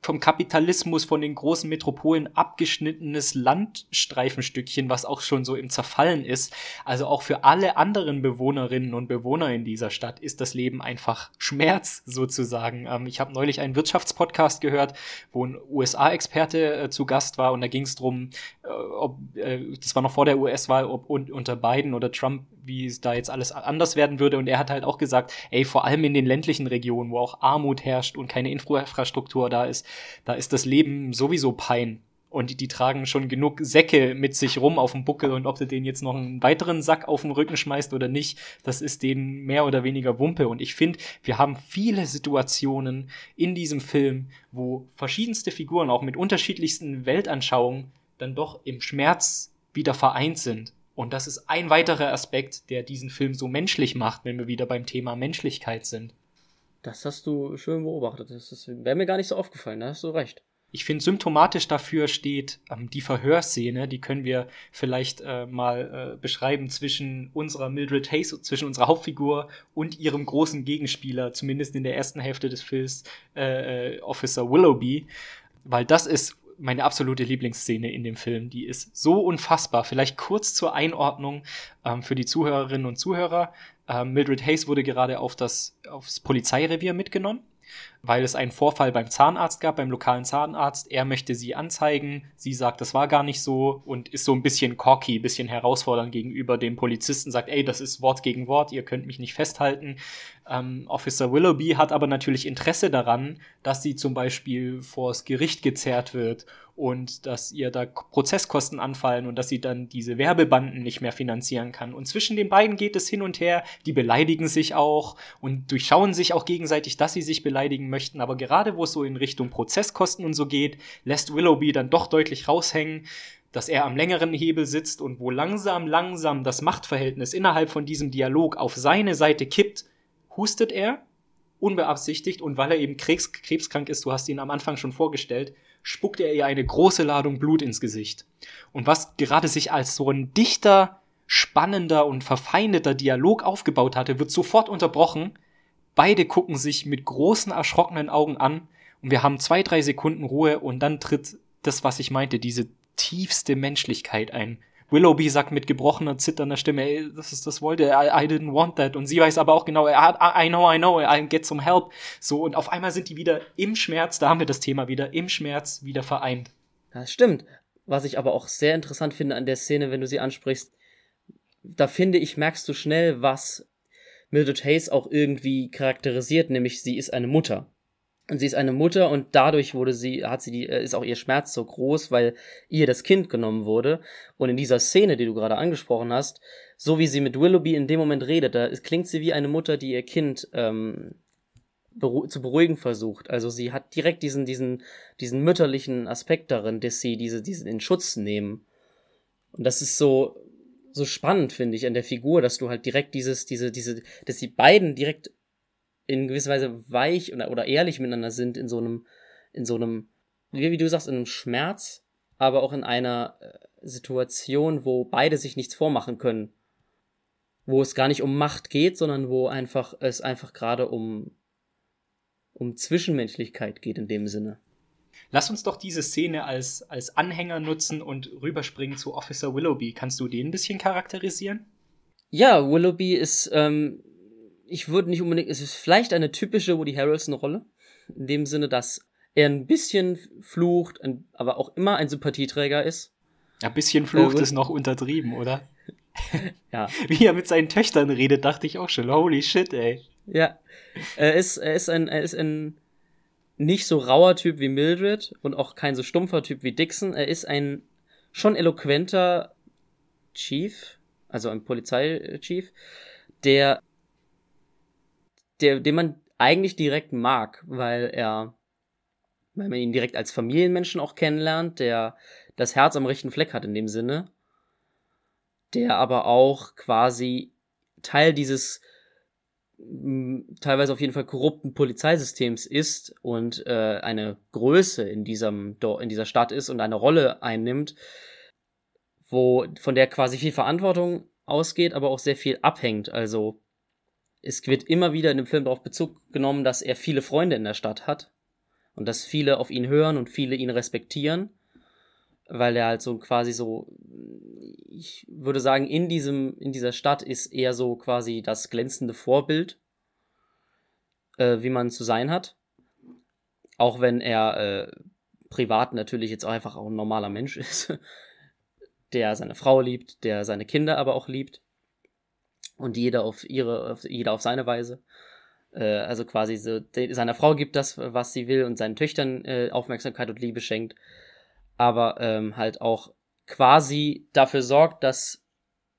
vom 0.04 0.20
Kapitalismus, 0.20 1.06
von 1.06 1.22
den 1.22 1.34
großen 1.34 1.66
Metropolen 1.66 2.36
abgeschnittenes 2.36 3.34
Landstreifenstückchen, 3.34 4.90
was 4.90 5.06
auch 5.06 5.22
schon 5.22 5.46
so 5.46 5.56
im 5.56 5.70
Zerfallen 5.70 6.26
ist. 6.26 6.54
Also 6.84 7.06
auch 7.06 7.22
für 7.22 7.42
alle 7.42 7.78
anderen 7.78 8.20
Bewohnerinnen 8.20 8.92
und 8.92 9.08
Bewohner 9.08 9.50
in 9.54 9.64
dieser 9.64 9.88
Stadt 9.88 10.20
ist 10.20 10.42
das 10.42 10.52
Leben 10.52 10.82
einfach 10.82 11.30
Schmerz 11.38 12.02
sozusagen. 12.04 12.86
Ähm, 12.86 13.06
ich 13.06 13.18
habe 13.18 13.32
neulich 13.32 13.60
einen 13.60 13.76
Wirtschaftspodcast 13.76 14.60
gehört, 14.60 14.92
wo 15.32 15.46
ein 15.46 15.56
USA-Experte 15.70 16.74
äh, 16.74 16.90
zu 16.90 17.06
Gast 17.06 17.38
war 17.38 17.54
und 17.54 17.62
da 17.62 17.68
ging 17.68 17.84
es 17.84 17.94
darum, 17.94 18.28
äh, 18.62 18.68
ob, 18.68 19.16
äh, 19.36 19.74
das 19.80 19.94
war 19.94 20.02
noch 20.02 20.12
vor 20.12 20.26
der 20.26 20.38
US-Wahl, 20.38 20.84
ob 20.84 21.08
un 21.08 21.32
unter 21.32 21.56
Biden 21.56 21.94
oder 21.94 22.12
Trump, 22.12 22.42
wie 22.62 22.84
es 22.84 23.00
da 23.00 23.14
jetzt 23.14 23.30
alles 23.30 23.52
anders 23.52 23.96
werden 23.96 24.20
würde. 24.20 24.36
Und 24.36 24.48
er 24.48 24.58
hat 24.58 24.70
halt 24.70 24.84
auch 24.84 24.98
gesagt, 24.98 25.32
ey, 25.50 25.64
vor 25.64 25.86
allem 25.86 26.04
in 26.04 26.12
den 26.12 26.26
ländlichen 26.26 26.66
Regionen, 26.66 27.10
wo 27.10 27.18
auch 27.18 27.40
Armut 27.40 27.86
herrscht 27.86 28.18
und 28.18 28.28
keine 28.28 28.50
Infrastruktur 28.50 29.48
da 29.48 29.64
ist, 29.64 29.86
da 30.24 30.34
ist 30.34 30.52
das 30.52 30.64
Leben 30.64 31.12
sowieso 31.12 31.52
Pein. 31.52 32.00
Und 32.34 32.50
die, 32.50 32.56
die 32.56 32.66
tragen 32.66 33.06
schon 33.06 33.28
genug 33.28 33.60
Säcke 33.62 34.16
mit 34.16 34.34
sich 34.34 34.58
rum 34.58 34.76
auf 34.76 34.90
dem 34.90 35.04
Buckel 35.04 35.30
und 35.30 35.46
ob 35.46 35.56
du 35.56 35.68
denen 35.68 35.86
jetzt 35.86 36.02
noch 36.02 36.16
einen 36.16 36.42
weiteren 36.42 36.82
Sack 36.82 37.06
auf 37.06 37.22
den 37.22 37.30
Rücken 37.30 37.56
schmeißt 37.56 37.94
oder 37.94 38.08
nicht, 38.08 38.40
das 38.64 38.82
ist 38.82 39.04
denen 39.04 39.44
mehr 39.44 39.64
oder 39.64 39.84
weniger 39.84 40.18
Wumpe. 40.18 40.48
Und 40.48 40.60
ich 40.60 40.74
finde, 40.74 40.98
wir 41.22 41.38
haben 41.38 41.54
viele 41.54 42.06
Situationen 42.06 43.08
in 43.36 43.54
diesem 43.54 43.80
Film, 43.80 44.30
wo 44.50 44.88
verschiedenste 44.96 45.52
Figuren 45.52 45.90
auch 45.90 46.02
mit 46.02 46.16
unterschiedlichsten 46.16 47.06
Weltanschauungen 47.06 47.92
dann 48.18 48.34
doch 48.34 48.58
im 48.64 48.80
Schmerz 48.80 49.52
wieder 49.72 49.94
vereint 49.94 50.38
sind. 50.38 50.72
Und 50.96 51.12
das 51.12 51.28
ist 51.28 51.48
ein 51.48 51.70
weiterer 51.70 52.12
Aspekt, 52.12 52.68
der 52.68 52.82
diesen 52.82 53.10
Film 53.10 53.34
so 53.34 53.46
menschlich 53.46 53.94
macht, 53.94 54.24
wenn 54.24 54.38
wir 54.38 54.48
wieder 54.48 54.66
beim 54.66 54.86
Thema 54.86 55.14
Menschlichkeit 55.14 55.86
sind. 55.86 56.14
Das 56.84 57.06
hast 57.06 57.26
du 57.26 57.56
schön 57.56 57.82
beobachtet. 57.82 58.30
Das 58.30 58.68
wäre 58.68 58.94
mir 58.94 59.06
gar 59.06 59.16
nicht 59.16 59.28
so 59.28 59.36
aufgefallen, 59.36 59.80
da 59.80 59.88
hast 59.88 60.04
du 60.04 60.10
recht. 60.10 60.42
Ich 60.70 60.84
finde, 60.84 61.02
symptomatisch 61.02 61.66
dafür 61.66 62.08
steht 62.08 62.58
ähm, 62.68 62.90
die 62.90 63.00
Verhörszene, 63.00 63.88
die 63.88 64.00
können 64.00 64.24
wir 64.24 64.48
vielleicht 64.70 65.22
äh, 65.24 65.46
mal 65.46 66.14
äh, 66.14 66.16
beschreiben 66.20 66.68
zwischen 66.68 67.30
unserer 67.32 67.70
Mildred 67.70 68.10
Hayes, 68.12 68.30
zwischen 68.42 68.66
unserer 68.66 68.88
Hauptfigur 68.88 69.48
und 69.72 69.98
ihrem 69.98 70.26
großen 70.26 70.64
Gegenspieler, 70.64 71.32
zumindest 71.32 71.74
in 71.74 71.84
der 71.84 71.96
ersten 71.96 72.20
Hälfte 72.20 72.48
des 72.48 72.60
Films, 72.60 73.04
äh, 73.34 73.94
äh 73.94 74.00
Officer 74.00 74.50
Willoughby. 74.50 75.06
Weil 75.64 75.86
das 75.86 76.06
ist 76.06 76.36
meine 76.58 76.84
absolute 76.84 77.24
Lieblingsszene 77.24 77.90
in 77.92 78.04
dem 78.04 78.16
Film. 78.16 78.50
Die 78.50 78.66
ist 78.66 78.96
so 78.96 79.20
unfassbar. 79.20 79.84
Vielleicht 79.84 80.16
kurz 80.16 80.54
zur 80.54 80.74
Einordnung 80.74 81.44
ähm, 81.84 82.02
für 82.02 82.14
die 82.14 82.26
Zuhörerinnen 82.26 82.86
und 82.86 82.96
Zuhörer. 82.96 83.52
Ähm, 83.88 84.12
Mildred 84.12 84.44
Hayes 84.44 84.66
wurde 84.66 84.82
gerade 84.82 85.18
auf 85.18 85.36
das, 85.36 85.78
aufs 85.88 86.20
Polizeirevier 86.20 86.94
mitgenommen 86.94 87.40
weil 88.06 88.22
es 88.22 88.34
einen 88.34 88.50
Vorfall 88.50 88.92
beim 88.92 89.08
Zahnarzt 89.08 89.60
gab, 89.60 89.76
beim 89.76 89.90
lokalen 89.90 90.24
Zahnarzt. 90.24 90.90
Er 90.90 91.04
möchte 91.04 91.34
sie 91.34 91.54
anzeigen. 91.54 92.24
Sie 92.36 92.52
sagt, 92.52 92.80
das 92.80 92.92
war 92.92 93.08
gar 93.08 93.22
nicht 93.22 93.42
so 93.42 93.82
und 93.86 94.08
ist 94.08 94.24
so 94.24 94.34
ein 94.34 94.42
bisschen 94.42 94.76
cocky, 94.76 95.18
bisschen 95.18 95.48
herausfordernd 95.48 96.12
gegenüber 96.12 96.58
dem 96.58 96.76
Polizisten, 96.76 97.30
sagt, 97.30 97.48
ey, 97.48 97.64
das 97.64 97.80
ist 97.80 98.02
Wort 98.02 98.22
gegen 98.22 98.46
Wort, 98.46 98.72
ihr 98.72 98.84
könnt 98.84 99.06
mich 99.06 99.18
nicht 99.18 99.32
festhalten. 99.32 99.96
Ähm, 100.46 100.84
Officer 100.88 101.32
Willoughby 101.32 101.70
hat 101.70 101.92
aber 101.92 102.06
natürlich 102.06 102.46
Interesse 102.46 102.90
daran, 102.90 103.40
dass 103.62 103.82
sie 103.82 103.96
zum 103.96 104.12
Beispiel 104.12 104.82
vors 104.82 105.24
Gericht 105.24 105.62
gezerrt 105.62 106.12
wird 106.12 106.44
und 106.76 107.26
dass 107.26 107.52
ihr 107.52 107.70
da 107.70 107.86
Prozesskosten 107.86 108.80
anfallen 108.80 109.26
und 109.26 109.36
dass 109.36 109.48
sie 109.48 109.60
dann 109.60 109.88
diese 109.88 110.18
Werbebanden 110.18 110.82
nicht 110.82 111.00
mehr 111.00 111.12
finanzieren 111.12 111.70
kann. 111.70 111.94
Und 111.94 112.06
zwischen 112.06 112.36
den 112.36 112.48
beiden 112.48 112.76
geht 112.76 112.96
es 112.96 113.08
hin 113.08 113.22
und 113.22 113.38
her, 113.38 113.62
die 113.86 113.92
beleidigen 113.92 114.48
sich 114.48 114.74
auch 114.74 115.16
und 115.40 115.70
durchschauen 115.70 116.14
sich 116.14 116.32
auch 116.32 116.44
gegenseitig, 116.44 116.96
dass 116.96 117.12
sie 117.12 117.22
sich 117.22 117.42
beleidigen 117.42 117.88
möchten. 117.94 118.20
Aber 118.20 118.36
gerade 118.36 118.76
wo 118.76 118.82
es 118.82 118.92
so 118.92 119.04
in 119.04 119.16
Richtung 119.16 119.50
Prozesskosten 119.50 120.24
und 120.24 120.34
so 120.34 120.46
geht, 120.46 120.78
lässt 121.04 121.32
Willoughby 121.32 121.70
dann 121.70 121.90
doch 121.90 122.08
deutlich 122.08 122.48
raushängen, 122.48 123.06
dass 123.52 123.68
er 123.68 123.84
am 123.84 123.96
längeren 123.96 124.34
Hebel 124.34 124.66
sitzt 124.66 125.00
und 125.00 125.20
wo 125.20 125.30
langsam, 125.30 125.86
langsam 125.86 126.42
das 126.42 126.60
Machtverhältnis 126.60 127.32
innerhalb 127.32 127.70
von 127.70 127.86
diesem 127.86 128.10
Dialog 128.10 128.56
auf 128.56 128.74
seine 128.74 129.14
Seite 129.14 129.46
kippt, 129.46 129.84
hustet 130.36 130.72
er 130.72 131.02
unbeabsichtigt 131.60 132.42
und 132.42 132.56
weil 132.56 132.72
er 132.72 132.78
eben 132.78 132.96
krebs, 132.96 133.30
krebskrank 133.30 133.88
ist, 133.88 134.04
du 134.04 134.10
hast 134.10 134.28
ihn 134.28 134.40
am 134.40 134.50
Anfang 134.50 134.76
schon 134.76 134.92
vorgestellt, 134.92 135.54
spuckt 135.82 136.18
er 136.18 136.34
ihr 136.34 136.46
eine 136.46 136.66
große 136.66 137.04
Ladung 137.04 137.38
Blut 137.38 137.62
ins 137.62 137.80
Gesicht. 137.80 138.26
Und 138.72 138.88
was 138.88 139.16
gerade 139.16 139.46
sich 139.46 139.70
als 139.70 139.94
so 139.94 140.10
ein 140.10 140.34
dichter, 140.34 141.00
spannender 141.26 142.06
und 142.06 142.24
verfeindeter 142.24 142.94
Dialog 142.94 143.44
aufgebaut 143.44 143.94
hatte, 143.94 144.18
wird 144.18 144.30
sofort 144.30 144.68
unterbrochen. 144.68 145.38
Beide 145.94 146.24
gucken 146.24 146.56
sich 146.56 146.86
mit 146.86 147.04
großen, 147.04 147.52
erschrockenen 147.52 148.10
Augen 148.10 148.36
an 148.36 148.68
und 149.02 149.10
wir 149.10 149.22
haben 149.22 149.38
zwei, 149.38 149.62
drei 149.62 149.82
Sekunden 149.82 150.24
Ruhe 150.24 150.58
und 150.58 150.80
dann 150.80 151.00
tritt 151.00 151.38
das, 151.62 151.84
was 151.84 151.98
ich 152.00 152.10
meinte, 152.10 152.38
diese 152.38 152.68
tiefste 152.96 153.56
Menschlichkeit 153.56 154.32
ein. 154.32 154.58
Willoughby 154.90 155.28
sagt 155.28 155.50
mit 155.50 155.66
gebrochener, 155.66 156.18
zitternder 156.18 156.56
Stimme, 156.56 156.82
ey, 156.82 157.08
das 157.14 157.32
ist 157.32 157.46
das 157.46 157.62
wollte, 157.62 157.84
I, 157.84 158.24
I 158.24 158.28
didn't 158.28 158.52
want 158.52 158.76
that. 158.76 158.96
Und 158.96 159.06
sie 159.06 159.18
weiß 159.18 159.38
aber 159.38 159.52
auch 159.52 159.64
genau, 159.64 159.88
I, 159.88 159.92
I 159.92 160.48
know, 160.48 160.70
I 160.72 160.78
know, 160.78 161.00
I 161.00 161.26
get 161.26 161.46
some 161.46 161.62
help. 161.62 161.92
So, 162.20 162.42
und 162.42 162.54
auf 162.54 162.70
einmal 162.70 162.92
sind 162.92 163.08
die 163.08 163.16
wieder 163.16 163.40
im 163.56 163.76
Schmerz, 163.76 164.18
da 164.18 164.28
haben 164.28 164.38
wir 164.38 164.46
das 164.46 164.60
Thema 164.60 164.86
wieder, 164.86 165.12
im 165.12 165.28
Schmerz 165.28 165.82
wieder 165.82 166.02
vereint. 166.02 166.50
Das 166.92 167.10
stimmt. 167.10 167.44
Was 167.86 168.04
ich 168.04 168.18
aber 168.18 168.32
auch 168.32 168.48
sehr 168.48 168.74
interessant 168.74 169.14
finde 169.14 169.34
an 169.34 169.46
der 169.46 169.56
Szene, 169.56 169.90
wenn 169.90 170.00
du 170.00 170.06
sie 170.06 170.20
ansprichst, 170.20 170.72
da 171.62 171.88
finde 171.88 172.18
ich, 172.18 172.36
merkst 172.36 172.68
du 172.68 172.74
schnell, 172.74 173.20
was 173.20 173.66
Mildred 174.34 174.64
Hayes 174.64 174.88
auch 174.88 175.08
irgendwie 175.12 175.70
charakterisiert, 175.70 176.50
nämlich 176.50 176.82
sie 176.82 176.98
ist 176.98 177.14
eine 177.14 177.28
Mutter. 177.28 177.70
Und 178.28 178.40
sie 178.40 178.46
ist 178.46 178.56
eine 178.56 178.72
Mutter 178.72 179.08
und 179.10 179.28
dadurch 179.30 179.74
wurde 179.74 179.92
sie, 179.92 180.24
hat 180.24 180.42
sie 180.42 180.50
die, 180.50 180.68
äh, 180.68 180.82
ist 180.82 180.96
auch 180.96 181.04
ihr 181.04 181.14
Schmerz 181.14 181.54
so 181.54 181.64
groß, 181.64 182.10
weil 182.10 182.34
ihr 182.68 182.88
das 182.88 183.04
Kind 183.04 183.30
genommen 183.30 183.64
wurde. 183.64 184.00
Und 184.36 184.48
in 184.50 184.56
dieser 184.56 184.80
Szene, 184.80 185.16
die 185.16 185.26
du 185.26 185.34
gerade 185.34 185.56
angesprochen 185.56 186.12
hast, 186.12 186.40
so 186.76 186.98
wie 186.98 187.06
sie 187.06 187.20
mit 187.20 187.38
Willoughby 187.38 187.76
in 187.76 187.86
dem 187.86 188.00
Moment 188.00 188.26
redet, 188.26 188.56
da 188.56 188.68
klingt 188.70 189.06
sie 189.06 189.20
wie 189.20 189.32
eine 189.32 189.46
Mutter, 189.46 189.76
die 189.76 189.92
ihr 189.92 190.02
Kind 190.02 190.48
ähm, 190.52 191.14
beru 191.94 192.26
zu 192.26 192.42
beruhigen 192.42 192.76
versucht. 192.76 193.30
Also 193.30 193.50
sie 193.50 193.70
hat 193.70 193.94
direkt 193.94 194.24
diesen, 194.24 194.46
diesen, 194.46 194.82
diesen 195.20 195.44
mütterlichen 195.44 196.08
Aspekt 196.08 196.50
darin, 196.50 196.80
dass 196.80 197.00
sie 197.00 197.16
diese, 197.16 197.40
diesen 197.40 197.68
in 197.68 197.78
Schutz 197.78 198.16
nehmen. 198.16 198.66
Und 199.52 199.62
das 199.62 199.80
ist 199.80 199.96
so, 199.96 200.43
so 200.94 201.04
spannend, 201.04 201.52
finde 201.52 201.76
ich, 201.76 201.86
an 201.86 201.94
der 201.94 202.04
Figur, 202.04 202.40
dass 202.40 202.56
du 202.56 202.68
halt 202.68 202.86
direkt 202.86 203.14
dieses, 203.14 203.46
diese, 203.46 203.72
diese, 203.72 204.02
dass 204.26 204.36
die 204.36 204.46
beiden 204.46 204.94
direkt 204.94 205.32
in 206.06 206.28
gewisser 206.28 206.50
Weise 206.50 206.84
weich 206.88 207.32
oder, 207.32 207.50
oder 207.50 207.66
ehrlich 207.66 207.98
miteinander 207.98 208.30
sind 208.30 208.56
in 208.56 208.68
so 208.68 208.78
einem, 208.78 209.06
in 209.52 209.64
so 209.64 209.74
einem, 209.74 210.08
wie, 210.52 210.70
wie 210.70 210.76
du 210.76 210.88
sagst, 210.88 211.08
in 211.08 211.16
einem 211.16 211.26
Schmerz, 211.26 212.04
aber 212.38 212.62
auch 212.62 212.72
in 212.72 212.84
einer 212.84 213.36
äh, 213.40 213.58
Situation, 213.82 214.84
wo 214.84 215.04
beide 215.04 215.36
sich 215.36 215.56
nichts 215.56 215.74
vormachen 215.74 216.16
können. 216.18 216.52
Wo 217.66 217.82
es 217.82 217.94
gar 217.94 218.08
nicht 218.08 218.22
um 218.22 218.36
Macht 218.36 218.70
geht, 218.70 218.96
sondern 218.96 219.28
wo 219.28 219.48
einfach 219.48 219.94
es 219.98 220.20
einfach 220.20 220.52
gerade 220.52 220.88
um, 220.88 221.34
um 222.52 222.76
Zwischenmenschlichkeit 222.76 223.82
geht 223.82 223.98
in 223.98 224.06
dem 224.06 224.28
Sinne. 224.28 224.60
Lass 225.30 225.50
uns 225.50 225.62
doch 225.62 225.76
diese 225.76 226.02
Szene 226.02 226.44
als, 226.44 226.82
als 226.82 227.16
Anhänger 227.16 227.60
nutzen 227.60 228.02
und 228.02 228.30
rüberspringen 228.40 228.96
zu 228.96 229.14
Officer 229.14 229.54
Willoughby. 229.54 229.92
Kannst 229.92 230.20
du 230.20 230.28
den 230.28 230.48
ein 230.48 230.50
bisschen 230.50 230.78
charakterisieren? 230.78 231.66
Ja, 232.30 232.68
Willoughby 232.68 233.14
ist 233.14 233.50
ähm, 233.52 234.02
ich 234.66 234.88
würde 234.88 235.10
nicht 235.10 235.22
unbedingt, 235.22 235.48
es 235.48 235.60
ist 235.60 235.74
vielleicht 235.74 236.12
eine 236.12 236.32
typische 236.32 236.78
Woody 236.78 236.94
Harrelson-Rolle. 236.94 237.64
In 238.16 238.26
dem 238.26 238.46
Sinne, 238.46 238.68
dass 238.68 239.06
er 239.34 239.48
ein 239.48 239.66
bisschen 239.66 240.18
flucht, 240.40 241.02
ein, 241.02 241.26
aber 241.32 241.58
auch 241.58 241.76
immer 241.76 241.96
ein 241.96 242.08
Sympathieträger 242.08 242.82
ist. 242.82 243.12
Ein 243.62 243.74
bisschen 243.74 244.06
flucht 244.06 244.38
äh, 244.38 244.42
ist 244.42 244.52
noch 244.52 244.68
untertrieben, 244.68 245.34
oder? 245.34 245.68
ja. 246.72 246.88
Wie 247.08 247.24
er 247.24 247.32
mit 247.32 247.48
seinen 247.48 247.68
Töchtern 247.68 248.10
redet, 248.10 248.44
dachte 248.44 248.66
ich 248.66 248.78
auch 248.78 248.88
schon, 248.88 249.10
holy 249.10 249.42
shit, 249.42 249.72
ey. 249.72 250.02
Ja. 250.26 250.58
Er 251.16 251.34
ist, 251.34 251.56
er 251.56 251.74
ist 251.74 251.88
ein, 251.88 252.08
er 252.08 252.22
ist 252.22 252.34
ein 252.34 252.76
nicht 253.56 253.86
so 253.86 253.98
rauer 253.98 254.36
Typ 254.36 254.58
wie 254.58 254.68
Mildred 254.68 255.34
und 255.42 255.54
auch 255.54 255.74
kein 255.74 255.94
so 255.94 256.02
stumpfer 256.02 256.42
Typ 256.42 256.62
wie 256.62 256.72
Dixon. 256.72 257.14
Er 257.14 257.28
ist 257.28 257.46
ein 257.46 257.82
schon 258.32 258.56
eloquenter 258.56 259.54
Chief, 260.34 260.98
also 261.28 261.48
ein 261.48 261.64
Polizeichief, 261.64 262.72
der 263.44 263.80
der, 265.60 265.80
den 265.80 265.94
man 265.94 266.20
eigentlich 266.38 266.76
direkt 266.76 267.12
mag, 267.12 267.62
weil 267.66 268.10
er, 268.12 268.54
weil 269.54 269.68
man 269.68 269.78
ihn 269.78 269.92
direkt 269.92 270.16
als 270.16 270.32
Familienmenschen 270.32 271.00
auch 271.00 271.14
kennenlernt, 271.14 271.78
der 271.78 272.16
das 272.56 272.74
Herz 272.74 272.96
am 272.96 273.06
rechten 273.06 273.30
Fleck 273.30 273.52
hat 273.52 273.64
in 273.64 273.74
dem 273.74 273.88
Sinne, 273.88 274.30
der 275.74 275.96
aber 275.96 276.26
auch 276.26 276.76
quasi 276.76 277.52
Teil 278.02 278.34
dieses 278.34 278.80
teilweise 280.60 280.92
auf 280.92 281.00
jeden 281.00 281.12
Fall 281.12 281.24
korrupten 281.24 281.74
Polizeisystems 281.74 282.66
ist 282.66 283.14
und 283.22 283.66
äh, 283.66 283.98
eine 284.02 284.36
Größe 284.52 285.08
in 285.08 285.24
diesem 285.24 285.76
in 286.00 286.08
dieser 286.08 286.24
Stadt 286.26 286.52
ist 286.52 286.70
und 286.70 286.80
eine 286.80 286.94
Rolle 286.94 287.42
einnimmt, 287.42 287.94
wo 289.28 289.66
von 289.80 289.94
der 289.94 290.06
quasi 290.06 290.38
viel 290.38 290.52
Verantwortung 290.52 291.28
ausgeht, 291.44 291.92
aber 291.92 292.10
auch 292.10 292.18
sehr 292.18 292.36
viel 292.36 292.58
abhängt. 292.62 293.12
Also 293.12 293.60
es 294.42 294.66
wird 294.66 294.84
immer 294.84 295.12
wieder 295.12 295.30
in 295.30 295.38
dem 295.38 295.46
Film 295.46 295.64
darauf 295.64 295.82
Bezug 295.82 296.20
genommen, 296.32 296.64
dass 296.64 296.82
er 296.82 296.96
viele 296.96 297.22
Freunde 297.22 297.56
in 297.56 297.64
der 297.64 297.74
Stadt 297.74 298.06
hat 298.06 298.30
Und 298.94 299.06
dass 299.06 299.24
viele 299.24 299.58
auf 299.58 299.70
ihn 299.70 299.88
hören 299.88 300.16
und 300.16 300.30
viele 300.30 300.54
ihn 300.54 300.70
respektieren, 300.70 301.50
weil 302.48 302.76
er 302.76 302.86
halt 302.86 303.02
so 303.02 303.18
quasi 303.18 303.52
so, 303.52 303.86
ich 304.86 305.26
würde 305.28 305.60
sagen, 305.60 305.86
in 305.86 306.08
diesem, 306.08 306.56
in 306.58 306.72
dieser 306.72 306.92
Stadt 306.92 307.22
ist 307.22 307.52
er 307.52 307.72
so 307.72 307.96
quasi 307.96 308.42
das 308.42 308.70
glänzende 308.70 309.14
Vorbild, 309.14 309.78
äh, 311.38 311.58
wie 311.60 311.70
man 311.70 311.90
zu 311.90 312.04
sein 312.04 312.30
hat. 312.30 312.56
Auch 313.76 314.00
wenn 314.00 314.20
er 314.20 314.56
äh, 314.56 314.92
privat 315.48 315.94
natürlich 315.94 316.30
jetzt 316.30 316.44
auch 316.44 316.50
einfach 316.50 316.76
auch 316.76 316.86
ein 316.86 316.96
normaler 316.96 317.28
Mensch 317.28 317.56
ist, 317.56 317.96
der 319.12 319.34
seine 319.36 319.54
Frau 319.54 319.80
liebt, 319.80 320.22
der 320.24 320.44
seine 320.44 320.64
Kinder 320.64 320.98
aber 320.98 321.14
auch 321.14 321.28
liebt. 321.28 321.62
Und 322.76 322.96
jeder 322.96 323.22
auf 323.24 323.48
ihre, 323.48 323.92
auf, 323.92 324.04
jeder 324.04 324.32
auf 324.32 324.42
seine 324.42 324.66
Weise. 324.66 325.02
Äh, 325.70 325.98
also 325.98 326.24
quasi 326.24 326.56
so, 326.56 326.80
seiner 327.10 327.34
Frau 327.34 327.54
gibt 327.54 327.76
das, 327.76 327.98
was 327.98 328.32
sie 328.32 328.48
will 328.48 328.64
und 328.64 328.76
seinen 328.76 328.96
Töchtern 328.96 329.44
äh, 329.44 329.70
Aufmerksamkeit 329.70 330.28
und 330.28 330.40
Liebe 330.40 330.60
schenkt. 330.60 330.94
Aber 331.76 332.16
ähm, 332.20 332.56
halt 332.56 332.80
auch 332.80 333.12
quasi 333.46 334.28
dafür 334.32 334.62
sorgt, 334.62 335.04
dass 335.04 335.44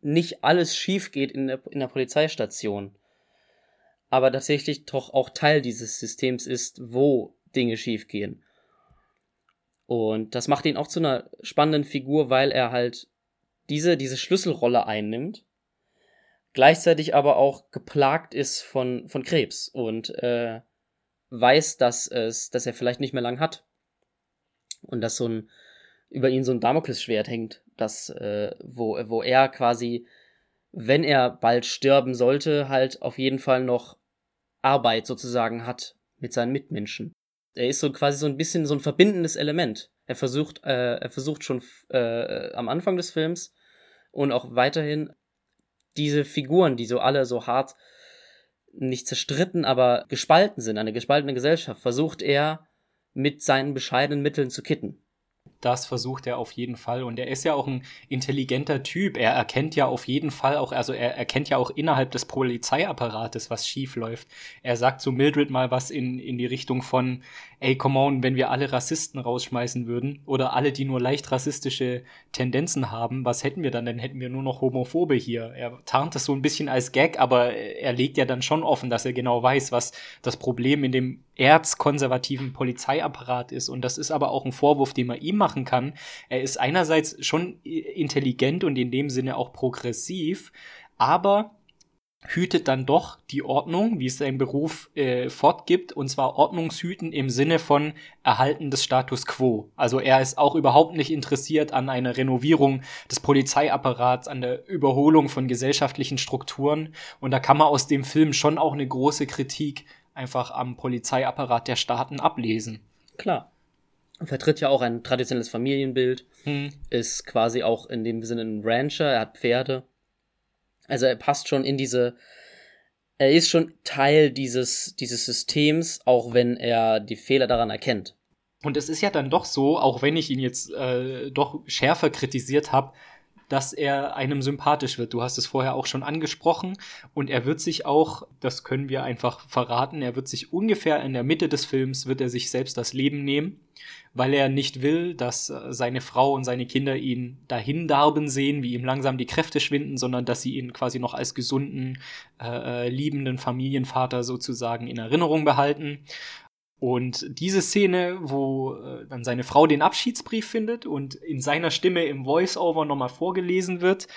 nicht 0.01 0.43
alles 0.43 0.75
schief 0.75 1.11
geht 1.11 1.31
in 1.31 1.47
der, 1.47 1.61
in 1.71 1.79
der 1.79 1.87
Polizeistation. 1.87 2.95
Aber 4.09 4.31
tatsächlich 4.31 4.85
doch 4.85 5.09
auch 5.13 5.29
Teil 5.29 5.61
dieses 5.61 5.99
Systems 5.99 6.45
ist, 6.47 6.79
wo 6.93 7.35
Dinge 7.55 7.75
schief 7.75 8.07
gehen. 8.07 8.43
Und 9.87 10.35
das 10.35 10.47
macht 10.47 10.65
ihn 10.65 10.77
auch 10.77 10.87
zu 10.87 10.99
einer 10.99 11.29
spannenden 11.41 11.83
Figur, 11.83 12.29
weil 12.29 12.51
er 12.51 12.71
halt 12.71 13.07
diese, 13.69 13.97
diese 13.97 14.17
Schlüsselrolle 14.17 14.85
einnimmt, 14.85 15.45
gleichzeitig 16.53 17.15
aber 17.15 17.37
auch 17.37 17.71
geplagt 17.71 18.33
ist 18.33 18.61
von, 18.61 19.07
von 19.09 19.23
Krebs 19.23 19.67
und 19.67 20.09
äh, 20.23 20.61
weiß, 21.29 21.77
dass, 21.77 22.07
es, 22.07 22.49
dass 22.49 22.65
er 22.65 22.73
vielleicht 22.73 22.99
nicht 22.99 23.13
mehr 23.13 23.21
lang 23.21 23.39
hat. 23.39 23.63
Und 24.81 25.01
dass 25.01 25.15
so 25.15 25.27
ein, 25.27 25.49
über 26.09 26.29
ihn 26.29 26.43
so 26.43 26.51
ein 26.51 26.59
Damoklesschwert 26.59 27.27
hängt, 27.27 27.61
das, 27.77 28.09
äh, 28.09 28.55
wo, 28.63 28.97
wo 29.07 29.21
er 29.21 29.49
quasi, 29.49 30.07
wenn 30.71 31.03
er 31.03 31.29
bald 31.29 31.65
sterben 31.65 32.13
sollte, 32.13 32.69
halt 32.69 33.01
auf 33.01 33.17
jeden 33.17 33.39
Fall 33.39 33.63
noch 33.63 33.97
Arbeit 34.61 35.05
sozusagen 35.05 35.65
hat 35.65 35.95
mit 36.17 36.33
seinen 36.33 36.51
Mitmenschen 36.51 37.13
er 37.55 37.69
ist 37.69 37.79
so 37.79 37.91
quasi 37.91 38.17
so 38.17 38.27
ein 38.27 38.37
bisschen 38.37 38.65
so 38.65 38.75
ein 38.75 38.81
verbindendes 38.81 39.35
Element. 39.35 39.89
Er 40.05 40.15
versucht, 40.15 40.63
äh, 40.63 40.97
er 40.97 41.09
versucht 41.09 41.43
schon 41.43 41.63
äh, 41.89 42.53
am 42.53 42.69
Anfang 42.69 42.97
des 42.97 43.11
Films 43.11 43.53
und 44.11 44.31
auch 44.31 44.53
weiterhin 44.53 45.11
diese 45.97 46.25
Figuren, 46.25 46.75
die 46.75 46.85
so 46.85 46.99
alle 46.99 47.25
so 47.25 47.47
hart 47.47 47.75
nicht 48.73 49.07
zerstritten, 49.07 49.63
aber 49.63 50.05
gespalten 50.09 50.61
sind, 50.61 50.77
eine 50.77 50.91
gespaltene 50.91 51.33
Gesellschaft, 51.33 51.81
versucht 51.81 52.21
er 52.21 52.67
mit 53.13 53.41
seinen 53.41 53.73
bescheidenen 53.73 54.21
Mitteln 54.21 54.49
zu 54.49 54.61
kitten 54.61 55.01
das 55.61 55.85
versucht 55.87 56.27
er 56.27 56.37
auf 56.37 56.51
jeden 56.51 56.75
Fall. 56.75 57.03
Und 57.03 57.17
er 57.17 57.27
ist 57.27 57.43
ja 57.43 57.55
auch 57.55 57.67
ein 57.67 57.83
intelligenter 58.07 58.83
Typ. 58.83 59.17
Er 59.17 59.31
erkennt 59.31 59.75
ja 59.75 59.87
auf 59.87 60.07
jeden 60.07 60.29
Fall 60.29 60.57
auch, 60.57 60.71
also 60.71 60.93
er 60.93 61.15
erkennt 61.15 61.49
ja 61.49 61.57
auch 61.57 61.71
innerhalb 61.71 62.11
des 62.11 62.25
Polizeiapparates, 62.25 63.49
was 63.49 63.67
schief 63.67 63.95
läuft. 63.95 64.27
Er 64.61 64.77
sagt 64.77 65.01
zu 65.01 65.11
Mildred 65.11 65.49
mal 65.49 65.71
was 65.71 65.89
in, 65.89 66.19
in 66.19 66.37
die 66.37 66.45
Richtung 66.45 66.83
von, 66.83 67.23
ey, 67.59 67.75
come 67.75 67.99
on, 67.99 68.23
wenn 68.23 68.35
wir 68.35 68.51
alle 68.51 68.71
Rassisten 68.71 69.19
rausschmeißen 69.19 69.87
würden 69.87 70.19
oder 70.25 70.53
alle, 70.53 70.71
die 70.71 70.85
nur 70.85 70.99
leicht 70.99 71.31
rassistische 71.31 72.03
Tendenzen 72.31 72.91
haben, 72.91 73.25
was 73.25 73.43
hätten 73.43 73.63
wir 73.63 73.71
dann? 73.71 73.85
Dann 73.85 73.99
hätten 73.99 74.19
wir 74.19 74.29
nur 74.29 74.43
noch 74.43 74.61
Homophobe 74.61 75.15
hier. 75.15 75.53
Er 75.55 75.79
tarnt 75.85 76.15
das 76.15 76.25
so 76.25 76.33
ein 76.33 76.41
bisschen 76.41 76.69
als 76.69 76.91
Gag, 76.91 77.19
aber 77.19 77.53
er 77.53 77.93
legt 77.93 78.17
ja 78.17 78.25
dann 78.25 78.41
schon 78.41 78.63
offen, 78.63 78.89
dass 78.89 79.05
er 79.05 79.13
genau 79.13 79.41
weiß, 79.41 79.71
was 79.71 79.93
das 80.21 80.37
Problem 80.37 80.83
in 80.83 80.91
dem 80.91 81.23
erzkonservativen 81.35 82.53
Polizeiapparat 82.53 83.51
ist. 83.51 83.69
Und 83.69 83.81
das 83.81 83.97
ist 83.97 84.11
aber 84.11 84.31
auch 84.31 84.45
ein 84.45 84.51
Vorwurf, 84.51 84.93
den 84.93 85.07
man 85.07 85.19
ihm 85.19 85.37
machen 85.37 85.65
kann. 85.65 85.93
Er 86.29 86.41
ist 86.41 86.59
einerseits 86.59 87.23
schon 87.25 87.59
intelligent 87.63 88.63
und 88.63 88.77
in 88.77 88.91
dem 88.91 89.09
Sinne 89.09 89.37
auch 89.37 89.53
progressiv, 89.53 90.51
aber 90.97 91.54
hütet 92.27 92.67
dann 92.67 92.85
doch 92.85 93.17
die 93.31 93.43
Ordnung, 93.43 93.99
wie 93.99 94.07
es 94.07 94.17
sein 94.17 94.37
Beruf 94.37 94.89
äh, 94.95 95.29
fortgibt, 95.29 95.93
und 95.93 96.09
zwar 96.09 96.35
Ordnungshüten 96.35 97.13
im 97.13 97.29
Sinne 97.29 97.59
von 97.59 97.93
Erhalten 98.23 98.71
des 98.71 98.83
Status 98.83 99.25
quo. 99.25 99.69
Also 99.75 99.99
er 99.99 100.21
ist 100.21 100.37
auch 100.37 100.55
überhaupt 100.55 100.95
nicht 100.95 101.11
interessiert 101.11 101.73
an 101.73 101.89
einer 101.89 102.17
Renovierung 102.17 102.81
des 103.09 103.19
Polizeiapparats, 103.19 104.27
an 104.27 104.41
der 104.41 104.67
Überholung 104.67 105.29
von 105.29 105.47
gesellschaftlichen 105.47 106.17
Strukturen. 106.17 106.93
Und 107.19 107.31
da 107.31 107.39
kann 107.39 107.57
man 107.57 107.67
aus 107.67 107.87
dem 107.87 108.03
Film 108.03 108.33
schon 108.33 108.57
auch 108.57 108.73
eine 108.73 108.87
große 108.87 109.27
Kritik 109.27 109.85
einfach 110.13 110.51
am 110.51 110.77
Polizeiapparat 110.77 111.67
der 111.67 111.75
Staaten 111.75 112.19
ablesen. 112.19 112.79
Klar. 113.17 113.51
Er 114.19 114.27
vertritt 114.27 114.61
ja 114.61 114.69
auch 114.69 114.81
ein 114.81 115.03
traditionelles 115.03 115.49
Familienbild, 115.49 116.25
hm. 116.45 116.69
ist 116.89 117.25
quasi 117.25 117.63
auch 117.63 117.87
in 117.87 118.05
dem 118.05 118.23
Sinne 118.23 118.43
ein 118.43 118.61
Rancher, 118.63 119.11
er 119.11 119.19
hat 119.19 119.37
Pferde. 119.37 119.83
Also 120.87 121.05
er 121.05 121.15
passt 121.15 121.47
schon 121.47 121.63
in 121.63 121.77
diese, 121.77 122.15
er 123.17 123.31
ist 123.31 123.49
schon 123.49 123.73
Teil 123.83 124.31
dieses, 124.31 124.95
dieses 124.95 125.25
Systems, 125.25 126.01
auch 126.05 126.33
wenn 126.33 126.57
er 126.57 126.99
die 126.99 127.15
Fehler 127.15 127.47
daran 127.47 127.69
erkennt. 127.69 128.15
Und 128.63 128.77
es 128.77 128.89
ist 128.89 129.01
ja 129.01 129.11
dann 129.11 129.29
doch 129.29 129.45
so, 129.45 129.77
auch 129.77 130.01
wenn 130.01 130.17
ich 130.17 130.29
ihn 130.31 130.39
jetzt 130.39 130.71
äh, 130.71 131.29
doch 131.31 131.61
schärfer 131.67 132.09
kritisiert 132.09 132.71
habe, 132.71 132.93
dass 133.49 133.73
er 133.73 134.15
einem 134.15 134.41
sympathisch 134.41 134.97
wird. 134.97 135.13
Du 135.13 135.21
hast 135.21 135.37
es 135.37 135.47
vorher 135.47 135.75
auch 135.75 135.85
schon 135.85 136.03
angesprochen 136.03 136.77
und 137.13 137.29
er 137.29 137.45
wird 137.45 137.59
sich 137.59 137.85
auch, 137.85 138.27
das 138.39 138.63
können 138.63 138.89
wir 138.89 139.03
einfach 139.03 139.47
verraten, 139.47 140.01
er 140.01 140.15
wird 140.15 140.27
sich 140.27 140.51
ungefähr 140.53 141.01
in 141.03 141.13
der 141.13 141.23
Mitte 141.23 141.49
des 141.49 141.65
Films, 141.65 142.05
wird 142.07 142.21
er 142.21 142.29
sich 142.29 142.49
selbst 142.49 142.77
das 142.77 142.93
Leben 142.93 143.23
nehmen, 143.23 143.59
weil 144.13 144.33
er 144.33 144.49
nicht 144.49 144.81
will, 144.81 145.13
dass 145.13 145.49
äh, 145.49 145.73
seine 145.73 146.01
Frau 146.01 146.33
und 146.33 146.45
seine 146.45 146.65
Kinder 146.65 146.95
ihn 146.95 147.37
dahin 147.47 147.87
darben 147.87 148.29
sehen, 148.29 148.63
wie 148.63 148.73
ihm 148.73 148.85
langsam 148.85 149.17
die 149.17 149.25
Kräfte 149.25 149.59
schwinden, 149.59 149.97
sondern 149.97 150.25
dass 150.25 150.41
sie 150.41 150.57
ihn 150.57 150.73
quasi 150.73 150.99
noch 150.99 151.13
als 151.13 151.35
gesunden, 151.35 151.99
äh, 152.41 152.85
äh 152.85 152.89
liebenden 152.89 153.37
Familienvater 153.37 154.23
sozusagen 154.23 154.87
in 154.87 154.97
Erinnerung 154.97 155.43
behalten. 155.43 155.99
Und 156.79 157.25
diese 157.39 157.61
Szene, 157.61 158.17
wo 158.21 158.75
äh, 158.75 159.05
dann 159.07 159.23
seine 159.23 159.43
Frau 159.43 159.65
den 159.65 159.81
Abschiedsbrief 159.81 160.47
findet 160.47 160.85
und 160.85 161.15
in 161.15 161.39
seiner 161.39 161.71
Stimme 161.71 162.03
im 162.05 162.25
Voice-Over 162.25 162.85
nochmal 162.85 163.09
vorgelesen 163.09 163.81
wird 163.81 164.07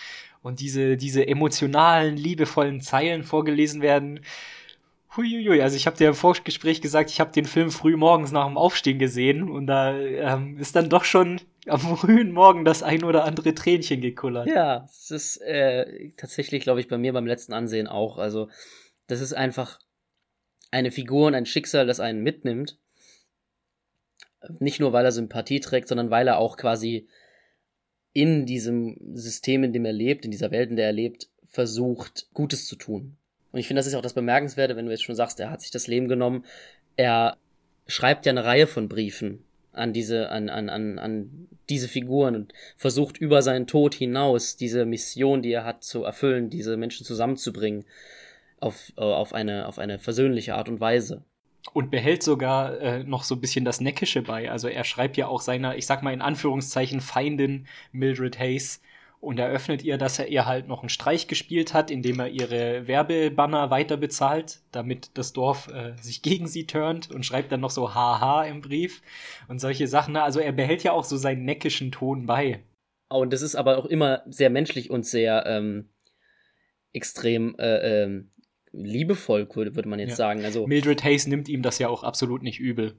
und 0.43 0.61
diese, 0.61 0.97
diese 0.97 1.27
emotionalen, 1.27 2.17
liebevollen 2.17 2.81
Zeilen 2.81 3.23
vorgelesen 3.23 3.81
werden. 3.81 4.21
Huiuiui, 5.17 5.63
also 5.63 5.77
ich 5.77 5.87
habe 5.87 5.97
dir 5.97 6.09
im 6.09 6.15
Vorgespräch 6.15 6.81
gesagt, 6.81 7.11
ich 7.11 7.21
habe 7.21 7.33
den 7.33 7.45
Film 7.45 7.71
früh 7.71 7.97
morgens 7.97 8.33
nach 8.33 8.47
dem 8.47 8.59
Aufstehen 8.59 8.99
gesehen 8.99 9.49
und 9.49 9.67
da 9.67 9.97
ähm, 9.97 10.59
ist 10.59 10.77
dann 10.77 10.91
doch 10.91 11.05
schon 11.05 11.41
am 11.67 11.81
frühen 11.81 12.33
Morgen 12.33 12.65
das 12.65 12.83
ein 12.83 13.05
oder 13.05 13.25
andere 13.25 13.55
Tränchen 13.55 14.01
gekullert. 14.01 14.49
Ja, 14.49 14.85
es 14.85 15.11
ist 15.11 15.37
äh, 15.39 16.11
tatsächlich, 16.17 16.63
glaube 16.63 16.81
ich, 16.81 16.89
bei 16.89 16.99
mir 16.99 17.13
beim 17.13 17.27
letzten 17.27 17.53
Ansehen 17.53 17.87
auch. 17.87 18.19
Also 18.19 18.49
das 19.07 19.21
ist 19.21 19.33
einfach 19.33 19.79
eine 20.71 20.91
Figur 20.91 21.27
und 21.27 21.35
ein 21.35 21.47
Schicksal, 21.47 21.87
das 21.87 22.01
einen 22.01 22.23
mitnimmt. 22.23 22.79
Nicht 24.61 24.81
nur, 24.81 24.93
weil 24.93 25.05
er 25.05 25.13
Sympathie 25.13 25.61
trägt, 25.61 25.89
sondern 25.89 26.11
weil 26.11 26.29
er 26.29 26.39
auch 26.39 26.57
quasi 26.57 27.09
in 28.13 28.47
diesem 28.47 28.97
System, 29.15 29.65
in 29.65 29.73
dem 29.73 29.85
er 29.85 29.93
lebt, 29.93 30.25
in 30.25 30.31
dieser 30.31 30.51
Welt, 30.51 30.71
in 30.71 30.77
der 30.77 30.87
er 30.87 30.93
lebt, 30.93 31.29
versucht, 31.45 32.29
Gutes 32.35 32.67
zu 32.67 32.77
tun. 32.77 33.17
Und 33.53 33.61
ich 33.61 33.67
finde, 33.67 33.81
das 33.81 33.87
ist 33.87 33.95
auch 33.95 34.03
das 34.03 34.15
Bemerkenswerte, 34.15 34.77
wenn 34.77 34.87
du 34.87 34.91
jetzt 34.91 35.03
schon 35.03 35.15
sagst, 35.15 35.41
er 35.41 35.51
hat 35.51 35.63
sich 35.63 35.71
das 35.71 35.87
Leben 35.87 36.09
genommen. 36.09 36.45
Er 36.97 37.37
schreibt 37.87 38.27
ja 38.27 38.31
eine 38.31 38.45
Reihe 38.45 38.67
von 38.67 38.89
Briefen 38.89 39.45
an 39.73 39.93
diese, 39.93 40.31
an, 40.31 40.49
an, 40.49 40.69
an, 40.69 40.99
an 40.99 41.49
diese 41.69 41.89
Figuren 41.89 42.35
und 42.35 42.53
versucht 42.77 43.19
über 43.19 43.43
seinen 43.43 43.67
Tod 43.67 43.95
hinaus 43.95 44.57
diese 44.57 44.85
Mission, 44.85 45.43
die 45.43 45.53
er 45.53 45.65
hat, 45.65 45.85
zu 45.85 46.05
erfüllen, 46.05 46.51
diese 46.51 46.77
Menschen 46.77 47.07
zusammenzubringen 47.07 47.85
auf, 48.61 48.93
äh, 48.97 49.01
auf, 49.01 49.33
eine, 49.33 49.67
auf 49.67 49.79
eine 49.79 49.99
versöhnliche 49.99 50.55
Art 50.55 50.69
und 50.69 50.81
Weise. 50.81 51.25
Und 51.75 51.91
behält 51.91 52.23
sogar 52.23 52.81
äh, 52.81 53.05
noch 53.05 53.25
so 53.25 53.35
ein 53.35 53.41
bisschen 53.41 53.65
das 53.65 53.81
Neckische 53.81 54.23
bei. 54.23 54.51
Also 54.51 54.69
er 54.69 54.85
schreibt 54.85 55.17
ja 55.17 55.27
auch 55.27 55.41
seiner, 55.41 55.77
ich 55.77 55.87
sag 55.87 56.03
mal 56.03 56.15
in 56.15 56.23
Anführungszeichen, 56.23 57.01
Feindin 57.01 57.67
Mildred 57.93 58.39
Hayes 58.39 58.81
und 59.21 59.39
eröffnet 59.39 59.83
ihr, 59.83 59.99
dass 59.99 60.19
er 60.19 60.29
ihr 60.29 60.47
halt 60.47 60.69
noch 60.69 60.81
einen 60.81 60.89
Streich 60.89 61.27
gespielt 61.27 61.75
hat, 61.75 61.91
indem 61.91 62.21
er 62.21 62.29
ihre 62.29 62.87
Werbebanner 62.87 63.71
weiter 63.71 63.97
bezahlt, 63.97 64.61
damit 64.71 65.11
das 65.15 65.33
Dorf 65.33 65.69
äh, 65.69 65.95
sich 66.01 66.23
gegen 66.23 66.47
sie 66.47 66.67
turnt 66.67 67.11
und 67.11 67.27
schreibt 67.27 67.51
dann 67.51 67.61
noch 67.61 67.71
so 67.71 67.95
haha 67.95 68.45
im 68.45 68.61
Brief 68.61 69.03
und 69.49 69.61
solche 69.61 69.89
Sachen. 69.89 70.17
Also 70.17 70.41
er 70.41 70.53
behält 70.53 70.85
ja 70.85 70.93
auch 70.93 71.05
so 71.05 71.17
seinen 71.17 71.45
neckischen 71.45 71.91
Ton 71.91 72.27
bei. 72.27 72.63
Und 73.09 73.33
das 73.33 73.43
ist 73.43 73.57
aber 73.57 73.79
auch 73.79 73.87
immer 73.87 74.23
sehr 74.27 74.51
menschlich 74.51 74.91
und 74.91 75.05
sehr 75.05 75.45
ähm, 75.47 75.89
extrem 76.93 77.57
äh, 77.59 78.03
ähm, 78.05 78.31
liebevoll, 78.73 79.49
würde, 79.55 79.75
würde 79.77 79.89
man 79.89 79.99
jetzt 79.99 80.11
ja. 80.11 80.17
sagen. 80.17 80.45
Also, 80.45 80.67
Mildred 80.67 81.05
Hayes 81.05 81.27
nimmt 81.27 81.49
ihm 81.49 81.63
das 81.63 81.79
ja 81.79 81.89
auch 81.89 82.03
absolut 82.03 82.43
nicht 82.43 82.61
übel. 82.61 82.97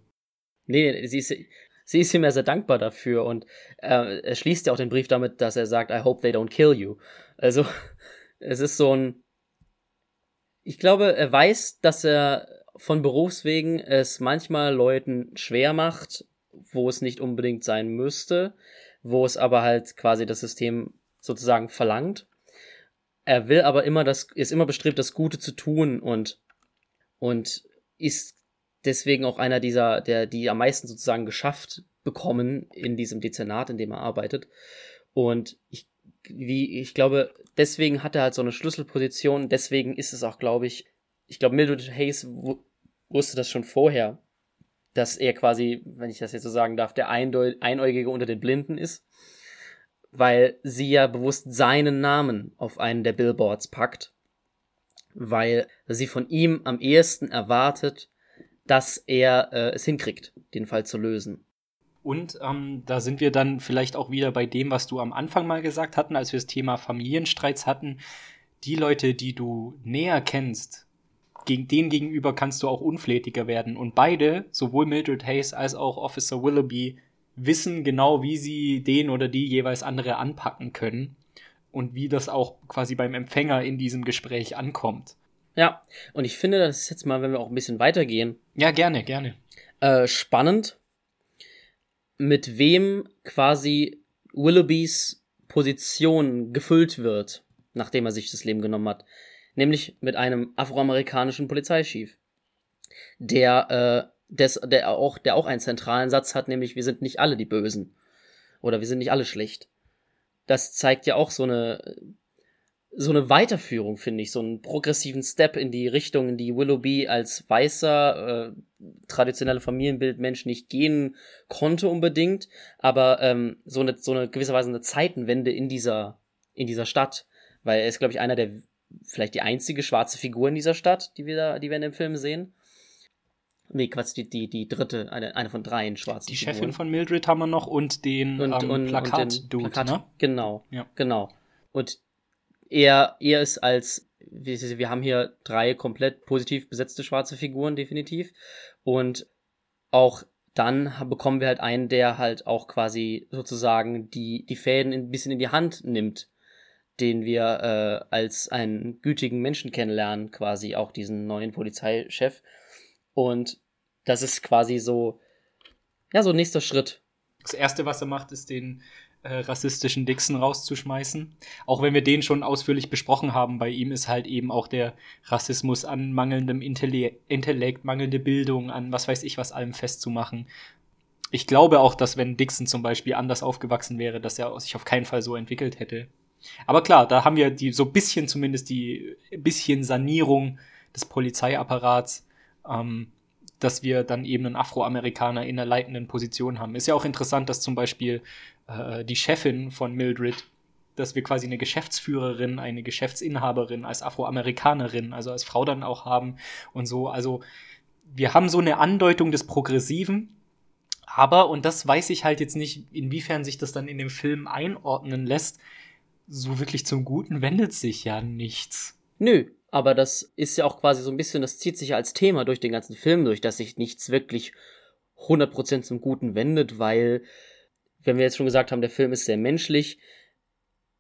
Nee, 0.65 1.05
sie 1.07 1.19
ist, 1.19 1.33
sie 1.85 1.99
ist 1.99 2.13
ihm 2.13 2.23
ja 2.23 2.31
sehr 2.31 2.43
dankbar 2.43 2.77
dafür 2.77 3.25
und 3.25 3.45
äh, 3.77 4.19
er 4.19 4.35
schließt 4.35 4.67
ja 4.67 4.73
auch 4.73 4.77
den 4.77 4.89
Brief 4.89 5.07
damit, 5.07 5.41
dass 5.41 5.55
er 5.55 5.65
sagt, 5.65 5.91
I 5.91 6.03
hope 6.03 6.21
they 6.21 6.31
don't 6.31 6.49
kill 6.49 6.73
you. 6.73 6.97
Also, 7.37 7.65
es 8.39 8.59
ist 8.59 8.77
so 8.77 8.95
ein. 8.95 9.23
Ich 10.63 10.77
glaube, 10.77 11.15
er 11.15 11.31
weiß, 11.31 11.79
dass 11.81 12.03
er 12.03 12.47
von 12.75 13.01
Berufswegen 13.01 13.79
es 13.79 14.19
manchmal 14.19 14.73
Leuten 14.73 15.31
schwer 15.35 15.73
macht, 15.73 16.25
wo 16.51 16.89
es 16.89 17.01
nicht 17.01 17.19
unbedingt 17.19 17.63
sein 17.63 17.89
müsste, 17.89 18.53
wo 19.01 19.25
es 19.25 19.37
aber 19.37 19.61
halt 19.61 19.97
quasi 19.97 20.25
das 20.25 20.39
System 20.39 20.93
sozusagen 21.19 21.69
verlangt. 21.69 22.27
Er 23.29 23.47
will 23.47 23.61
aber 23.61 23.83
immer 23.83 24.03
das, 24.03 24.23
ist 24.33 24.51
immer 24.51 24.65
bestrebt, 24.65 24.97
das 24.97 25.13
Gute 25.13 25.37
zu 25.37 25.51
tun 25.51 25.99
und, 25.99 26.39
und 27.19 27.61
ist 27.99 28.35
deswegen 28.85 29.23
auch 29.23 29.37
einer 29.37 29.59
dieser, 29.59 30.01
der, 30.01 30.25
die 30.25 30.49
am 30.49 30.57
meisten 30.57 30.87
sozusagen 30.87 31.27
geschafft 31.27 31.83
bekommen 32.03 32.71
in 32.71 32.97
diesem 32.97 33.21
Dezernat, 33.21 33.69
in 33.69 33.77
dem 33.77 33.91
er 33.91 33.99
arbeitet. 33.99 34.47
Und 35.13 35.59
ich, 35.69 35.87
wie, 36.23 36.79
ich 36.79 36.95
glaube, 36.95 37.31
deswegen 37.55 38.01
hat 38.01 38.15
er 38.15 38.23
halt 38.23 38.33
so 38.33 38.41
eine 38.41 38.51
Schlüsselposition, 38.51 39.47
deswegen 39.47 39.95
ist 39.95 40.11
es 40.11 40.23
auch, 40.23 40.39
glaube 40.39 40.65
ich, 40.65 40.87
ich 41.27 41.37
glaube, 41.37 41.55
Mildred 41.55 41.91
Hayes 41.95 42.25
wusste 43.09 43.35
das 43.35 43.47
schon 43.47 43.63
vorher, 43.63 44.17
dass 44.95 45.17
er 45.17 45.33
quasi, 45.33 45.83
wenn 45.85 46.09
ich 46.09 46.17
das 46.17 46.31
jetzt 46.31 46.41
so 46.41 46.49
sagen 46.49 46.77
darf, 46.77 46.95
der 46.95 47.09
Einäugige 47.09 48.09
unter 48.09 48.25
den 48.25 48.39
Blinden 48.39 48.79
ist, 48.79 49.05
weil 50.11 50.57
sie 50.63 50.89
ja 50.89 51.07
bewusst 51.07 51.53
seinen 51.53 52.01
Namen 52.01 52.53
auf 52.57 52.79
einen 52.79 53.03
der 53.03 53.13
Billboards 53.13 53.67
packt, 53.67 54.11
weil 55.13 55.67
sie 55.87 56.07
von 56.07 56.27
ihm 56.29 56.61
am 56.63 56.79
ehesten 56.79 57.29
erwartet, 57.31 58.09
dass 58.65 58.97
er 58.97 59.49
äh, 59.51 59.71
es 59.71 59.85
hinkriegt, 59.85 60.33
den 60.53 60.65
Fall 60.65 60.85
zu 60.85 60.97
lösen. 60.97 61.43
Und 62.03 62.39
ähm, 62.41 62.83
da 62.85 63.01
sind 63.01 63.19
wir 63.19 63.31
dann 63.31 63.59
vielleicht 63.59 63.95
auch 63.95 64.09
wieder 64.09 64.31
bei 64.31 64.45
dem, 64.45 64.71
was 64.71 64.87
du 64.87 64.99
am 64.99 65.11
Anfang 65.11 65.47
mal 65.47 65.61
gesagt 65.61 65.97
hatten, 65.97 66.15
als 66.15 66.31
wir 66.31 66.37
das 66.37 66.47
Thema 66.47 66.77
Familienstreits 66.77 67.65
hatten. 67.65 67.97
Die 68.63 68.75
Leute, 68.75 69.13
die 69.13 69.33
du 69.33 69.77
näher 69.83 70.21
kennst, 70.21 70.87
gegen 71.45 71.67
denen 71.67 71.89
gegenüber 71.89 72.33
kannst 72.33 72.63
du 72.63 72.67
auch 72.67 72.81
unflätiger 72.81 73.47
werden. 73.47 73.75
Und 73.75 73.95
beide, 73.95 74.45
sowohl 74.51 74.85
Mildred 74.85 75.25
Hayes 75.25 75.53
als 75.53 75.75
auch 75.75 75.97
Officer 75.97 76.41
Willoughby, 76.41 76.97
wissen 77.45 77.83
genau, 77.83 78.21
wie 78.21 78.37
sie 78.37 78.83
den 78.83 79.09
oder 79.09 79.27
die 79.27 79.45
jeweils 79.47 79.83
andere 79.83 80.17
anpacken 80.17 80.73
können 80.73 81.15
und 81.71 81.93
wie 81.93 82.09
das 82.09 82.29
auch 82.29 82.55
quasi 82.67 82.95
beim 82.95 83.13
Empfänger 83.13 83.63
in 83.63 83.77
diesem 83.77 84.03
Gespräch 84.03 84.57
ankommt. 84.57 85.15
Ja, 85.55 85.81
und 86.13 86.25
ich 86.25 86.37
finde, 86.37 86.59
das 86.59 86.81
ist 86.81 86.89
jetzt 86.89 87.05
mal, 87.05 87.21
wenn 87.21 87.31
wir 87.31 87.39
auch 87.39 87.49
ein 87.49 87.55
bisschen 87.55 87.79
weitergehen. 87.79 88.37
Ja, 88.55 88.71
gerne, 88.71 89.03
gerne. 89.03 89.35
Äh, 89.79 90.07
spannend, 90.07 90.77
mit 92.17 92.57
wem 92.57 93.07
quasi 93.23 94.01
Willoughbys 94.33 95.23
Position 95.47 96.53
gefüllt 96.53 96.99
wird, 96.99 97.43
nachdem 97.73 98.05
er 98.05 98.11
sich 98.11 98.29
das 98.31 98.43
Leben 98.43 98.61
genommen 98.61 98.87
hat 98.87 99.05
nämlich 99.59 99.97
mit 100.01 100.15
einem 100.15 100.53
afroamerikanischen 100.55 101.47
Polizeichef, 101.47 102.17
der, 103.19 104.09
äh, 104.09 104.18
des, 104.29 104.59
der, 104.63 104.89
auch, 104.89 105.17
der 105.17 105.35
auch 105.35 105.45
einen 105.45 105.59
zentralen 105.59 106.09
Satz 106.09 106.35
hat, 106.35 106.47
nämlich 106.47 106.75
wir 106.75 106.83
sind 106.83 107.01
nicht 107.01 107.19
alle 107.19 107.35
die 107.35 107.45
Bösen 107.45 107.95
oder 108.61 108.79
wir 108.79 108.87
sind 108.87 108.99
nicht 108.99 109.11
alle 109.11 109.25
schlecht. 109.25 109.67
Das 110.45 110.73
zeigt 110.73 111.05
ja 111.05 111.15
auch 111.15 111.31
so 111.31 111.43
eine 111.43 111.95
so 112.91 113.11
eine 113.11 113.29
Weiterführung, 113.29 113.97
finde 113.97 114.23
ich, 114.23 114.31
so 114.31 114.39
einen 114.39 114.61
progressiven 114.61 115.21
Step 115.21 115.55
in 115.57 115.71
die 115.71 115.87
Richtung, 115.87 116.27
in 116.27 116.37
die 116.37 116.55
Willoughby 116.55 117.07
als 117.07 117.47
weißer, 117.47 118.47
äh, 118.47 118.85
traditionelle 119.07 119.59
Familienbildmensch 119.59 120.45
nicht 120.45 120.69
gehen 120.69 121.15
konnte 121.47 121.87
unbedingt, 121.87 122.49
aber 122.79 123.19
ähm, 123.21 123.57
so 123.65 123.81
eine 123.81 123.97
so 123.97 124.11
eine 124.11 124.27
gewisserweise 124.27 124.69
eine 124.69 124.81
Zeitenwende 124.81 125.51
in 125.51 125.69
dieser 125.69 126.19
in 126.53 126.65
dieser 126.65 126.85
Stadt, 126.85 127.25
weil 127.63 127.81
er 127.81 127.87
ist 127.87 127.99
glaube 127.99 128.13
ich 128.13 128.19
einer 128.19 128.35
der 128.35 128.51
vielleicht 129.03 129.35
die 129.35 129.41
einzige 129.41 129.83
schwarze 129.83 130.17
Figur 130.17 130.49
in 130.49 130.55
dieser 130.55 130.73
Stadt, 130.73 131.11
die 131.17 131.25
wir 131.25 131.35
da, 131.35 131.59
die 131.59 131.69
wir 131.69 131.75
in 131.75 131.83
dem 131.83 131.93
Film 131.93 132.15
sehen. 132.15 132.53
Nee, 133.71 133.87
Quatsch, 133.87 134.15
die, 134.15 134.29
die, 134.29 134.49
die 134.49 134.67
dritte, 134.67 135.11
eine, 135.11 135.35
eine 135.35 135.49
von 135.49 135.63
dreien 135.63 135.95
schwarzen 135.95 136.29
Die 136.29 136.37
Chefin 136.37 136.55
Figuren. 136.55 136.73
von 136.73 136.89
Mildred 136.89 137.27
haben 137.27 137.39
wir 137.39 137.47
noch 137.47 137.67
und 137.67 138.03
den 138.03 138.41
und, 138.41 138.63
ähm, 138.63 138.87
Plakat-Dude, 138.87 139.69
Plakat, 139.69 139.87
ne? 139.87 140.03
Genau, 140.17 140.65
ja. 140.71 140.87
genau. 140.95 141.29
Und 141.71 141.99
er, 142.69 143.15
er 143.19 143.41
ist 143.41 143.59
als, 143.59 144.09
wir, 144.19 144.59
wir 144.77 144.89
haben 144.89 145.03
hier 145.03 145.33
drei 145.43 145.75
komplett 145.75 146.25
positiv 146.25 146.69
besetzte 146.69 147.03
schwarze 147.03 147.37
Figuren, 147.37 147.75
definitiv. 147.75 148.31
Und 148.83 149.27
auch 149.91 150.23
dann 150.55 150.91
bekommen 151.07 151.39
wir 151.39 151.47
halt 151.47 151.59
einen, 151.59 151.89
der 151.89 152.17
halt 152.17 152.47
auch 152.47 152.67
quasi 152.67 153.27
sozusagen 153.31 154.09
die, 154.09 154.45
die 154.47 154.55
Fäden 154.55 154.93
ein 154.93 155.11
bisschen 155.11 155.31
in 155.31 155.39
die 155.39 155.49
Hand 155.49 155.83
nimmt 155.83 156.27
den 156.99 157.23
wir 157.23 157.43
äh, 157.61 158.15
als 158.15 158.49
einen 158.49 159.01
gütigen 159.01 159.41
Menschen 159.41 159.71
kennenlernen, 159.71 160.31
quasi 160.31 160.75
auch 160.75 160.91
diesen 160.91 161.27
neuen 161.27 161.51
Polizeichef. 161.51 162.41
Und 163.19 163.57
das 164.05 164.21
ist 164.21 164.43
quasi 164.43 164.79
so, 164.79 165.19
ja, 166.13 166.23
so 166.23 166.31
nächster 166.31 166.61
Schritt. 166.61 167.01
Das 167.41 167.53
erste, 167.53 167.85
was 167.85 167.99
er 167.99 168.07
macht, 168.07 168.31
ist 168.31 168.49
den 168.49 168.81
äh, 169.23 169.39
rassistischen 169.39 170.05
Dixon 170.05 170.37
rauszuschmeißen. 170.37 171.35
Auch 171.65 171.81
wenn 171.81 171.93
wir 171.93 172.01
den 172.01 172.21
schon 172.21 172.43
ausführlich 172.43 172.89
besprochen 172.89 173.33
haben, 173.33 173.59
bei 173.59 173.67
ihm 173.67 173.91
ist 173.91 174.07
halt 174.07 174.25
eben 174.25 174.53
auch 174.53 174.69
der 174.69 174.93
Rassismus 175.25 175.83
an 175.83 176.13
mangelndem 176.13 176.61
Intelle 176.61 177.17
Intellekt, 177.27 177.83
mangelnde 177.83 178.19
Bildung, 178.19 178.71
an 178.71 178.93
was 178.93 179.09
weiß 179.09 179.23
ich 179.23 179.37
was 179.37 179.51
allem 179.51 179.73
festzumachen. 179.73 180.47
Ich 181.29 181.45
glaube 181.45 181.81
auch, 181.81 181.95
dass 181.95 182.15
wenn 182.15 182.37
Dixon 182.37 182.67
zum 182.67 182.83
Beispiel 182.83 183.15
anders 183.15 183.43
aufgewachsen 183.43 183.99
wäre, 183.99 184.21
dass 184.21 184.39
er 184.39 184.57
sich 184.61 184.77
auf 184.77 184.85
keinen 184.85 185.05
Fall 185.05 185.21
so 185.21 185.35
entwickelt 185.35 185.81
hätte. 185.81 186.07
Aber 186.67 186.83
klar, 186.83 187.05
da 187.05 187.25
haben 187.25 187.35
wir 187.35 187.51
die 187.51 187.73
so 187.73 187.83
bisschen 187.83 188.29
zumindest 188.29 188.69
die 188.69 189.17
bisschen 189.37 189.83
Sanierung 189.83 190.57
des 190.95 191.03
Polizeiapparats, 191.03 192.28
ähm, 192.67 193.11
dass 193.59 193.83
wir 193.83 194.03
dann 194.03 194.25
eben 194.25 194.45
einen 194.45 194.55
Afroamerikaner 194.55 195.45
in 195.45 195.57
der 195.57 195.65
leitenden 195.65 196.07
Position 196.07 196.59
haben. 196.59 196.75
Ist 196.75 196.87
ja 196.87 196.95
auch 196.95 197.05
interessant, 197.05 197.49
dass 197.49 197.61
zum 197.61 197.75
Beispiel 197.75 198.21
äh, 198.67 199.03
die 199.03 199.15
Chefin 199.15 199.71
von 199.71 199.93
Mildred, 199.93 200.45
dass 200.95 201.15
wir 201.15 201.23
quasi 201.23 201.45
eine 201.45 201.57
Geschäftsführerin, 201.57 202.59
eine 202.59 202.83
Geschäftsinhaberin 202.83 203.85
als 203.85 204.01
Afroamerikanerin, 204.01 205.13
also 205.13 205.31
als 205.31 205.43
Frau 205.43 205.65
dann 205.65 205.83
auch 205.83 206.05
haben 206.05 206.37
und 206.73 206.85
so. 206.85 207.09
Also 207.09 207.41
wir 208.15 208.33
haben 208.33 208.49
so 208.49 208.59
eine 208.59 208.77
Andeutung 208.77 209.31
des 209.31 209.45
Progressiven, 209.45 210.35
aber, 211.05 211.49
und 211.49 211.65
das 211.65 211.87
weiß 211.87 212.11
ich 212.11 212.23
halt 212.23 212.39
jetzt 212.39 212.55
nicht, 212.55 212.85
inwiefern 212.91 213.43
sich 213.43 213.57
das 213.57 213.71
dann 213.71 213.87
in 213.87 213.97
dem 213.97 214.09
Film 214.09 214.47
einordnen 214.47 215.25
lässt, 215.25 215.59
so 216.27 216.59
wirklich 216.59 216.85
zum 216.85 217.03
Guten 217.03 217.41
wendet 217.41 217.73
sich 217.73 218.03
ja 218.03 218.21
nichts. 218.21 218.99
Nö, 219.17 219.45
aber 219.71 219.93
das 219.93 220.33
ist 220.35 220.57
ja 220.57 220.65
auch 220.65 220.79
quasi 220.79 221.01
so 221.03 221.11
ein 221.11 221.17
bisschen, 221.17 221.41
das 221.41 221.59
zieht 221.59 221.77
sich 221.77 221.89
ja 221.89 221.95
als 221.95 222.13
Thema 222.13 222.45
durch 222.45 222.59
den 222.59 222.71
ganzen 222.71 222.95
Film 222.95 223.25
durch, 223.25 223.41
dass 223.41 223.57
sich 223.57 223.77
nichts 223.77 224.09
wirklich 224.09 224.53
100% 225.17 225.81
zum 225.81 226.01
Guten 226.01 226.35
wendet, 226.35 226.79
weil, 226.79 227.23
wenn 227.99 228.17
wir 228.17 228.23
jetzt 228.23 228.37
schon 228.37 228.45
gesagt 228.45 228.71
haben, 228.71 228.81
der 228.81 228.89
Film 228.89 229.11
ist 229.11 229.25
sehr 229.25 229.37
menschlich, 229.37 229.99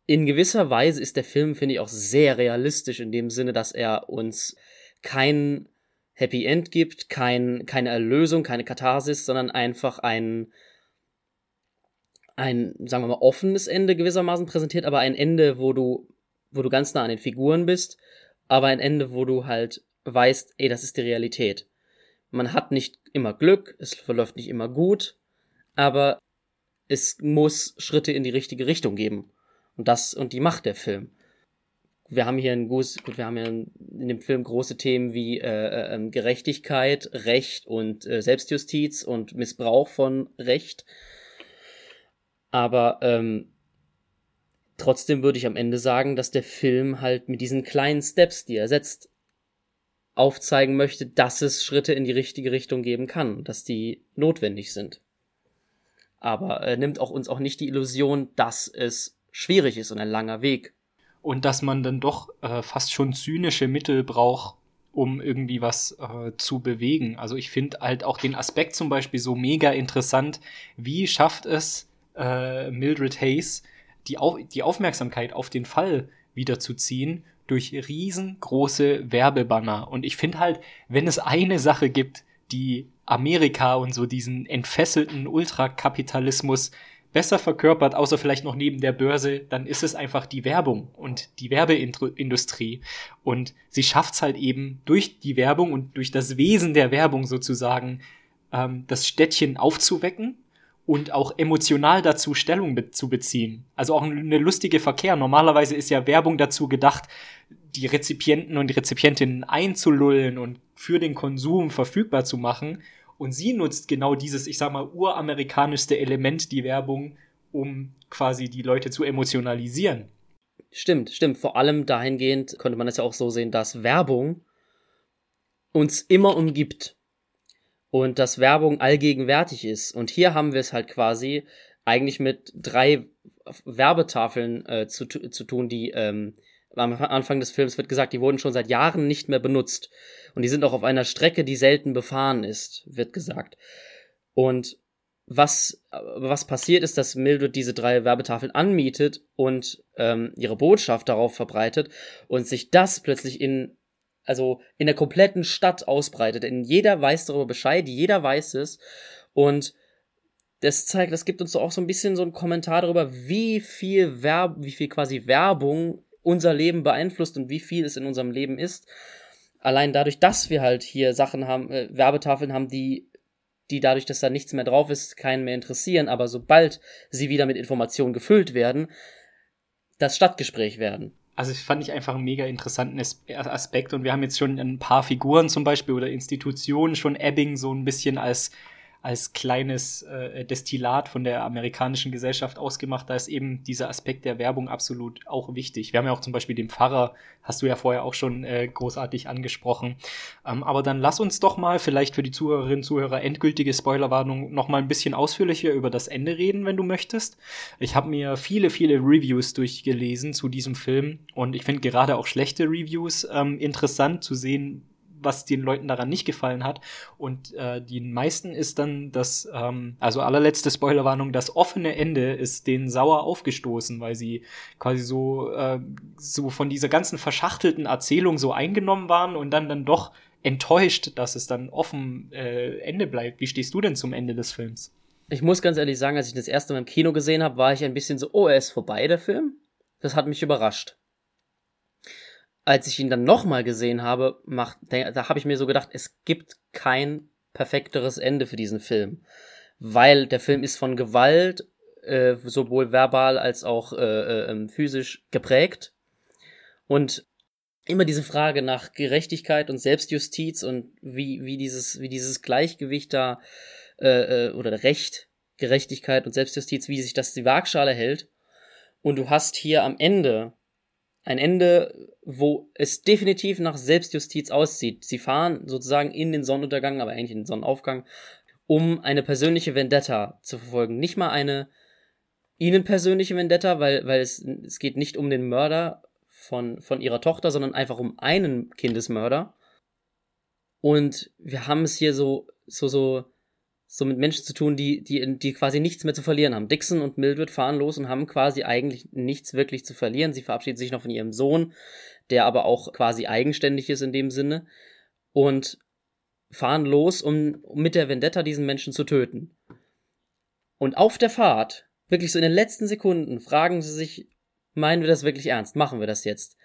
in 0.05 0.25
gewisser 0.25 0.69
Weise 0.69 1.01
ist 1.01 1.17
der 1.17 1.23
Film, 1.23 1.55
finde 1.55 1.73
ich, 1.75 1.79
auch 1.79 1.87
sehr 1.87 2.37
realistisch 2.37 2.99
in 2.99 3.11
dem 3.11 3.29
Sinne, 3.29 3.53
dass 3.53 3.71
er 3.71 4.09
uns 4.09 4.55
kein 5.03 5.69
Happy 6.13 6.45
End 6.45 6.71
gibt, 6.71 7.09
kein, 7.09 7.65
keine 7.65 7.89
Erlösung, 7.89 8.43
keine 8.43 8.63
Katharsis, 8.63 9.25
sondern 9.25 9.51
einfach 9.51 9.99
ein, 9.99 10.51
ein, 12.35 12.73
sagen 12.85 13.03
wir 13.03 13.09
mal, 13.09 13.21
offenes 13.21 13.67
Ende 13.67 13.95
gewissermaßen 13.95 14.45
präsentiert, 14.45 14.85
aber 14.85 14.99
ein 14.99 15.15
Ende, 15.15 15.59
wo 15.59 15.73
du, 15.73 16.07
wo 16.51 16.61
du 16.61 16.69
ganz 16.69 16.93
nah 16.93 17.03
an 17.03 17.09
den 17.09 17.19
Figuren 17.19 17.65
bist, 17.65 17.97
aber 18.49 18.67
ein 18.67 18.79
Ende, 18.79 19.13
wo 19.13 19.23
du 19.23 19.45
halt 19.45 19.85
weißt, 20.03 20.55
ey, 20.57 20.67
das 20.67 20.83
ist 20.83 20.97
die 20.97 21.01
Realität. 21.01 21.67
Man 22.31 22.51
hat 22.51 22.71
nicht 22.71 22.99
immer 23.13 23.33
Glück, 23.33 23.75
es 23.79 23.93
verläuft 23.93 24.35
nicht 24.35 24.49
immer 24.49 24.67
gut, 24.67 25.15
aber 25.75 26.19
es 26.87 27.17
muss 27.21 27.75
Schritte 27.77 28.11
in 28.11 28.23
die 28.23 28.29
richtige 28.31 28.67
Richtung 28.67 28.95
geben. 28.95 29.31
Und 29.77 29.87
das, 29.87 30.13
und 30.13 30.33
die 30.33 30.39
macht 30.39 30.65
der 30.65 30.75
Film. 30.75 31.11
Wir 32.09 32.25
haben 32.25 32.39
hier 32.39 32.51
ein 32.51 32.67
gut, 32.67 32.95
wir 33.17 33.25
haben 33.25 33.37
hier 33.37 33.45
in 33.45 34.07
dem 34.07 34.19
Film 34.19 34.43
große 34.43 34.77
Themen 34.77 35.13
wie 35.13 35.39
äh, 35.39 35.47
äh, 35.47 35.93
ähm, 35.93 36.09
Gerechtigkeit, 36.09 37.07
Recht 37.13 37.67
und 37.67 38.07
äh, 38.07 38.23
Selbstjustiz 38.23 39.03
und 39.03 39.35
Missbrauch 39.35 39.87
von 39.87 40.27
Recht. 40.39 40.85
Aber 42.49 42.97
ähm, 43.03 43.53
trotzdem 44.79 45.23
würde 45.23 45.37
ich 45.37 45.45
am 45.45 45.55
Ende 45.55 45.77
sagen, 45.77 46.15
dass 46.15 46.31
der 46.31 46.43
Film 46.43 47.01
halt 47.01 47.29
mit 47.29 47.41
diesen 47.41 47.63
kleinen 47.63 48.01
Steps, 48.01 48.45
die 48.45 48.55
er 48.55 48.67
setzt, 48.67 49.09
aufzeigen 50.15 50.75
möchte, 50.75 51.05
dass 51.05 51.41
es 51.41 51.63
Schritte 51.63 51.93
in 51.93 52.03
die 52.03 52.11
richtige 52.11 52.51
Richtung 52.51 52.83
geben 52.83 53.07
kann, 53.07 53.43
dass 53.43 53.63
die 53.63 54.01
notwendig 54.15 54.73
sind. 54.73 55.01
Aber 56.19 56.55
er 56.57 56.75
nimmt 56.75 56.99
auch 56.99 57.09
uns 57.09 57.29
auch 57.29 57.39
nicht 57.39 57.61
die 57.61 57.67
Illusion, 57.67 58.27
dass 58.35 58.67
es 58.67 59.17
schwierig 59.31 59.77
ist 59.77 59.91
und 59.91 59.99
ein 59.99 60.09
langer 60.09 60.41
Weg. 60.41 60.73
Und 61.21 61.45
dass 61.45 61.61
man 61.61 61.83
dann 61.83 62.01
doch 62.01 62.29
äh, 62.41 62.61
fast 62.61 62.91
schon 62.91 63.13
zynische 63.13 63.67
Mittel 63.67 64.03
braucht, 64.03 64.57
um 64.91 65.21
irgendwie 65.21 65.61
was 65.61 65.97
äh, 65.99 66.31
zu 66.37 66.59
bewegen. 66.59 67.17
Also 67.17 67.35
ich 67.35 67.49
finde 67.49 67.79
halt 67.79 68.03
auch 68.03 68.17
den 68.17 68.35
Aspekt 68.35 68.75
zum 68.75 68.89
Beispiel 68.89 69.19
so 69.19 69.35
mega 69.35 69.71
interessant. 69.71 70.41
Wie 70.75 71.07
schafft 71.07 71.45
es 71.45 71.87
äh, 72.17 72.71
Mildred 72.71 73.21
Hayes, 73.21 73.63
die, 74.09 74.17
Au 74.17 74.37
die 74.37 74.63
Aufmerksamkeit 74.63 75.33
auf 75.33 75.49
den 75.49 75.65
Fall 75.65 76.09
wiederzuziehen 76.33 77.23
durch 77.47 77.73
riesengroße 77.73 79.11
Werbebanner. 79.11 79.89
Und 79.89 80.05
ich 80.05 80.17
finde 80.17 80.39
halt, 80.39 80.59
wenn 80.87 81.07
es 81.07 81.19
eine 81.19 81.59
Sache 81.59 81.89
gibt, 81.89 82.23
die 82.51 82.87
Amerika 83.05 83.75
und 83.75 83.93
so 83.93 84.05
diesen 84.05 84.45
entfesselten 84.45 85.27
Ultrakapitalismus 85.27 86.71
besser 87.11 87.39
verkörpert, 87.39 87.95
außer 87.95 88.19
vielleicht 88.19 88.43
noch 88.43 88.55
neben 88.55 88.81
der 88.81 88.91
Börse, 88.91 89.39
dann 89.39 89.65
ist 89.65 89.81
es 89.81 89.95
einfach 89.95 90.27
die 90.27 90.45
Werbung 90.45 90.89
und 90.95 91.29
die 91.39 91.49
Werbeindustrie. 91.49 92.81
Und 93.23 93.55
sie 93.69 93.81
schafft 93.81 94.13
es 94.13 94.21
halt 94.21 94.37
eben 94.37 94.81
durch 94.85 95.19
die 95.19 95.35
Werbung 95.35 95.73
und 95.73 95.97
durch 95.97 96.11
das 96.11 96.37
Wesen 96.37 96.75
der 96.75 96.91
Werbung 96.91 97.25
sozusagen, 97.25 98.01
ähm, 98.51 98.83
das 98.87 99.07
Städtchen 99.07 99.57
aufzuwecken 99.57 100.37
und 100.89 101.11
auch 101.11 101.37
emotional 101.37 102.01
dazu 102.01 102.33
Stellung 102.33 102.73
be 102.73 102.89
zu 102.89 103.09
beziehen. 103.09 103.63
Also 103.75 103.93
auch 103.93 104.01
eine 104.01 104.39
lustige 104.39 104.79
Verkehr. 104.79 105.15
Normalerweise 105.15 105.75
ist 105.75 105.91
ja 105.91 106.07
Werbung 106.07 106.39
dazu 106.39 106.67
gedacht, 106.67 107.03
die 107.75 107.85
Rezipienten 107.85 108.57
und 108.57 108.71
die 108.71 108.73
Rezipientinnen 108.73 109.43
einzulullen 109.43 110.39
und 110.39 110.59
für 110.73 110.97
den 110.97 111.13
Konsum 111.13 111.69
verfügbar 111.69 112.25
zu 112.25 112.37
machen. 112.37 112.81
Und 113.19 113.33
sie 113.33 113.53
nutzt 113.53 113.87
genau 113.87 114.15
dieses, 114.15 114.47
ich 114.47 114.57
sag 114.57 114.71
mal, 114.71 114.89
uramerikanischste 114.91 115.99
Element, 115.99 116.51
die 116.51 116.63
Werbung, 116.63 117.17
um 117.51 117.93
quasi 118.09 118.49
die 118.49 118.63
Leute 118.63 118.89
zu 118.89 119.03
emotionalisieren. 119.03 120.05
Stimmt, 120.71 121.11
stimmt. 121.11 121.37
Vor 121.37 121.55
allem 121.55 121.85
dahingehend 121.85 122.57
könnte 122.57 122.79
man 122.79 122.87
es 122.87 122.97
ja 122.97 123.03
auch 123.03 123.13
so 123.13 123.29
sehen, 123.29 123.51
dass 123.51 123.83
Werbung 123.83 124.41
uns 125.71 126.01
immer 126.01 126.35
umgibt 126.35 126.95
und 127.91 128.19
dass 128.19 128.39
Werbung 128.39 128.81
allgegenwärtig 128.81 129.65
ist. 129.65 129.95
Und 129.95 130.09
hier 130.09 130.33
haben 130.33 130.53
wir 130.53 130.59
es 130.59 130.73
halt 130.73 130.87
quasi 130.87 131.45
eigentlich 131.85 132.19
mit 132.19 132.51
drei 132.53 133.07
Werbetafeln 133.65 134.65
äh, 134.67 134.87
zu, 134.87 135.05
zu 135.07 135.43
tun, 135.43 135.69
die 135.69 135.91
ähm, 135.91 136.35
am 136.75 136.93
Anfang 136.93 137.39
des 137.39 137.51
Films 137.51 137.77
wird 137.77 137.89
gesagt, 137.89 138.13
die 138.13 138.21
wurden 138.21 138.37
schon 138.37 138.53
seit 138.53 138.69
Jahren 138.69 139.07
nicht 139.07 139.27
mehr 139.27 139.39
benutzt. 139.39 139.89
Und 140.35 140.43
die 140.43 140.49
sind 140.49 140.63
auch 140.63 140.73
auf 140.73 140.83
einer 140.83 141.03
Strecke, 141.03 141.43
die 141.43 141.55
selten 141.55 141.93
befahren 141.93 142.43
ist, 142.43 142.83
wird 142.85 143.11
gesagt. 143.11 143.57
Und 144.33 144.77
was, 145.25 145.83
was 145.91 146.45
passiert 146.45 146.83
ist, 146.83 146.97
dass 146.97 147.15
Mildred 147.15 147.55
diese 147.55 147.73
drei 147.73 148.03
Werbetafeln 148.03 148.51
anmietet 148.51 149.21
und 149.35 149.83
ähm, 149.95 150.33
ihre 150.35 150.55
Botschaft 150.55 151.07
darauf 151.07 151.35
verbreitet 151.35 151.89
und 152.27 152.47
sich 152.47 152.71
das 152.71 152.99
plötzlich 152.99 153.39
in, 153.39 153.77
also 154.29 154.61
in 154.77 154.85
der 154.85 154.95
kompletten 154.95 155.43
Stadt 155.43 155.87
ausbreitet. 155.87 156.43
Denn 156.43 156.63
jeder 156.63 157.01
weiß 157.01 157.25
darüber 157.25 157.47
Bescheid, 157.47 157.89
jeder 157.89 158.21
weiß 158.21 158.53
es. 158.53 158.77
Und 159.33 159.73
das 160.61 160.85
zeigt, 160.85 161.11
das 161.11 161.25
gibt 161.25 161.41
uns 161.41 161.55
auch 161.55 161.71
so 161.71 161.81
ein 161.81 161.87
bisschen 161.87 162.15
so 162.15 162.21
einen 162.21 162.31
Kommentar 162.31 162.83
darüber, 162.83 163.11
wie 163.11 163.59
viel 163.59 164.21
Werb, 164.21 164.57
wie 164.59 164.71
viel 164.71 164.87
quasi 164.87 165.25
Werbung 165.25 166.03
unser 166.21 166.53
Leben 166.53 166.83
beeinflusst 166.83 167.37
und 167.37 167.49
wie 167.49 167.59
viel 167.59 167.85
es 167.85 167.97
in 167.97 168.05
unserem 168.05 168.29
Leben 168.29 168.59
ist. 168.59 168.87
Allein 169.57 169.93
dadurch, 169.93 170.19
dass 170.19 170.51
wir 170.51 170.61
halt 170.61 170.83
hier 170.83 171.15
Sachen 171.15 171.47
haben, 171.47 171.71
äh, 171.71 171.89
Werbetafeln 171.91 172.53
haben, 172.53 172.67
die, 172.67 173.09
die 173.71 173.79
dadurch, 173.79 174.05
dass 174.05 174.19
da 174.19 174.29
nichts 174.29 174.53
mehr 174.53 174.63
drauf 174.63 174.91
ist, 174.91 175.17
keinen 175.17 175.43
mehr 175.43 175.55
interessieren, 175.55 176.07
aber 176.07 176.27
sobald 176.27 176.81
sie 177.09 177.29
wieder 177.29 177.47
mit 177.47 177.57
Informationen 177.57 178.13
gefüllt 178.13 178.53
werden, 178.53 178.91
das 179.97 180.15
Stadtgespräch 180.15 180.77
werden. 180.77 181.18
Also 181.39 181.53
ich 181.53 181.63
fand 181.63 181.81
ich 181.81 181.93
einfach 181.93 182.15
einen 182.15 182.25
mega 182.25 182.45
interessanten 182.45 182.99
Aspekt. 182.99 183.93
Und 183.93 184.03
wir 184.03 184.11
haben 184.11 184.23
jetzt 184.23 184.37
schon 184.37 184.59
ein 184.59 184.77
paar 184.77 185.03
Figuren 185.03 185.47
zum 185.47 185.63
Beispiel 185.63 185.95
oder 185.95 186.09
Institutionen 186.09 186.97
schon 186.97 187.15
Ebbing 187.15 187.55
so 187.55 187.73
ein 187.73 187.85
bisschen 187.85 188.17
als 188.17 188.51
als 189.01 189.31
kleines 189.31 190.01
äh, 190.01 190.43
Destillat 190.43 191.07
von 191.07 191.23
der 191.23 191.43
amerikanischen 191.43 192.11
Gesellschaft 192.11 192.57
ausgemacht. 192.57 193.09
Da 193.09 193.15
ist 193.15 193.29
eben 193.29 193.63
dieser 193.63 193.87
Aspekt 193.87 194.25
der 194.25 194.39
Werbung 194.39 194.67
absolut 194.67 195.21
auch 195.25 195.55
wichtig. 195.55 195.93
Wir 195.93 195.99
haben 195.99 196.05
ja 196.05 196.11
auch 196.11 196.19
zum 196.19 196.33
Beispiel 196.33 196.55
den 196.55 196.69
Pfarrer, 196.69 197.13
hast 197.41 197.61
du 197.61 197.65
ja 197.65 197.77
vorher 197.77 198.03
auch 198.03 198.13
schon 198.13 198.43
äh, 198.43 198.67
großartig 198.67 199.29
angesprochen. 199.29 199.95
Ähm, 200.45 200.63
aber 200.63 200.83
dann 200.83 200.99
lass 200.99 201.21
uns 201.21 201.39
doch 201.39 201.55
mal 201.55 201.79
vielleicht 201.79 202.13
für 202.13 202.23
die 202.23 202.31
Zuhörerinnen 202.31 202.79
und 202.79 202.83
Zuhörer 202.83 203.21
endgültige 203.21 203.73
Spoilerwarnung 203.73 204.53
noch 204.53 204.67
mal 204.67 204.79
ein 204.79 204.89
bisschen 204.89 205.13
ausführlicher 205.13 205.71
über 205.71 205.89
das 205.89 206.09
Ende 206.09 206.37
reden, 206.37 206.65
wenn 206.65 206.75
du 206.75 206.83
möchtest. 206.83 207.37
Ich 207.79 207.95
habe 207.95 208.09
mir 208.09 208.35
viele, 208.35 208.69
viele 208.69 208.95
Reviews 208.95 209.53
durchgelesen 209.53 210.33
zu 210.33 210.49
diesem 210.49 210.75
Film 210.75 211.19
und 211.35 211.55
ich 211.55 211.63
finde 211.63 211.81
gerade 211.81 212.17
auch 212.17 212.27
schlechte 212.27 212.65
Reviews 212.65 213.25
ähm, 213.31 213.59
interessant 213.59 214.25
zu 214.25 214.35
sehen, 214.35 214.88
was 215.21 215.45
den 215.45 215.61
Leuten 215.61 215.87
daran 215.87 216.09
nicht 216.09 216.25
gefallen 216.25 216.63
hat. 216.63 216.81
Und 217.17 217.53
äh, 217.53 217.81
die 217.81 218.01
meisten 218.01 218.53
ist 218.53 218.79
dann 218.79 219.11
das, 219.11 219.47
ähm, 219.53 219.95
also 219.99 220.21
allerletzte 220.21 220.71
Spoilerwarnung, 220.71 221.31
das 221.31 221.55
offene 221.55 221.95
Ende 221.95 222.33
ist 222.33 222.67
denen 222.67 222.89
sauer 222.89 223.23
aufgestoßen, 223.23 223.99
weil 223.99 224.15
sie 224.15 224.43
quasi 224.79 225.03
so, 225.03 225.51
äh, 225.51 225.79
so 226.17 226.49
von 226.49 226.69
dieser 226.69 226.89
ganzen 226.89 227.17
verschachtelten 227.17 227.85
Erzählung 227.85 228.37
so 228.37 228.51
eingenommen 228.51 229.09
waren 229.09 229.35
und 229.35 229.51
dann 229.51 229.69
dann 229.69 229.85
doch 229.85 230.11
enttäuscht, 230.41 231.11
dass 231.15 231.35
es 231.35 231.47
dann 231.47 231.69
offen 231.69 232.31
äh, 232.31 232.77
Ende 232.79 233.07
bleibt. 233.07 233.41
Wie 233.41 233.47
stehst 233.47 233.73
du 233.73 233.81
denn 233.81 233.95
zum 233.95 234.13
Ende 234.13 234.35
des 234.35 234.51
Films? 234.51 234.93
Ich 235.29 235.41
muss 235.41 235.61
ganz 235.61 235.77
ehrlich 235.77 235.99
sagen, 235.99 236.17
als 236.17 236.27
ich 236.27 236.33
das 236.33 236.47
erste 236.47 236.73
Mal 236.73 236.79
im 236.79 236.85
Kino 236.85 237.13
gesehen 237.13 237.43
habe, 237.43 237.57
war 237.57 237.73
ich 237.73 237.83
ein 237.83 237.93
bisschen 237.93 238.17
so, 238.17 238.29
oh, 238.31 238.47
er 238.47 238.57
ist 238.57 238.71
vorbei, 238.71 239.07
der 239.07 239.19
Film. 239.19 239.53
Das 239.99 240.15
hat 240.15 240.27
mich 240.27 240.41
überrascht 240.41 240.95
als 242.69 242.85
ich 242.85 242.99
ihn 242.99 243.09
dann 243.09 243.23
nochmal 243.23 243.63
gesehen 243.63 244.03
habe, 244.03 244.39
macht, 244.45 244.77
da 244.91 245.27
habe 245.27 245.39
ich 245.39 245.45
mir 245.45 245.57
so 245.57 245.65
gedacht, 245.65 245.89
es 245.91 246.23
gibt 246.23 246.57
kein 246.71 247.31
perfekteres 247.51 248.19
Ende 248.19 248.45
für 248.45 248.57
diesen 248.57 248.79
Film. 248.79 249.25
Weil 249.79 250.27
der 250.27 250.39
Film 250.39 250.61
ist 250.61 250.77
von 250.77 250.95
Gewalt, 250.95 251.67
äh, 252.03 252.35
sowohl 252.35 252.91
verbal 252.91 253.39
als 253.39 253.63
auch 253.63 253.91
äh, 253.93 253.95
äh, 253.95 254.51
ähm, 254.51 254.69
physisch 254.69 255.25
geprägt. 255.31 255.93
Und 256.85 257.25
immer 257.85 258.05
diese 258.05 258.21
Frage 258.21 258.61
nach 258.61 258.91
Gerechtigkeit 258.91 259.71
und 259.71 259.79
Selbstjustiz 259.79 260.61
und 260.61 260.91
wie, 261.01 261.43
wie, 261.43 261.57
dieses, 261.57 261.99
wie 261.99 262.09
dieses 262.09 262.43
Gleichgewicht 262.43 263.11
da, 263.15 263.41
äh, 263.97 264.49
äh, 264.49 264.51
oder 264.51 264.83
Recht, 264.83 265.27
Gerechtigkeit 265.57 266.27
und 266.27 266.33
Selbstjustiz, 266.33 266.87
wie 266.87 267.01
sich 267.01 267.15
das 267.15 267.33
die 267.33 267.45
Waagschale 267.45 267.95
hält. 267.95 268.27
Und 269.01 269.15
du 269.15 269.31
hast 269.31 269.55
hier 269.55 269.81
am 269.83 269.95
Ende 269.97 270.53
ein 271.23 271.37
Ende, 271.37 272.15
wo 272.23 272.69
es 272.73 273.01
definitiv 273.01 273.59
nach 273.59 273.77
Selbstjustiz 273.77 274.51
aussieht. 274.51 275.03
Sie 275.03 275.19
fahren 275.19 275.67
sozusagen 275.67 276.11
in 276.11 276.31
den 276.31 276.43
Sonnenuntergang, 276.43 277.01
aber 277.01 277.11
eigentlich 277.11 277.31
in 277.31 277.39
den 277.39 277.45
Sonnenaufgang, 277.45 278.05
um 278.67 278.99
eine 279.01 279.23
persönliche 279.23 279.75
Vendetta 279.75 280.39
zu 280.41 280.57
verfolgen. 280.57 280.97
Nicht 280.97 281.17
mal 281.17 281.29
eine 281.29 281.69
ihnen 282.57 282.83
persönliche 282.83 283.35
Vendetta, 283.35 283.79
weil, 283.79 284.05
weil 284.05 284.21
es, 284.21 284.39
es 284.39 284.79
geht 284.79 284.97
nicht 284.97 285.17
um 285.17 285.29
den 285.29 285.47
Mörder 285.47 286.03
von, 286.27 286.81
von 286.81 287.01
ihrer 287.01 287.21
Tochter, 287.21 287.51
sondern 287.51 287.73
einfach 287.73 287.97
um 287.99 288.19
einen 288.19 288.69
Kindesmörder. 288.71 289.55
Und 290.81 291.31
wir 291.37 291.67
haben 291.67 291.83
es 291.83 291.95
hier 291.95 292.13
so, 292.13 292.47
so, 292.67 292.87
so 292.87 293.25
so 293.91 294.05
mit 294.05 294.19
Menschen 294.19 294.45
zu 294.45 294.53
tun, 294.53 294.75
die, 294.77 295.01
die, 295.03 295.39
die 295.39 295.53
quasi 295.53 295.79
nichts 295.79 296.03
mehr 296.03 296.13
zu 296.13 296.21
verlieren 296.21 296.53
haben. 296.53 296.67
Dixon 296.67 297.01
und 297.01 297.17
Mildred 297.17 297.49
fahren 297.49 297.79
los 297.79 297.97
und 297.97 298.07
haben 298.07 298.27
quasi 298.27 298.61
eigentlich 298.61 299.09
nichts 299.11 299.55
wirklich 299.55 299.83
zu 299.83 299.95
verlieren. 299.95 300.31
Sie 300.31 300.43
verabschieden 300.43 300.77
sich 300.77 300.91
noch 300.91 301.01
von 301.01 301.09
ihrem 301.09 301.33
Sohn, 301.33 301.73
der 302.29 302.45
aber 302.45 302.65
auch 302.65 302.93
quasi 302.93 303.25
eigenständig 303.25 303.89
ist 303.89 304.01
in 304.01 304.13
dem 304.13 304.29
Sinne. 304.29 304.67
Und 305.31 305.79
fahren 306.51 306.85
los, 306.85 307.23
um, 307.23 307.55
um 307.63 307.81
mit 307.81 307.95
der 307.95 308.07
Vendetta 308.09 308.43
diesen 308.43 308.67
Menschen 308.67 308.93
zu 308.93 309.05
töten. 309.05 309.57
Und 310.77 310.95
auf 310.95 311.17
der 311.17 311.31
Fahrt, 311.31 311.87
wirklich 312.09 312.31
so 312.31 312.37
in 312.37 312.43
den 312.43 312.51
letzten 312.51 312.85
Sekunden, 312.85 313.39
fragen 313.39 313.81
sie 313.81 313.91
sich, 313.91 314.29
meinen 314.75 315.01
wir 315.01 315.09
das 315.09 315.23
wirklich 315.23 315.47
ernst? 315.47 315.75
Machen 315.75 315.99
wir 315.99 316.07
das 316.07 316.25
jetzt? 316.25 316.57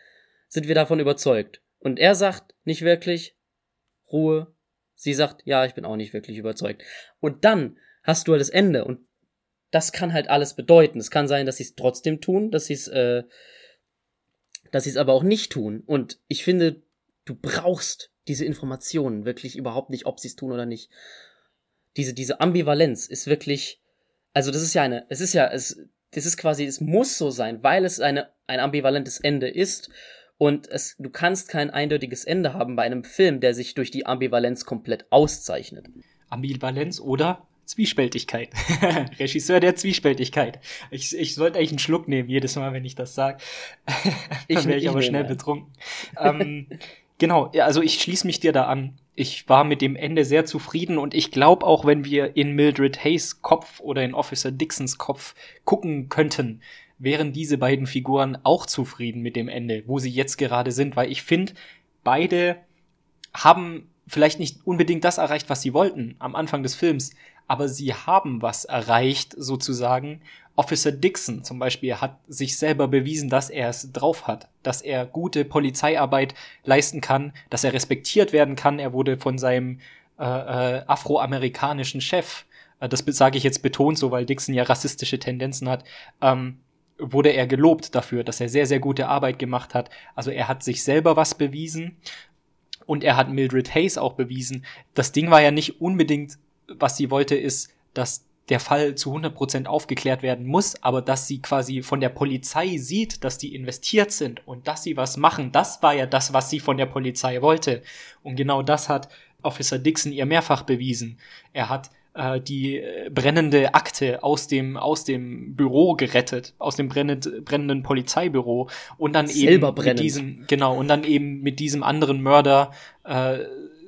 Sind 0.49 0.69
wir 0.69 0.75
davon 0.75 1.01
überzeugt? 1.01 1.63
Und 1.79 1.99
er 1.99 2.15
sagt 2.15 2.55
nicht 2.65 2.83
wirklich, 2.83 3.35
Ruhe, 4.13 4.55
Sie 4.95 5.15
sagt, 5.15 5.43
ja, 5.45 5.65
ich 5.65 5.75
bin 5.75 5.85
auch 5.85 5.97
nicht 5.97 6.13
wirklich 6.13 6.39
überzeugt. 6.39 6.83
Und 7.21 7.45
dann 7.45 7.79
hast 8.03 8.29
du 8.29 8.33
halt 8.33 8.41
das 8.41 8.51
Ende 8.51 8.85
und 8.85 9.01
das 9.71 9.91
kann 9.91 10.13
halt 10.13 10.29
alles 10.29 10.55
bedeuten. 10.55 11.01
Es 11.01 11.11
kann 11.11 11.27
sein, 11.27 11.47
dass 11.47 11.57
sie 11.57 11.65
es 11.65 11.75
trotzdem 11.75 12.21
tun, 12.21 12.51
dass 12.51 12.67
sie 12.67 12.75
es, 12.75 12.87
äh, 12.89 13.25
dass 14.71 14.85
sie 14.85 14.91
es 14.91 14.97
aber 14.97 15.13
auch 15.13 15.25
nicht 15.25 15.51
tun. 15.51 15.83
Und 15.85 16.21
ich 16.29 16.45
finde, 16.45 16.83
du 17.25 17.35
brauchst 17.35 18.13
diese 18.29 18.45
Informationen 18.45 19.25
wirklich 19.25 19.57
überhaupt 19.57 19.91
nicht, 19.91 20.07
ob 20.07 20.21
sie 20.21 20.29
es 20.29 20.37
tun 20.37 20.53
oder 20.53 20.67
nicht. 20.67 20.91
Diese, 21.97 22.15
diese 22.15 22.41
Ambivalenz 22.41 23.07
ist 23.07 23.27
wirklich, 23.27 23.81
also 24.33 24.51
das 24.51 24.63
ist 24.63 24.75
ja 24.75 24.83
eine, 24.83 25.07
es 25.09 25.21
ist 25.21 25.33
ja, 25.33 25.49
es, 25.49 25.81
das 26.13 26.27
ist 26.27 26.37
quasi, 26.37 26.65
es 26.65 26.81
muss 26.81 27.19
so 27.19 27.31
sein, 27.31 27.63
weil 27.63 27.85
es 27.85 28.01
eine, 28.01 28.31
ein 28.47 28.61
ambivalentes 28.61 29.19
Ende 29.19 29.49
ist 29.49 29.91
und 30.39 30.69
es, 30.69 30.97
du 30.99 31.11
kannst 31.11 31.49
kein 31.49 31.71
eindeutiges 31.71 32.25
Ende 32.25 32.55
haben 32.55 32.77
bei 32.77 32.83
einem 32.83 33.05
Film, 33.05 33.41
der 33.41 33.55
sich 33.55 33.75
durch 33.75 33.91
die 33.91 34.07
Ambivalenz 34.07 34.65
komplett 34.65 35.07
auszeichnet. 35.11 35.87
Ambivalenz 36.29 37.01
oder 37.01 37.47
Zwiespältigkeit. 37.65 38.51
Regisseur 39.19 39.61
der 39.61 39.77
Zwiespältigkeit. 39.77 40.61
Ich, 40.91 41.17
ich 41.17 41.35
sollte 41.35 41.59
eigentlich 41.59 41.71
einen 41.71 41.79
Schluck 41.79 42.09
nehmen, 42.09 42.29
jedes 42.29 42.57
Mal, 42.57 42.73
wenn 42.73 42.85
ich 42.85 42.95
das 42.95 43.15
sage. 43.15 43.39
Dann 44.49 44.65
wäre 44.67 44.77
ich, 44.77 44.85
ich 44.85 44.91
aber 44.91 45.03
schnell 45.03 45.25
betrunken. 45.25 45.73
ähm, 46.21 46.67
genau, 47.19 47.51
also 47.61 47.81
ich 47.81 48.01
schließe 48.01 48.27
mich 48.27 48.41
dir 48.41 48.53
da 48.53 48.65
an. 48.65 48.99
Ich 49.15 49.49
war 49.49 49.63
mit 49.63 49.81
dem 49.81 49.95
Ende 49.95 50.25
sehr 50.25 50.45
zufrieden 50.45 50.99
und 50.99 51.15
ich 51.15 51.31
glaube 51.31 51.65
auch, 51.65 51.85
wenn 51.85 52.05
wir 52.05 52.37
in 52.37 52.53
Mildred 52.53 53.05
Hayes 53.05 53.43
Kopf 53.43 53.81
oder 53.81 54.03
in 54.03 54.13
Officer 54.13 54.51
Dixons 54.51 54.99
Kopf 54.99 55.37
gucken 55.65 56.09
könnten, 56.09 56.61
wären 56.99 57.33
diese 57.33 57.59
beiden 57.59 57.87
Figuren 57.87 58.39
auch 58.45 58.67
zufrieden 58.67 59.23
mit 59.23 59.37
dem 59.37 59.49
Ende, 59.49 59.83
wo 59.87 59.99
sie 59.99 60.11
jetzt 60.11 60.37
gerade 60.37 60.73
sind, 60.73 60.97
weil 60.97 61.11
ich 61.11 61.23
finde, 61.23 61.55
beide 62.03 62.57
haben 63.33 63.89
vielleicht 64.07 64.39
nicht 64.39 64.61
unbedingt 64.65 65.05
das 65.05 65.19
erreicht, 65.19 65.51
was 65.51 65.63
sie 65.63 65.75
wollten 65.75 66.15
am 66.19 66.35
Anfang 66.37 66.63
des 66.63 66.75
Films, 66.75 67.13
aber 67.47 67.69
sie 67.69 67.95
haben 67.95 68.43
was 68.43 68.65
erreicht, 68.65 69.35
sozusagen. 69.37 70.21
Officer 70.57 70.93
Dixon 70.93 71.43
zum 71.43 71.59
Beispiel 71.59 71.97
hat 71.97 72.19
sich 72.29 72.57
selber 72.57 72.87
bewiesen, 72.87 73.29
dass 73.29 73.51
er 73.51 73.69
es 73.69 73.93
drauf 73.93 74.29
hat, 74.29 74.49
dass 74.63 74.83
er 74.83 75.05
gute 75.05 75.45
Polizeiarbeit 75.45 76.35
leisten 76.65 77.01
kann, 77.01 77.33
dass 77.51 77.65
er 77.65 77.73
respektiert 77.73 78.33
werden 78.33 78.55
kann. 78.55 78.79
Er 78.79 78.93
wurde 78.93 79.17
von 79.17 79.37
seinem 79.37 79.81
äh, 80.19 80.25
äh, 80.25 80.83
afroamerikanischen 80.87 82.01
Chef, 82.01 82.45
äh, 82.79 82.89
das 82.89 83.01
sage 83.07 83.37
ich 83.37 83.43
jetzt 83.43 83.63
betont 83.63 83.99
so, 83.99 84.13
weil 84.13 84.27
Dixon 84.27 84.55
ja 84.55 84.63
rassistische 84.63 85.19
Tendenzen 85.19 85.69
hat, 85.69 85.85
ähm, 86.21 86.61
wurde 86.99 87.31
er 87.31 87.47
gelobt 87.47 87.95
dafür, 87.95 88.25
dass 88.25 88.41
er 88.41 88.49
sehr, 88.49 88.67
sehr 88.67 88.81
gute 88.81 89.09
Arbeit 89.09 89.39
gemacht 89.39 89.75
hat. 89.75 89.91
Also 90.15 90.31
er 90.31 90.49
hat 90.49 90.63
sich 90.63 90.83
selber 90.83 91.17
was 91.17 91.35
bewiesen 91.35 91.97
und 92.87 93.05
er 93.05 93.17
hat 93.17 93.31
Mildred 93.31 93.75
Hayes 93.75 93.99
auch 93.99 94.15
bewiesen. 94.15 94.65
Das 94.95 95.13
Ding 95.13 95.31
war 95.31 95.43
ja 95.43 95.51
nicht 95.51 95.81
unbedingt, 95.81 96.39
was 96.69 96.97
sie 96.97 97.11
wollte, 97.11 97.35
ist, 97.35 97.75
dass 97.95 98.25
der 98.49 98.61
Fall 98.61 98.95
zu 98.95 99.15
100% 99.15 99.67
aufgeklärt 99.67 100.23
werden 100.23 100.47
muss, 100.47 100.83
aber 100.83 101.01
dass 101.01 101.27
sie 101.27 101.41
quasi 101.41 101.83
von 101.83 102.01
der 102.01 102.11
Polizei 102.11 102.77
sieht, 102.77 103.25
dass 103.25 103.39
die 103.39 103.55
investiert 103.55 104.13
sind 104.13 104.47
und 104.47 104.69
dass 104.69 104.83
sie 104.83 104.97
was 104.97 105.17
machen, 105.17 105.51
das 105.51 105.83
war 105.83 105.95
ja 105.95 106.05
das, 106.05 106.35
was 106.35 106.51
sie 106.51 106.61
von 106.61 106.77
der 106.77 106.87
Polizei 106.87 107.41
wollte. 107.41 107.83
Und 108.23 108.37
genau 108.37 108.63
das 108.63 108.89
hat 108.89 109.09
Officer 109.43 109.79
Dixon 109.79 110.13
ihr 110.13 110.27
mehrfach 110.27 110.63
bewiesen. 110.63 111.19
Er 111.53 111.71
hat 111.71 111.91
äh, 112.15 112.41
die 112.41 112.79
äh, 112.79 113.11
brennende 113.11 113.75
Akte 113.75 114.23
aus 114.23 114.47
dem, 114.47 114.77
aus 114.77 115.05
dem 115.05 115.55
Büro 115.57 115.95
gerettet, 115.95 116.55
aus 116.59 116.77
dem 116.77 116.89
brennend, 116.89 117.45
brennenden 117.45 117.83
Polizeibüro 117.83 118.69
und 118.97 119.15
dann 119.15 119.27
Selber 119.27 119.69
eben 119.69 119.75
brennend. 119.75 119.99
mit 119.99 120.05
diesem, 120.05 120.45
genau, 120.47 120.77
und 120.77 120.89
dann 120.89 121.05
eben 121.05 121.41
mit 121.43 121.61
diesem 121.61 121.83
anderen 121.83 122.23
Mörder 122.23 122.71
äh, 123.05 123.39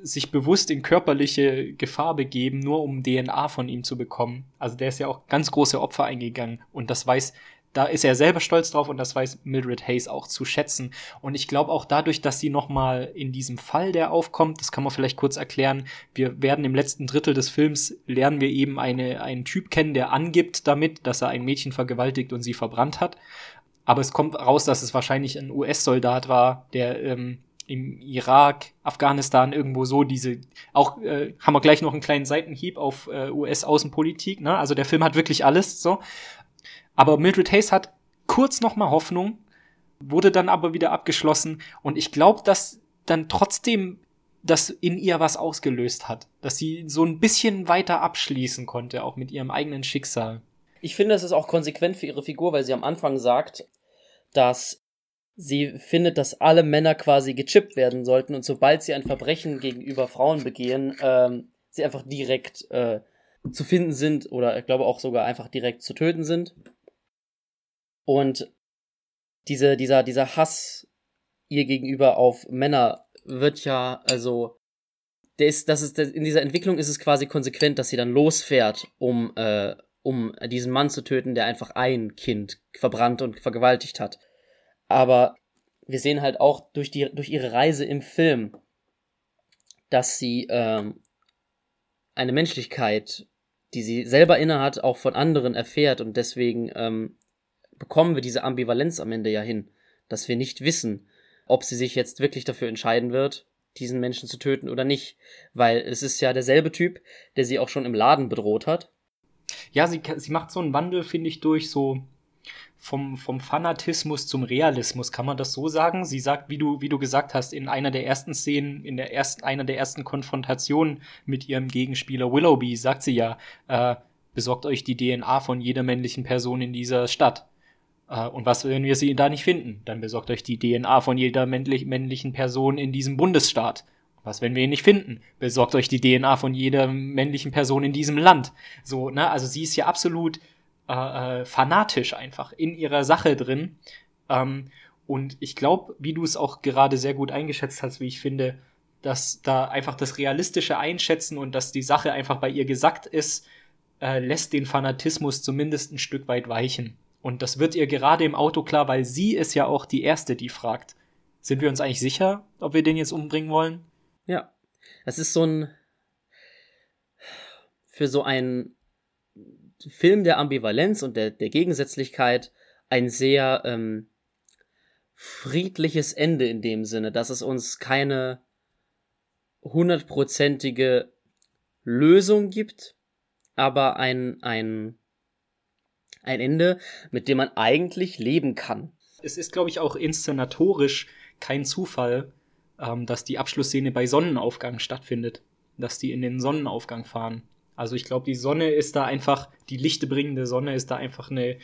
sich 0.03 0.31
bewusst 0.31 0.71
in 0.71 0.81
körperliche 0.81 1.73
Gefahr 1.73 2.15
begeben, 2.15 2.59
nur 2.59 2.83
um 2.83 3.03
DNA 3.03 3.47
von 3.47 3.69
ihm 3.69 3.83
zu 3.83 3.97
bekommen. 3.97 4.45
Also 4.59 4.77
der 4.77 4.89
ist 4.89 4.99
ja 4.99 5.07
auch 5.07 5.27
ganz 5.27 5.51
große 5.51 5.81
Opfer 5.81 6.05
eingegangen 6.05 6.61
und 6.71 6.89
das 6.89 7.05
weiß 7.07 7.33
da 7.77 7.85
ist 7.85 8.03
er 8.03 8.15
selber 8.15 8.39
stolz 8.39 8.71
drauf 8.71 8.89
und 8.89 8.97
das 8.97 9.15
weiß 9.15 9.41
Mildred 9.43 9.87
Hayes 9.87 10.07
auch 10.07 10.25
zu 10.25 10.45
schätzen. 10.45 10.95
Und 11.21 11.35
ich 11.35 11.47
glaube 11.47 11.71
auch 11.71 11.85
dadurch, 11.85 12.21
dass 12.21 12.39
sie 12.39 12.49
nochmal 12.49 13.11
in 13.13 13.31
diesem 13.31 13.59
Fall, 13.59 13.91
der 13.91 14.11
aufkommt, 14.11 14.59
das 14.59 14.71
kann 14.71 14.83
man 14.83 14.89
vielleicht 14.89 15.15
kurz 15.15 15.37
erklären, 15.37 15.85
wir 16.15 16.41
werden 16.41 16.65
im 16.65 16.73
letzten 16.73 17.05
Drittel 17.05 17.35
des 17.35 17.49
Films, 17.49 17.95
lernen 18.07 18.41
wir 18.41 18.49
eben 18.49 18.79
eine, 18.79 19.21
einen 19.21 19.45
Typ 19.45 19.69
kennen, 19.69 19.93
der 19.93 20.11
angibt 20.11 20.65
damit, 20.65 21.05
dass 21.05 21.21
er 21.21 21.27
ein 21.27 21.45
Mädchen 21.45 21.71
vergewaltigt 21.71 22.33
und 22.33 22.41
sie 22.41 22.55
verbrannt 22.55 22.99
hat. 22.99 23.15
Aber 23.85 24.01
es 24.01 24.11
kommt 24.11 24.33
raus, 24.33 24.65
dass 24.65 24.81
es 24.81 24.95
wahrscheinlich 24.95 25.37
ein 25.37 25.51
US-Soldat 25.51 26.27
war, 26.27 26.65
der 26.73 26.99
ähm, 27.03 27.37
im 27.67 27.99
Irak, 27.99 28.67
Afghanistan 28.81 29.51
irgendwo 29.51 29.83
so 29.83 30.05
diese, 30.05 30.39
auch 30.71 31.01
äh, 31.01 31.33
haben 31.39 31.53
wir 31.53 31.59
gleich 31.59 31.81
noch 31.81 31.91
einen 31.91 32.01
kleinen 32.01 32.25
Seitenhieb 32.25 32.77
auf 32.77 33.09
äh, 33.11 33.29
US-Außenpolitik, 33.29 34.39
ne? 34.39 34.57
Also 34.57 34.73
der 34.73 34.85
Film 34.85 35.03
hat 35.03 35.15
wirklich 35.15 35.43
alles 35.43 35.81
so. 35.81 35.99
Aber 36.97 37.17
Mildred 37.17 37.51
Hayes 37.53 37.71
hat 37.71 37.93
kurz 38.25 38.59
noch 38.59 38.75
mal 38.75 38.89
Hoffnung, 38.89 39.37
wurde 39.99 40.31
dann 40.31 40.49
aber 40.49 40.73
wieder 40.73 40.91
abgeschlossen 40.91 41.61
und 41.81 41.97
ich 41.97 42.11
glaube, 42.11 42.41
dass 42.43 42.81
dann 43.05 43.29
trotzdem 43.29 43.99
das 44.43 44.69
in 44.69 44.97
ihr 44.97 45.19
was 45.19 45.37
ausgelöst 45.37 46.09
hat, 46.09 46.27
dass 46.41 46.57
sie 46.57 46.85
so 46.87 47.05
ein 47.05 47.19
bisschen 47.19 47.67
weiter 47.67 48.01
abschließen 48.01 48.65
konnte, 48.65 49.03
auch 49.03 49.15
mit 49.15 49.31
ihrem 49.31 49.51
eigenen 49.51 49.83
Schicksal. 49.83 50.41
Ich 50.81 50.95
finde, 50.95 51.15
es 51.15 51.23
ist 51.23 51.31
auch 51.31 51.47
konsequent 51.47 51.95
für 51.97 52.05
ihre 52.05 52.23
Figur, 52.23 52.51
weil 52.51 52.63
sie 52.63 52.73
am 52.73 52.83
Anfang 52.83 53.17
sagt, 53.17 53.67
dass 54.33 54.83
sie 55.35 55.77
findet, 55.77 56.17
dass 56.17 56.39
alle 56.41 56.63
Männer 56.63 56.95
quasi 56.95 57.33
gechippt 57.33 57.75
werden 57.75 58.05
sollten 58.05 58.35
und 58.35 58.43
sobald 58.43 58.83
sie 58.83 58.93
ein 58.93 59.03
Verbrechen 59.03 59.59
gegenüber 59.59 60.07
Frauen 60.07 60.43
begehen, 60.43 60.95
ähm, 61.01 61.49
sie 61.69 61.83
einfach 61.83 62.03
direkt 62.03 62.69
äh, 62.71 63.01
zu 63.51 63.63
finden 63.63 63.93
sind 63.93 64.31
oder 64.31 64.57
ich 64.57 64.65
glaube 64.65 64.85
auch 64.85 64.99
sogar 64.99 65.25
einfach 65.25 65.47
direkt 65.47 65.83
zu 65.83 65.93
töten 65.93 66.23
sind. 66.23 66.55
Und 68.07 68.49
diese, 69.49 69.75
dieser, 69.75 70.01
dieser 70.01 70.37
Hass 70.37 70.87
ihr 71.49 71.65
gegenüber 71.65 72.15
auf 72.15 72.47
Männer 72.47 73.05
wird 73.25 73.65
ja, 73.65 74.01
also, 74.09 74.61
der 75.39 75.47
ist, 75.47 75.67
das 75.67 75.81
ist, 75.81 75.99
in 75.99 76.23
dieser 76.23 76.41
Entwicklung 76.41 76.77
ist 76.77 76.87
es 76.87 76.99
quasi 76.99 77.25
konsequent, 77.25 77.77
dass 77.77 77.89
sie 77.89 77.97
dann 77.97 78.11
losfährt, 78.11 78.87
um, 78.97 79.33
äh, 79.35 79.75
um 80.03 80.33
diesen 80.45 80.71
Mann 80.71 80.89
zu 80.89 81.03
töten, 81.03 81.35
der 81.35 81.47
einfach 81.47 81.71
ein 81.71 82.15
Kind 82.15 82.61
verbrannt 82.71 83.21
und 83.21 83.41
vergewaltigt 83.41 83.99
hat. 83.99 84.19
Aber 84.87 85.35
wir 85.85 85.99
sehen 85.99 86.21
halt 86.21 86.39
auch 86.39 86.71
durch 86.71 86.91
die, 86.91 87.13
durch 87.13 87.27
ihre 87.27 87.51
Reise 87.51 87.83
im 87.83 88.01
Film, 88.01 88.55
dass 89.89 90.17
sie 90.17 90.47
ähm, 90.49 91.01
eine 92.15 92.31
Menschlichkeit, 92.31 93.27
die 93.73 93.83
sie 93.83 94.05
selber 94.05 94.39
innehat, 94.39 94.81
auch 94.81 94.95
von 94.95 95.13
anderen 95.13 95.55
erfährt 95.55 95.99
und 95.99 96.15
deswegen 96.15 96.71
ähm, 96.73 97.17
bekommen 97.79 98.15
wir 98.15 98.21
diese 98.21 98.43
Ambivalenz 98.43 98.99
am 98.99 99.11
Ende 99.11 99.29
ja 99.29 99.41
hin, 99.41 99.69
dass 100.09 100.27
wir 100.27 100.35
nicht 100.35 100.61
wissen, 100.61 101.07
ob 101.45 101.63
sie 101.63 101.75
sich 101.75 101.95
jetzt 101.95 102.19
wirklich 102.19 102.43
dafür 102.43 102.67
entscheiden 102.67 103.11
wird, 103.11 103.45
diesen 103.77 103.99
Menschen 103.99 104.27
zu 104.27 104.37
töten 104.37 104.69
oder 104.69 104.83
nicht, 104.83 105.17
weil 105.53 105.77
es 105.77 106.03
ist 106.03 106.19
ja 106.19 106.33
derselbe 106.33 106.71
Typ, 106.71 107.01
der 107.35 107.45
sie 107.45 107.59
auch 107.59 107.69
schon 107.69 107.85
im 107.85 107.93
Laden 107.93 108.29
bedroht 108.29 108.67
hat. 108.67 108.91
Ja, 109.71 109.87
sie, 109.87 110.01
sie 110.17 110.31
macht 110.31 110.51
so 110.51 110.59
einen 110.59 110.73
Wandel, 110.73 111.03
finde 111.03 111.29
ich, 111.29 111.39
durch 111.39 111.69
so 111.69 112.03
vom, 112.77 113.17
vom 113.17 113.39
Fanatismus 113.39 114.27
zum 114.27 114.43
Realismus, 114.43 115.11
kann 115.11 115.25
man 115.25 115.37
das 115.37 115.53
so 115.53 115.67
sagen? 115.67 116.05
Sie 116.05 116.19
sagt, 116.19 116.49
wie 116.49 116.57
du, 116.57 116.79
wie 116.81 116.89
du 116.89 116.99
gesagt 116.99 117.33
hast, 117.33 117.53
in 117.53 117.67
einer 117.67 117.91
der 117.91 118.05
ersten 118.05 118.33
Szenen, 118.33 118.85
in 118.85 118.97
der 118.97 119.13
ersten, 119.13 119.43
einer 119.43 119.63
der 119.63 119.77
ersten 119.77 120.03
Konfrontationen 120.03 121.01
mit 121.25 121.49
ihrem 121.49 121.67
Gegenspieler 121.67 122.31
Willoughby, 122.31 122.75
sagt 122.75 123.03
sie 123.03 123.15
ja, 123.15 123.37
äh, 123.67 123.95
besorgt 124.33 124.65
euch 124.65 124.83
die 124.83 124.95
DNA 124.95 125.39
von 125.39 125.59
jeder 125.59 125.83
männlichen 125.83 126.23
Person 126.23 126.61
in 126.61 126.71
dieser 126.71 127.07
Stadt. 127.07 127.47
Äh, 128.09 128.27
und 128.27 128.45
was, 128.45 128.65
wenn 128.65 128.83
wir 128.83 128.95
sie 128.95 129.15
da 129.15 129.29
nicht 129.29 129.43
finden? 129.43 129.81
Dann 129.85 130.01
besorgt 130.01 130.29
euch 130.29 130.43
die 130.43 130.59
DNA 130.59 131.01
von 131.01 131.17
jeder 131.17 131.45
männlich, 131.45 131.85
männlichen 131.85 132.33
Person 132.33 132.77
in 132.77 132.91
diesem 132.91 133.17
Bundesstaat. 133.17 133.85
Was, 134.23 134.41
wenn 134.41 134.55
wir 134.55 134.63
ihn 134.63 134.71
nicht 134.71 134.83
finden? 134.83 135.21
Besorgt 135.39 135.73
euch 135.75 135.87
die 135.87 136.01
DNA 136.01 136.35
von 136.35 136.53
jeder 136.53 136.87
männlichen 136.87 137.51
Person 137.51 137.83
in 137.83 137.93
diesem 137.93 138.17
Land. 138.17 138.51
So, 138.83 139.09
ne? 139.09 139.29
Also 139.29 139.47
sie 139.47 139.63
ist 139.63 139.75
ja 139.77 139.85
absolut 139.85 140.39
äh, 140.89 141.41
äh, 141.41 141.45
fanatisch 141.45 142.13
einfach 142.13 142.51
in 142.53 142.75
ihrer 142.75 143.03
Sache 143.03 143.35
drin. 143.35 143.77
Ähm, 144.29 144.71
und 145.05 145.37
ich 145.39 145.55
glaube, 145.55 145.95
wie 145.99 146.13
du 146.13 146.23
es 146.23 146.35
auch 146.35 146.61
gerade 146.61 146.97
sehr 146.97 147.13
gut 147.13 147.31
eingeschätzt 147.31 147.81
hast, 147.83 148.01
wie 148.01 148.07
ich 148.07 148.19
finde, 148.19 148.57
dass 149.01 149.41
da 149.41 149.65
einfach 149.65 149.95
das 149.95 150.17
realistische 150.17 150.77
Einschätzen 150.77 151.37
und 151.37 151.53
dass 151.53 151.71
die 151.71 151.81
Sache 151.81 152.11
einfach 152.11 152.37
bei 152.37 152.49
ihr 152.49 152.65
gesagt 152.65 153.05
ist, 153.05 153.47
äh, 154.01 154.19
lässt 154.19 154.51
den 154.53 154.65
Fanatismus 154.65 155.41
zumindest 155.41 155.93
ein 155.93 155.99
Stück 155.99 156.27
weit 156.27 156.49
weichen. 156.49 156.97
Und 157.21 157.41
das 157.41 157.59
wird 157.59 157.75
ihr 157.75 157.87
gerade 157.87 158.23
im 158.23 158.35
Auto 158.35 158.63
klar, 158.63 158.87
weil 158.87 159.03
sie 159.03 159.35
ist 159.35 159.53
ja 159.53 159.65
auch 159.65 159.85
die 159.85 160.03
Erste, 160.03 160.35
die 160.35 160.49
fragt. 160.49 160.95
Sind 161.41 161.61
wir 161.61 161.69
uns 161.69 161.81
eigentlich 161.81 161.99
sicher, 161.99 162.47
ob 162.59 162.73
wir 162.73 162.83
den 162.83 162.97
jetzt 162.97 163.11
umbringen 163.11 163.49
wollen? 163.49 163.85
Ja. 164.25 164.53
Das 165.05 165.19
ist 165.19 165.33
so 165.33 165.45
ein. 165.45 165.73
Für 167.87 168.07
so 168.07 168.21
einen 168.21 168.75
Film 169.89 170.23
der 170.23 170.37
Ambivalenz 170.37 171.01
und 171.01 171.17
der, 171.17 171.31
der 171.31 171.49
Gegensätzlichkeit 171.49 172.51
ein 172.89 173.09
sehr 173.09 173.63
ähm, 173.65 174.09
friedliches 175.15 176.13
Ende 176.13 176.47
in 176.47 176.61
dem 176.61 176.85
Sinne, 176.85 177.11
dass 177.11 177.29
es 177.29 177.41
uns 177.41 177.79
keine 177.79 178.41
hundertprozentige 179.63 181.11
Lösung 181.83 182.49
gibt, 182.49 182.95
aber 183.55 183.97
ein, 183.97 184.41
ein 184.43 184.99
ein 186.27 186.39
Ende, 186.39 186.79
mit 187.11 187.27
dem 187.27 187.37
man 187.37 187.49
eigentlich 187.55 188.19
leben 188.19 188.55
kann. 188.55 188.91
Es 189.23 189.37
ist, 189.37 189.51
glaube 189.51 189.69
ich, 189.69 189.79
auch 189.79 189.95
inszenatorisch 189.95 191.07
kein 191.39 191.65
Zufall, 191.65 192.31
ähm, 192.79 193.05
dass 193.05 193.23
die 193.23 193.39
Abschlussszene 193.39 193.91
bei 193.91 194.05
Sonnenaufgang 194.05 194.79
stattfindet. 194.79 195.41
Dass 195.77 195.99
die 195.99 196.11
in 196.11 196.21
den 196.21 196.39
Sonnenaufgang 196.39 197.05
fahren. 197.05 197.43
Also 197.75 197.95
ich 197.95 198.05
glaube, 198.05 198.25
die 198.25 198.35
Sonne 198.35 198.71
ist 198.71 198.95
da 198.95 199.05
einfach, 199.05 199.49
die 199.69 199.77
lichtebringende 199.77 200.47
Sonne 200.47 200.73
ist 200.73 200.89
da 200.89 200.95
einfach 200.95 201.29
eine 201.29 201.57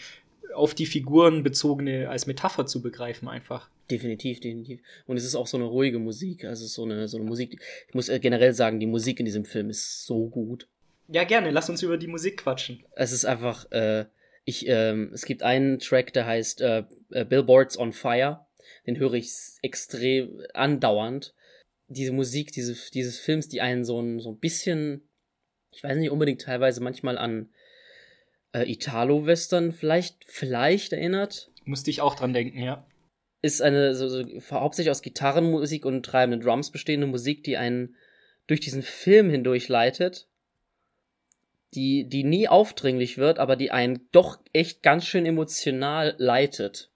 auf 0.54 0.74
die 0.76 0.86
Figuren 0.86 1.42
bezogene 1.42 2.10
als 2.10 2.28
Metapher 2.28 2.66
zu 2.66 2.82
begreifen 2.82 3.28
einfach. 3.28 3.70
Definitiv, 3.90 4.40
definitiv. 4.40 4.82
Und 5.08 5.18
es 5.18 5.26
ist 5.26 5.36
auch 5.36 5.48
so 5.48 5.58
eine 5.58 5.66
ruhige 5.66 6.00
Musik. 6.00 6.46
Also 6.46 6.66
so 6.68 6.84
eine, 6.84 7.08
so 7.08 7.18
eine 7.18 7.26
Musik. 7.26 7.60
Ich 7.88 7.94
muss 7.94 8.10
äh, 8.10 8.20
generell 8.20 8.54
sagen, 8.54 8.80
die 8.80 8.86
Musik 8.86 9.20
in 9.20 9.26
diesem 9.26 9.46
Film 9.46 9.70
ist 9.70 10.06
so 10.06 10.28
gut. 10.28 10.68
Ja, 11.08 11.24
gerne. 11.26 11.52
Lass 11.52 11.70
uns 11.70 11.82
über 11.82 11.98
die 11.98 12.08
Musik 12.08 12.38
quatschen. 12.38 12.84
Es 12.96 13.12
ist 13.12 13.26
einfach, 13.26 13.70
äh, 13.72 14.06
ich, 14.46 14.68
ähm, 14.68 15.12
es 15.14 15.26
gibt 15.26 15.44
einen 15.44 15.80
Track, 15.80 16.14
der 16.14 16.26
heißt 16.26 16.62
äh, 16.62 16.84
äh, 17.12 17.26
Billboards 17.26 17.78
on 17.78 17.94
Fire. 17.94 18.46
Den 18.86 18.98
höre 18.98 19.14
ich 19.14 19.32
extrem 19.62 20.42
andauernd. 20.54 21.34
Diese 21.88 22.12
Musik 22.12 22.52
diese, 22.52 22.76
dieses 22.92 23.20
Films, 23.20 23.48
die 23.48 23.62
einen 23.62 23.86
so 23.86 24.02
ein, 24.02 24.20
so 24.20 24.32
ein 24.32 24.40
bisschen, 24.40 25.08
ich 25.72 25.84
weiß 25.84 25.98
nicht 25.98 26.12
unbedingt 26.12 26.42
teilweise 26.42 26.82
manchmal 26.82 27.18
an, 27.18 27.50
äh, 28.54 28.70
Italo-Western 28.70 29.72
vielleicht, 29.72 30.24
vielleicht 30.26 30.94
erinnert. 30.94 31.52
Musste 31.66 31.90
ich 31.90 32.02
auch 32.02 32.16
dran 32.16 32.34
denken, 32.34 32.60
ja. 32.60 32.86
Ist 33.42 33.62
eine 33.62 33.96
so, 33.96 34.08
so, 34.08 34.24
hauptsächlich 34.52 34.92
aus 34.92 35.02
Gitarrenmusik 35.02 35.86
und 35.86 36.06
treibenden 36.06 36.42
Drums 36.42 36.72
bestehende 36.72 37.08
Musik, 37.08 37.44
die 37.44 37.58
einen 37.58 37.96
durch 38.48 38.60
diesen 38.60 38.82
Film 38.82 39.30
hindurch 39.30 39.68
leitet, 39.68 40.28
die, 41.76 42.08
die 42.08 42.24
nie 42.24 42.48
aufdringlich 42.48 43.18
wird, 43.18 43.40
aber 43.40 43.56
die 43.56 43.72
einen 43.72 44.08
doch 44.12 44.40
echt 44.54 44.84
ganz 44.84 45.06
schön 45.06 45.26
emotional 45.26 46.16
leitet. 46.18 46.92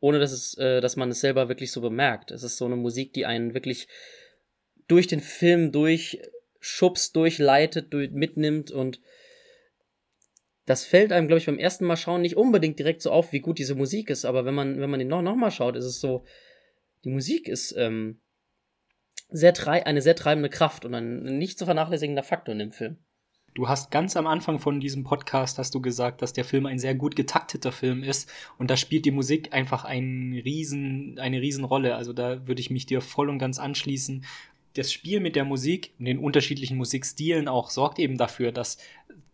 Ohne 0.00 0.18
dass 0.18 0.32
es, 0.32 0.56
äh, 0.58 0.80
dass 0.80 0.96
man 0.96 1.10
es 1.10 1.20
selber 1.20 1.48
wirklich 1.48 1.72
so 1.72 1.80
bemerkt. 1.80 2.30
Es 2.30 2.42
ist 2.42 2.56
so 2.58 2.66
eine 2.66 2.76
Musik, 2.76 3.12
die 3.12 3.26
einen 3.26 3.54
wirklich 3.54 3.88
durch 4.88 5.06
den 5.06 5.20
Film 5.20 5.72
durchschubst, 5.72 7.16
durchleitet, 7.16 7.92
durch, 7.92 8.10
mitnimmt 8.10 8.70
und 8.70 9.00
das 10.66 10.84
fällt 10.84 11.12
einem, 11.12 11.28
glaube 11.28 11.38
ich, 11.38 11.46
beim 11.46 11.58
ersten 11.58 11.84
Mal 11.84 11.96
schauen 11.96 12.22
nicht 12.22 12.36
unbedingt 12.36 12.78
direkt 12.78 13.00
so 13.00 13.12
auf, 13.12 13.32
wie 13.32 13.40
gut 13.40 13.58
diese 13.58 13.76
Musik 13.76 14.10
ist, 14.10 14.24
aber 14.24 14.44
wenn 14.44 14.54
man, 14.54 14.80
wenn 14.80 14.90
man 14.90 14.98
den 14.98 15.08
noch, 15.08 15.22
noch 15.22 15.36
mal 15.36 15.52
schaut, 15.52 15.76
ist 15.76 15.84
es 15.84 16.00
so, 16.00 16.24
die 17.04 17.10
Musik 17.10 17.48
ist 17.48 17.72
ähm, 17.76 18.20
sehr 19.28 19.54
trei 19.54 19.86
eine 19.86 20.02
sehr 20.02 20.16
treibende 20.16 20.50
Kraft 20.50 20.84
und 20.84 20.94
ein 20.94 21.38
nicht 21.38 21.58
zu 21.58 21.64
vernachlässigender 21.64 22.24
Faktor 22.24 22.52
in 22.52 22.58
dem 22.58 22.72
Film. 22.72 22.98
Du 23.56 23.70
hast 23.70 23.90
ganz 23.90 24.18
am 24.18 24.26
Anfang 24.26 24.58
von 24.58 24.80
diesem 24.80 25.02
Podcast 25.02 25.56
hast 25.56 25.74
du 25.74 25.80
gesagt, 25.80 26.20
dass 26.20 26.34
der 26.34 26.44
Film 26.44 26.66
ein 26.66 26.78
sehr 26.78 26.94
gut 26.94 27.16
getakteter 27.16 27.72
Film 27.72 28.02
ist 28.02 28.30
und 28.58 28.70
da 28.70 28.76
spielt 28.76 29.06
die 29.06 29.10
Musik 29.10 29.54
einfach 29.54 29.86
einen 29.86 30.34
riesen, 30.34 31.18
eine 31.18 31.40
riesen 31.40 31.64
Rolle. 31.64 31.94
Also 31.94 32.12
da 32.12 32.46
würde 32.46 32.60
ich 32.60 32.68
mich 32.68 32.84
dir 32.84 33.00
voll 33.00 33.30
und 33.30 33.38
ganz 33.38 33.58
anschließen. 33.58 34.26
Das 34.74 34.92
Spiel 34.92 35.20
mit 35.20 35.36
der 35.36 35.46
Musik 35.46 35.92
und 35.98 36.04
den 36.04 36.18
unterschiedlichen 36.18 36.76
Musikstilen 36.76 37.48
auch 37.48 37.70
sorgt 37.70 37.98
eben 37.98 38.18
dafür, 38.18 38.52
dass 38.52 38.76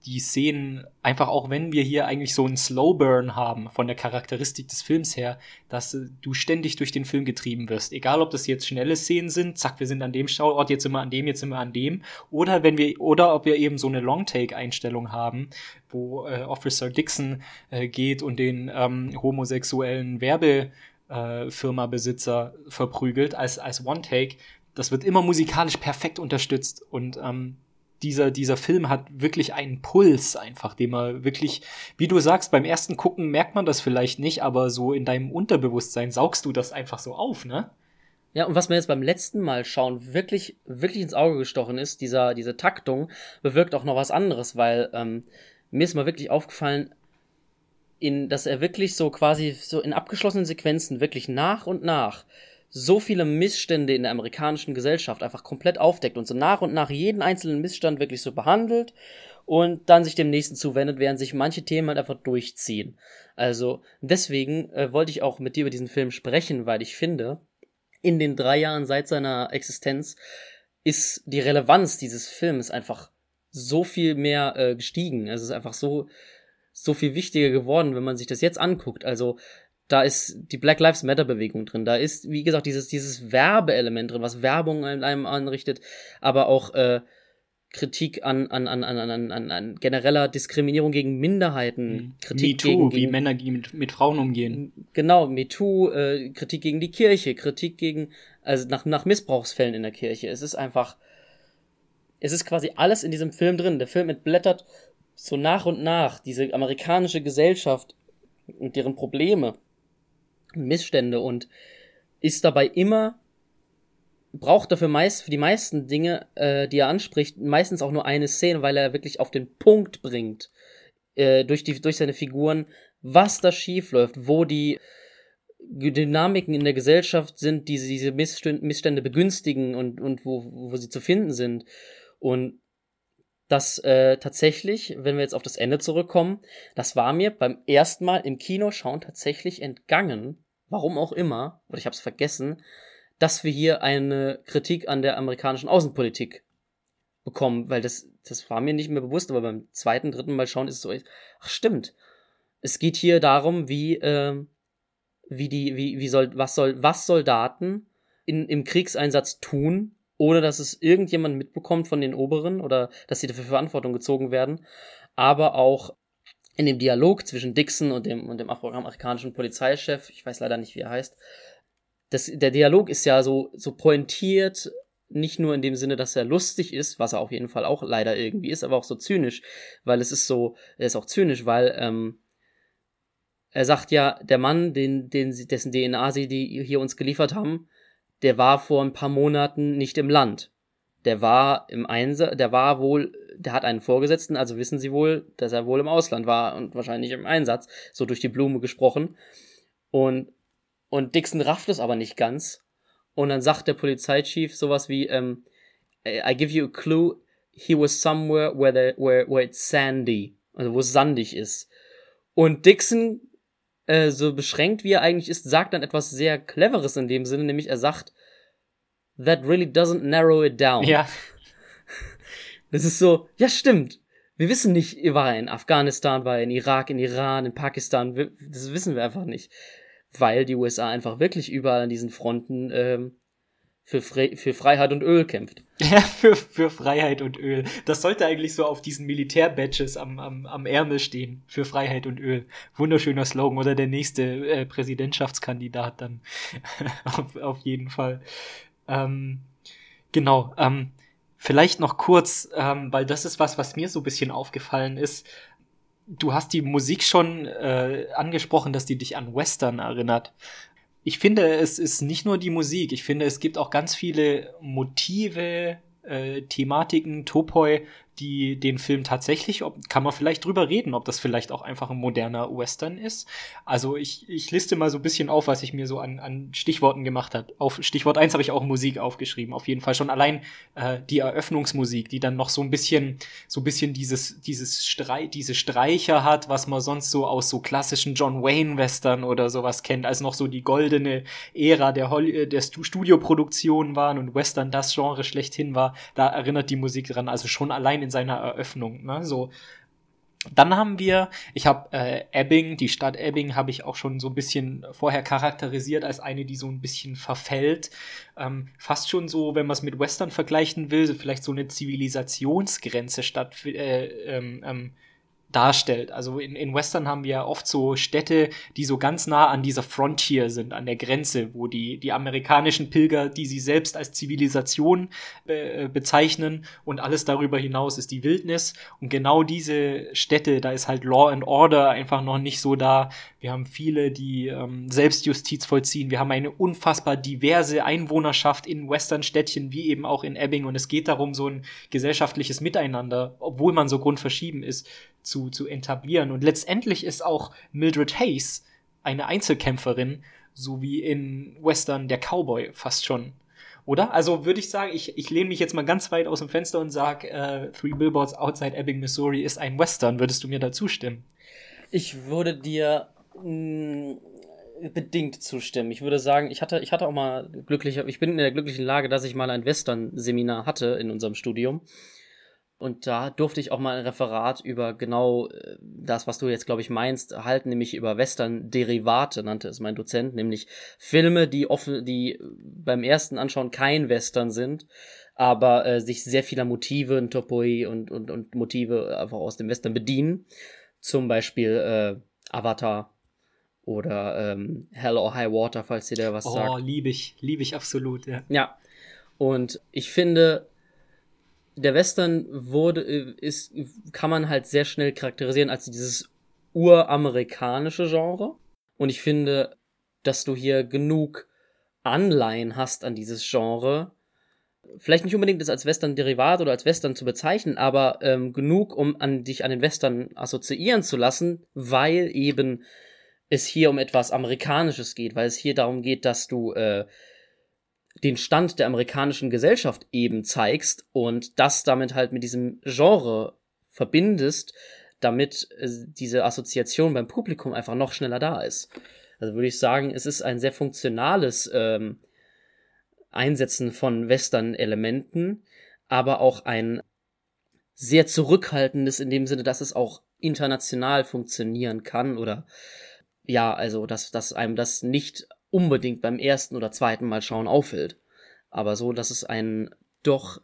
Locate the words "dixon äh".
16.90-17.88, 212.66-214.10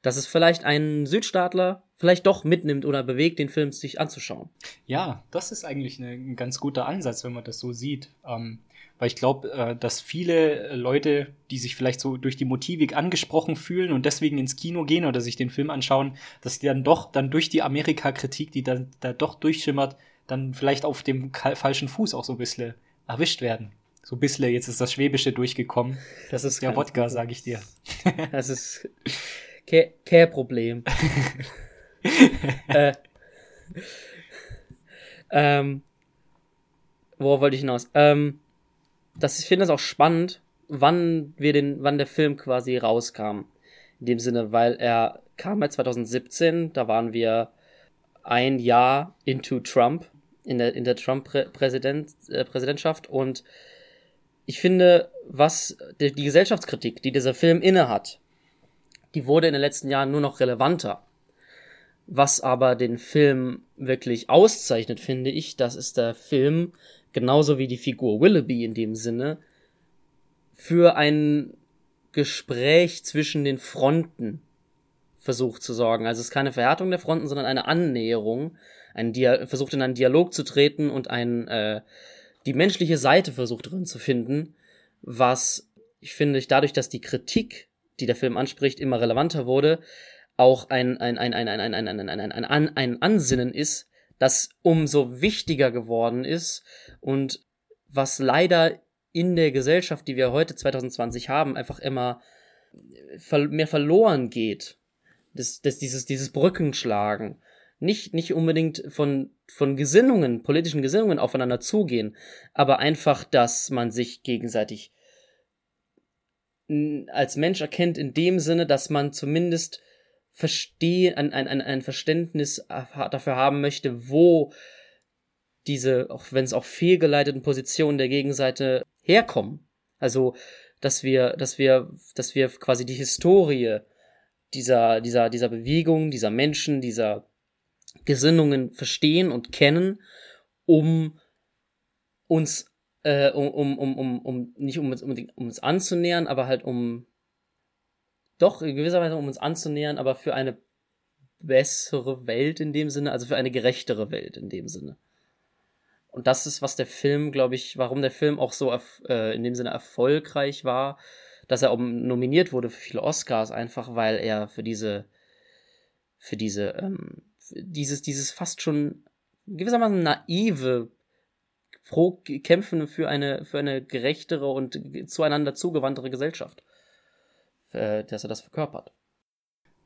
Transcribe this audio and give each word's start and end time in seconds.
dass 0.00 0.16
es 0.16 0.26
vielleicht 0.26 0.64
einen 0.64 1.04
Südstaatler 1.06 1.82
vielleicht 1.98 2.26
doch 2.26 2.44
mitnimmt 2.44 2.86
oder 2.86 3.02
bewegt, 3.02 3.38
den 3.38 3.48
Film 3.48 3.70
sich 3.70 4.00
anzuschauen. 4.00 4.48
Ja, 4.86 5.22
das 5.30 5.52
ist 5.52 5.64
eigentlich 5.64 5.98
ein 5.98 6.34
ganz 6.36 6.58
guter 6.58 6.86
Ansatz, 6.86 7.22
wenn 7.22 7.32
man 7.32 7.44
das 7.44 7.58
so 7.60 7.72
sieht. 7.72 8.10
Ähm, 8.26 8.60
weil 8.98 9.08
ich 9.08 9.16
glaube, 9.16 9.50
äh, 9.52 9.76
dass 9.76 10.00
viele 10.00 10.76
Leute, 10.76 11.34
die 11.50 11.58
sich 11.58 11.74
vielleicht 11.74 12.00
so 12.00 12.16
durch 12.16 12.36
die 12.36 12.44
Motivik 12.44 12.96
angesprochen 12.96 13.56
fühlen 13.56 13.92
und 13.92 14.06
deswegen 14.06 14.38
ins 14.38 14.56
Kino 14.56 14.84
gehen 14.84 15.04
oder 15.04 15.20
sich 15.20 15.36
den 15.36 15.50
Film 15.50 15.70
anschauen, 15.70 16.16
dass 16.40 16.60
die 16.60 16.66
dann 16.66 16.84
doch 16.84 17.10
dann 17.10 17.30
durch 17.30 17.48
die 17.48 17.62
Amerika-Kritik, 17.62 18.52
die 18.52 18.62
da, 18.62 18.84
da 19.00 19.12
doch 19.12 19.34
durchschimmert, 19.34 19.96
dann 20.28 20.54
vielleicht 20.54 20.84
auf 20.84 21.02
dem 21.02 21.32
falschen 21.34 21.88
Fuß 21.88 22.14
auch 22.14 22.24
so 22.24 22.34
ein 22.34 22.38
bisschen 22.38 22.74
erwischt 23.08 23.42
werden. 23.42 23.72
So 24.02 24.16
ein 24.16 24.20
bisschen, 24.20 24.50
jetzt 24.50 24.68
ist 24.68 24.80
das 24.80 24.92
Schwäbische 24.92 25.32
durchgekommen. 25.32 25.96
Das 26.30 26.42
ist 26.42 26.60
der 26.60 26.74
Wodka, 26.74 27.08
sag 27.08 27.30
ich 27.30 27.42
dir. 27.42 27.60
Das 28.32 28.48
ist 28.48 28.88
kein 30.04 30.30
Problem. 30.30 30.82
äh, 32.68 32.92
ähm, 35.30 35.82
worauf 37.18 37.40
wollte 37.40 37.54
ich 37.54 37.60
hinaus? 37.60 37.88
Ähm, 37.94 38.40
das, 39.14 39.38
ich 39.38 39.46
finde 39.46 39.64
es 39.64 39.70
auch 39.70 39.78
spannend, 39.78 40.40
wann 40.68 41.32
wir 41.36 41.52
den, 41.52 41.82
wann 41.82 41.96
der 41.96 42.08
Film 42.08 42.36
quasi 42.36 42.76
rauskam. 42.76 43.44
In 44.00 44.06
dem 44.06 44.18
Sinne, 44.18 44.50
weil 44.50 44.74
er 44.74 45.22
kam 45.36 45.62
ja 45.62 45.70
2017, 45.70 46.72
da 46.72 46.88
waren 46.88 47.12
wir 47.12 47.50
ein 48.24 48.58
Jahr 48.58 49.14
into 49.24 49.60
Trump, 49.60 50.06
in 50.44 50.58
der, 50.58 50.74
in 50.74 50.84
der 50.84 50.96
Trump-Präsidentschaft 50.96 53.06
-Präsident, 53.06 53.06
äh, 53.06 53.12
und 53.12 53.44
ich 54.46 54.60
finde, 54.60 55.10
was 55.28 55.76
die, 56.00 56.12
die 56.12 56.24
Gesellschaftskritik, 56.24 57.02
die 57.02 57.12
dieser 57.12 57.34
Film 57.34 57.62
innehat, 57.62 58.18
die 59.14 59.26
wurde 59.26 59.46
in 59.46 59.52
den 59.52 59.60
letzten 59.60 59.90
Jahren 59.90 60.10
nur 60.10 60.20
noch 60.20 60.40
relevanter. 60.40 61.02
Was 62.06 62.40
aber 62.40 62.74
den 62.74 62.98
Film 62.98 63.62
wirklich 63.76 64.28
auszeichnet, 64.28 65.00
finde 65.00 65.30
ich, 65.30 65.56
das 65.56 65.76
ist 65.76 65.96
der 65.96 66.14
Film, 66.14 66.72
genauso 67.12 67.58
wie 67.58 67.68
die 67.68 67.76
Figur 67.76 68.20
Willoughby 68.20 68.64
in 68.64 68.74
dem 68.74 68.94
Sinne, 68.94 69.38
für 70.54 70.96
einen 70.96 71.54
Gespräch 72.12 73.04
zwischen 73.04 73.44
den 73.44 73.58
Fronten 73.58 74.42
versucht 75.18 75.62
zu 75.62 75.72
sorgen. 75.72 76.06
Also 76.06 76.20
es 76.20 76.26
ist 76.26 76.32
keine 76.32 76.52
Verhärtung 76.52 76.90
der 76.90 76.98
Fronten, 76.98 77.28
sondern 77.28 77.46
eine 77.46 77.66
Annäherung. 77.66 78.56
Ein 78.94 79.14
versucht 79.14 79.72
in 79.72 79.82
einen 79.82 79.94
Dialog 79.94 80.34
zu 80.34 80.42
treten 80.42 80.90
und 80.90 81.08
ein, 81.08 81.48
äh, 81.48 81.80
die 82.46 82.54
menschliche 82.54 82.98
Seite 82.98 83.32
versucht 83.32 83.70
drin 83.70 83.86
zu 83.86 83.98
finden, 83.98 84.54
was 85.02 85.68
ich 86.00 86.14
finde, 86.14 86.40
dadurch, 86.40 86.72
dass 86.72 86.88
die 86.88 87.00
Kritik, 87.00 87.68
die 88.00 88.06
der 88.06 88.16
Film 88.16 88.36
anspricht, 88.36 88.80
immer 88.80 89.00
relevanter 89.00 89.46
wurde, 89.46 89.78
auch 90.36 90.70
ein, 90.70 90.98
ein, 90.98 91.18
ein, 91.18 91.34
ein, 91.34 91.48
ein, 91.48 91.60
ein, 91.60 91.74
ein, 91.74 91.88
ein, 91.88 92.08
ein, 92.08 92.32
ein, 92.32 92.44
ein, 92.44 92.76
ein 92.76 93.02
Ansinnen 93.02 93.52
ist, 93.54 93.88
das 94.18 94.50
umso 94.62 95.20
wichtiger 95.20 95.70
geworden 95.70 96.24
ist 96.24 96.64
und 97.00 97.40
was 97.88 98.18
leider 98.18 98.80
in 99.12 99.36
der 99.36 99.52
Gesellschaft, 99.52 100.08
die 100.08 100.16
wir 100.16 100.32
heute 100.32 100.56
2020 100.56 101.28
haben, 101.28 101.56
einfach 101.56 101.78
immer 101.78 102.20
mehr 103.30 103.66
verloren 103.66 104.30
geht. 104.30 104.78
Das, 105.34 105.60
das, 105.60 105.78
dieses, 105.78 106.06
dieses 106.06 106.30
Brückenschlagen. 106.30 107.36
Nicht, 107.78 108.14
nicht 108.14 108.32
unbedingt 108.32 108.84
von, 108.88 109.30
von 109.54 109.76
Gesinnungen, 109.76 110.42
politischen 110.42 110.82
Gesinnungen 110.82 111.18
aufeinander 111.18 111.60
zugehen, 111.60 112.16
aber 112.52 112.78
einfach, 112.78 113.24
dass 113.24 113.70
man 113.70 113.90
sich 113.90 114.22
gegenseitig 114.22 114.92
als 117.08 117.36
Mensch 117.36 117.60
erkennt 117.60 117.98
in 117.98 118.14
dem 118.14 118.38
Sinne, 118.38 118.66
dass 118.66 118.88
man 118.88 119.12
zumindest 119.12 119.80
verstehen, 120.30 121.14
ein, 121.16 121.32
ein, 121.32 121.60
ein 121.60 121.82
Verständnis 121.82 122.64
dafür 122.68 123.36
haben 123.36 123.60
möchte, 123.60 124.08
wo 124.08 124.52
diese, 125.66 126.10
auch 126.10 126.24
wenn 126.30 126.44
es 126.44 126.54
auch 126.54 126.64
fehlgeleiteten 126.64 127.42
Positionen 127.42 127.98
der 127.98 128.08
Gegenseite 128.08 128.84
herkommen. 129.02 129.68
Also, 129.98 130.34
dass 130.80 131.02
wir, 131.02 131.34
dass 131.36 131.58
wir, 131.58 131.90
dass 132.14 132.34
wir 132.34 132.48
quasi 132.48 132.86
die 132.86 132.94
Historie 132.94 133.80
dieser, 134.54 135.00
dieser, 135.00 135.30
dieser 135.30 135.48
Bewegung, 135.48 136.10
dieser 136.10 136.30
Menschen, 136.30 136.80
dieser 136.80 137.28
Gesinnungen 138.04 138.72
verstehen 138.72 139.30
und 139.30 139.52
kennen, 139.52 140.02
um 140.66 141.18
uns, 142.26 142.72
äh, 143.02 143.30
um, 143.30 143.78
um, 143.78 143.98
um, 143.98 144.20
um, 144.20 144.54
nicht 144.56 144.78
um 144.78 144.90
uns, 144.90 145.02
um, 145.02 145.10
um 145.34 145.46
uns 145.46 145.58
anzunähern, 145.58 146.26
aber 146.26 146.46
halt 146.46 146.64
um 146.64 147.06
doch 148.38 148.62
in 148.62 148.74
gewisser 148.74 149.00
Weise 149.00 149.16
um 149.16 149.26
uns 149.26 149.38
anzunähern, 149.38 149.98
aber 149.98 150.14
für 150.14 150.34
eine 150.34 150.58
bessere 151.38 152.26
Welt 152.26 152.60
in 152.60 152.72
dem 152.72 152.90
Sinne, 152.90 153.12
also 153.12 153.26
für 153.26 153.36
eine 153.36 153.50
gerechtere 153.50 154.10
Welt 154.10 154.36
in 154.36 154.48
dem 154.48 154.68
Sinne. 154.68 154.96
Und 156.08 156.26
das 156.26 156.46
ist, 156.46 156.60
was 156.60 156.76
der 156.76 156.86
Film, 156.86 157.32
glaube 157.32 157.54
ich, 157.54 157.78
warum 157.78 158.02
der 158.02 158.10
Film 158.10 158.38
auch 158.38 158.52
so 158.52 158.72
äh, 159.08 159.34
in 159.34 159.42
dem 159.42 159.54
Sinne 159.54 159.70
erfolgreich 159.70 160.64
war, 160.64 160.98
dass 161.48 161.62
er 161.62 161.76
nominiert 161.76 162.52
wurde 162.52 162.70
für 162.70 162.80
viele 162.80 163.02
Oscars, 163.02 163.50
einfach 163.50 163.94
weil 163.94 164.16
er 164.16 164.48
für 164.48 164.62
diese, 164.62 165.06
für 166.18 166.36
diese, 166.36 166.70
ähm, 166.78 167.22
dieses, 167.54 168.02
dieses 168.02 168.30
fast 168.30 168.62
schon 168.62 169.04
gewissermaßen 169.46 170.02
naive 170.02 170.88
pro 171.84 172.22
Kämpfen 172.42 172.86
für 172.86 173.08
eine, 173.08 173.44
für 173.44 173.58
eine 173.58 173.82
gerechtere 173.82 174.46
und 174.46 174.80
zueinander 175.08 175.54
zugewandtere 175.54 176.10
Gesellschaft, 176.10 176.62
äh, 177.72 178.04
dass 178.04 178.24
er 178.24 178.28
das 178.28 178.40
verkörpert. 178.40 178.92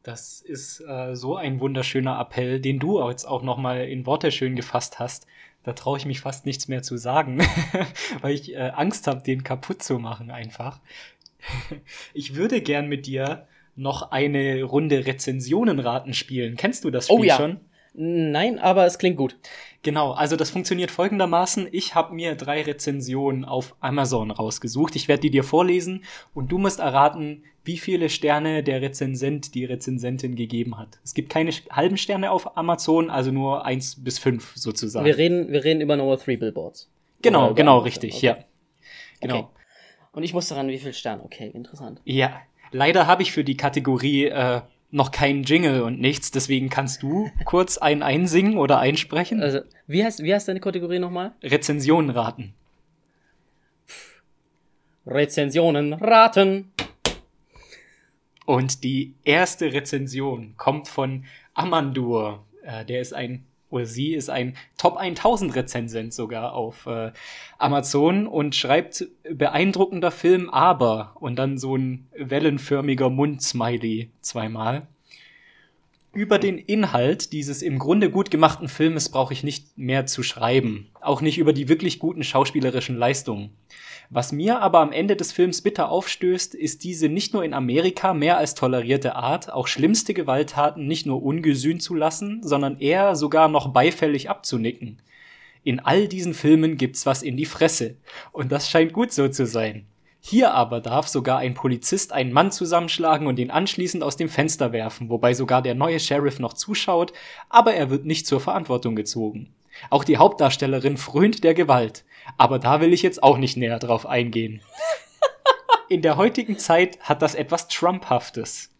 Das 0.02 0.40
ist 0.40 0.80
äh, 0.86 1.16
so 1.16 1.36
ein 1.36 1.58
wunderschöner 1.58 2.20
Appell, 2.20 2.60
den 2.60 2.78
du 2.78 3.04
jetzt 3.08 3.24
auch 3.24 3.42
nochmal 3.42 3.88
in 3.88 4.06
Worte 4.06 4.30
schön 4.30 4.54
gefasst 4.54 4.98
hast, 4.98 5.26
da 5.64 5.72
traue 5.72 5.98
ich 5.98 6.06
mich 6.06 6.20
fast 6.20 6.46
nichts 6.46 6.68
mehr 6.68 6.82
zu 6.82 6.96
sagen, 6.96 7.40
weil 8.20 8.34
ich 8.34 8.54
äh, 8.54 8.70
Angst 8.74 9.08
habe, 9.08 9.22
den 9.22 9.42
kaputt 9.42 9.82
zu 9.82 9.98
machen 9.98 10.30
einfach. 10.30 10.80
ich 12.14 12.36
würde 12.36 12.60
gern 12.60 12.88
mit 12.88 13.06
dir 13.06 13.48
noch 13.76 14.10
eine 14.10 14.62
Runde 14.64 15.06
Rezensionenraten 15.06 16.14
spielen. 16.14 16.56
Kennst 16.56 16.84
du 16.84 16.90
das 16.90 17.06
Spiel 17.06 17.16
oh, 17.18 17.24
ja. 17.24 17.36
schon? 17.36 17.60
Nein, 17.98 18.58
aber 18.58 18.84
es 18.84 18.98
klingt 18.98 19.16
gut. 19.16 19.36
Genau, 19.82 20.12
also 20.12 20.36
das 20.36 20.50
funktioniert 20.50 20.90
folgendermaßen. 20.90 21.68
Ich 21.72 21.94
habe 21.94 22.14
mir 22.14 22.34
drei 22.34 22.62
Rezensionen 22.62 23.44
auf 23.44 23.74
Amazon 23.80 24.30
rausgesucht. 24.30 24.96
Ich 24.96 25.08
werde 25.08 25.22
die 25.22 25.30
dir 25.30 25.44
vorlesen 25.44 26.04
und 26.34 26.52
du 26.52 26.58
musst 26.58 26.80
erraten, 26.80 27.44
wie 27.64 27.78
viele 27.78 28.10
Sterne 28.10 28.62
der 28.62 28.82
Rezensent 28.82 29.54
die 29.54 29.64
Rezensentin 29.64 30.36
gegeben 30.36 30.76
hat. 30.76 30.98
Es 31.04 31.14
gibt 31.14 31.30
keine 31.30 31.50
halben 31.70 31.96
Sterne 31.96 32.30
auf 32.30 32.56
Amazon, 32.56 33.10
also 33.10 33.32
nur 33.32 33.64
eins 33.64 34.02
bis 34.02 34.18
fünf 34.18 34.52
sozusagen. 34.56 35.06
Wir 35.06 35.16
reden, 35.16 35.50
wir 35.50 35.64
reden 35.64 35.80
über 35.80 35.96
Nummer 35.96 36.18
Three 36.18 36.36
Billboards. 36.36 36.90
Genau, 37.22 37.54
genau, 37.54 37.78
richtig, 37.78 38.16
okay. 38.16 38.26
ja. 38.26 38.38
Genau. 39.20 39.38
Okay. 39.38 39.46
Und 40.12 40.22
ich 40.22 40.34
muss 40.34 40.48
daran, 40.48 40.68
wie 40.68 40.78
viele 40.78 40.92
Sterne? 40.92 41.22
Okay, 41.24 41.50
interessant. 41.52 42.00
Ja, 42.04 42.40
leider 42.70 43.06
habe 43.06 43.22
ich 43.22 43.32
für 43.32 43.44
die 43.44 43.56
Kategorie 43.56 44.26
äh, 44.26 44.60
noch 44.90 45.10
keinen 45.10 45.42
Jingle 45.42 45.82
und 45.82 46.00
nichts, 46.00 46.30
deswegen 46.30 46.70
kannst 46.70 47.02
du 47.02 47.30
kurz 47.44 47.78
einen 47.78 48.02
einsingen 48.02 48.56
oder 48.56 48.78
einsprechen. 48.78 49.42
Also, 49.42 49.60
wie 49.86 50.04
heißt, 50.04 50.22
wie 50.22 50.32
heißt 50.32 50.48
deine 50.48 50.60
Kategorie 50.60 50.98
nochmal? 50.98 51.32
Rezensionen 51.42 52.10
raten. 52.10 52.54
Rezensionen 55.06 55.92
raten. 55.92 56.72
Und 58.44 58.84
die 58.84 59.14
erste 59.24 59.72
Rezension 59.72 60.54
kommt 60.56 60.88
von 60.88 61.24
Amandur. 61.54 62.44
Äh, 62.62 62.84
der 62.84 63.00
ist 63.00 63.12
ein, 63.12 63.44
oder 63.70 63.86
sie 63.86 64.14
ist 64.14 64.30
ein 64.30 64.56
Top 64.78 64.96
1000 64.96 65.54
Rezensent 65.54 66.14
sogar 66.14 66.54
auf 66.54 66.86
äh, 66.86 67.12
Amazon 67.58 68.26
und 68.26 68.54
schreibt 68.54 69.06
beeindruckender 69.30 70.10
Film, 70.10 70.50
aber 70.50 71.12
und 71.20 71.36
dann 71.36 71.58
so 71.58 71.76
ein 71.76 72.06
wellenförmiger 72.16 73.10
Mund-Smiley 73.10 74.10
zweimal. 74.20 74.86
Über 76.12 76.38
den 76.38 76.56
Inhalt 76.56 77.32
dieses 77.32 77.60
im 77.60 77.78
Grunde 77.78 78.10
gut 78.10 78.30
gemachten 78.30 78.68
Filmes 78.68 79.10
brauche 79.10 79.34
ich 79.34 79.42
nicht 79.42 79.76
mehr 79.76 80.06
zu 80.06 80.22
schreiben. 80.22 80.88
Auch 81.02 81.20
nicht 81.20 81.36
über 81.36 81.52
die 81.52 81.68
wirklich 81.68 81.98
guten 81.98 82.22
schauspielerischen 82.22 82.96
Leistungen. 82.96 83.50
Was 84.10 84.30
mir 84.30 84.60
aber 84.60 84.80
am 84.80 84.92
Ende 84.92 85.16
des 85.16 85.32
Films 85.32 85.62
bitter 85.62 85.90
aufstößt, 85.90 86.54
ist 86.54 86.84
diese 86.84 87.08
nicht 87.08 87.34
nur 87.34 87.44
in 87.44 87.54
Amerika 87.54 88.14
mehr 88.14 88.38
als 88.38 88.54
tolerierte 88.54 89.16
Art, 89.16 89.52
auch 89.52 89.66
schlimmste 89.66 90.14
Gewalttaten 90.14 90.86
nicht 90.86 91.06
nur 91.06 91.22
ungesühnt 91.22 91.82
zu 91.82 91.94
lassen, 91.94 92.42
sondern 92.42 92.78
eher 92.78 93.16
sogar 93.16 93.48
noch 93.48 93.68
beifällig 93.68 94.30
abzunicken. 94.30 95.02
In 95.64 95.80
all 95.80 96.06
diesen 96.06 96.34
Filmen 96.34 96.76
gibt's 96.76 97.06
was 97.06 97.24
in 97.24 97.36
die 97.36 97.44
Fresse. 97.44 97.96
Und 98.30 98.52
das 98.52 98.70
scheint 98.70 98.92
gut 98.92 99.12
so 99.12 99.28
zu 99.28 99.46
sein. 99.46 99.86
Hier 100.20 100.54
aber 100.54 100.80
darf 100.80 101.08
sogar 101.08 101.38
ein 101.38 101.54
Polizist 101.54 102.12
einen 102.12 102.32
Mann 102.32 102.52
zusammenschlagen 102.52 103.26
und 103.26 103.38
ihn 103.38 103.50
anschließend 103.50 104.02
aus 104.02 104.16
dem 104.16 104.28
Fenster 104.28 104.72
werfen, 104.72 105.08
wobei 105.08 105.34
sogar 105.34 105.62
der 105.62 105.74
neue 105.74 106.00
Sheriff 106.00 106.38
noch 106.38 106.52
zuschaut, 106.52 107.12
aber 107.48 107.74
er 107.74 107.90
wird 107.90 108.06
nicht 108.06 108.26
zur 108.26 108.40
Verantwortung 108.40 108.96
gezogen. 108.96 109.54
Auch 109.90 110.04
die 110.04 110.16
Hauptdarstellerin 110.16 110.96
frönt 110.96 111.44
der 111.44 111.54
Gewalt. 111.54 112.04
Aber 112.36 112.58
da 112.58 112.80
will 112.80 112.92
ich 112.92 113.02
jetzt 113.02 113.22
auch 113.22 113.38
nicht 113.38 113.56
näher 113.56 113.78
drauf 113.78 114.06
eingehen. 114.06 114.62
In 115.88 116.02
der 116.02 116.16
heutigen 116.16 116.58
Zeit 116.58 116.98
hat 117.00 117.22
das 117.22 117.34
etwas 117.34 117.68
Trumphaftes. 117.68 118.70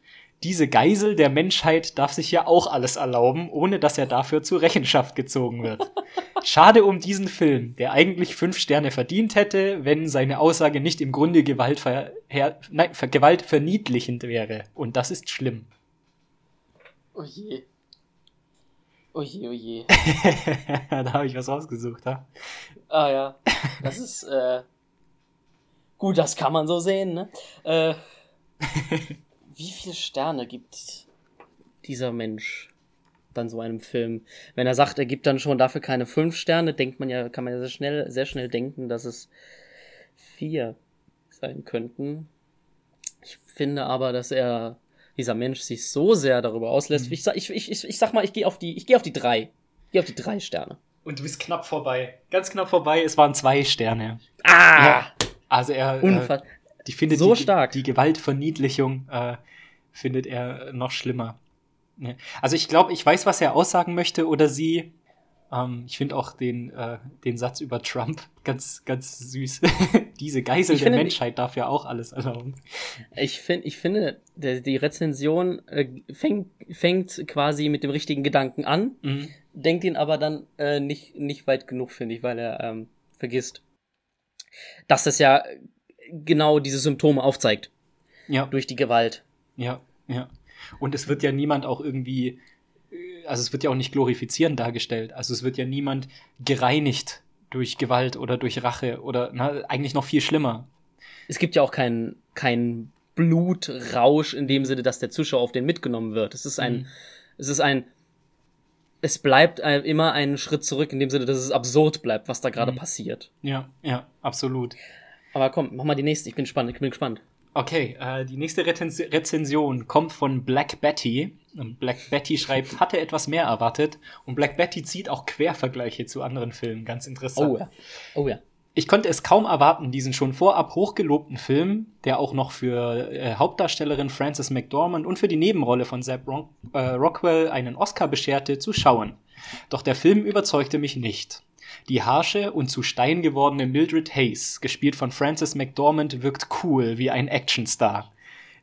Diese 0.43 0.69
Geisel 0.69 1.17
der 1.17 1.31
Menschheit 1.31 1.99
darf 1.99 2.13
sich 2.13 2.31
ja 2.31 2.47
auch 2.47 2.67
alles 2.67 2.97
erlauben, 2.97 3.49
ohne 3.51 3.79
dass 3.79 3.97
er 3.97 4.07
dafür 4.07 4.43
zur 4.43 4.61
Rechenschaft 4.61 5.17
gezogen 5.17 5.63
wird. 5.63 5.91
Schade 6.45 6.85
um 6.85 7.01
diesen 7.01 7.27
Film, 7.27 7.75
der 7.77 7.93
eigentlich 7.93 8.37
fünf 8.37 8.59
Sterne 8.59 8.91
verdient 8.91 9.35
hätte, 9.35 9.85
wenn 9.85 10.09
seine 10.09 10.39
Aussage 10.39 10.81
nicht 10.81 11.01
im 11.01 11.11
Grunde 11.11 11.43
gewaltver 11.43 12.11
nein, 12.71 12.91
gewaltverniedlichend 13.11 14.25
wäre. 14.25 14.65
Und 14.75 14.97
das 14.97 15.11
ist 15.11 15.31
schlimm. 15.31 15.65
Oh 17.15 17.23
je. 17.23 17.63
Oje, 19.17 19.49
oje. 19.49 19.85
da 20.91 21.13
habe 21.15 21.27
ich 21.27 21.35
was 21.35 21.49
rausgesucht, 21.49 22.05
ha? 22.05 22.27
Ah 22.91 23.09
ja. 23.09 23.39
Das 23.83 23.97
ist, 23.97 24.25
äh. 24.25 24.61
Gut, 25.97 26.19
das 26.19 26.37
kann 26.37 26.53
man 26.53 26.67
so 26.67 26.81
sehen, 26.81 27.15
ne? 27.15 27.31
Äh. 27.65 27.95
wie 29.55 29.71
viele 29.71 29.95
Sterne 29.95 30.47
gibt 30.47 31.07
dieser 31.87 32.13
Mensch 32.13 32.69
dann 33.33 33.49
so 33.49 33.59
einem 33.63 33.81
Film? 33.81 34.21
Wenn 34.55 34.67
er 34.67 34.75
sagt, 34.75 34.99
er 34.99 35.07
gibt 35.07 35.27
dann 35.27 35.39
schon 35.39 35.57
dafür 35.57 35.81
keine 35.81 36.05
fünf 36.05 36.37
Sterne, 36.37 36.75
denkt 36.75 37.01
man 37.01 37.09
ja, 37.09 37.31
kann 37.31 37.45
man 37.45 37.55
ja 37.55 37.61
sehr 37.61 37.71
schnell, 37.71 38.11
sehr 38.11 38.27
schnell 38.27 38.51
denken, 38.51 38.91
dass 38.91 39.07
es 39.07 39.31
vier 40.15 40.77
sein 41.31 41.65
könnten. 41.65 42.29
Ich 43.23 43.39
finde 43.39 43.85
aber, 43.85 44.13
dass 44.13 44.31
er 44.31 44.77
dieser 45.17 45.35
Mensch 45.35 45.61
sich 45.61 45.91
so 45.91 46.15
sehr 46.15 46.43
darüber 46.43 46.71
auslässt. 46.71 47.07
Mhm. 47.07 47.13
Ich, 47.13 47.23
sag, 47.23 47.37
ich, 47.37 47.51
ich, 47.51 47.85
ich, 47.85 47.99
sag 47.99 48.13
mal, 48.13 48.25
ich 48.25 48.33
gehe 48.33 48.47
auf 48.47 48.59
die, 48.59 48.77
ich 48.77 48.87
gehe 48.87 48.97
auf 48.97 49.03
die 49.03 49.13
drei. 49.13 49.51
Ich 49.87 49.93
gehe 49.93 50.01
auf 50.01 50.07
die 50.07 50.15
drei 50.15 50.41
Sterne. 50.41 50.79
Und 51.05 51.19
du 51.19 51.23
bist 51.23 51.39
knapp 51.39 51.65
vorbei. 51.65 52.19
Ganz 52.31 52.51
knapp 52.51 52.69
vorbei. 52.69 53.03
Es 53.03 53.17
waren 53.17 53.35
zwei 53.35 53.63
Sterne. 53.65 54.19
Ah! 54.43 54.85
Ja, 54.85 55.13
also 55.49 55.73
er, 55.73 56.03
Unfall. 56.03 56.39
Äh, 56.39 56.43
die 56.87 56.93
findet 56.93 57.19
so 57.19 57.35
die, 57.35 57.43
stark. 57.43 57.73
die 57.73 57.83
Gewaltverniedlichung 57.83 59.09
äh, 59.11 59.37
findet 59.93 60.27
er 60.27 60.73
noch 60.73 60.91
schlimmer. 60.91 61.39
Also 62.43 62.57
ich 62.57 62.69
glaube, 62.69 62.93
ich 62.93 63.05
weiß, 63.05 63.25
was 63.27 63.41
er 63.41 63.55
aussagen 63.55 63.95
möchte 63.95 64.29
oder 64.29 64.49
sie. 64.49 64.93
Ähm, 65.53 65.85
ich 65.87 65.97
finde 65.97 66.17
auch 66.17 66.33
den, 66.37 66.71
äh, 66.71 66.99
den 67.25 67.37
Satz 67.39 67.61
über 67.61 67.81
Trump 67.83 68.21
ganz, 68.45 68.85
ganz 68.85 69.19
süß. 69.19 69.61
Diese 70.21 70.43
Geisel 70.43 70.75
Ich 70.75 70.81
der 70.83 70.87
finde- 70.87 70.99
Menschheit 71.05 71.39
darf 71.39 71.57
ja 71.57 71.67
auch 71.69 71.85
alles 71.85 72.13
erlauben. 72.13 72.55
Ich, 73.15 73.41
find, 73.41 73.65
ich 73.65 73.77
finde, 73.77 74.21
der, 74.35 74.61
die 74.61 74.77
Rezension 74.77 75.67
äh, 75.69 75.89
fängt, 76.13 76.49
fängt 76.71 77.27
quasi 77.29 77.69
mit 77.69 77.83
dem 77.85 77.91
richtigen 77.91 78.23
Gedanken 78.25 78.65
an, 78.65 78.93
Mhm. 79.03 79.29
denkt 79.53 79.85
ihn 79.85 79.97
aber 79.97 80.19
dann 80.19 80.47
äh, 80.59 80.81
nicht, 80.81 81.15
nicht 81.17 81.47
weit 81.47 81.69
genug, 81.69 81.93
finde 81.93 82.15
ich, 82.17 82.23
weil 82.23 82.39
er 82.39 82.61
ähm, 82.65 82.89
vergisst, 83.19 83.63
dass 84.89 85.05
das 85.05 85.19
ja 85.19 85.43
genau 86.11 86.59
diese 86.61 86.79
Symptome 86.79 87.23
aufzeigt. 87.23 87.71
Ja. 88.29 88.47
Durch 88.47 88.67
die 88.67 88.77
Gewalt. 88.77 89.25
Ja, 89.57 89.81
ja. 90.09 90.29
Und 90.81 90.95
es 90.95 91.07
wird 91.09 91.23
ja 91.23 91.31
niemand 91.31 91.65
auch 91.67 91.81
irgendwie, 91.81 92.41
also 93.27 93.41
es 93.43 93.53
wird 93.53 93.65
ja 93.65 93.71
auch 93.71 93.75
nicht 93.75 93.93
glorifizierend 93.93 94.59
dargestellt. 94.61 95.13
Also 95.13 95.33
es 95.35 95.43
wird 95.43 95.57
ja 95.57 95.65
niemand 95.65 96.09
gereinigt 96.45 97.23
durch 97.51 97.79
Gewalt 97.79 98.17
oder 98.17 98.37
durch 98.37 98.63
Rache 98.63 99.01
oder 99.03 99.31
na, 99.33 99.65
eigentlich 99.69 99.95
noch 99.95 100.05
viel 100.05 100.21
schlimmer. 100.21 100.67
Es 101.29 101.39
gibt 101.39 101.55
ja 101.57 101.63
auch 101.63 101.71
keinen 101.71 102.17
kein 102.35 102.93
Blutrausch 103.15 104.35
in 104.35 104.47
dem 104.47 104.65
Sinne, 104.65 104.83
dass 104.83 104.99
der 104.99 105.11
Zuschauer 105.11 105.41
auf 105.41 105.53
den 105.53 105.65
mitgenommen 105.65 106.15
wird. 106.15 106.35
Es 106.35 106.45
ist 106.47 106.59
ein, 106.59 106.75
Mhm. 106.81 106.87
es 107.39 107.49
ist 107.49 107.61
ein, 107.61 107.85
es 109.01 109.19
bleibt 109.19 109.59
immer 109.61 110.13
einen 110.13 110.39
Schritt 110.39 110.65
zurück 110.65 110.93
in 110.93 111.01
dem 111.01 111.11
Sinne, 111.11 111.25
dass 111.27 111.39
es 111.39 111.51
absurd 111.51 112.03
bleibt, 112.03 112.29
was 112.29 112.41
da 112.41 112.51
gerade 112.51 112.73
Mhm. 112.73 112.77
passiert. 112.77 113.31
Ja, 113.43 113.69
ja, 113.83 114.07
absolut. 114.23 114.75
Aber 115.33 115.51
komm, 115.51 115.71
mach 115.77 115.85
mal 115.85 115.95
die 115.95 116.03
nächste. 116.03 116.29
Ich 116.29 116.35
bin 116.35 116.45
gespannt. 116.45 116.71
Ich 116.71 116.79
bin 116.79 116.91
gespannt. 116.91 117.21
Okay, 117.55 117.97
äh, 118.01 118.25
die 118.25 118.37
nächste 118.37 118.65
Rezension 118.67 119.87
kommt 119.87 120.13
von 120.13 120.45
Black 120.45 120.81
Betty. 120.81 121.35
Black 121.79 122.11
Betty 122.11 122.39
schreibt, 122.39 122.81
hatte 122.81 123.01
etwas 123.01 123.29
mehr 123.29 123.45
erwartet. 123.45 123.99
Und 124.25 124.35
Black 124.35 124.57
Betty 124.57 124.83
zieht 124.83 125.09
auch 125.09 125.27
Quervergleiche 125.27 126.07
zu 126.07 126.23
anderen 126.23 126.53
Filmen. 126.53 126.85
Ganz 126.85 127.07
interessant. 127.07 127.51
Oh 127.51 127.59
ja. 127.59 127.71
Oh 128.15 128.29
ja. 128.29 128.39
Ich 128.79 128.89
konnte 128.89 129.09
es 129.09 129.23
kaum 129.23 129.47
erwarten, 129.47 129.91
diesen 129.91 130.13
schon 130.13 130.35
vorab 130.35 130.75
hochgelobten 130.75 131.39
Film, 131.39 131.87
der 132.05 132.19
auch 132.19 132.35
noch 132.35 132.51
für 132.51 133.11
äh, 133.11 133.37
Hauptdarstellerin 133.37 134.11
Frances 134.11 134.51
McDormand 134.51 135.07
und 135.07 135.19
für 135.19 135.29
die 135.29 135.37
Nebenrolle 135.37 135.87
von 135.87 136.03
Zeb 136.03 136.29
Rock 136.29 136.51
äh, 136.75 136.81
Rockwell 136.91 137.49
einen 137.49 137.75
Oscar 137.75 138.07
bescherte, 138.07 138.59
zu 138.59 138.75
schauen. 138.75 139.15
Doch 139.71 139.81
der 139.81 139.95
Film 139.95 140.27
überzeugte 140.27 140.79
mich 140.79 140.97
nicht. 140.97 141.43
Die 141.89 142.03
harsche 142.03 142.53
und 142.53 142.69
zu 142.69 142.83
Stein 142.83 143.23
gewordene 143.23 143.67
Mildred 143.67 144.15
Hayes, 144.15 144.61
gespielt 144.61 144.95
von 144.95 145.11
Frances 145.11 145.55
McDormand, 145.55 146.23
wirkt 146.23 146.49
cool 146.63 146.99
wie 146.99 147.11
ein 147.11 147.29
Actionstar. 147.29 148.13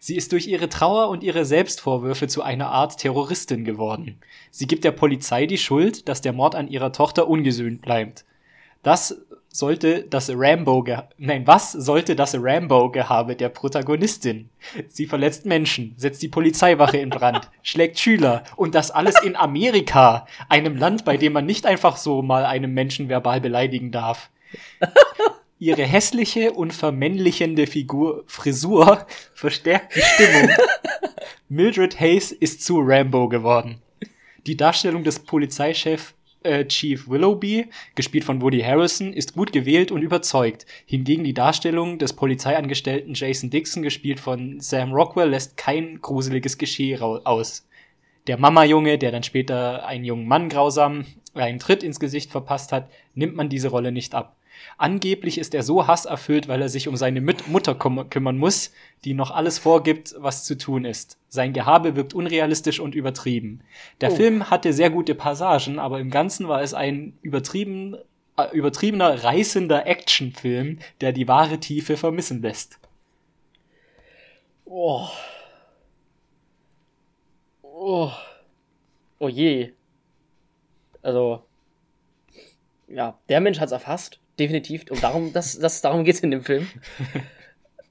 Sie 0.05 0.17
ist 0.17 0.33
durch 0.33 0.47
ihre 0.47 0.67
Trauer 0.67 1.07
und 1.07 1.23
ihre 1.23 1.45
Selbstvorwürfe 1.45 2.27
zu 2.27 2.41
einer 2.43 2.67
Art 2.71 2.97
Terroristin 2.97 3.63
geworden. 3.63 4.19
Sie 4.51 4.67
gibt 4.67 4.83
der 4.83 4.91
Polizei 4.91 5.45
die 5.45 5.57
Schuld, 5.57 6.09
dass 6.09 6.19
der 6.19 6.33
Mord 6.33 6.55
an 6.55 6.67
ihrer 6.67 6.91
Tochter 6.91 7.29
ungesühnt 7.29 7.81
bleibt. 7.81 8.25
Das 8.81 9.21
sollte 9.47 10.03
das 10.03 10.29
Rambo 10.29 10.85
nein, 11.17 11.47
was 11.47 11.71
sollte 11.71 12.17
das 12.17 12.35
Rambo 12.37 12.91
Gehabe 12.91 13.37
der 13.37 13.47
Protagonistin? 13.47 14.49
Sie 14.89 15.05
verletzt 15.05 15.45
Menschen, 15.45 15.93
setzt 15.95 16.21
die 16.21 16.27
Polizeiwache 16.27 16.97
in 16.97 17.09
Brand, 17.09 17.49
schlägt 17.61 17.97
Schüler 17.97 18.43
und 18.57 18.75
das 18.75 18.91
alles 18.91 19.23
in 19.23 19.37
Amerika, 19.37 20.27
einem 20.49 20.75
Land, 20.75 21.05
bei 21.05 21.15
dem 21.15 21.31
man 21.31 21.45
nicht 21.45 21.65
einfach 21.65 21.95
so 21.95 22.21
mal 22.21 22.43
einen 22.43 22.73
Menschen 22.73 23.07
verbal 23.07 23.39
beleidigen 23.39 23.93
darf. 23.93 24.29
Ihre 25.63 25.83
hässliche 25.83 26.51
und 26.51 26.73
vermännlichende 26.73 27.67
Figur 27.67 28.25
Frisur 28.27 29.07
verstärkt 29.33 29.95
die 29.95 30.01
Stimmung. 30.01 30.49
Mildred 31.47 32.01
Hayes 32.01 32.33
ist 32.33 32.65
zu 32.65 32.81
Rambo 32.81 33.29
geworden. 33.29 33.79
Die 34.45 34.57
Darstellung 34.57 35.05
des 35.05 35.19
Polizeichefs 35.19 36.15
äh, 36.43 36.65
Chief 36.65 37.07
Willoughby, 37.07 37.69
gespielt 37.95 38.25
von 38.25 38.41
Woody 38.41 38.59
Harrison, 38.59 39.13
ist 39.13 39.35
gut 39.35 39.53
gewählt 39.53 39.89
und 39.89 40.01
überzeugt. 40.01 40.65
Hingegen 40.85 41.23
die 41.23 41.33
Darstellung 41.33 41.97
des 41.97 42.11
Polizeiangestellten 42.11 43.13
Jason 43.13 43.49
Dixon, 43.49 43.83
gespielt 43.83 44.19
von 44.19 44.59
Sam 44.59 44.91
Rockwell, 44.91 45.29
lässt 45.29 45.55
kein 45.55 46.01
gruseliges 46.01 46.57
Geschehen 46.57 47.01
aus. 47.01 47.65
Der 48.27 48.37
Mama-Junge, 48.37 48.97
der 48.97 49.13
dann 49.13 49.23
später 49.23 49.85
einen 49.85 50.03
jungen 50.03 50.27
Mann 50.27 50.49
grausam 50.49 51.05
einen 51.33 51.59
Tritt 51.59 51.83
ins 51.83 52.01
Gesicht 52.01 52.31
verpasst 52.31 52.73
hat, 52.73 52.89
nimmt 53.15 53.37
man 53.37 53.47
diese 53.47 53.69
Rolle 53.69 53.93
nicht 53.93 54.13
ab. 54.13 54.35
Angeblich 54.77 55.37
ist 55.37 55.53
er 55.53 55.63
so 55.63 55.87
hasserfüllt, 55.87 56.47
weil 56.47 56.61
er 56.61 56.69
sich 56.69 56.87
um 56.87 56.95
seine 56.95 57.21
Müt 57.21 57.47
Mutter 57.47 57.75
küm 57.75 58.09
kümmern 58.09 58.37
muss, 58.37 58.71
die 59.05 59.13
noch 59.13 59.31
alles 59.31 59.59
vorgibt, 59.59 60.15
was 60.17 60.43
zu 60.45 60.57
tun 60.57 60.85
ist. 60.85 61.17
Sein 61.29 61.53
Gehabe 61.53 61.95
wirkt 61.95 62.13
unrealistisch 62.13 62.79
und 62.79 62.95
übertrieben. 62.95 63.61
Der 64.01 64.11
Oh. 64.11 64.15
Film 64.15 64.49
hatte 64.49 64.73
sehr 64.73 64.89
gute 64.89 65.15
Passagen, 65.15 65.79
aber 65.79 65.99
im 65.99 66.09
Ganzen 66.09 66.47
war 66.47 66.61
es 66.61 66.73
ein 66.73 67.17
übertrieben, 67.21 67.95
äh, 68.37 68.47
übertriebener, 68.51 69.23
reißender 69.23 69.85
Actionfilm, 69.85 70.79
der 71.01 71.11
die 71.11 71.27
wahre 71.27 71.59
Tiefe 71.59 71.97
vermissen 71.97 72.41
lässt. 72.41 72.79
Oh. 74.65 75.07
Oh. 77.61 78.11
Oh 79.19 79.27
je. 79.29 79.73
Also. 81.01 81.43
Ja, 82.87 83.17
der 83.29 83.41
Mensch 83.41 83.59
hat's 83.59 83.71
erfasst. 83.71 84.19
Definitiv. 84.39 84.89
Und 84.89 85.03
darum, 85.03 85.31
das, 85.33 85.57
das, 85.59 85.81
darum 85.81 86.03
geht's 86.03 86.19
in 86.21 86.31
dem 86.31 86.43
Film. 86.43 86.67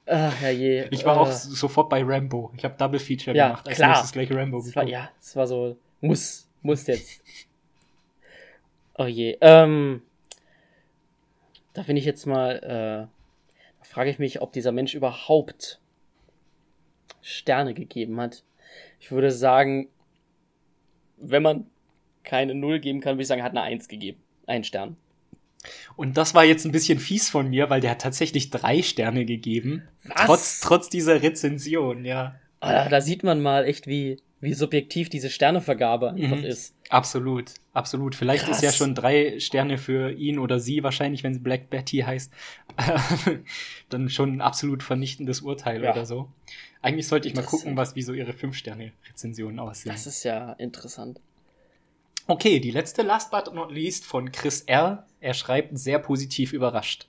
Ach, 0.07 0.43
ja 0.43 0.51
je. 0.51 0.87
Ich 0.91 1.05
war 1.05 1.17
äh, 1.17 1.21
auch 1.21 1.31
sofort 1.31 1.89
bei 1.89 2.03
Rambo. 2.03 2.53
Ich 2.57 2.65
habe 2.65 2.75
Double 2.77 2.99
Feature 2.99 3.37
ja, 3.37 3.49
gemacht, 3.49 3.69
als 3.69 3.77
klar. 3.77 3.91
nächstes 3.91 4.13
gleich 4.13 4.33
Rambo 4.33 4.59
Es 4.59 4.75
war, 4.75 4.87
ja, 4.87 5.11
es 5.21 5.37
war 5.37 5.47
so, 5.47 5.77
muss, 6.01 6.49
muss 6.63 6.87
jetzt. 6.87 7.23
Oh 8.99 9.07
je. 9.07 9.39
Ähm, 9.41 10.03
da 11.73 11.83
bin 11.83 11.97
ich 11.97 12.05
jetzt 12.05 12.27
mal, 12.27 12.57
äh, 12.57 13.07
da 13.79 13.85
frage 13.85 14.11
ich 14.11 14.19
mich, 14.19 14.43
ob 14.43 14.53
dieser 14.53 14.73
Mensch 14.73 14.95
überhaupt 14.95 15.81
Sterne 17.21 17.73
gegeben 17.73 18.21
hat. 18.21 18.43
Ich 18.99 19.13
würde 19.13 19.31
sagen, 19.31 19.89
wenn 21.17 21.43
man 21.43 21.67
keine 22.25 22.55
Null 22.55 22.81
geben 22.81 23.01
kann, 23.01 23.15
würde 23.15 23.23
ich 23.23 23.29
sagen, 23.29 23.41
er 23.41 23.45
hat 23.45 23.53
eine 23.53 23.63
Eins 23.63 23.89
gegeben. 23.89 24.21
Ein 24.47 24.65
Stern. 24.65 24.97
Und 25.97 26.17
das 26.17 26.35
war 26.35 26.45
jetzt 26.45 26.65
ein 26.65 26.73
bisschen 26.73 26.99
fies 26.99 27.31
von 27.31 27.49
mir, 27.51 27.71
weil 27.71 27.81
der 27.81 27.93
hat 27.93 28.01
tatsächlich 28.03 28.51
drei 28.51 28.83
Sterne 28.83 29.25
gegeben. 29.25 29.83
Was? 30.05 30.27
Trotz, 30.27 30.61
trotz 30.61 30.89
dieser 30.89 31.23
Rezension, 31.23 32.05
ja. 32.05 32.35
Ah, 32.61 32.89
da 32.89 33.01
sieht 33.01 33.23
man 33.25 33.43
mal 33.43 33.65
echt, 33.65 33.87
wie, 33.87 34.19
wie 34.41 34.55
subjektiv 34.55 35.09
diese 35.09 35.31
Sternevergabe 35.31 36.11
einfach 36.11 36.37
Mhm. 36.39 36.45
ist. 36.45 36.75
Absolut, 36.91 37.55
absolut. 37.73 38.15
Vielleicht 38.15 38.45
Krass. 38.45 38.59
ist 38.59 38.63
ja 38.63 38.73
schon 38.73 38.95
drei 38.95 39.41
Sterne 39.41 39.79
für 39.79 40.13
ihn 40.13 40.39
oder 40.39 40.61
sie 40.61 40.83
wahrscheinlich, 40.83 41.23
wenn 41.25 41.33
es 41.33 41.43
Black 41.43 41.71
Betty 41.71 41.99
heißt, 41.99 42.33
dann 43.89 44.09
schon 44.11 44.35
ein 44.37 44.41
absolut 44.41 44.83
vernichtendes 44.83 45.41
Urteil 45.41 45.83
Ja. 45.83 45.93
oder 45.93 46.07
so. 46.07 46.29
Eigentlich 46.83 47.07
sollte 47.07 47.29
ich 47.29 47.35
mal 47.35 47.43
gucken, 47.45 47.77
was 47.77 47.95
wie 47.97 48.03
so 48.03 48.13
ihre 48.13 48.33
fünf 48.33 48.57
Sterne 48.57 48.93
Rezensionen 49.09 49.59
aussehen. 49.59 49.93
Das 49.93 50.07
ist 50.07 50.25
ja 50.25 50.53
interessant. 50.55 51.21
Okay, 52.29 52.61
die 52.61 52.71
letzte 52.71 53.03
Last 53.03 53.31
but 53.31 53.53
not 53.53 53.73
least 53.73 54.05
von 54.05 54.31
Chris 54.31 54.63
R. 54.63 55.07
Er 55.21 55.35
schreibt 55.35 55.77
sehr 55.77 55.99
positiv 55.99 56.53
überrascht. 56.53 57.09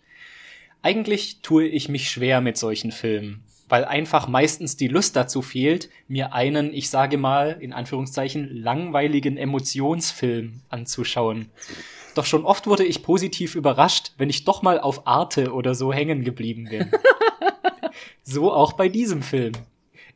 Eigentlich 0.82 1.40
tue 1.42 1.68
ich 1.68 1.88
mich 1.88 2.10
schwer 2.10 2.42
mit 2.42 2.58
solchen 2.58 2.92
Filmen, 2.92 3.44
weil 3.70 3.86
einfach 3.86 4.28
meistens 4.28 4.76
die 4.76 4.88
Lust 4.88 5.16
dazu 5.16 5.42
fehlt, 5.42 5.90
mir 6.08 6.34
einen, 6.34 6.74
ich 6.74 6.90
sage 6.90 7.18
mal, 7.18 7.58
in 7.60 7.74
Anführungszeichen, 7.74 8.50
langweiligen 8.54 9.38
Emotionsfilm 9.38 10.62
anzuschauen. 10.70 11.50
Doch 12.16 12.26
schon 12.26 12.44
oft 12.44 12.68
wurde 12.68 12.84
ich 12.84 13.04
positiv 13.04 13.56
überrascht, 13.56 14.14
wenn 14.18 14.30
ich 14.30 14.46
doch 14.46 14.62
mal 14.62 14.80
auf 14.80 15.08
Arte 15.08 15.54
oder 15.54 15.76
so 15.76 15.94
hängen 15.94 16.24
geblieben 16.24 16.68
bin. 16.70 16.92
so 18.24 18.52
auch 18.52 18.74
bei 18.74 18.90
diesem 18.90 19.22
Film. 19.22 19.54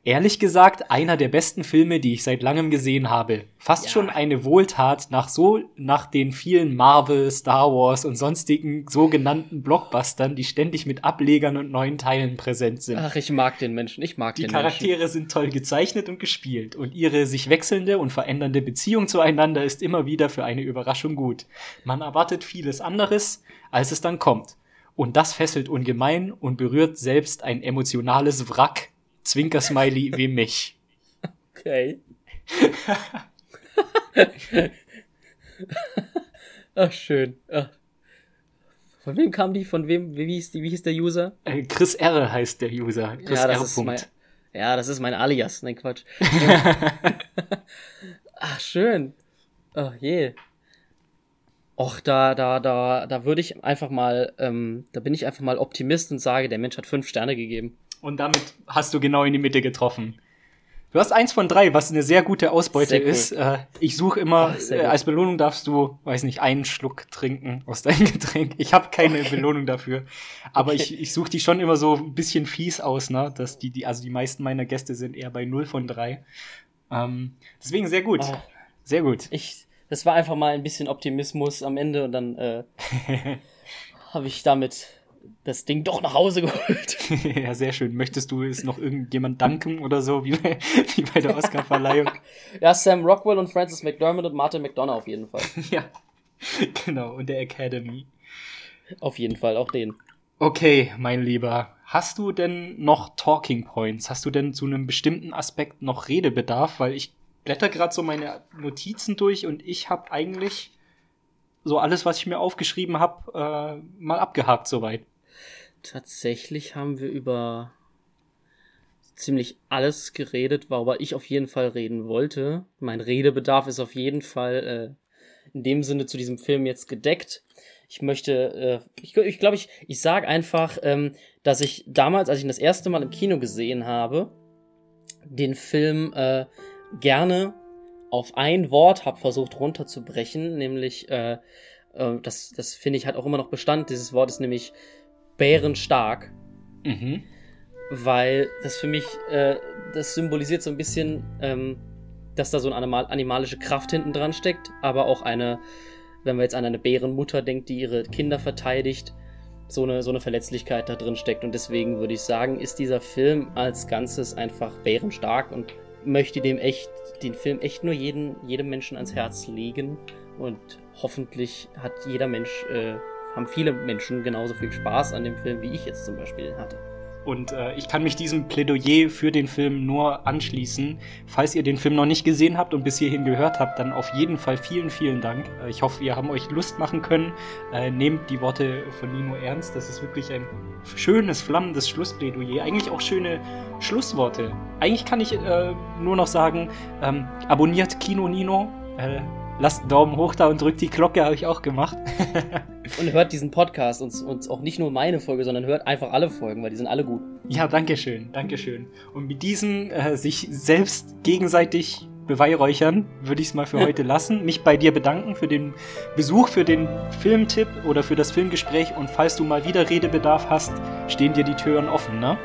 Ehrlich 0.08 0.40
gesagt, 0.40 0.90
einer 0.90 1.18
der 1.18 1.28
besten 1.28 1.66
Filme, 1.66 2.00
die 2.00 2.14
ich 2.14 2.24
seit 2.24 2.42
langem 2.42 2.70
gesehen 2.72 3.10
habe. 3.10 3.44
Fast 3.58 3.90
schon 3.90 4.10
eine 4.10 4.46
Wohltat 4.46 5.08
nach 5.12 5.28
so, 5.28 5.60
nach 5.76 6.06
den 6.06 6.32
vielen 6.32 6.78
Marvel, 6.78 7.30
Star 7.30 7.74
Wars 7.74 8.06
und 8.06 8.16
sonstigen 8.16 8.86
sogenannten 8.88 9.64
Blockbustern, 9.64 10.38
die 10.38 10.46
ständig 10.46 10.86
mit 10.86 11.04
Ablegern 11.04 11.58
und 11.58 11.72
neuen 11.72 11.98
Teilen 11.98 12.38
präsent 12.38 12.84
sind. 12.84 13.00
Ach, 13.00 13.18
ich 13.18 13.30
mag 13.34 13.60
den 13.60 13.74
Menschen. 13.74 14.02
Ich 14.02 14.18
mag 14.18 14.36
Die 14.36 14.44
den 14.44 14.52
Menschen. 14.54 14.64
Charaktere 14.64 15.10
sind 15.10 15.30
toll 15.30 15.50
gezeichnet 15.50 16.08
und 16.08 16.22
gespielt 16.22 16.78
und 16.78 16.96
ihre 16.96 17.26
sich 17.26 17.50
wechselnde 17.50 17.98
und 17.98 18.14
verändernde 18.14 18.62
Beziehung 18.62 19.10
zueinander 19.10 19.66
ist 19.66 19.84
immer 19.84 20.06
wieder 20.06 20.30
für 20.30 20.46
eine 20.46 20.62
Überraschung 20.62 21.18
gut. 21.18 21.48
Man 21.84 22.00
erwartet 22.00 22.46
vieles 22.46 22.80
anderes, 22.80 23.44
als 23.72 23.92
es 23.92 24.00
dann 24.00 24.20
kommt. 24.20 24.56
Und 24.96 25.18
das 25.18 25.34
fesselt 25.34 25.68
ungemein 25.68 26.32
und 26.32 26.56
berührt 26.56 26.98
selbst 26.98 27.44
ein 27.44 27.62
emotionales 27.62 28.50
Wrack, 28.50 28.92
Zwinkersmiley 29.28 30.14
wie 30.16 30.30
mich. 30.30 30.80
Okay. 31.52 32.00
Ach, 36.76 36.92
schön. 36.92 37.38
Ach. 37.52 37.70
Von 39.04 39.18
wem 39.18 39.32
kam 39.32 39.54
die? 39.54 39.66
Von 39.66 39.88
wem? 39.88 40.16
Wie 40.16 40.26
hieß, 40.26 40.52
die, 40.52 40.62
wie 40.64 40.70
hieß 40.70 40.84
der 40.84 40.94
User? 40.94 41.36
Äh, 41.44 41.64
Chris 41.64 41.96
R. 41.96 42.32
heißt 42.32 42.62
der 42.62 42.72
User. 42.72 43.18
Chris 43.18 43.40
ja, 43.40 43.48
das 43.48 43.58
R. 43.58 43.64
ist 43.64 43.78
mein, 43.78 44.00
ja, 44.54 44.78
das 44.78 44.88
ist 44.88 45.02
mein 45.02 45.14
Alias. 45.14 45.62
Nein, 45.62 45.76
Quatsch. 45.76 46.06
Ach, 48.40 48.60
schön. 48.62 49.14
Ach 49.74 49.96
je. 50.00 50.36
Och, 51.76 52.00
da, 52.00 52.34
da, 52.34 52.60
da, 52.60 53.08
da 53.08 53.26
würde 53.26 53.42
ich 53.42 53.64
einfach 53.64 53.90
mal, 53.90 54.34
ähm, 54.40 54.86
da 54.94 55.00
bin 55.00 55.14
ich 55.14 55.26
einfach 55.26 55.42
mal 55.42 55.58
Optimist 55.58 56.12
und 56.12 56.20
sage, 56.20 56.50
der 56.50 56.60
Mensch 56.60 56.78
hat 56.78 56.86
fünf 56.86 57.08
Sterne 57.08 57.36
gegeben. 57.36 57.78
Und 58.02 58.18
damit 58.18 58.42
hast 58.68 58.94
du 58.94 59.00
genau 59.00 59.24
in 59.24 59.34
die 59.34 59.40
Mitte 59.40 59.62
getroffen. 59.62 60.20
Du 60.94 61.00
hast 61.00 61.12
eins 61.12 61.34
von 61.34 61.50
drei, 61.50 61.74
was 61.74 61.92
eine 61.92 62.02
sehr 62.02 62.24
gute 62.24 62.52
Ausbeute 62.52 62.92
Sehr 62.92 63.04
ist. 63.04 63.32
Äh, 63.34 63.58
ich 63.82 63.98
suche 63.98 64.22
immer, 64.22 64.56
Ach, 64.58 64.72
äh, 64.72 64.82
als 64.86 65.04
Belohnung 65.04 65.38
darfst 65.38 65.68
du, 65.68 66.00
weiß 66.06 66.24
nicht, 66.24 66.42
einen 66.42 66.64
Schluck 66.64 67.12
trinken 67.12 67.62
aus 67.66 67.82
deinem 67.82 68.06
Getränk. 68.12 68.54
Ich 68.58 68.74
habe 68.74 68.88
keine 68.90 69.22
Belohnung 69.24 69.66
dafür. 69.66 70.06
Aber 70.54 70.72
Okay. 70.72 70.82
ich, 70.82 71.00
ich 71.00 71.14
suche 71.14 71.30
die 71.30 71.42
schon 71.42 71.60
immer 71.60 71.76
so 71.76 71.96
ein 71.96 72.14
bisschen 72.16 72.46
fies 72.46 72.80
aus, 72.80 73.10
ne? 73.10 73.34
Dass 73.36 73.60
die, 73.60 73.70
die, 73.70 73.86
also 73.86 74.02
die 74.02 74.10
meisten 74.10 74.44
meiner 74.44 74.66
Gäste 74.66 74.96
sind 74.96 75.18
eher 75.18 75.30
bei 75.30 75.44
0 75.44 75.66
von 75.66 75.88
3. 75.88 76.24
Ähm, 76.90 77.36
deswegen 77.62 77.88
sehr 77.88 78.02
gut. 78.02 78.24
Ah. 78.24 78.42
Sehr 78.86 79.02
gut. 79.02 79.28
Ich, 79.32 79.66
das 79.90 80.06
war 80.06 80.14
einfach 80.14 80.36
mal 80.36 80.54
ein 80.54 80.64
bisschen 80.64 80.88
Optimismus 80.88 81.64
am 81.64 81.76
Ende 81.76 82.06
und 82.06 82.14
dann 82.14 82.38
äh, 82.38 82.64
habe 84.14 84.28
ich 84.28 84.42
damit 84.42 84.88
das 85.44 85.66
Ding 85.66 85.84
doch 85.84 86.02
nach 86.02 86.14
Hause 86.14 86.42
geholt. 86.42 86.98
ja, 87.36 87.54
sehr 87.54 87.72
schön. 87.72 87.96
Möchtest 87.96 88.32
du 88.32 88.44
es 88.44 88.64
noch 88.64 88.78
irgendjemand 88.78 89.42
danken 89.42 89.80
oder 89.80 90.02
so, 90.02 90.24
wie 90.24 90.32
bei, 90.32 90.58
wie 90.96 91.02
bei 91.02 91.20
der 91.20 91.36
Oscarverleihung? 91.36 92.10
Ja, 92.62 92.74
Sam 92.74 93.06
Rockwell 93.06 93.38
und 93.38 93.52
Francis 93.52 93.84
McDermott 93.84 94.26
und 94.26 94.34
Martin 94.34 94.62
McDonough 94.62 94.98
auf 94.98 95.08
jeden 95.08 95.28
Fall. 95.28 95.42
ja, 95.70 95.86
genau. 96.86 97.16
Und 97.16 97.28
der 97.28 97.40
Academy. 97.42 98.06
Auf 99.00 99.20
jeden 99.20 99.36
Fall, 99.36 99.58
auch 99.58 99.72
den. 99.72 99.96
Okay, 100.40 100.94
mein 100.98 101.24
Lieber. 101.24 101.76
Hast 101.86 102.18
du 102.18 102.32
denn 102.32 102.84
noch 102.84 103.16
Talking 103.16 103.66
Points? 103.66 104.10
Hast 104.10 104.26
du 104.26 104.30
denn 104.30 104.54
zu 104.54 104.66
einem 104.66 104.88
bestimmten 104.88 105.34
Aspekt 105.34 105.82
noch 105.82 106.10
Redebedarf? 106.10 106.80
Weil 106.80 106.94
ich 106.94 107.14
blätter 107.44 107.70
gerade 107.70 107.94
so 107.94 108.04
meine 108.04 108.42
Notizen 108.58 109.16
durch 109.16 109.46
und 109.46 109.66
ich 109.66 109.90
habe 109.90 110.12
eigentlich 110.12 110.72
so 111.68 111.80
alles, 111.80 112.06
was 112.06 112.18
ich 112.18 112.28
mir 112.28 112.40
aufgeschrieben 112.40 113.00
habe, 113.00 113.32
äh, 113.34 114.04
mal 114.04 114.20
abgehakt 114.20 114.68
soweit. 114.68 115.02
Tatsächlich 115.84 116.76
haben 116.76 117.00
wir 117.00 117.10
über 117.10 117.72
ziemlich 119.16 119.58
alles 119.70 120.14
geredet, 120.14 120.70
worüber 120.70 121.02
ich 121.02 121.16
auf 121.16 121.26
jeden 121.26 121.48
Fall 121.48 121.70
reden 121.70 122.08
wollte. 122.08 122.66
Mein 122.80 123.02
Redebedarf 123.02 123.68
ist 123.68 123.80
auf 123.80 123.96
jeden 123.96 124.22
Fall 124.22 124.96
äh, 124.96 125.54
in 125.54 125.64
dem 125.64 125.84
Sinne 125.84 126.06
zu 126.06 126.18
diesem 126.18 126.38
Film 126.38 126.66
jetzt 126.66 126.88
gedeckt. 126.88 127.44
Ich 127.90 128.02
möchte, 128.02 128.84
äh, 128.86 129.02
ich 129.02 129.14
glaube, 129.14 129.30
ich, 129.30 129.40
glaub, 129.40 129.54
ich, 129.54 129.70
ich 129.88 130.02
sage 130.02 130.28
einfach, 130.28 130.78
ähm, 130.84 131.14
dass 131.44 131.62
ich 131.62 131.84
damals, 131.88 132.30
als 132.30 132.40
ich 132.40 132.46
ihn 132.46 132.50
das 132.50 132.60
erste 132.60 132.90
Mal 132.90 133.02
im 133.02 133.10
Kino 133.10 133.40
gesehen 133.40 133.86
habe, 133.86 134.32
den 135.26 135.56
Film 135.56 136.14
äh, 136.14 136.46
gerne 137.00 137.54
auf 138.12 138.38
ein 138.38 138.72
Wort 138.72 139.06
habe 139.06 139.20
versucht 139.20 139.60
runterzubrechen, 139.60 140.58
nämlich, 140.58 141.10
äh, 141.10 141.38
äh, 141.94 142.20
das, 142.22 142.52
das 142.56 142.76
finde 142.76 142.98
ich 142.98 143.08
hat 143.08 143.16
auch 143.16 143.26
immer 143.26 143.38
noch 143.38 143.50
Bestand, 143.50 143.90
dieses 143.90 144.14
Wort 144.14 144.30
ist 144.30 144.40
nämlich 144.40 144.74
bärenstark, 145.38 146.32
Mhm. 146.84 147.24
weil 147.92 148.50
das 148.64 148.78
für 148.78 148.88
mich, 148.88 149.06
äh, 149.30 149.56
das 149.94 150.16
symbolisiert 150.16 150.62
so 150.62 150.70
ein 150.70 150.78
bisschen, 150.78 151.24
ähm, 151.42 151.78
dass 152.36 152.52
da 152.52 152.60
so 152.60 152.68
eine 152.68 152.76
animal 152.76 153.06
animalische 153.08 153.58
Kraft 153.58 153.92
hinten 153.92 154.14
dran 154.14 154.34
steckt, 154.34 154.70
aber 154.82 155.06
auch 155.06 155.22
eine, 155.22 155.60
wenn 156.24 156.36
man 156.36 156.44
jetzt 156.44 156.56
an 156.56 156.66
eine 156.66 156.80
Bärenmutter 156.80 157.42
denkt, 157.42 157.70
die 157.70 157.80
ihre 157.80 158.04
Kinder 158.04 158.40
verteidigt, 158.40 159.14
so 159.70 159.84
eine, 159.84 160.02
so 160.04 160.12
eine 160.12 160.22
Verletzlichkeit 160.22 160.88
da 160.88 160.96
drin 160.96 161.16
steckt. 161.16 161.44
Und 161.44 161.54
deswegen 161.54 161.98
würde 162.00 162.14
ich 162.14 162.22
sagen, 162.22 162.60
ist 162.60 162.80
dieser 162.80 163.02
Film 163.02 163.50
als 163.56 163.88
Ganzes 163.88 164.34
einfach 164.36 164.72
bärenstark 164.80 165.52
und 165.52 165.74
möchte 166.06 166.40
dem 166.40 166.58
echt, 166.58 166.90
den 167.22 167.34
Film 167.34 167.60
echt 167.60 167.84
nur 167.84 167.94
jeden, 167.94 168.36
jedem 168.48 168.70
Menschen 168.70 168.96
ans 168.96 169.14
Herz 169.14 169.48
legen. 169.48 169.98
Und 170.40 170.58
hoffentlich 171.02 171.68
hat 171.78 171.92
jeder 172.08 172.28
Mensch, 172.28 172.66
äh, 172.72 172.94
haben 173.38 173.48
viele 173.48 173.72
Menschen 173.72 174.24
genauso 174.24 174.54
viel 174.56 174.72
Spaß 174.72 175.14
an 175.14 175.24
dem 175.24 175.38
Film, 175.38 175.62
wie 175.62 175.72
ich 175.72 175.86
jetzt 175.86 176.06
zum 176.06 176.18
Beispiel 176.18 176.54
hatte. 176.58 176.78
Und 177.24 177.52
äh, 177.52 177.76
ich 177.76 177.90
kann 177.90 178.04
mich 178.04 178.16
diesem 178.16 178.48
Plädoyer 178.48 179.10
für 179.10 179.34
den 179.34 179.50
Film 179.50 179.86
nur 179.86 180.26
anschließen. 180.26 180.98
Falls 181.26 181.56
ihr 181.56 181.62
den 181.62 181.76
Film 181.76 181.96
noch 181.96 182.06
nicht 182.06 182.24
gesehen 182.24 182.58
habt 182.58 182.74
und 182.74 182.86
bis 182.86 183.00
hierhin 183.00 183.26
gehört 183.26 183.60
habt, 183.60 183.80
dann 183.80 183.92
auf 183.92 184.10
jeden 184.14 184.38
Fall 184.38 184.56
vielen, 184.56 184.90
vielen 184.90 185.20
Dank. 185.20 185.46
Äh, 185.62 185.70
ich 185.70 185.82
hoffe, 185.82 186.00
wir 186.00 186.16
haben 186.16 186.30
euch 186.30 186.50
Lust 186.52 186.80
machen 186.80 187.02
können. 187.02 187.34
Äh, 187.74 187.92
nehmt 187.92 188.30
die 188.30 188.40
Worte 188.40 188.84
von 189.00 189.12
Nino 189.12 189.36
ernst. 189.36 189.76
Das 189.76 189.90
ist 189.90 190.02
wirklich 190.02 190.32
ein 190.32 190.44
schönes, 190.96 191.42
flammendes 191.42 191.90
Schlussplädoyer. 191.90 192.64
Eigentlich 192.64 192.90
auch 192.90 193.02
schöne 193.02 193.42
Schlussworte. 193.82 194.54
Eigentlich 194.80 195.04
kann 195.04 195.20
ich 195.20 195.34
äh, 195.34 195.76
nur 196.02 196.16
noch 196.16 196.28
sagen, 196.28 196.70
ähm, 197.04 197.28
abonniert 197.50 198.00
Kino 198.00 198.30
Nino. 198.30 198.72
Lasst 199.60 199.82
einen 199.82 199.90
Daumen 199.90 200.16
hoch 200.18 200.36
da 200.36 200.48
und 200.48 200.62
drückt 200.62 200.82
die 200.82 200.90
Glocke, 200.90 201.24
habe 201.24 201.34
ich 201.34 201.46
auch 201.46 201.62
gemacht. 201.62 201.98
Und 203.00 203.12
hört 203.12 203.34
diesen 203.34 203.52
Podcast 203.52 204.02
und, 204.02 204.14
und 204.24 204.50
auch 204.50 204.62
nicht 204.62 204.80
nur 204.80 204.92
meine 204.92 205.20
Folge, 205.20 205.44
sondern 205.44 205.66
hört 205.66 205.86
einfach 205.86 206.14
alle 206.14 206.30
Folgen, 206.30 206.64
weil 206.64 206.70
die 206.70 206.78
sind 206.78 206.88
alle 206.88 207.04
gut. 207.04 207.20
Ja, 207.50 207.68
danke 207.68 207.98
schön, 207.98 208.30
danke 208.32 208.58
schön. 208.58 208.88
Und 209.14 209.28
mit 209.28 209.44
diesem 209.44 209.92
äh, 209.92 210.16
sich 210.16 210.48
selbst 210.50 211.16
gegenseitig 211.22 212.08
beweihräuchern 212.28 213.06
würde 213.22 213.42
ich 213.42 213.50
es 213.50 213.54
mal 213.54 213.66
für 213.66 213.80
heute 213.86 214.04
lassen. 214.04 214.46
Mich 214.46 214.64
bei 214.64 214.78
dir 214.78 214.94
bedanken 214.94 215.36
für 215.36 215.50
den 215.50 215.74
Besuch, 216.16 216.48
für 216.48 216.64
den 216.64 216.88
Filmtipp 217.20 217.68
oder 217.86 218.04
für 218.04 218.16
das 218.16 218.32
Filmgespräch. 218.32 218.96
Und 218.96 219.10
falls 219.10 219.36
du 219.36 219.44
mal 219.44 219.66
wieder 219.66 219.90
Redebedarf 219.90 220.50
hast, 220.50 220.72
stehen 221.10 221.34
dir 221.34 221.44
die 221.44 221.56
Türen 221.56 221.90
offen, 221.90 222.22
ne? 222.22 222.38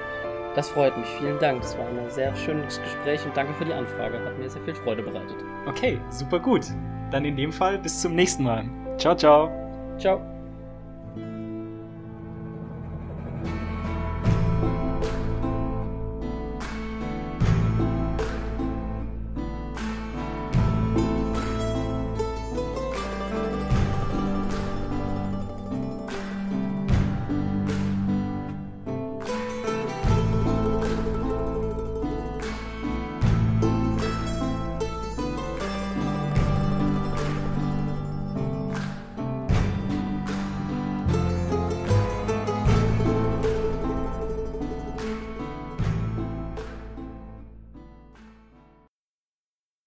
Das 0.55 0.69
freut 0.71 0.97
mich. 0.99 1.09
Vielen 1.19 1.39
Dank. 1.39 1.63
Das 1.63 1.79
war 1.79 1.87
ein 1.87 2.11
sehr 2.11 2.35
schönes 2.37 2.81
Gespräch 2.83 3.25
und 3.25 3.37
danke 3.37 3.55
für 3.55 3.65
die 3.65 3.73
Anfrage. 3.73 4.19
Hat 4.19 4.39
mir 4.39 4.51
sehr 4.51 4.63
viel 4.63 4.75
Freude 4.75 5.03
bereitet. 5.03 5.37
Okay, 5.67 5.99
super 6.11 6.41
gut. 6.41 6.67
Dann 7.13 7.25
in 7.25 7.37
dem 7.37 7.53
Fall 7.53 7.79
bis 7.79 8.01
zum 8.01 8.15
nächsten 8.15 8.45
Mal. 8.45 8.65
Ciao, 8.97 9.15
ciao. 9.15 9.51
Ciao. 9.99 10.32